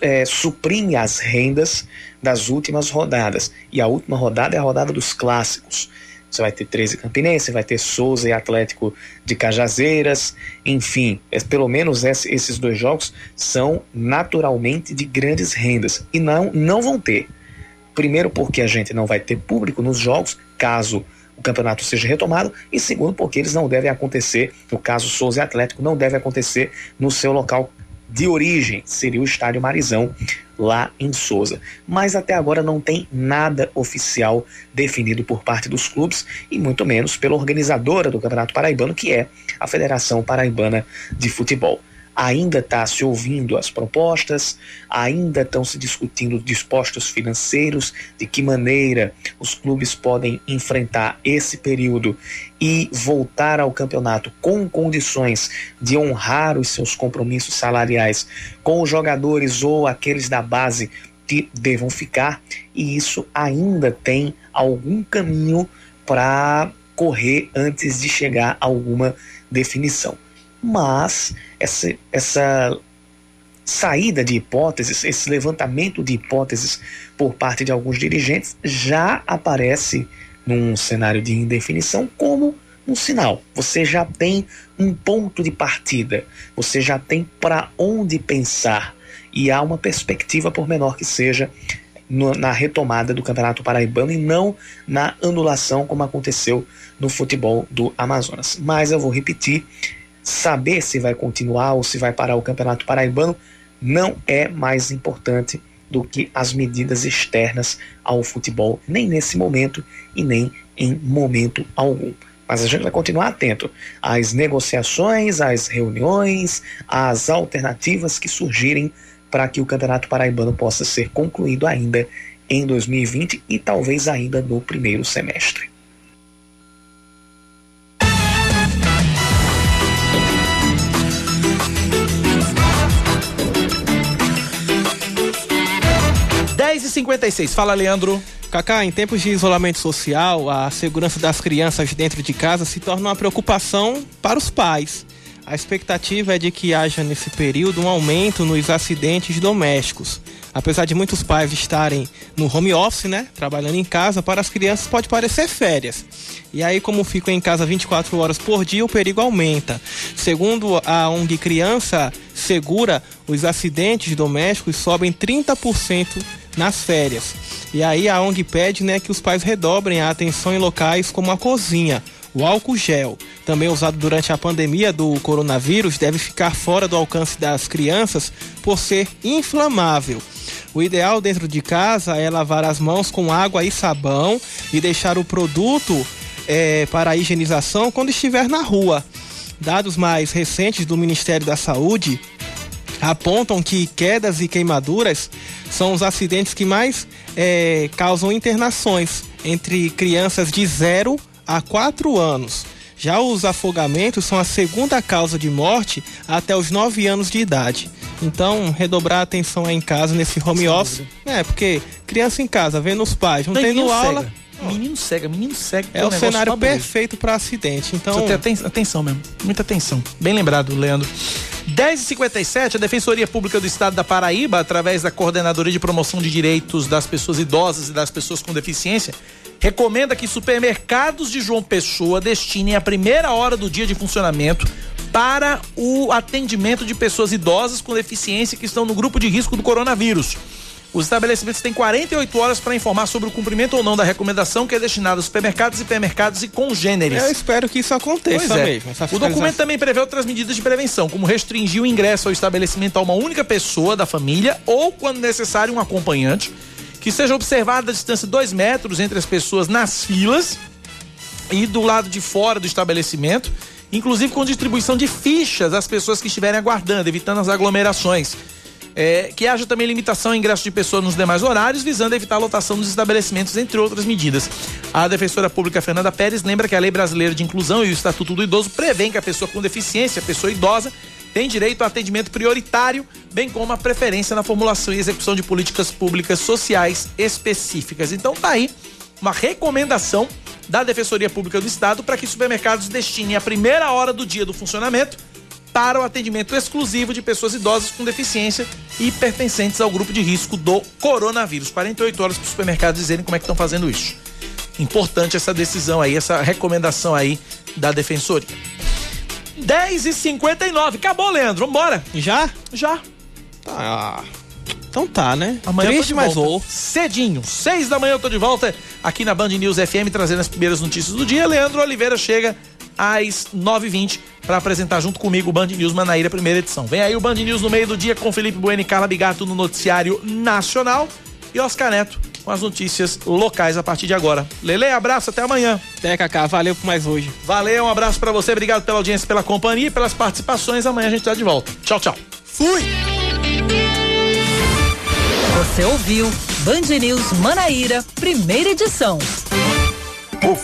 é, 0.00 0.24
suprime 0.24 0.96
as 0.96 1.18
rendas 1.18 1.86
das 2.22 2.48
últimas 2.48 2.90
rodadas. 2.90 3.50
E 3.72 3.80
a 3.80 3.86
última 3.86 4.16
rodada 4.16 4.56
é 4.56 4.58
a 4.58 4.62
rodada 4.62 4.92
dos 4.92 5.12
clássicos. 5.12 5.90
Você 6.30 6.42
vai 6.42 6.52
ter 6.52 6.66
13 6.66 6.98
Campinense, 6.98 7.50
vai 7.50 7.64
ter 7.64 7.78
Souza 7.78 8.28
e 8.28 8.32
Atlético 8.32 8.94
de 9.24 9.34
Cajazeiras, 9.34 10.34
enfim, 10.64 11.20
é, 11.32 11.40
pelo 11.40 11.68
menos 11.68 12.04
esses 12.04 12.58
dois 12.58 12.78
jogos 12.78 13.14
são 13.34 13.82
naturalmente 13.94 14.94
de 14.94 15.04
grandes 15.04 15.52
rendas 15.52 16.06
e 16.12 16.20
não, 16.20 16.50
não 16.52 16.82
vão 16.82 17.00
ter. 17.00 17.28
Primeiro, 17.94 18.30
porque 18.30 18.62
a 18.62 18.66
gente 18.66 18.94
não 18.94 19.06
vai 19.06 19.18
ter 19.18 19.36
público 19.36 19.82
nos 19.82 19.98
jogos, 19.98 20.38
caso 20.56 21.04
o 21.36 21.42
campeonato 21.42 21.84
seja 21.84 22.08
retomado, 22.08 22.52
e 22.70 22.80
segundo, 22.80 23.14
porque 23.14 23.38
eles 23.38 23.54
não 23.54 23.68
devem 23.68 23.88
acontecer, 23.88 24.52
no 24.70 24.78
caso 24.78 25.08
Souza 25.08 25.40
e 25.40 25.42
Atlético, 25.42 25.82
não 25.82 25.96
deve 25.96 26.16
acontecer 26.16 26.72
no 26.98 27.10
seu 27.10 27.32
local 27.32 27.70
de 28.08 28.26
origem, 28.26 28.82
seria 28.84 29.20
o 29.20 29.24
Estádio 29.24 29.60
Marizão, 29.60 30.14
lá 30.58 30.90
em 30.98 31.12
Souza. 31.12 31.60
Mas 31.86 32.16
até 32.16 32.34
agora 32.34 32.62
não 32.62 32.80
tem 32.80 33.06
nada 33.12 33.70
oficial 33.74 34.44
definido 34.74 35.22
por 35.22 35.44
parte 35.44 35.68
dos 35.68 35.86
clubes 35.88 36.26
e 36.50 36.58
muito 36.58 36.84
menos 36.84 37.16
pela 37.16 37.36
organizadora 37.36 38.10
do 38.10 38.20
Campeonato 38.20 38.52
Paraibano, 38.52 38.94
que 38.94 39.12
é 39.12 39.28
a 39.60 39.66
Federação 39.66 40.22
Paraibana 40.22 40.84
de 41.16 41.28
Futebol. 41.28 41.80
Ainda 42.18 42.58
está 42.58 42.84
se 42.84 43.04
ouvindo 43.04 43.56
as 43.56 43.70
propostas, 43.70 44.58
ainda 44.90 45.42
estão 45.42 45.64
se 45.64 45.78
discutindo 45.78 46.40
dispostos 46.40 47.08
financeiros, 47.08 47.94
de 48.18 48.26
que 48.26 48.42
maneira 48.42 49.14
os 49.38 49.54
clubes 49.54 49.94
podem 49.94 50.40
enfrentar 50.48 51.20
esse 51.24 51.58
período 51.58 52.16
e 52.60 52.90
voltar 52.92 53.60
ao 53.60 53.70
campeonato 53.70 54.32
com 54.40 54.68
condições 54.68 55.48
de 55.80 55.96
honrar 55.96 56.58
os 56.58 56.70
seus 56.70 56.96
compromissos 56.96 57.54
salariais 57.54 58.26
com 58.64 58.82
os 58.82 58.90
jogadores 58.90 59.62
ou 59.62 59.86
aqueles 59.86 60.28
da 60.28 60.42
base 60.42 60.90
que 61.24 61.48
devam 61.54 61.88
ficar, 61.88 62.42
e 62.74 62.96
isso 62.96 63.24
ainda 63.32 63.92
tem 63.92 64.34
algum 64.52 65.04
caminho 65.04 65.68
para 66.04 66.72
correr 66.96 67.48
antes 67.54 68.00
de 68.00 68.08
chegar 68.08 68.56
a 68.60 68.66
alguma 68.66 69.14
definição. 69.48 70.18
Mas 70.62 71.34
essa, 71.58 71.94
essa 72.12 72.78
saída 73.64 74.24
de 74.24 74.36
hipóteses, 74.36 75.04
esse 75.04 75.28
levantamento 75.28 76.02
de 76.02 76.14
hipóteses 76.14 76.80
por 77.16 77.34
parte 77.34 77.64
de 77.64 77.72
alguns 77.72 77.98
dirigentes 77.98 78.56
já 78.64 79.22
aparece 79.26 80.08
num 80.46 80.76
cenário 80.76 81.20
de 81.20 81.32
indefinição 81.32 82.08
como 82.16 82.54
um 82.86 82.94
sinal. 82.94 83.42
Você 83.54 83.84
já 83.84 84.04
tem 84.04 84.46
um 84.78 84.94
ponto 84.94 85.42
de 85.42 85.50
partida, 85.50 86.24
você 86.56 86.80
já 86.80 86.98
tem 86.98 87.28
para 87.38 87.70
onde 87.76 88.18
pensar 88.18 88.96
e 89.32 89.50
há 89.50 89.60
uma 89.60 89.76
perspectiva, 89.76 90.50
por 90.50 90.66
menor 90.66 90.96
que 90.96 91.04
seja, 91.04 91.50
no, 92.08 92.32
na 92.32 92.50
retomada 92.50 93.12
do 93.12 93.22
Campeonato 93.22 93.62
Paraibano 93.62 94.10
e 94.10 94.16
não 94.16 94.56
na 94.86 95.14
anulação, 95.22 95.86
como 95.86 96.02
aconteceu 96.02 96.66
no 96.98 97.10
futebol 97.10 97.66
do 97.70 97.92
Amazonas. 97.98 98.58
Mas 98.60 98.90
eu 98.90 98.98
vou 98.98 99.10
repetir: 99.10 99.66
saber 100.28 100.82
se 100.82 100.98
vai 100.98 101.14
continuar 101.14 101.72
ou 101.72 101.82
se 101.82 101.98
vai 101.98 102.12
parar 102.12 102.36
o 102.36 102.42
Campeonato 102.42 102.84
Paraibano 102.84 103.34
não 103.80 104.16
é 104.26 104.48
mais 104.48 104.90
importante 104.90 105.60
do 105.90 106.04
que 106.04 106.30
as 106.34 106.52
medidas 106.52 107.04
externas 107.04 107.78
ao 108.04 108.22
futebol, 108.22 108.78
nem 108.86 109.08
nesse 109.08 109.38
momento 109.38 109.82
e 110.14 110.22
nem 110.22 110.52
em 110.76 110.94
momento 110.94 111.64
algum. 111.74 112.12
Mas 112.46 112.62
a 112.62 112.66
gente 112.66 112.82
vai 112.82 112.90
continuar 112.90 113.28
atento 113.28 113.70
às 114.02 114.32
negociações, 114.32 115.40
às 115.40 115.66
reuniões, 115.66 116.62
às 116.86 117.30
alternativas 117.30 118.18
que 118.18 118.28
surgirem 118.28 118.92
para 119.30 119.48
que 119.48 119.60
o 119.60 119.66
Campeonato 119.66 120.08
Paraibano 120.08 120.52
possa 120.52 120.84
ser 120.84 121.08
concluído 121.10 121.66
ainda 121.66 122.06
em 122.48 122.66
2020 122.66 123.42
e 123.48 123.58
talvez 123.58 124.08
ainda 124.08 124.42
no 124.42 124.60
primeiro 124.60 125.04
semestre. 125.04 125.70
Dez 136.88 136.92
e 136.92 137.00
cinquenta 137.00 137.26
e 137.26 137.30
seis. 137.30 137.52
Fala, 137.52 137.74
Leandro. 137.74 138.22
Cacá, 138.50 138.82
em 138.82 138.90
tempos 138.90 139.20
de 139.20 139.28
isolamento 139.28 139.78
social, 139.78 140.48
a 140.48 140.70
segurança 140.70 141.20
das 141.20 141.38
crianças 141.38 141.92
dentro 141.92 142.22
de 142.22 142.32
casa 142.32 142.64
se 142.64 142.80
torna 142.80 143.10
uma 143.10 143.14
preocupação 143.14 144.02
para 144.22 144.38
os 144.38 144.48
pais. 144.48 145.04
A 145.44 145.54
expectativa 145.54 146.34
é 146.34 146.38
de 146.38 146.50
que 146.50 146.72
haja 146.72 147.04
nesse 147.04 147.28
período 147.28 147.82
um 147.82 147.88
aumento 147.88 148.42
nos 148.42 148.70
acidentes 148.70 149.38
domésticos. 149.38 150.18
Apesar 150.54 150.86
de 150.86 150.94
muitos 150.94 151.22
pais 151.22 151.52
estarem 151.52 152.08
no 152.34 152.50
home 152.54 152.72
office, 152.72 153.04
né, 153.04 153.28
trabalhando 153.34 153.74
em 153.74 153.84
casa, 153.84 154.22
para 154.22 154.40
as 154.40 154.48
crianças 154.48 154.86
pode 154.86 155.10
parecer 155.10 155.46
férias. 155.46 156.06
E 156.54 156.62
aí, 156.62 156.80
como 156.80 157.04
ficam 157.04 157.34
em 157.34 157.40
casa 157.40 157.66
24 157.66 158.16
horas 158.16 158.38
por 158.38 158.64
dia, 158.64 158.82
o 158.82 158.88
perigo 158.88 159.20
aumenta. 159.20 159.78
Segundo 160.16 160.80
a 160.86 161.10
ONG 161.10 161.36
Criança 161.36 162.10
Segura, 162.34 163.02
os 163.26 163.44
acidentes 163.44 164.16
domésticos 164.16 164.76
sobem 164.76 165.12
30% 165.12 166.06
nas 166.58 166.82
férias. 166.82 167.34
E 167.72 167.82
aí 167.82 168.08
a 168.08 168.20
ONG 168.20 168.44
pede 168.44 168.84
né, 168.84 169.00
que 169.00 169.10
os 169.10 169.20
pais 169.20 169.42
redobrem 169.42 170.00
a 170.00 170.10
atenção 170.10 170.52
em 170.52 170.58
locais 170.58 171.10
como 171.10 171.30
a 171.30 171.38
cozinha 171.38 172.02
o 172.34 172.46
álcool 172.46 172.76
gel, 172.76 173.18
também 173.44 173.68
usado 173.68 173.96
durante 173.96 174.32
a 174.32 174.38
pandemia 174.38 174.92
do 174.92 175.18
coronavírus, 175.20 175.98
deve 175.98 176.18
ficar 176.18 176.54
fora 176.54 176.86
do 176.86 176.94
alcance 176.94 177.38
das 177.38 177.66
crianças 177.66 178.32
por 178.62 178.78
ser 178.78 179.08
inflamável. 179.24 180.20
O 180.74 180.82
ideal 180.82 181.20
dentro 181.20 181.48
de 181.48 181.60
casa 181.60 182.16
é 182.16 182.28
lavar 182.30 182.64
as 182.64 182.78
mãos 182.78 183.10
com 183.10 183.32
água 183.32 183.64
e 183.64 183.70
sabão 183.70 184.40
e 184.72 184.80
deixar 184.80 185.18
o 185.18 185.24
produto 185.24 186.06
é, 186.46 186.86
para 186.86 187.10
a 187.10 187.16
higienização 187.16 187.90
quando 187.90 188.10
estiver 188.10 188.48
na 188.48 188.62
rua. 188.62 189.04
Dados 189.60 189.96
mais 189.96 190.30
recentes 190.30 190.86
do 190.86 190.96
Ministério 190.96 191.44
da 191.44 191.56
Saúde 191.56 192.20
apontam 193.00 193.62
que 193.62 193.86
quedas 193.86 194.40
e 194.40 194.48
queimaduras 194.48 195.30
são 195.70 195.92
os 195.92 196.02
acidentes 196.02 196.54
que 196.54 196.64
mais 196.64 197.06
é, 197.36 197.88
causam 197.96 198.32
internações 198.32 199.24
entre 199.44 199.90
crianças 199.90 200.50
de 200.50 200.66
0 200.66 201.16
há 201.46 201.60
quatro 201.60 202.18
anos. 202.18 202.66
Já 202.96 203.20
os 203.20 203.44
afogamentos 203.44 204.24
são 204.24 204.38
a 204.38 204.44
segunda 204.44 205.00
causa 205.00 205.38
de 205.38 205.48
morte 205.48 206.02
até 206.26 206.56
os 206.56 206.70
nove 206.70 207.06
anos 207.06 207.30
de 207.30 207.38
idade. 207.38 207.88
Então, 208.20 208.74
redobrar 208.76 209.20
a 209.20 209.22
atenção 209.22 209.64
aí 209.66 209.76
em 209.76 209.80
casa, 209.80 210.14
nesse 210.14 210.42
home 210.44 210.68
office. 210.68 211.02
É, 211.24 211.44
porque 211.44 211.80
criança 212.06 212.42
em 212.42 212.48
casa, 212.48 212.80
vendo 212.80 213.02
os 213.02 213.14
pais, 213.14 213.46
não, 213.46 213.54
tendo 213.54 213.90
aula. 213.92 214.22
Cega. 214.22 214.32
Menino 214.62 214.96
cega, 214.96 215.28
menino 215.28 215.54
cega. 215.54 215.88
É 215.94 216.04
o 216.04 216.10
cenário 216.10 216.56
perfeito 216.56 217.16
para 217.16 217.34
acidente. 217.34 217.94
Então, 217.94 218.26
ter 218.26 218.34
atenção 218.64 219.02
mesmo. 219.02 219.20
Muita 219.44 219.62
atenção. 219.62 220.02
Bem 220.20 220.34
lembrado, 220.34 220.74
Leandro. 220.74 221.08
10h57, 221.68 222.76
a 222.76 222.78
Defensoria 222.78 223.26
Pública 223.26 223.60
do 223.60 223.66
Estado 223.66 223.94
da 223.94 224.02
Paraíba, 224.02 224.58
através 224.58 225.02
da 225.02 225.10
Coordenadoria 225.10 225.72
de 225.72 225.78
Promoção 225.78 226.20
de 226.20 226.30
Direitos 226.30 226.86
das 226.86 227.06
Pessoas 227.06 227.38
Idosas 227.38 227.90
e 227.90 227.92
das 227.92 228.10
Pessoas 228.10 228.42
com 228.42 228.54
Deficiência, 228.54 229.12
recomenda 229.60 230.16
que 230.16 230.26
supermercados 230.26 231.30
de 231.30 231.40
João 231.40 231.62
Pessoa 231.62 232.20
destinem 232.20 232.74
a 232.74 232.80
primeira 232.80 233.32
hora 233.32 233.56
do 233.56 233.68
dia 233.68 233.86
de 233.86 233.94
funcionamento 233.94 234.66
para 235.12 235.60
o 235.76 236.10
atendimento 236.12 236.84
de 236.84 236.94
pessoas 236.94 237.32
idosas 237.32 237.80
com 237.80 237.94
deficiência 237.94 238.56
que 238.56 238.66
estão 238.66 238.84
no 238.84 238.94
grupo 238.94 239.18
de 239.18 239.28
risco 239.28 239.56
do 239.56 239.62
coronavírus. 239.62 240.36
Os 240.92 241.04
estabelecimentos 241.04 241.60
têm 241.60 241.72
48 241.72 242.38
horas 242.38 242.60
para 242.60 242.74
informar 242.74 243.06
sobre 243.06 243.28
o 243.28 243.32
cumprimento 243.32 243.76
ou 243.76 243.82
não 243.82 243.94
da 243.94 244.02
recomendação 244.02 244.66
que 244.66 244.74
é 244.74 244.80
destinada 244.80 245.16
aos 245.16 245.26
supermercados, 245.26 245.80
hipermercados 245.80 246.42
e 246.42 246.48
congêneres. 246.48 247.22
Eu 247.22 247.30
espero 247.30 247.68
que 247.68 247.80
isso 247.80 247.92
aconteça 247.92 248.58
é. 248.58 248.64
mesmo. 248.64 248.92
O 249.12 249.18
documento 249.18 249.56
também 249.56 249.78
prevê 249.78 250.00
outras 250.00 250.24
medidas 250.24 250.56
de 250.56 250.62
prevenção, 250.62 251.08
como 251.08 251.26
restringir 251.26 251.82
o 251.82 251.86
ingresso 251.86 252.28
ao 252.28 252.32
estabelecimento 252.32 252.98
a 252.98 253.02
uma 253.02 253.12
única 253.12 253.44
pessoa 253.44 253.94
da 253.94 254.06
família 254.06 254.58
ou, 254.64 254.90
quando 254.90 255.18
necessário, 255.18 255.74
um 255.74 255.80
acompanhante 255.80 256.52
que 257.00 257.12
seja 257.12 257.34
observada 257.34 257.90
a 257.90 257.94
distância 257.94 258.26
de 258.26 258.30
dois 258.30 258.52
metros 258.52 258.98
entre 258.98 259.18
as 259.18 259.26
pessoas 259.26 259.68
nas 259.68 260.04
filas 260.04 260.58
e 261.50 261.66
do 261.66 261.82
lado 261.82 262.08
de 262.08 262.20
fora 262.20 262.58
do 262.58 262.66
estabelecimento, 262.66 263.52
inclusive 263.92 264.32
com 264.32 264.44
distribuição 264.44 264.96
de 264.96 265.06
fichas 265.06 265.72
às 265.74 265.86
pessoas 265.86 266.20
que 266.20 266.28
estiverem 266.28 266.58
aguardando, 266.58 267.08
evitando 267.08 267.40
as 267.40 267.48
aglomerações. 267.48 268.36
É, 269.00 269.30
que 269.32 269.46
haja 269.46 269.64
também 269.64 269.86
limitação 269.86 270.32
ao 270.32 270.36
ingresso 270.36 270.64
de 270.64 270.72
pessoas 270.72 271.04
nos 271.04 271.14
demais 271.14 271.44
horários, 271.44 271.84
visando 271.84 272.16
evitar 272.16 272.34
a 272.34 272.38
lotação 272.38 272.76
dos 272.76 272.88
estabelecimentos, 272.88 273.56
entre 273.56 273.78
outras 273.78 274.04
medidas. 274.04 274.50
A 274.92 275.06
defensora 275.06 275.48
pública 275.48 275.80
Fernanda 275.80 276.10
Pérez 276.10 276.42
lembra 276.42 276.66
que 276.66 276.74
a 276.74 276.80
Lei 276.80 276.90
Brasileira 276.90 277.32
de 277.32 277.44
Inclusão 277.44 277.84
e 277.84 277.90
o 277.90 277.92
Estatuto 277.92 278.34
do 278.34 278.42
Idoso 278.42 278.70
prevêem 278.70 279.12
que 279.12 279.16
a 279.16 279.22
pessoa 279.22 279.48
com 279.48 279.62
deficiência, 279.62 280.18
a 280.18 280.24
pessoa 280.24 280.50
idosa, 280.50 280.92
tem 281.32 281.48
direito 281.48 281.82
a 281.84 281.86
atendimento 281.86 282.32
prioritário, 282.32 283.06
bem 283.32 283.48
como 283.48 283.72
a 283.72 283.76
preferência 283.76 284.34
na 284.34 284.42
formulação 284.42 284.92
e 284.92 284.98
execução 284.98 285.36
de 285.36 285.44
políticas 285.44 285.92
públicas 285.92 286.40
sociais 286.40 287.08
específicas. 287.16 288.10
Então 288.10 288.34
tá 288.34 288.48
aí 288.48 288.68
uma 289.22 289.30
recomendação 289.30 290.26
da 290.68 290.82
Defensoria 290.82 291.30
Pública 291.30 291.60
do 291.60 291.68
Estado 291.68 292.02
para 292.02 292.16
que 292.16 292.26
supermercados 292.26 292.88
destinem 292.88 293.36
a 293.36 293.40
primeira 293.40 293.92
hora 293.92 294.12
do 294.12 294.26
dia 294.26 294.44
do 294.44 294.52
funcionamento 294.52 295.16
para 295.78 296.00
o 296.00 296.02
atendimento 296.02 296.56
exclusivo 296.56 297.14
de 297.14 297.22
pessoas 297.22 297.54
idosas 297.54 297.92
com 297.92 298.02
deficiência 298.02 298.66
e 298.98 299.12
pertencentes 299.12 299.80
ao 299.80 299.88
grupo 299.88 300.12
de 300.12 300.20
risco 300.20 300.56
do 300.56 300.82
coronavírus. 301.00 301.70
48 301.70 302.20
horas 302.20 302.36
para 302.36 302.42
os 302.42 302.50
supermercados 302.50 303.00
dizerem 303.00 303.24
como 303.24 303.36
é 303.36 303.38
que 303.38 303.44
estão 303.44 303.54
fazendo 303.54 303.88
isso. 303.88 304.16
Importante 304.76 305.36
essa 305.36 305.54
decisão 305.54 306.00
aí, 306.00 306.16
essa 306.16 306.42
recomendação 306.42 307.14
aí 307.14 307.38
da 307.76 307.92
Defensoria. 307.92 308.48
10 309.56 310.06
e 310.06 310.12
59 310.12 310.96
Acabou, 310.96 311.30
Leandro. 311.30 311.64
Vambora. 311.64 312.02
Já? 312.12 312.50
Já. 312.72 312.98
Tá. 313.62 314.24
Então 314.90 315.06
tá, 315.06 315.36
né? 315.36 315.60
Amanhã 315.64 315.90
Triste, 315.90 316.12
mas 316.12 316.34
vou. 316.34 316.60
Cedinho, 316.60 317.44
6 317.44 317.88
da 317.88 318.00
manhã 318.00 318.14
eu 318.14 318.18
tô 318.18 318.28
de 318.28 318.36
volta 318.36 318.74
aqui 319.00 319.24
na 319.24 319.32
Band 319.32 319.50
News 319.50 319.76
FM 319.76 320.10
trazendo 320.10 320.40
as 320.40 320.48
primeiras 320.48 320.80
notícias 320.80 321.14
do 321.14 321.24
dia. 321.24 321.46
Leandro 321.46 321.80
Oliveira 321.80 322.16
chega 322.16 322.56
às 322.98 323.46
9h20 323.56 324.18
para 324.44 324.56
apresentar 324.56 325.00
junto 325.00 325.20
comigo 325.20 325.50
o 325.50 325.52
Band 325.52 325.68
News 325.68 325.92
Manaíra, 325.92 326.28
primeira 326.28 326.58
edição. 326.58 326.86
Vem 326.86 327.00
aí 327.00 327.16
o 327.16 327.20
Band 327.20 327.36
News 327.36 327.62
no 327.62 327.70
meio 327.70 327.86
do 327.86 327.96
dia 327.96 328.14
com 328.14 328.32
Felipe 328.32 328.58
Bueno 328.58 328.82
e 328.82 328.84
Carla 328.84 329.06
Bigato 329.06 329.46
no 329.46 329.54
noticiário 329.54 330.20
nacional 330.24 331.08
e 331.54 331.60
Oscar 331.60 331.90
Neto 331.90 332.18
com 332.48 332.52
as 332.52 332.62
notícias 332.62 333.18
locais 333.26 333.76
a 333.76 333.82
partir 333.82 334.06
de 334.06 334.14
agora. 334.14 334.48
Lele, 334.62 334.86
abraço, 334.86 335.28
até 335.28 335.42
amanhã. 335.42 335.78
Até, 335.98 336.16
Cacá, 336.16 336.46
valeu 336.46 336.74
por 336.74 336.86
mais 336.86 337.04
hoje. 337.04 337.30
Valeu, 337.44 337.84
um 337.84 337.88
abraço 337.90 338.18
para 338.18 338.32
você, 338.32 338.52
obrigado 338.52 338.84
pela 338.84 338.96
audiência, 338.96 339.26
pela 339.26 339.42
companhia 339.42 339.88
e 339.88 339.90
pelas 339.90 340.14
participações. 340.14 340.86
Amanhã 340.86 341.08
a 341.08 341.10
gente 341.10 341.24
tá 341.24 341.34
de 341.34 341.44
volta. 341.44 341.70
Tchau, 341.84 342.00
tchau. 342.00 342.16
Fui! 342.46 342.82
Você 345.58 345.84
ouviu 345.84 346.30
Band 346.60 346.98
News 346.98 347.32
Manaíra, 347.34 348.02
primeira 348.14 348.70
edição. 348.70 349.18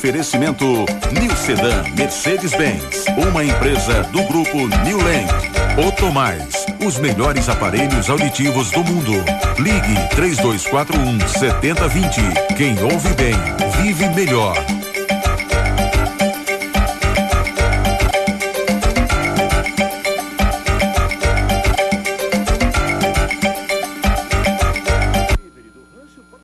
Oferecimento 0.05 0.67
New 0.67 1.35
Sedan 1.35 1.83
Mercedes-Benz, 1.97 3.07
uma 3.27 3.43
empresa 3.43 4.03
do 4.13 4.23
grupo 4.25 4.59
New 4.85 4.99
Land. 4.99 5.89
Otomais, 5.89 6.67
os 6.85 6.99
melhores 6.99 7.49
aparelhos 7.49 8.11
auditivos 8.11 8.71
do 8.71 8.85
mundo. 8.85 9.13
Ligue 9.59 10.09
3241 10.15 11.27
7020. 11.27 12.21
Quem 12.55 12.83
ouve 12.83 13.15
bem, 13.15 13.35
vive 13.83 14.07
melhor. 14.11 14.55